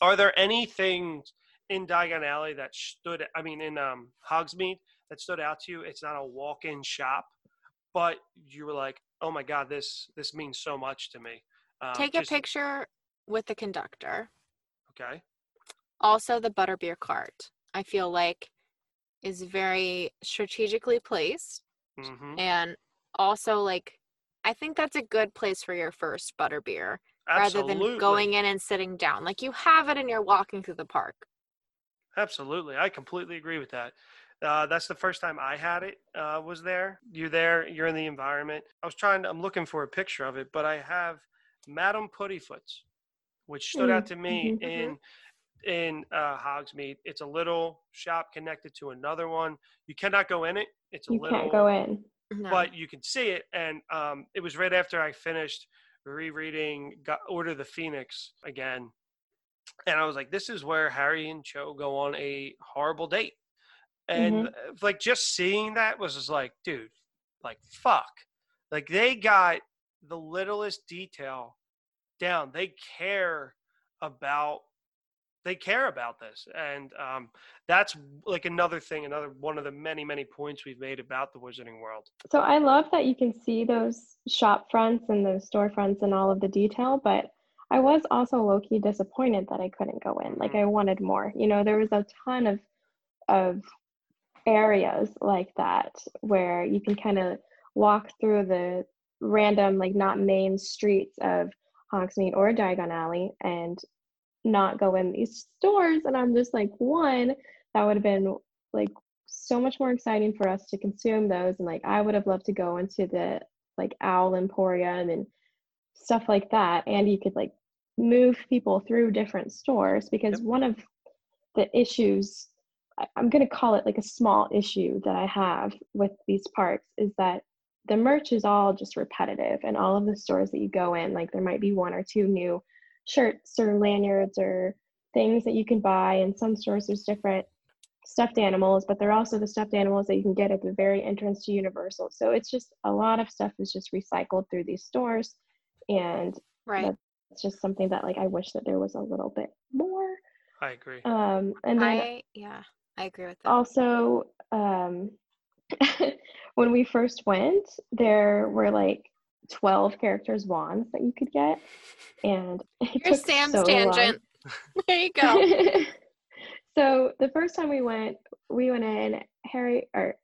Are 0.00 0.16
there 0.16 0.36
any 0.36 0.66
things 0.66 1.32
in 1.68 1.86
Diagon 1.86 2.24
Alley 2.26 2.54
that 2.54 2.74
stood? 2.74 3.24
I 3.36 3.42
mean, 3.42 3.60
in 3.60 3.78
um, 3.78 4.08
Hogsmeade 4.28 4.80
that 5.12 5.20
stood 5.20 5.40
out 5.40 5.60
to 5.60 5.72
you? 5.72 5.80
It's 5.82 6.02
not 6.02 6.16
a 6.16 6.24
walk-in 6.24 6.82
shop, 6.82 7.26
but 7.92 8.16
you 8.48 8.64
were 8.64 8.72
like, 8.72 8.98
"Oh 9.20 9.30
my 9.30 9.42
god, 9.42 9.68
this 9.68 10.08
this 10.16 10.32
means 10.32 10.58
so 10.58 10.78
much 10.78 11.10
to 11.10 11.20
me." 11.20 11.44
Um, 11.82 11.92
Take 11.94 12.14
a 12.14 12.20
just- 12.20 12.30
picture 12.30 12.86
with 13.26 13.44
the 13.44 13.54
conductor. 13.54 14.30
Okay. 14.90 15.22
Also, 16.00 16.40
the 16.40 16.50
butterbeer 16.50 16.98
cart. 16.98 17.50
I 17.74 17.82
feel 17.82 18.10
like 18.10 18.50
is 19.22 19.42
very 19.42 20.10
strategically 20.22 20.98
placed, 20.98 21.62
hmm 21.98 22.38
and 22.38 22.76
also 23.16 23.60
like 23.60 23.98
I 24.44 24.54
think 24.54 24.78
that's 24.78 24.96
a 24.96 25.02
good 25.02 25.34
place 25.34 25.62
for 25.62 25.74
your 25.74 25.92
first 25.92 26.36
butterbeer 26.38 26.98
rather 27.28 27.62
than 27.62 27.98
going 27.98 28.32
in 28.32 28.46
and 28.46 28.60
sitting 28.60 28.96
down. 28.96 29.24
Like 29.24 29.42
you 29.42 29.52
have 29.52 29.90
it 29.90 29.98
and 29.98 30.08
you're 30.08 30.22
walking 30.22 30.62
through 30.62 30.80
the 30.82 30.86
park. 30.86 31.14
Absolutely, 32.16 32.76
I 32.76 32.88
completely 32.88 33.36
agree 33.36 33.58
with 33.58 33.70
that. 33.70 33.92
Uh, 34.42 34.66
that's 34.66 34.88
the 34.88 34.94
first 34.94 35.20
time 35.20 35.38
I 35.40 35.56
had 35.56 35.82
it. 35.84 35.98
Uh, 36.14 36.40
was 36.44 36.62
there? 36.62 37.00
You're 37.12 37.28
there. 37.28 37.68
You're 37.68 37.86
in 37.86 37.94
the 37.94 38.06
environment. 38.06 38.64
I 38.82 38.86
was 38.86 38.94
trying. 38.94 39.22
To, 39.22 39.30
I'm 39.30 39.40
looking 39.40 39.66
for 39.66 39.82
a 39.84 39.88
picture 39.88 40.24
of 40.24 40.36
it, 40.36 40.48
but 40.52 40.64
I 40.64 40.78
have 40.80 41.18
Madame 41.68 42.08
Puddifoot's, 42.08 42.82
which 43.46 43.68
stood 43.70 43.88
out 43.90 44.04
Mm, 44.04 44.08
to 44.08 44.16
me 44.16 44.58
mhm. 44.60 44.62
in 44.62 44.98
in 45.64 46.04
uh, 46.12 46.36
Hogsmeade. 46.38 46.96
It's 47.04 47.20
a 47.20 47.26
little 47.26 47.82
shop 47.92 48.32
connected 48.32 48.74
to 48.80 48.90
another 48.90 49.28
one. 49.28 49.56
You 49.86 49.94
cannot 49.94 50.28
go 50.28 50.42
in 50.44 50.56
it. 50.56 50.66
It's 50.90 51.08
a 51.08 51.12
You 51.12 51.20
little. 51.20 51.38
can't 51.38 51.52
go 51.52 51.66
in. 51.68 52.04
No. 52.34 52.50
but 52.50 52.74
you 52.74 52.88
can 52.88 53.02
see 53.02 53.28
it. 53.28 53.44
And 53.52 53.82
um, 53.92 54.24
it 54.34 54.40
was 54.40 54.56
right 54.56 54.72
after 54.72 55.00
I 55.00 55.12
finished 55.12 55.66
rereading 56.06 56.94
Go- 57.04 57.18
Order 57.28 57.50
of 57.50 57.58
the 57.58 57.64
Phoenix 57.64 58.32
again, 58.42 58.90
and 59.86 60.00
I 60.00 60.04
was 60.06 60.16
like, 60.16 60.30
"This 60.32 60.48
is 60.48 60.64
where 60.64 60.88
Harry 60.90 61.30
and 61.30 61.44
Cho 61.44 61.74
go 61.74 61.96
on 61.98 62.16
a 62.16 62.54
horrible 62.60 63.06
date." 63.06 63.34
And 64.12 64.48
uh, 64.48 64.50
like 64.82 65.00
just 65.00 65.34
seeing 65.34 65.74
that 65.74 65.98
was 65.98 66.14
just 66.14 66.30
like, 66.30 66.52
dude, 66.64 66.90
like 67.42 67.58
fuck, 67.70 68.10
like 68.70 68.86
they 68.88 69.14
got 69.14 69.60
the 70.08 70.18
littlest 70.18 70.86
detail 70.88 71.56
down. 72.20 72.50
They 72.52 72.74
care 72.98 73.54
about 74.00 74.60
they 75.44 75.54
care 75.56 75.88
about 75.88 76.20
this 76.20 76.46
and 76.56 76.92
um, 77.00 77.28
that's 77.66 77.96
like 78.26 78.44
another 78.44 78.78
thing 78.78 79.04
another 79.04 79.30
one 79.40 79.58
of 79.58 79.64
the 79.64 79.72
many 79.72 80.04
many 80.04 80.24
points 80.24 80.64
we've 80.64 80.78
made 80.78 81.00
about 81.00 81.32
the 81.32 81.38
wizarding 81.38 81.80
world 81.80 82.08
So 82.30 82.38
I 82.38 82.58
love 82.58 82.84
that 82.92 83.06
you 83.06 83.14
can 83.16 83.32
see 83.32 83.64
those 83.64 84.16
shop 84.28 84.68
fronts 84.70 85.06
and 85.08 85.26
those 85.26 85.48
storefronts 85.50 86.02
and 86.02 86.14
all 86.14 86.30
of 86.30 86.40
the 86.40 86.48
detail, 86.48 87.00
but 87.02 87.32
I 87.70 87.80
was 87.80 88.02
also 88.10 88.36
low 88.42 88.60
key 88.60 88.78
disappointed 88.78 89.46
that 89.48 89.60
I 89.60 89.70
couldn't 89.70 90.04
go 90.04 90.18
in. 90.18 90.34
Like 90.36 90.52
Mhm. 90.52 90.60
I 90.60 90.64
wanted 90.66 91.00
more. 91.00 91.32
You 91.34 91.46
know, 91.46 91.64
there 91.64 91.78
was 91.78 91.90
a 91.92 92.04
ton 92.24 92.46
of 92.46 92.60
of 93.28 93.62
areas 94.46 95.10
like 95.20 95.52
that 95.56 95.92
where 96.20 96.64
you 96.64 96.80
can 96.80 96.96
kind 96.96 97.18
of 97.18 97.38
walk 97.74 98.10
through 98.20 98.46
the 98.46 98.84
random, 99.20 99.78
like 99.78 99.94
not 99.94 100.18
main 100.18 100.58
streets 100.58 101.16
of 101.22 101.50
Hogsmeade 101.92 102.36
or 102.36 102.52
Diagon 102.52 102.90
Alley 102.90 103.30
and 103.42 103.78
not 104.44 104.78
go 104.78 104.96
in 104.96 105.12
these 105.12 105.46
stores. 105.58 106.02
And 106.04 106.16
I'm 106.16 106.34
just 106.34 106.52
like, 106.54 106.70
one, 106.78 107.34
that 107.74 107.84
would 107.84 107.96
have 107.96 108.02
been 108.02 108.36
like 108.72 108.90
so 109.26 109.60
much 109.60 109.78
more 109.78 109.90
exciting 109.90 110.34
for 110.34 110.48
us 110.48 110.66
to 110.66 110.78
consume 110.78 111.28
those. 111.28 111.56
And 111.58 111.66
like, 111.66 111.82
I 111.84 112.00
would 112.00 112.14
have 112.14 112.26
loved 112.26 112.46
to 112.46 112.52
go 112.52 112.78
into 112.78 113.06
the 113.06 113.40
like 113.78 113.94
Owl 114.00 114.34
Emporium 114.34 115.10
and 115.10 115.26
stuff 115.94 116.24
like 116.28 116.50
that. 116.50 116.84
And 116.86 117.10
you 117.10 117.18
could 117.22 117.36
like 117.36 117.52
move 117.98 118.38
people 118.48 118.80
through 118.80 119.12
different 119.12 119.52
stores 119.52 120.08
because 120.10 120.38
Yep. 120.38 120.42
one 120.42 120.62
of 120.62 120.76
the 121.54 121.68
issues 121.78 122.48
I'm 123.16 123.30
going 123.30 123.46
to 123.46 123.54
call 123.54 123.74
it 123.74 123.86
like 123.86 123.98
a 123.98 124.02
small 124.02 124.48
issue 124.52 125.00
that 125.04 125.16
I 125.16 125.26
have 125.26 125.72
with 125.94 126.12
these 126.26 126.44
parks 126.54 126.86
is 126.98 127.12
that 127.18 127.42
the 127.88 127.96
merch 127.96 128.32
is 128.32 128.44
all 128.44 128.72
just 128.72 128.96
repetitive 128.96 129.60
and 129.64 129.76
all 129.76 129.96
of 129.96 130.06
the 130.06 130.16
stores 130.16 130.50
that 130.50 130.60
you 130.60 130.68
go 130.68 130.94
in 130.94 131.12
like 131.12 131.32
there 131.32 131.42
might 131.42 131.60
be 131.60 131.72
one 131.72 131.94
or 131.94 132.04
two 132.04 132.28
new 132.28 132.62
shirts 133.08 133.58
or 133.58 133.78
lanyards 133.78 134.38
or 134.38 134.76
things 135.14 135.44
that 135.44 135.54
you 135.54 135.64
can 135.64 135.80
buy 135.80 136.14
in 136.14 136.36
some 136.36 136.54
stores 136.54 136.86
there's 136.86 137.02
different 137.02 137.44
stuffed 138.04 138.38
animals 138.38 138.84
but 138.86 138.98
they're 138.98 139.12
also 139.12 139.38
the 139.38 139.46
stuffed 139.46 139.74
animals 139.74 140.06
that 140.06 140.16
you 140.16 140.22
can 140.22 140.34
get 140.34 140.50
at 140.50 140.62
the 140.62 140.72
very 140.72 141.02
entrance 141.02 141.44
to 141.44 141.52
universal. 141.52 142.08
So 142.10 142.30
it's 142.30 142.50
just 142.50 142.74
a 142.84 142.90
lot 142.90 143.20
of 143.20 143.30
stuff 143.30 143.52
is 143.58 143.72
just 143.72 143.92
recycled 143.92 144.44
through 144.50 144.64
these 144.64 144.84
stores 144.84 145.34
and 145.88 146.36
right. 146.66 146.94
it's 147.30 147.42
just 147.42 147.60
something 147.60 147.88
that 147.88 148.04
like 148.04 148.18
i 148.18 148.26
wish 148.26 148.52
that 148.52 148.64
there 148.64 148.78
was 148.78 148.94
a 148.94 149.00
little 149.00 149.32
bit 149.34 149.50
more. 149.72 150.16
I 150.60 150.70
agree. 150.70 151.00
Um 151.04 151.54
and 151.64 151.80
then 151.80 151.82
I 151.82 152.22
yeah, 152.34 152.62
I 152.98 153.04
agree 153.04 153.26
with 153.26 153.38
that. 153.42 153.50
also 153.50 154.26
um 154.52 155.10
when 156.54 156.70
we 156.72 156.84
first 156.84 157.22
went 157.26 157.66
there 157.92 158.48
were 158.48 158.70
like 158.70 159.10
12 159.50 159.98
characters 159.98 160.46
wands 160.46 160.90
that 160.92 161.00
you 161.02 161.12
could 161.16 161.30
get 161.32 161.58
and 162.24 162.62
it 162.80 163.02
Here's 163.04 163.18
took 163.18 163.26
Sam's 163.30 163.52
so 163.52 163.62
long. 163.62 163.92
tangent. 163.92 164.22
there 164.88 164.98
you 164.98 165.10
go. 165.12 165.84
so 166.76 167.12
the 167.18 167.28
first 167.30 167.54
time 167.56 167.68
we 167.68 167.80
went 167.80 168.16
we 168.50 168.70
went 168.70 168.84
in 168.84 169.20
harry 169.44 169.88
or 169.94 170.14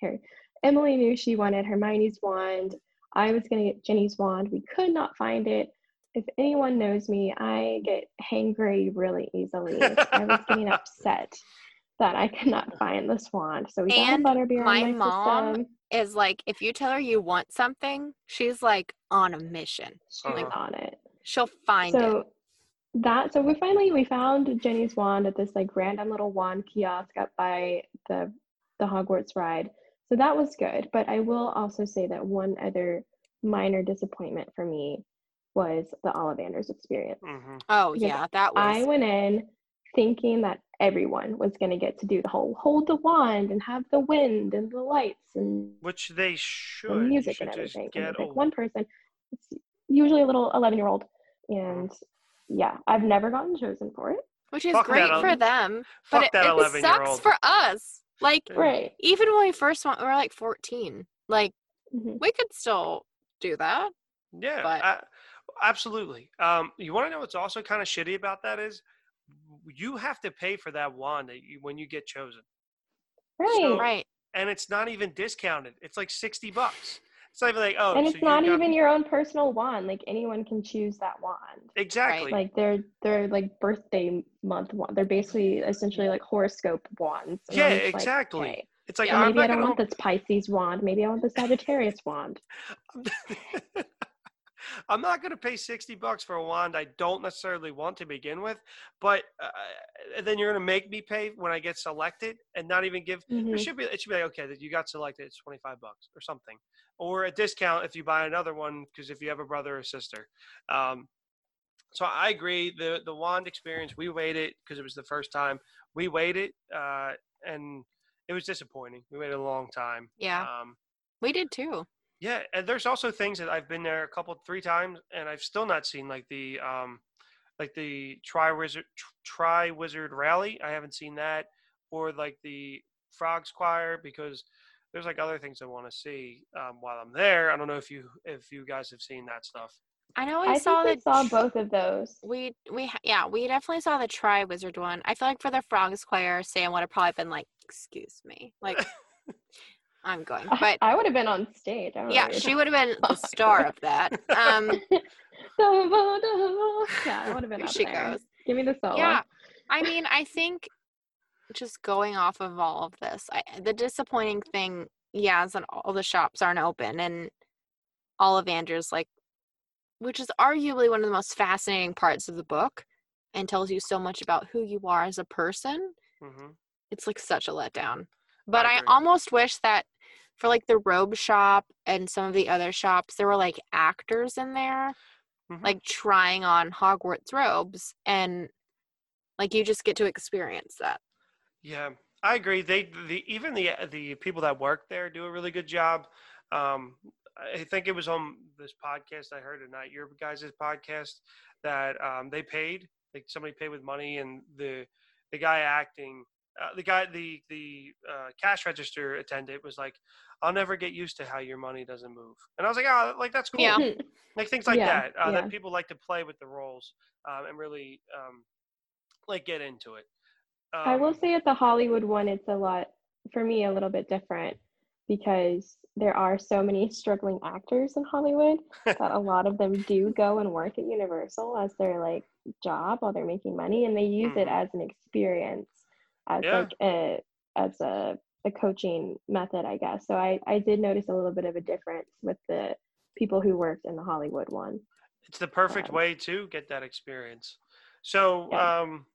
harry 0.00 0.20
emily 0.62 0.96
knew 0.96 1.16
she 1.16 1.36
wanted 1.36 1.64
hermione's 1.66 2.18
wand 2.22 2.74
i 3.14 3.32
was 3.32 3.42
going 3.48 3.64
to 3.64 3.72
get 3.72 3.84
ginny's 3.84 4.18
wand 4.18 4.48
we 4.50 4.62
could 4.74 4.92
not 4.92 5.16
find 5.16 5.46
it 5.46 5.68
if 6.14 6.24
anyone 6.38 6.78
knows 6.78 7.08
me 7.08 7.34
i 7.38 7.80
get 7.84 8.04
hangry 8.22 8.90
really 8.94 9.28
easily 9.34 9.80
i 10.12 10.24
was 10.24 10.40
getting 10.48 10.68
upset 10.68 11.32
that 11.98 12.16
i 12.16 12.26
cannot 12.28 12.76
find 12.78 13.08
this 13.08 13.30
wand 13.32 13.66
so 13.70 13.84
we 13.84 13.90
got 13.90 14.14
And 14.14 14.24
a 14.26 14.28
butterbeer 14.28 14.64
my 14.64 14.82
on 14.82 14.92
my 14.92 14.92
mom 14.92 15.54
system 15.54 15.66
Is 15.90 16.14
like 16.14 16.42
if 16.46 16.60
you 16.60 16.72
tell 16.72 16.92
her 16.92 17.00
you 17.00 17.20
want 17.20 17.52
something, 17.52 18.12
she's 18.26 18.62
like 18.62 18.94
on 19.10 19.34
a 19.34 19.38
mission. 19.38 20.00
she's 20.10 20.24
Uh-huh. 20.26 20.50
on 20.54 20.74
it 20.74 20.98
She'll 21.22 21.48
find 21.66 21.94
it. 21.94 21.98
so 22.00 22.24
that 22.94 23.32
so 23.32 23.40
we 23.42 23.54
finally 23.54 23.90
we 23.92 24.04
found 24.04 24.60
Ginny's 24.62 24.94
wand 24.96 25.26
at 25.26 25.36
this 25.36 25.50
like 25.54 25.74
random 25.76 26.10
little 26.10 26.30
wand 26.32 26.64
kiosk 26.66 27.16
up 27.18 27.30
by 27.38 27.82
the 28.08 28.32
the 28.78 28.86
Hogwarts 28.86 29.36
ride. 29.36 29.70
So 30.08 30.16
that 30.16 30.36
was 30.36 30.54
good. 30.56 30.88
But 30.92 31.08
I 31.08 31.20
will 31.20 31.48
also 31.48 31.84
say 31.84 32.06
that 32.08 32.24
one 32.24 32.56
other 32.60 33.02
minor 33.42 33.82
disappointment 33.82 34.50
for 34.54 34.64
me 34.66 35.02
was 35.54 35.86
the 36.02 36.10
Ollivanders 36.10 36.70
experience. 36.70 37.20
hmm 37.22 37.56
Oh 37.68 37.94
Because 37.94 38.08
yeah, 38.08 38.26
that 38.32 38.54
was. 38.54 38.62
I 38.76 38.84
went 38.84 39.02
in 39.04 39.48
thinking 39.94 40.42
that 40.42 40.58
everyone 40.80 41.38
was 41.38 41.52
going 41.58 41.70
to 41.70 41.76
get 41.76 41.98
to 42.00 42.06
do 42.06 42.20
the 42.22 42.28
whole 42.28 42.54
hold 42.60 42.86
the 42.86 42.96
wand 42.96 43.50
and 43.50 43.62
have 43.62 43.84
the 43.90 44.00
wind 44.00 44.54
and 44.54 44.70
the 44.70 44.80
lights 44.80 45.34
and 45.34 45.72
Which 45.80 46.08
they 46.08 46.34
should. 46.36 46.90
the 46.90 46.94
music 46.96 47.36
should 47.36 47.48
and 47.48 47.56
everything. 47.56 47.82
And 47.84 47.92
get 47.92 48.10
it's 48.10 48.18
like 48.18 48.34
one 48.34 48.50
person, 48.50 48.84
it's 49.32 49.48
usually 49.88 50.22
a 50.22 50.26
little 50.26 50.50
11 50.52 50.76
year 50.78 50.86
old. 50.88 51.04
Mm-hmm. 51.50 51.80
And 51.80 51.92
yeah, 52.48 52.76
I've 52.86 53.02
never 53.02 53.30
gotten 53.30 53.56
chosen 53.56 53.90
for 53.94 54.10
it. 54.10 54.20
which 54.50 54.64
is 54.64 54.72
Fuck 54.72 54.86
great 54.86 55.08
that 55.08 55.20
for 55.20 55.26
el- 55.28 55.36
them, 55.36 55.84
Fuck 56.04 56.20
but 56.20 56.24
it, 56.26 56.32
that 56.32 56.74
it 56.76 56.80
sucks 56.82 57.18
for 57.20 57.34
us. 57.42 58.00
Like 58.20 58.44
Right. 58.54 58.92
even 59.00 59.28
when 59.34 59.46
we 59.46 59.52
first 59.52 59.84
went, 59.84 59.98
we 59.98 60.06
were 60.06 60.12
like 60.14 60.32
14. 60.32 61.06
Like 61.28 61.52
Mhm. 61.94 62.18
we 62.20 62.30
could 62.32 62.52
still 62.52 63.04
do 63.40 63.56
that. 63.56 63.90
Yeah, 64.32 64.62
But- 64.62 64.84
a- 64.84 65.06
absolutely. 65.62 66.30
Um, 66.38 66.72
you 66.78 66.92
want 66.94 67.06
to 67.06 67.10
know 67.10 67.20
what's 67.20 67.34
also 67.34 67.62
kind 67.62 67.82
of 67.82 67.88
shitty 67.88 68.14
about 68.14 68.42
that 68.42 68.58
is 68.58 68.82
you 69.74 69.96
have 69.96 70.20
to 70.20 70.30
pay 70.30 70.56
for 70.56 70.70
that 70.72 70.94
wand 70.94 71.28
that 71.28 71.42
you, 71.42 71.58
when 71.60 71.78
you 71.78 71.86
get 71.86 72.06
chosen, 72.06 72.40
Right. 73.38 73.58
So- 73.60 73.78
Right. 73.78 74.06
and 74.34 74.48
it's 74.48 74.68
not 74.70 74.88
even 74.88 75.12
discounted. 75.14 75.74
It's 75.82 75.96
like 75.96 76.10
sixty 76.10 76.50
bucks. 76.50 77.00
It's 77.32 77.40
not 77.42 77.50
even 77.50 77.62
like 77.62 77.76
oh, 77.80 77.94
and 77.94 78.06
it's 78.06 78.14
you 78.14 78.22
not 78.22 78.44
got- 78.44 78.52
even 78.54 78.72
your 78.72 78.86
own 78.88 79.02
personal 79.02 79.52
wand. 79.52 79.88
Like 79.88 80.04
anyone 80.06 80.44
can 80.44 80.62
choose 80.62 80.98
that 80.98 81.20
wand. 81.20 81.68
exactly. 81.74 82.30
Like 82.30 82.54
they're 82.54 82.78
they're 83.02 83.26
like 83.26 83.58
birthday 83.58 84.24
month 84.44 84.72
wand. 84.72 84.94
They're 84.96 85.04
basically 85.04 85.58
essentially 85.58 86.08
like 86.08 86.22
horoscope 86.22 86.86
wands. 86.98 87.40
And 87.48 87.58
Yeah, 87.58 87.66
I'm 87.66 87.72
like, 87.72 87.94
exactly. 87.94 88.48
okay. 88.50 88.68
it's 88.86 89.00
like 89.00 89.08
Yeah, 89.08 89.24
maybe 89.26 89.40
I 89.40 89.46
don't 89.48 89.62
want 89.62 89.78
this 89.78 89.94
Pisces 89.98 90.48
wand. 90.48 90.84
Maybe 90.84 91.04
I 91.04 91.08
want 91.08 91.22
the 91.22 91.30
Sagittarius 91.30 91.96
wand. 92.06 92.40
I'm 94.88 95.00
not 95.00 95.20
going 95.22 95.30
to 95.30 95.36
pay 95.36 95.56
60 95.56 95.94
bucks 95.94 96.24
for 96.24 96.36
a 96.36 96.44
wand 96.44 96.76
I 96.76 96.86
don't 96.98 97.22
necessarily 97.22 97.70
want 97.70 97.96
to 97.98 98.06
begin 98.06 98.40
with, 98.42 98.58
but 99.00 99.24
uh, 99.42 99.50
then 100.22 100.38
you're 100.38 100.50
going 100.52 100.60
to 100.60 100.64
make 100.64 100.88
me 100.90 101.02
pay 101.02 101.30
when 101.30 101.52
I 101.52 101.58
get 101.58 101.78
selected 101.78 102.36
and 102.54 102.68
not 102.68 102.84
even 102.84 103.04
give 103.04 103.24
Mhm. 103.30 103.54
It 103.54 103.60
should 103.60 103.76
be 103.76 103.84
it 103.84 104.00
should 104.00 104.10
be 104.10 104.16
like 104.16 104.24
okay 104.24 104.46
that 104.46 104.60
you 104.60 104.70
got 104.70 104.88
selected 104.88 105.26
it's 105.26 105.38
25 105.38 105.80
bucks 105.80 106.08
or 106.16 106.20
something 106.20 106.58
or 106.98 107.24
a 107.24 107.30
discount 107.30 107.84
if 107.84 107.94
you 107.96 108.04
buy 108.04 108.26
another 108.26 108.54
one 108.54 108.84
because 108.84 109.10
if 109.10 109.20
you 109.20 109.28
have 109.28 109.40
a 109.40 109.44
brother 109.44 109.78
or 109.78 109.82
sister. 109.82 110.28
Um, 110.68 111.08
so 111.92 112.04
I 112.04 112.30
agree 112.30 112.72
the 112.76 113.00
the 113.04 113.14
wand 113.14 113.46
experience 113.46 113.96
we 113.96 114.08
waited 114.08 114.54
because 114.64 114.78
it 114.78 114.82
was 114.82 114.94
the 114.94 115.04
first 115.04 115.30
time 115.32 115.58
we 115.94 116.08
waited 116.08 116.52
uh, 116.74 117.12
and 117.46 117.84
it 118.28 118.32
was 118.32 118.44
disappointing. 118.44 119.04
We 119.10 119.18
waited 119.18 119.34
a 119.36 119.42
long 119.42 119.68
time. 119.70 120.10
Yeah. 120.16 120.46
Um, 120.62 120.76
We 121.20 121.32
did 121.32 121.50
too. 121.50 121.86
Yeah, 122.20 122.40
and 122.52 122.66
there's 122.66 122.86
also 122.86 123.10
things 123.10 123.38
that 123.38 123.48
I've 123.48 123.68
been 123.68 123.82
there 123.82 124.04
a 124.04 124.08
couple, 124.08 124.34
three 124.46 124.60
times, 124.60 124.98
and 125.14 125.28
I've 125.28 125.42
still 125.42 125.66
not 125.66 125.86
seen 125.86 126.08
like 126.08 126.26
the 126.30 126.58
um, 126.60 127.00
like 127.58 127.74
the 127.74 128.18
Tri 128.24 128.52
Wizard 128.52 128.84
Tri 129.24 129.70
Wizard 129.70 130.12
Rally. 130.12 130.60
I 130.62 130.70
haven't 130.70 130.94
seen 130.94 131.16
that, 131.16 131.46
or 131.90 132.12
like 132.12 132.38
the 132.42 132.80
Frogs 133.10 133.50
Choir 133.50 133.98
because 134.02 134.44
there's 134.92 135.06
like 135.06 135.18
other 135.18 135.38
things 135.38 135.60
I 135.60 135.66
want 135.66 135.90
to 135.90 135.96
see 135.96 136.44
um, 136.58 136.78
while 136.80 136.98
I'm 137.02 137.12
there. 137.12 137.50
I 137.50 137.56
don't 137.56 137.66
know 137.66 137.76
if 137.76 137.90
you 137.90 138.08
if 138.24 138.50
you 138.52 138.64
guys 138.64 138.90
have 138.90 139.02
seen 139.02 139.26
that 139.26 139.44
stuff. 139.44 139.72
I 140.16 140.24
know 140.24 140.42
we 140.42 140.48
I 140.48 140.58
saw 140.58 140.84
think 140.84 141.02
the 141.02 141.10
we 141.10 141.28
saw 141.28 141.42
both 141.42 141.56
of 141.56 141.70
those. 141.70 142.16
We 142.22 142.54
we 142.72 142.90
yeah 143.02 143.26
we 143.26 143.48
definitely 143.48 143.80
saw 143.80 143.98
the 143.98 144.06
Tri 144.06 144.44
Wizard 144.44 144.76
one. 144.76 145.02
I 145.04 145.14
feel 145.14 145.28
like 145.28 145.42
for 145.42 145.50
the 145.50 145.62
Frogs 145.68 146.04
Choir, 146.04 146.42
Sam 146.42 146.72
would 146.72 146.80
have 146.80 146.90
probably 146.90 147.12
been 147.12 147.30
like, 147.30 147.46
"Excuse 147.64 148.20
me," 148.24 148.54
like 148.62 148.78
I'm 150.04 150.22
going, 150.22 150.46
but 150.60 150.78
I 150.82 150.94
would 150.94 151.04
have 151.06 151.14
been 151.14 151.28
on 151.28 151.46
stage. 151.54 151.94
I 151.96 152.02
don't 152.02 152.10
yeah, 152.10 152.24
what 152.24 152.32
you're 152.32 152.40
she 152.40 152.54
would 152.54 152.66
have 152.66 152.74
been 152.74 152.96
the 153.08 153.14
star 153.14 153.66
of 153.66 153.74
that. 153.80 154.12
Um, 154.36 154.70
yeah, 157.06 157.22
I 157.24 157.32
would 157.32 157.42
have 157.42 157.50
been 157.50 157.60
here 157.60 157.68
up 157.68 157.74
she 157.74 157.84
there. 157.84 158.10
goes. 158.10 158.20
Give 158.46 158.56
me 158.56 158.62
the 158.62 158.76
solo. 158.80 158.96
Yeah, 158.98 159.22
I 159.70 159.82
mean, 159.82 160.04
I 160.06 160.24
think 160.24 160.68
just 161.54 161.82
going 161.82 162.16
off 162.16 162.40
of 162.40 162.58
all 162.58 162.84
of 162.84 162.94
this, 163.00 163.28
I, 163.32 163.42
the 163.60 163.72
disappointing 163.72 164.42
thing, 164.52 164.86
yeah, 165.12 165.44
is 165.44 165.52
that 165.52 165.64
all 165.70 165.92
the 165.92 166.02
shops 166.02 166.42
aren't 166.42 166.58
open 166.58 167.00
and 167.00 167.30
Ollivanders, 168.20 168.92
like, 168.92 169.08
which 169.98 170.20
is 170.20 170.28
arguably 170.40 170.90
one 170.90 171.00
of 171.00 171.06
the 171.06 171.12
most 171.12 171.34
fascinating 171.34 171.94
parts 171.94 172.28
of 172.28 172.36
the 172.36 172.44
book 172.44 172.84
and 173.32 173.48
tells 173.48 173.70
you 173.70 173.80
so 173.80 173.98
much 173.98 174.22
about 174.22 174.48
who 174.52 174.62
you 174.62 174.80
are 174.84 175.04
as 175.04 175.18
a 175.18 175.24
person. 175.24 175.94
hmm 176.20 176.48
It's 176.90 177.06
like 177.06 177.18
such 177.18 177.48
a 177.48 177.52
letdown. 177.52 178.06
But 178.46 178.66
I, 178.66 178.76
agree. 178.76 178.86
almost 178.88 179.32
wish 179.32 179.58
that 179.62 179.84
for 180.36 180.48
like 180.48 180.66
the 180.66 180.78
robe 180.78 181.14
shop 181.16 181.66
and 181.86 182.08
some 182.10 182.24
of 182.26 182.34
the 182.34 182.48
other 182.48 182.72
shops, 182.72 183.14
there 183.14 183.26
were 183.26 183.36
like 183.36 183.58
actors 183.72 184.36
in 184.36 184.54
there 184.54 184.94
Mhm. 185.50 185.62
like 185.62 185.82
trying 185.82 186.44
on 186.44 186.70
Hogwarts 186.70 187.32
robes 187.32 187.94
and 188.06 188.48
like 189.38 189.52
you 189.52 189.64
just 189.64 189.84
get 189.84 189.96
to 189.96 190.06
experience 190.06 190.76
that. 190.80 191.00
Yeah, 191.62 191.90
I 192.22 192.36
agree. 192.36 192.62
They 192.62 192.84
the 193.08 193.24
even 193.26 193.54
the 193.54 193.70
the 193.90 194.14
people 194.16 194.42
that 194.42 194.58
work 194.58 194.88
there 194.88 195.10
do 195.10 195.24
a 195.24 195.30
really 195.30 195.50
good 195.50 195.66
job. 195.66 196.06
Um, 196.52 196.96
I 197.36 197.64
think 197.64 197.88
it 197.88 197.94
was 197.94 198.08
on 198.08 198.36
this 198.58 198.72
podcast 198.82 199.32
I 199.32 199.40
heard 199.40 199.60
tonight, 199.64 199.90
your 199.90 200.08
guys' 200.20 200.44
podcast, 200.60 201.20
that 201.62 202.00
um, 202.00 202.30
they 202.30 202.42
paid 202.42 202.88
like 203.12 203.24
somebody 203.28 203.54
paid 203.58 203.68
with 203.68 203.82
money, 203.82 204.18
and 204.18 204.42
the 204.56 204.86
the 205.32 205.38
guy 205.38 205.60
acting, 205.60 206.24
uh, 206.62 206.74
the 206.76 206.82
guy 206.82 207.06
the 207.06 207.42
the 207.48 207.92
uh, 208.10 208.28
cash 208.40 208.66
register 208.66 209.14
attendant 209.16 209.64
was 209.64 209.78
like, 209.78 209.96
"I'll 210.42 210.52
never 210.52 210.76
get 210.76 210.92
used 210.92 211.16
to 211.18 211.26
how 211.26 211.38
your 211.38 211.58
money 211.58 211.84
doesn't 211.84 212.14
move," 212.14 212.36
and 212.58 212.66
I 212.66 212.70
was 212.70 212.76
like, 212.76 212.86
"Oh, 212.88 213.14
like 213.18 213.32
that's 213.32 213.50
cool." 213.50 213.76
Yeah. 213.76 213.94
like 214.36 214.48
things 214.48 214.66
like 214.66 214.84
Yeah, 214.84 214.84
that 214.84 215.12
uh, 215.16 215.32
yeah. 215.32 215.32
that 215.32 215.48
people 215.50 215.72
like 215.72 215.88
to 215.88 215.94
play 215.96 216.24
with 216.24 216.38
the 216.38 216.46
roles 216.46 216.94
um, 217.28 217.46
and 217.46 217.58
really 217.58 218.00
um, 218.16 218.44
like 219.28 219.44
get 219.44 219.60
into 219.62 219.94
it. 219.94 220.06
Um, 220.74 220.74
I 220.84 220.96
will 220.96 221.14
say 221.14 221.34
at 221.34 221.44
the 221.44 221.54
Hollywood 221.54 222.04
one, 222.04 222.28
it's 222.28 222.48
a 222.48 222.56
lot 222.56 222.90
for 223.32 223.44
me 223.44 223.64
a 223.64 223.72
little 223.72 223.90
bit 223.90 224.08
different 224.08 224.58
because 225.08 225.78
there 225.96 226.16
are 226.16 226.38
so 226.38 226.62
many 226.62 226.88
struggling 226.90 227.38
actors 227.42 227.96
in 227.96 228.04
Hollywood 228.04 228.58
that 228.98 229.10
a 229.10 229.18
lot 229.18 229.46
of 229.46 229.58
them 229.58 229.82
do 229.82 230.10
go 230.10 230.38
and 230.38 230.52
work 230.52 230.78
at 230.78 230.84
Universal 230.84 231.58
as 231.58 231.74
their 231.76 232.00
like 232.00 232.24
job 232.62 232.98
while 233.00 233.12
they're 233.12 233.24
making 233.24 233.56
money, 233.56 233.84
and 233.84 233.96
they 233.96 234.04
use 234.04 234.36
it 234.36 234.48
Mhm. 234.48 234.48
as 234.48 234.72
an 234.74 234.80
experience, 234.82 235.68
as 236.28 236.42
Yeah. 236.44 236.58
like 236.58 236.70
a 236.82 237.22
as 237.56 237.80
a 237.80 238.18
a 238.46 238.50
coaching 238.50 239.16
method, 239.28 239.64
I 239.64 239.76
guess. 239.78 240.06
So 240.06 240.14
I 240.14 240.40
I 240.46 240.58
did 240.58 240.80
notice 240.80 241.08
a 241.08 241.14
little 241.14 241.32
bit 241.32 241.44
of 241.44 241.56
a 241.56 241.60
difference 241.60 242.10
with 242.22 242.36
the 242.48 242.76
people 243.16 243.40
who 243.40 243.56
worked 243.56 243.86
in 243.86 243.96
the 243.96 244.02
Hollywood 244.02 244.48
one. 244.48 244.80
it's 245.28 245.38
the 245.38 245.48
perfect 245.48 245.88
um, 245.88 245.94
way 245.94 246.14
to 246.14 246.48
get 246.48 246.68
that 246.68 246.82
experience. 246.82 247.58
So, 248.02 248.50
Yeah. 248.50 248.82
um, 248.82 249.06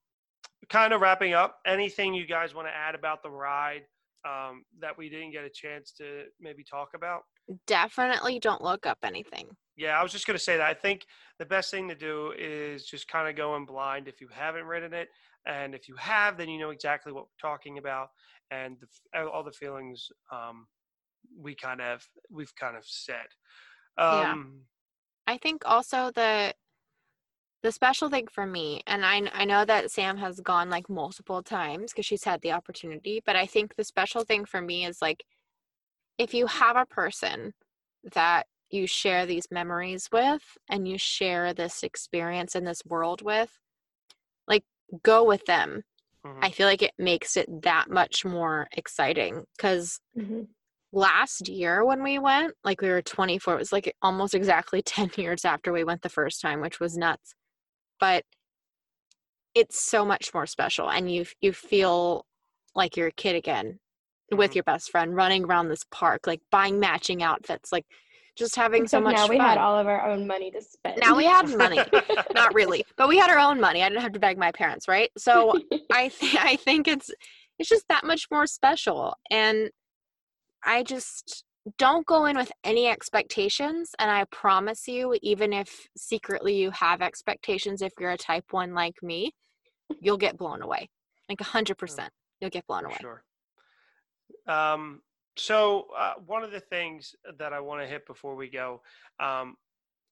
kind 0.69 0.94
of 0.94 1.02
wrapping 1.02 1.34
up, 1.34 1.60
anything 1.65 2.14
you 2.14 2.26
guys 2.26 2.53
want 2.56 2.68
to 2.68 2.76
add 2.76 2.95
about 2.95 3.23
the 3.23 3.30
ride 3.31 3.84
um, 4.26 4.65
that 4.80 4.98
we 4.98 5.10
didn't 5.10 5.31
get 5.31 5.44
a 5.45 5.49
chance 5.49 5.91
to 5.94 6.26
maybe 6.40 6.64
talk 6.64 6.90
about? 6.95 7.23
Definitely 7.65 8.40
don't 8.40 8.61
look 8.61 8.86
up 8.86 8.99
anything. 9.03 9.56
Yeah, 9.76 9.98
I 9.98 10.03
was 10.03 10.11
just 10.11 10.27
going 10.27 10.38
to 10.38 10.44
say 10.44 10.57
that. 10.57 10.65
I 10.69 10.73
think 10.73 11.06
the 11.38 11.45
best 11.45 11.72
thing 11.72 11.88
to 11.88 11.95
do 11.95 12.34
is 12.38 12.86
just 12.86 13.07
kind 13.07 13.30
of 13.30 13.36
go 13.36 13.56
in 13.56 13.65
blind 13.65 14.07
if 14.07 14.19
you 14.19 14.27
haven't 14.27 14.65
ridden 14.65 14.94
it. 14.94 15.10
And 15.45 15.74
if 15.74 15.88
you 15.88 15.95
have, 15.98 16.38
then 16.38 16.49
you 16.49 16.60
know 16.60 16.70
exactly 16.70 17.11
what 17.11 17.26
we're 17.26 17.49
talking 17.49 17.78
about 17.78 18.07
and 18.52 18.78
the, 18.80 19.26
all 19.28 19.44
the 19.44 19.52
feelings 19.52 20.07
um, 20.32 20.68
we 21.40 21.56
kind 21.56 21.82
of, 21.82 22.06
we've 22.30 22.53
kind 22.56 22.76
of 22.76 22.84
said. 22.86 23.28
Yeah. 23.98 24.32
Um, 24.32 24.61
I 25.28 25.38
think 25.38 25.61
also 25.66 26.11
the 26.11 26.53
the 27.61 27.72
special 27.72 28.10
thing 28.10 28.28
for 28.32 28.45
me, 28.45 28.82
and 28.88 29.06
I 29.06 29.22
I 29.34 29.45
know 29.45 29.66
that 29.66 29.91
Sam 29.91 30.18
has 30.18 30.40
gone 30.40 30.70
like 30.70 30.90
multiple 30.90 31.44
times 31.44 31.91
because 31.91 32.06
she's 32.06 32.24
had 32.24 32.41
the 32.41 32.53
opportunity, 32.53 33.22
but 33.26 33.36
I 33.36 33.45
think 33.45 33.76
the 33.76 33.84
special 33.84 34.24
thing 34.24 34.45
for 34.45 34.61
me 34.61 34.86
is 34.86 35.02
like 35.02 35.26
if 36.18 36.34
you 36.34 36.48
have 36.48 36.78
a 36.78 36.86
person 36.86 37.53
that 38.14 38.48
you 38.72 38.88
share 38.88 39.26
these 39.26 39.48
memories 39.52 40.10
with 40.11 40.57
and 40.70 40.88
you 40.88 40.98
share 40.98 41.53
this 41.53 41.84
experience 41.84 42.56
in 42.56 42.64
this 42.64 42.84
world 42.86 43.22
with, 43.22 43.60
go 45.03 45.24
with 45.24 45.45
them. 45.45 45.84
mhm. 46.24 46.44
I 46.44 46.52
feel 46.52 46.68
like 46.68 46.82
it 46.84 46.94
makes 46.99 47.38
it 47.38 47.48
that 47.64 47.90
much 47.90 48.26
more 48.26 48.68
exciting 48.74 49.45
because 49.57 49.99
Mhm. 50.14 50.48
last 50.91 51.49
year 51.49 51.86
when 51.86 52.03
we 52.03 52.20
went, 52.20 52.56
like 52.64 52.82
we 52.82 52.90
were 52.90 53.02
24, 53.02 53.56
it 53.56 53.60
was 53.60 53.72
like 53.74 53.94
almost 54.02 54.34
exactly 54.36 54.82
10 54.84 55.11
years 55.18 55.45
after 55.45 55.72
we 55.74 55.84
went 55.84 56.02
the 56.03 56.10
first 56.10 56.41
time, 56.41 56.61
which 56.61 56.80
was 56.80 56.98
nuts. 56.98 57.36
But 57.99 58.26
it's 59.56 59.82
so 59.84 60.06
much 60.06 60.34
more 60.34 60.45
special 60.45 60.90
and 60.90 61.11
you 61.11 61.26
you 61.41 61.52
feel 61.53 62.26
like 62.76 62.95
you're 62.95 63.07
a 63.07 63.11
kid 63.11 63.36
again 63.36 63.80
with 64.32 64.53
Mhm. 64.53 64.56
your 64.56 64.64
best 64.64 64.91
friend 64.91 65.16
running 65.16 65.44
around 65.45 65.70
this 65.70 65.84
park, 65.91 66.28
like 66.28 66.41
buying 66.52 66.80
matching 66.80 67.24
outfits, 67.24 67.72
like 67.72 67.86
just 68.40 68.56
having 68.56 68.84
Except 68.84 69.02
so 69.02 69.03
much 69.03 69.16
now 69.16 69.28
we 69.28 69.38
fun. 69.38 69.45
had 69.49 69.57
all 69.57 69.78
of 69.78 69.86
our 69.88 70.07
own 70.10 70.26
money 70.26 70.49
to 70.52 70.61
spend. 70.61 70.99
now 71.02 71.16
we 71.16 71.26
had 71.26 71.48
money, 71.56 71.80
not 72.34 72.53
really, 72.56 72.84
but 72.98 73.07
we 73.07 73.18
had 73.18 73.30
our 73.30 73.38
own 73.38 73.60
money. 73.60 73.84
I 73.84 73.90
didn't 73.90 74.02
have 74.02 74.14
to 74.14 74.20
beg 74.20 74.38
my 74.38 74.52
parents, 74.52 74.88
right? 74.88 75.11
So 75.18 75.53
I 75.91 76.07
th- 76.07 76.38
I 76.40 76.56
think 76.56 76.88
it's 76.88 77.11
it's 77.60 77.70
just 77.70 77.86
that 77.90 78.03
much 78.06 78.28
more 78.32 78.48
special, 78.48 79.14
and 79.30 79.70
I 80.64 80.84
just 80.84 81.44
don't 81.78 82.06
go 82.07 82.26
in 82.26 82.38
with 82.38 82.52
any 82.64 82.88
expectations. 82.88 83.91
And 83.99 84.10
I 84.10 84.24
promise 84.32 84.88
you, 84.88 85.16
even 85.22 85.53
if 85.53 85.88
secretly 85.98 86.56
you 86.56 86.72
have 86.72 87.02
expectations, 87.02 87.82
if 87.82 87.91
you're 87.99 88.11
a 88.11 88.18
type 88.18 88.45
one 88.52 88.74
like 88.74 88.95
me, 89.03 89.34
you'll 90.02 90.18
get 90.18 90.38
blown 90.38 90.61
away, 90.61 90.90
like 91.28 91.41
a 91.41 91.45
hundred 91.45 91.78
percent. 91.78 92.11
You'll 92.40 92.49
get 92.49 92.66
blown 92.66 92.86
away. 92.86 92.95
Sure. 93.02 93.22
Um, 94.48 95.02
so 95.38 95.88
uh, 95.97 96.14
one 96.26 96.43
of 96.43 96.51
the 96.51 96.60
things 96.60 97.15
that 97.38 97.53
I 97.53 97.60
want 97.60 97.81
to 97.81 97.88
hit 97.88 98.06
before 98.06 98.35
we 98.35 98.49
go, 98.49 98.81
um, 99.19 99.56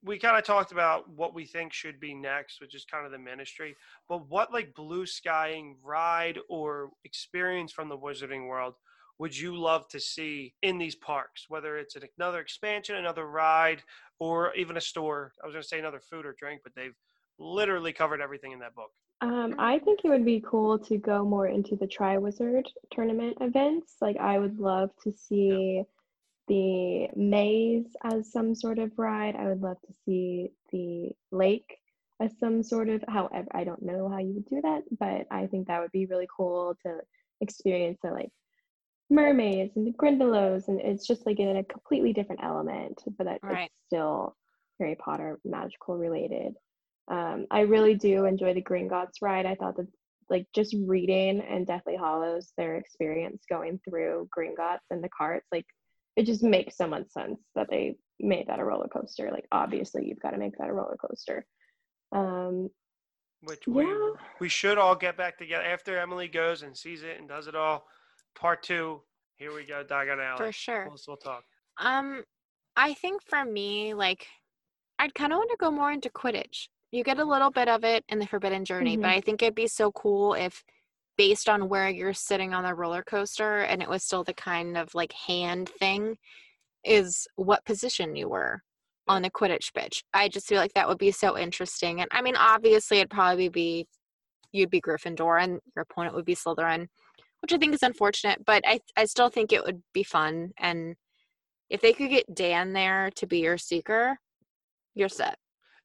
we 0.03 0.19
kind 0.19 0.37
of 0.37 0.43
talked 0.43 0.71
about 0.71 1.09
what 1.09 1.33
we 1.33 1.45
think 1.45 1.73
should 1.73 1.99
be 1.99 2.13
next, 2.13 2.61
which 2.61 2.75
is 2.75 2.85
kind 2.85 3.05
of 3.05 3.11
the 3.11 3.17
ministry. 3.17 3.75
But 4.07 4.29
what 4.29 4.53
like 4.53 4.73
blue 4.75 5.05
skying 5.05 5.77
ride 5.83 6.39
or 6.49 6.91
experience 7.03 7.71
from 7.71 7.89
the 7.89 7.97
Wizarding 7.97 8.47
World 8.47 8.75
would 9.19 9.35
you 9.35 9.57
love 9.57 9.87
to 9.89 9.99
see 9.99 10.53
in 10.61 10.77
these 10.77 10.95
parks? 10.95 11.45
Whether 11.49 11.77
it's 11.77 11.95
an, 11.95 12.03
another 12.17 12.39
expansion, 12.39 12.95
another 12.95 13.25
ride, 13.25 13.81
or 14.19 14.53
even 14.55 14.77
a 14.77 14.81
store. 14.81 15.33
I 15.41 15.47
was 15.47 15.53
going 15.53 15.63
to 15.63 15.67
say 15.67 15.79
another 15.79 15.99
food 15.99 16.25
or 16.25 16.35
drink, 16.37 16.61
but 16.63 16.73
they've 16.75 16.95
literally 17.39 17.93
covered 17.93 18.21
everything 18.21 18.51
in 18.51 18.59
that 18.59 18.75
book. 18.75 18.91
Um, 19.19 19.55
I 19.57 19.79
think 19.79 20.01
it 20.03 20.09
would 20.09 20.25
be 20.25 20.43
cool 20.45 20.77
to 20.79 20.97
go 20.97 21.25
more 21.25 21.47
into 21.47 21.75
the 21.75 21.87
Triwizard 21.87 22.65
tournament 22.91 23.37
events. 23.41 23.95
Like, 23.99 24.17
I 24.17 24.37
would 24.37 24.59
love 24.59 24.91
to 25.03 25.11
see 25.11 25.83
the 26.47 27.07
maze 27.15 27.87
as 28.03 28.31
some 28.31 28.53
sort 28.53 28.79
of 28.79 28.91
ride. 28.97 29.35
I 29.35 29.47
would 29.47 29.61
love 29.61 29.77
to 29.87 29.93
see 30.05 30.51
the 30.71 31.11
lake 31.31 31.77
as 32.19 32.37
some 32.39 32.63
sort 32.63 32.89
of, 32.89 33.03
however, 33.07 33.47
I 33.51 33.63
don't 33.63 33.81
know 33.81 34.07
how 34.07 34.19
you 34.19 34.33
would 34.33 34.49
do 34.49 34.61
that, 34.61 34.83
but 34.99 35.27
I 35.31 35.47
think 35.47 35.67
that 35.67 35.81
would 35.81 35.91
be 35.91 36.05
really 36.05 36.27
cool 36.35 36.75
to 36.85 36.99
experience 37.41 37.99
the 38.01 38.11
like 38.11 38.29
mermaids 39.09 39.75
and 39.75 39.85
the 39.87 39.91
Grindylows, 39.93 40.67
and 40.67 40.79
it's 40.79 41.07
just 41.07 41.25
like 41.25 41.39
in 41.39 41.57
a 41.57 41.63
completely 41.63 42.13
different 42.13 42.43
element, 42.43 43.01
but 43.17 43.25
that 43.25 43.39
Right. 43.43 43.65
it's 43.65 43.73
still 43.87 44.35
Harry 44.79 44.95
Potter 44.95 45.39
magical 45.43 45.97
related. 45.97 46.55
Um, 47.09 47.45
I 47.51 47.61
really 47.61 47.95
do 47.95 48.25
enjoy 48.25 48.53
the 48.53 48.61
Green 48.61 48.89
Gringotts 48.89 49.21
ride. 49.21 49.45
I 49.45 49.55
thought 49.55 49.77
that 49.77 49.87
like 50.29 50.45
just 50.53 50.75
reading 50.85 51.39
and 51.41 51.65
Deathly 51.65 51.95
Hallows, 51.95 52.51
their 52.57 52.75
experience 52.75 53.43
going 53.49 53.79
through 53.87 54.27
Green 54.31 54.55
Gringotts 54.55 54.79
and 54.91 55.03
the 55.03 55.09
carts, 55.09 55.47
like 55.51 55.65
it 56.15 56.25
just 56.25 56.43
makes 56.43 56.75
so 56.75 56.87
much 56.87 57.09
sense 57.09 57.39
that 57.55 57.69
they 57.69 57.95
made 58.19 58.47
that 58.47 58.59
a 58.59 58.65
roller 58.65 58.87
coaster. 58.87 59.29
Like 59.31 59.47
obviously 59.51 60.05
you've 60.07 60.19
got 60.19 60.31
to 60.31 60.37
make 60.37 60.57
that 60.57 60.69
a 60.69 60.73
roller 60.73 60.97
coaster. 60.97 61.45
Um, 62.11 62.69
which 63.43 63.67
we 63.67 63.85
Yeah. 63.85 64.11
we 64.39 64.49
should 64.49 64.77
all 64.77 64.95
get 64.95 65.15
back 65.15 65.37
together 65.37 65.63
after 65.63 65.97
Emily 65.97 66.27
goes 66.27 66.63
and 66.63 66.75
sees 66.75 67.03
it 67.03 67.19
and 67.19 67.29
does 67.29 67.47
it 67.47 67.55
all. 67.55 67.85
Part 68.35 68.63
two, 68.63 69.01
here 69.35 69.53
we 69.53 69.65
go, 69.65 69.83
Diagon 69.83 70.23
Alley. 70.23 70.37
For 70.37 70.51
sure. 70.51 70.85
We'll, 70.87 70.97
we'll 71.07 71.17
talk. 71.17 71.43
Um, 71.77 72.23
I 72.75 72.95
think 72.95 73.21
for 73.23 73.45
me, 73.45 73.93
like, 73.93 74.27
I'd 74.99 75.13
kind 75.13 75.31
of 75.31 75.37
want 75.37 75.51
to 75.51 75.57
go 75.59 75.69
more 75.71 75.91
into 75.91 76.09
Quidditch. 76.09 76.67
You 76.91 77.03
get 77.03 77.19
a 77.19 77.25
little 77.25 77.51
bit 77.51 77.67
of 77.67 77.83
it 77.83 78.03
in 78.09 78.19
the 78.19 78.27
Forbidden 78.27 78.63
Journey, 78.65 78.97
but 78.97 79.07
Mhm. 79.07 79.17
I 79.17 79.21
think 79.21 79.41
it'd 79.41 79.55
be 79.55 79.67
so 79.67 79.91
cool 79.91 80.33
if, 80.33 80.63
based 81.17 81.49
on 81.49 81.67
where 81.69 81.89
you're 81.89 82.13
sitting 82.13 82.53
on 82.53 82.63
the 82.63 82.73
roller 82.75 83.03
coaster, 83.03 83.59
and 83.61 83.81
it 83.81 83.89
was 83.89 84.03
still 84.03 84.23
the 84.23 84.33
kind 84.33 84.77
of 84.77 84.93
like 84.95 85.11
hand 85.13 85.69
thing, 85.69 86.17
is 86.83 87.27
what 87.35 87.65
position 87.65 88.15
you 88.15 88.29
were 88.29 88.63
on 89.07 89.21
the 89.21 89.31
Quidditch 89.31 89.73
pitch. 89.73 90.03
I 90.13 90.29
just 90.29 90.47
feel 90.47 90.59
like 90.59 90.73
that 90.73 90.87
would 90.87 90.97
be 90.97 91.11
so 91.11 91.37
interesting. 91.37 92.01
And 92.01 92.09
I 92.11 92.21
mean, 92.21 92.35
obviously, 92.35 92.97
it'd 92.99 93.09
probably 93.09 93.49
be 93.49 93.87
you'd 94.53 94.69
be 94.69 94.81
Gryffindor 94.81 95.41
and 95.41 95.61
your 95.75 95.83
opponent 95.83 96.15
would 96.15 96.25
be 96.25 96.35
Slytherin, 96.35 96.87
which 97.41 97.53
I 97.53 97.57
think 97.57 97.73
is 97.73 97.83
unfortunate, 97.83 98.45
but 98.45 98.63
I 98.67 98.79
I 98.95 99.05
still 99.05 99.29
think 99.29 99.51
it 99.51 99.63
would 99.65 99.83
be 99.93 100.03
fun 100.03 100.53
and 100.57 100.95
if 101.69 101.81
they 101.81 101.93
could 101.93 102.09
get 102.09 102.33
Dan 102.33 102.73
there 102.73 103.11
to 103.15 103.27
be 103.27 103.39
your 103.39 103.57
seeker, 103.57 104.19
you're 104.95 105.09
set. 105.09 105.37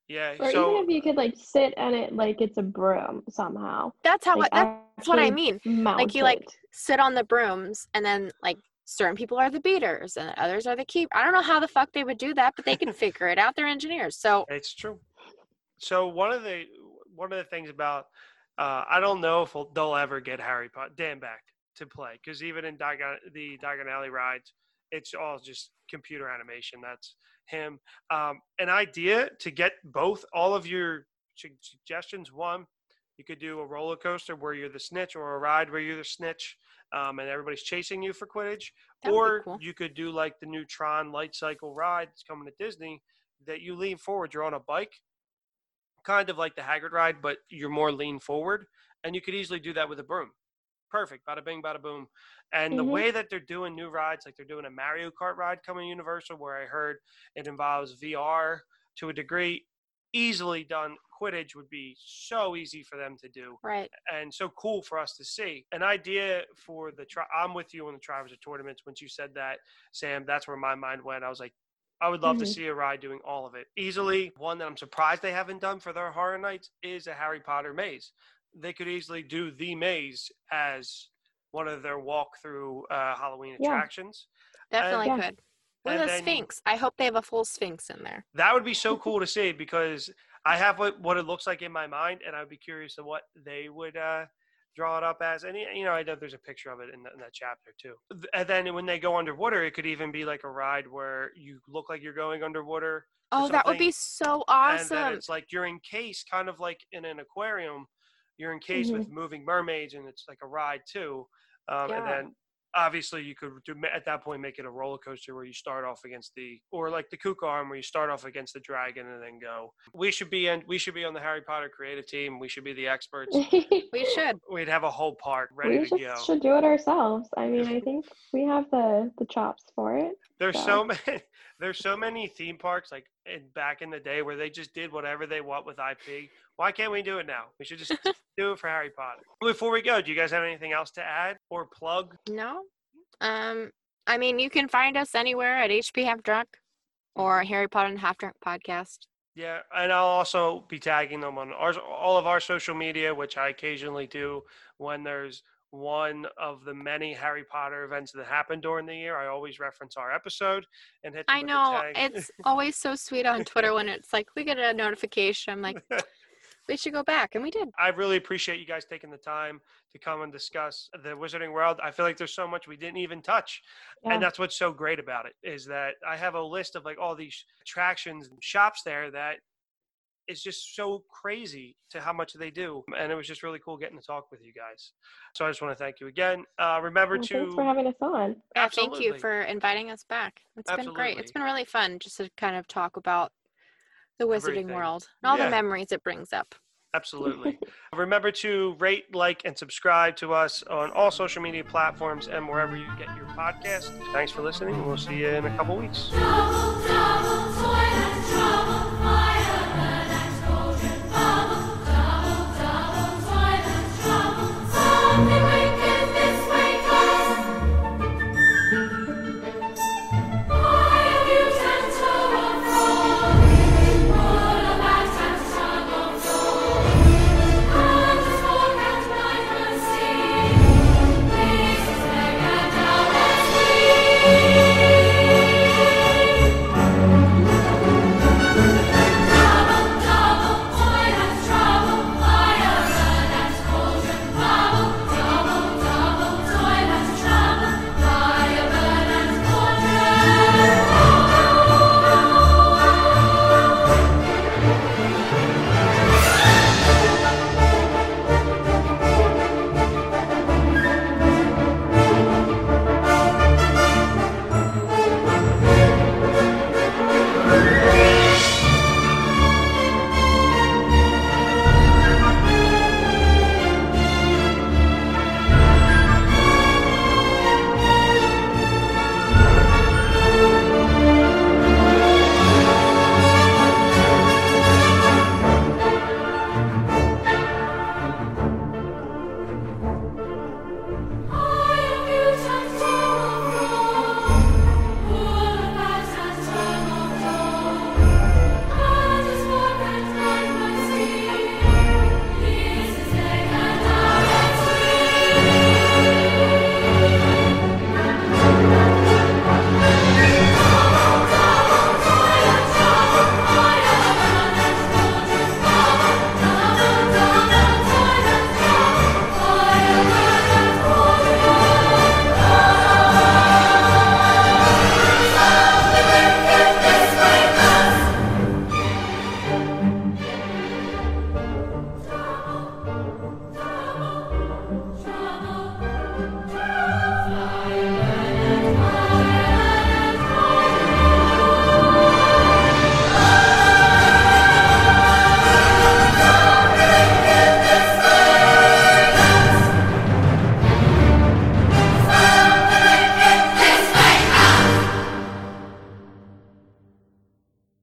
Yeah. 0.08 0.34
or 0.38 0.50
so 0.50 0.70
even 0.72 0.84
if 0.84 0.90
you 0.90 1.00
could 1.02 1.16
like 1.16 1.34
sit 1.36 1.76
on 1.78 1.94
it 1.94 2.14
like 2.14 2.40
it's 2.40 2.58
a 2.58 2.62
broom 2.62 3.22
somehow. 3.30 3.92
That's 4.04 4.26
how 4.26 4.36
Like, 4.36 4.50
I, 4.52 4.78
that's 4.96 5.08
what 5.08 5.18
I 5.18 5.26
actually 5.28 5.60
mean. 5.64 5.84
Like 5.84 6.14
you, 6.14 6.22
like. 6.22 6.44
Sit 6.74 7.00
on 7.00 7.14
the 7.14 7.24
brooms 7.24 7.86
and 7.92 8.02
then 8.02 8.30
like 8.42 8.56
certain 8.86 9.14
people 9.14 9.38
are 9.38 9.50
the 9.50 9.60
beaters 9.60 10.16
and 10.16 10.32
others 10.38 10.66
are 10.66 10.74
the 10.74 10.86
keep. 10.86 11.06
I 11.12 11.22
don't 11.22 11.34
know 11.34 11.42
how 11.42 11.60
the 11.60 11.68
fuck 11.68 11.92
they 11.92 12.02
would 12.02 12.16
do 12.16 12.32
that, 12.32 12.54
but 12.56 12.64
they 12.64 12.76
can 12.76 12.94
figure 12.94 13.28
it 13.28 13.36
out. 13.38 13.54
They're 13.54 13.66
engineers. 13.66 14.16
So 14.16 14.46
it's 14.48 14.72
true. 14.74 14.98
So 15.76 16.08
one 16.08 16.32
of 16.32 16.42
the 16.44 16.64
one 17.14 17.30
of 17.30 17.36
the 17.36 17.44
things 17.44 17.68
about 17.68 18.06
uh, 18.56 18.84
I 18.90 19.00
don't 19.00 19.20
know 19.20 19.42
if 19.42 19.54
we'll- 19.54 19.70
they'll 19.74 19.96
ever 19.96 20.20
get 20.20 20.40
Harry 20.40 20.70
Potter 20.70 20.94
Dan 20.96 21.18
back 21.18 21.42
to 21.76 21.86
play 21.86 22.18
because 22.24 22.42
even 22.42 22.64
in 22.64 22.78
Diagon, 22.78 23.16
the 23.34 23.58
Diagon 23.62 23.90
Alley 23.90 24.08
rides, 24.08 24.54
it's 24.93 25.14
all 25.14 25.40
just 25.43 25.70
computer 25.90 26.28
animation. 26.28 26.81
That's 26.81 27.16
him. 27.47 27.81
Um, 28.10 28.40
an 28.60 28.69
idea 28.69 29.31
to 29.40 29.51
get 29.51 29.73
both 29.85 30.24
all 30.32 30.55
of 30.55 30.66
your 30.66 31.06
su- 31.35 31.48
suggestions. 31.60 32.32
One, 32.32 32.66
you 33.19 33.24
could 33.24 33.40
do 33.40 33.60
a 33.60 33.66
roller 33.66 33.97
coaster 33.97 34.36
where 34.36 34.55
you're 34.55 34.69
the 34.69 34.78
snitch, 34.78 35.16
or 35.16 35.35
a 35.35 35.39
ride 35.39 35.70
where 35.70 35.81
you're 35.81 35.97
the 35.97 36.05
snitch, 36.05 36.56
um, 36.94 37.19
and 37.19 37.28
everybody's 37.28 37.62
chasing 37.62 38.02
you 38.02 38.12
for 38.12 38.27
Quidditch. 38.27 38.66
That 39.02 39.12
or 39.12 39.43
cool. 39.43 39.59
you 39.60 39.74
could 39.74 39.94
do 39.94 40.10
like 40.10 40.39
the 40.40 40.47
new 40.47 40.64
Tron 40.64 41.10
light 41.10 41.35
cycle 41.35 41.74
ride 41.74 42.09
that's 42.09 42.23
coming 42.23 42.47
to 42.47 42.64
Disney 42.64 43.02
that 43.47 43.60
you 43.60 43.74
lean 43.74 43.98
forward. 43.98 44.32
You're 44.32 44.44
on 44.44 44.55
a 44.55 44.60
bike, 44.60 44.93
kind 46.05 46.31
of 46.31 46.39
like 46.39 46.55
the 46.55 46.62
Hagrid 46.62 46.93
ride, 46.93 47.16
but 47.20 47.39
you're 47.48 47.69
more 47.70 47.93
lean 47.93 48.20
forward, 48.20 48.66
and 49.05 49.14
you 49.14 49.20
could 49.20 49.35
easily 49.35 49.60
do 49.60 49.73
that 49.74 49.89
with 49.89 50.01
a 50.01 50.05
broom. 50.05 50.31
Perfect, 50.93 51.27
bada 51.27 51.43
bing, 51.44 51.62
bada 51.62 51.82
boom. 51.82 52.06
And 52.52 52.78
the 52.78 52.85
Mhm. 52.85 52.90
way 52.93 53.10
that 53.10 53.31
they're 53.31 53.40
doing 53.40 53.74
new 53.74 53.89
rides, 53.89 54.27
like 54.27 54.36
they're 54.36 54.47
doing 54.47 54.66
a 54.66 54.70
Mario 54.70 55.10
Kart 55.10 55.36
ride 55.36 55.62
coming 55.64 55.89
Universal, 55.89 56.36
where 56.36 56.62
I 56.62 56.66
heard 56.66 56.98
it 57.35 57.48
involves 57.48 57.94
VR 57.94 58.62
to 58.98 59.09
a 59.09 59.12
degree, 59.14 59.66
easily 60.12 60.64
done. 60.64 60.98
Quidditch 61.20 61.55
would 61.56 61.70
be 61.70 61.97
so 61.98 62.56
easy 62.56 62.82
for 62.82 62.98
them 62.98 63.16
to 63.19 63.28
do 63.31 63.59
right. 63.62 63.90
and 64.12 64.35
so 64.35 64.51
cool 64.51 64.82
for 64.82 64.98
us 64.98 65.16
to 65.16 65.24
see. 65.24 65.66
An 65.73 65.82
idea 65.82 66.44
for 66.56 66.93
the 66.93 67.06
tri- 67.06 67.27
I'm 67.35 67.55
with 67.55 67.73
you 67.73 67.89
on 67.89 67.94
the 67.94 68.01
Triwizard 68.01 68.43
tournaments. 68.44 68.82
Once 68.86 69.01
you 69.01 69.09
said 69.09 69.35
that, 69.35 69.60
Sam, 69.93 70.27
that's 70.27 70.47
where 70.47 70.56
my 70.59 70.74
mind 70.74 71.02
went. 71.02 71.24
I 71.24 71.31
was 71.31 71.40
like, 71.40 71.55
I 72.02 72.09
would 72.09 72.20
love 72.20 72.39
to 72.39 72.47
Mhm. 72.47 72.47
see 72.47 72.66
a 72.66 72.74
ride 72.74 73.01
doing 73.01 73.20
all 73.24 73.47
of 73.47 73.55
it. 73.55 73.69
Easily, 73.77 74.32
one 74.36 74.59
that 74.59 74.66
I'm 74.66 74.77
surprised 74.77 75.23
they 75.23 75.32
haven't 75.32 75.60
done 75.60 75.81
for 75.81 75.93
their 75.94 76.10
horror 76.12 76.36
nights 76.39 76.70
is 76.82 77.06
a 77.06 77.14
Harry 77.14 77.40
Potter 77.40 77.73
maze. 77.73 78.12
They 78.58 78.72
could 78.72 78.88
easily 78.88 79.22
do 79.22 79.50
the 79.50 79.74
maze 79.74 80.30
as 80.50 81.08
one 81.52 81.68
of 81.68 81.82
their 81.82 81.98
walk-through 81.98 82.86
uh, 82.86 83.16
Halloween 83.16 83.56
Yeah. 83.60 83.68
attractions. 83.76 84.26
Definitely 84.70 85.06
yeah. 85.06 85.20
could. 85.20 85.40
With 85.84 86.00
and 86.00 86.10
a 86.10 86.18
sphinx. 86.18 86.62
I 86.64 86.76
hope 86.76 86.96
they 86.96 87.04
have 87.04 87.16
a 87.16 87.22
full 87.22 87.44
sphinx 87.44 87.90
in 87.90 88.02
there. 88.02 88.24
That 88.34 88.54
would 88.54 88.64
be 88.64 88.74
so 88.74 88.96
cool 88.96 89.18
to 89.20 89.26
see 89.26 89.52
because 89.52 90.10
I 90.44 90.56
have 90.56 90.78
what, 90.78 91.00
what 91.00 91.16
it 91.16 91.26
looks 91.26 91.46
like 91.46 91.62
in 91.62 91.72
my 91.72 91.86
mind, 91.86 92.20
and 92.26 92.36
I'd 92.36 92.48
be 92.48 92.56
curious 92.56 92.98
of 92.98 93.04
what 93.04 93.22
they 93.44 93.68
would 93.68 93.96
uh, 93.96 94.26
draw 94.76 94.98
it 94.98 95.04
up 95.04 95.18
as. 95.22 95.44
And 95.44 95.56
you 95.56 95.84
know, 95.84 95.90
I 95.90 96.02
know 96.02 96.14
there's 96.14 96.34
a 96.34 96.38
picture 96.38 96.70
of 96.70 96.80
it 96.80 96.88
in, 96.94 97.02
that 97.02 97.12
in 97.14 97.20
that 97.20 97.32
chapter 97.32 97.74
too. 97.80 97.94
And 98.32 98.48
then 98.48 98.72
when 98.74 98.86
they 98.86 98.98
go 98.98 99.16
underwater, 99.16 99.64
it 99.64 99.72
could 99.72 99.86
even 99.86 100.12
be 100.12 100.24
like 100.24 100.44
a 100.44 100.50
ride 100.50 100.86
where 100.86 101.30
you 101.36 101.58
look 101.68 101.88
like 101.88 102.02
you're 102.02 102.12
going 102.12 102.42
underwater. 102.42 103.06
Oh, 103.32 103.48
that 103.48 103.66
would 103.66 103.78
be 103.78 103.92
so 103.92 104.44
awesome! 104.46 104.80
And 104.80 104.88
then 104.90 104.98
awesome. 104.98 105.14
it's 105.14 105.28
like 105.28 105.46
you're 105.50 105.66
encased, 105.66 106.30
kind 106.30 106.48
of 106.48 106.60
like 106.60 106.80
in 106.92 107.04
an 107.04 107.18
aquarium. 107.18 107.86
You're 108.43 108.52
encased 108.52 108.90
Mhm. 108.93 108.98
with 108.98 109.09
moving 109.09 109.44
mermaids, 109.44 109.94
and 109.94 110.09
it's 110.09 110.24
like 110.28 110.39
a 110.43 110.47
ride 110.48 110.82
too. 110.85 111.28
Um, 111.69 111.90
Yeah. 111.90 111.98
And 111.98 112.06
then 112.09 112.36
obviously 112.74 113.23
you 113.23 113.35
could 113.36 113.52
do 113.66 113.74
at 113.94 114.05
that 114.06 114.23
point 114.24 114.40
make 114.40 114.59
it 114.59 114.64
a 114.64 114.70
roller 114.70 114.97
coaster 114.98 115.35
where 115.35 115.44
you 115.44 115.52
start 115.52 115.85
off 115.85 116.01
against 116.06 116.35
the 116.35 116.59
or 116.70 116.89
like 116.89 117.09
the 117.10 117.19
kook 117.19 117.43
arm 117.43 117.69
where 117.69 117.77
you 117.77 117.82
start 117.82 118.09
off 118.09 118.24
against 118.24 118.55
the 118.55 118.60
dragon 118.60 119.06
and 119.06 119.23
then 119.23 119.39
go 119.39 119.74
we 119.93 120.10
should 120.10 120.31
be 120.31 120.48
in 120.48 120.64
we 120.66 120.78
should 120.78 120.94
be 120.94 121.05
on 121.05 121.12
the 121.12 121.20
harry 121.20 121.43
potter 121.43 121.69
creative 121.69 122.06
team 122.06 122.39
we 122.39 122.48
should 122.48 122.64
be 122.64 122.73
the 122.73 122.89
experts 122.89 123.36
we 123.93 124.06
should. 124.14 124.40
we'd 124.51 124.69
have 124.69 124.85
a 124.85 124.90
whole 124.90 125.14
park 125.16 125.51
ready 125.55 125.81
we 125.81 125.85
to 125.85 125.98
just 125.98 126.02
go 126.02 126.24
should 126.35 126.40
do 126.43 126.56
it 126.56 126.64
ourselves. 126.64 127.28
I 127.36 127.47
mean, 127.47 127.66
I 127.69 127.78
think 127.78 128.06
we 128.32 128.44
have 128.44 128.70
the 128.70 129.12
the 129.19 129.27
chops 129.27 129.64
for 129.74 129.98
it. 129.98 130.14
there's 130.39 130.56
so. 130.59 130.64
so 130.64 130.85
many 131.06 131.20
there's 131.60 131.78
so 131.78 131.94
many 131.94 132.27
theme 132.27 132.56
parks 132.56 132.90
like 132.90 133.05
in, 133.27 133.43
back 133.55 133.82
in 133.82 133.90
the 133.90 134.01
day 134.01 134.23
where 134.23 134.36
they 134.36 134.51
just 134.51 134.74
did 134.74 134.93
whatever 134.93 135.27
they 135.27 135.40
want 135.40 135.66
with 135.66 135.78
ip 135.78 136.31
why 136.57 136.70
can't 136.70 136.93
we 136.93 137.03
do 137.03 137.19
it 137.19 137.27
now? 137.27 137.44
We 137.59 137.65
should 137.65 137.78
just 137.78 137.93
do 138.36 138.53
it 138.53 138.59
for 138.59 138.69
harry 138.69 138.90
potter. 138.90 139.23
Before 139.40 139.70
we 139.70 139.82
go 139.82 140.01
do 140.01 140.11
you 140.11 140.16
guys 140.16 140.31
have 140.31 140.44
anything 140.44 140.73
else 140.73 140.90
to 140.93 141.03
add 141.03 141.36
or 141.51 141.66
plug? 141.66 142.16
No. 142.28 142.62
Um, 143.20 143.70
I 144.07 144.19
mean, 144.19 144.39
you 144.39 144.51
can 144.51 144.69
find 144.69 144.97
us 144.97 145.15
anywhere 145.15 145.59
at 145.59 145.70
HP 145.70 146.05
Half 146.05 146.23
Drunk 146.23 146.49
or 147.15 147.43
Harry 147.44 147.69
Potter 147.69 147.89
and 147.89 147.99
Half 147.99 148.19
Drunk 148.19 148.36
podcast. 148.44 148.99
Yeah, 149.35 149.61
and 149.74 149.90
I'll 149.90 150.05
also 150.05 150.65
be 150.69 150.78
tagging 150.78 151.20
them 151.20 151.39
on 151.39 151.53
our, 151.53 151.73
all 151.78 152.19
of 152.19 152.27
our 152.27 152.40
social 152.40 152.74
media, 152.74 153.15
which 153.15 153.39
I 153.39 153.49
occasionally 153.49 154.07
do 154.07 154.43
when 154.77 155.05
there's 155.05 155.43
one 155.73 156.27
of 156.39 156.65
the 156.65 156.74
many 156.74 157.15
Harry 157.15 157.44
Potter 157.44 157.85
events 157.85 158.12
that 158.12 158.27
happen 158.27 158.61
during 158.61 158.85
the 158.85 158.94
year, 158.94 159.16
I 159.16 159.27
always 159.27 159.59
reference 159.59 159.97
our 159.97 160.12
episode 160.15 160.66
and 161.03 161.15
hit. 161.15 161.24
I 161.28 161.40
know 161.43 161.81
it's 161.97 162.31
always 162.44 162.77
so 162.77 162.94
sweet 162.94 163.24
on 163.24 163.43
Twitter 163.44 163.73
when 163.73 163.89
it's 163.89 164.12
like 164.12 164.28
we 164.36 164.44
get 164.44 164.59
a 164.59 164.74
notification. 164.74 165.51
I'm 165.53 165.62
like, 165.62 165.82
we 166.69 166.77
should 166.77 166.93
go 166.93 167.03
back, 167.03 167.35
and 167.35 167.43
we 167.43 167.51
did. 167.51 167.70
I 167.78 167.89
really 167.89 168.16
appreciate 168.19 168.61
you 168.61 168.66
guys 168.66 168.85
taking 168.85 169.11
the 169.11 169.16
time 169.16 169.61
to 169.93 169.99
come 169.99 170.20
and 170.23 170.31
discuss 170.31 170.90
the 171.03 171.11
Wizarding 171.11 171.53
World. 171.53 171.81
I 171.82 171.90
feel 171.90 172.05
like 172.05 172.19
there's 172.19 172.35
so 172.35 172.47
much 172.47 172.69
we 172.69 172.77
didn't 172.77 172.99
even 172.99 173.23
touch, 173.23 173.62
Yeah. 174.05 174.12
and 174.12 174.23
that's 174.23 174.39
what's 174.39 174.57
so 174.59 174.73
great 174.73 174.99
about 174.99 175.24
it 175.27 175.32
is 175.43 175.65
that 175.66 175.94
I 176.07 176.16
have 176.19 176.35
a 176.35 176.43
list 176.43 176.77
of 176.77 176.85
like 176.85 176.99
all 177.01 177.15
these 177.16 177.44
attractions 177.62 178.28
and 178.28 178.36
shops 178.44 178.82
there 178.85 179.11
that 179.11 179.36
is 180.28 180.43
just 180.43 180.74
so 180.77 181.03
crazy 181.09 181.77
to 181.90 182.01
how 182.01 182.12
much 182.12 182.32
they 182.35 182.51
do, 182.51 182.82
and 182.99 183.11
it 183.11 183.15
was 183.15 183.27
just 183.27 183.43
really 183.43 183.59
cool 183.59 183.77
getting 183.77 183.99
to 183.99 184.05
talk 184.07 184.31
with 184.31 184.40
you 184.43 184.53
guys. 184.53 184.93
So 185.35 185.44
I 185.44 185.51
just 185.51 185.61
want 185.62 185.77
to 185.77 185.82
thank 185.82 186.01
you 186.01 186.07
again. 186.07 186.44
Uh, 186.59 186.81
remember 186.82 187.16
Well, 187.16 187.23
to 187.24 187.35
thanks 187.35 187.55
for 187.55 187.65
having 187.65 187.86
us 187.86 187.94
on. 188.01 188.36
Yeah, 188.55 188.69
thank 188.69 189.01
you 189.01 189.19
for 189.19 189.43
inviting 189.43 189.90
us 189.90 190.05
back. 190.09 190.40
It's 190.57 190.70
been 190.74 190.93
great. 190.94 191.19
It's 191.19 191.32
been 191.32 191.43
really 191.43 191.65
fun 191.65 191.99
just 191.99 192.16
to 192.19 192.31
kind 192.36 192.57
of 192.57 192.66
talk 192.69 192.97
about 192.97 193.32
the 194.19 194.27
Wizarding 194.27 194.36
Everything. 194.51 194.74
World 194.74 195.09
and 195.23 195.31
all 195.31 195.39
Yeah. 195.39 195.47
the 195.47 195.51
memories 195.51 195.90
it 195.90 196.03
brings 196.05 196.32
up. 196.32 196.55
Absolutely. 196.94 197.59
Remember 197.97 198.31
to 198.31 198.77
rate, 198.78 199.15
like, 199.15 199.43
and 199.47 199.57
subscribe 199.57 200.15
to 200.16 200.35
us 200.35 200.62
on 200.65 200.90
all 200.90 201.11
social 201.11 201.40
media 201.43 201.65
platforms 201.65 202.28
and 202.28 202.47
wherever 202.47 202.77
you 202.77 202.86
get 202.99 203.09
your 203.16 203.24
podcast. 203.28 203.90
Thanks 204.12 204.31
for 204.31 204.43
listening. 204.43 204.86
We'll 204.86 204.99
see 204.99 205.16
you 205.16 205.28
in 205.28 205.47
a 205.47 205.57
couple 205.57 205.77
weeks. 205.77 206.11
Double, 206.12 206.23
double 206.86 207.01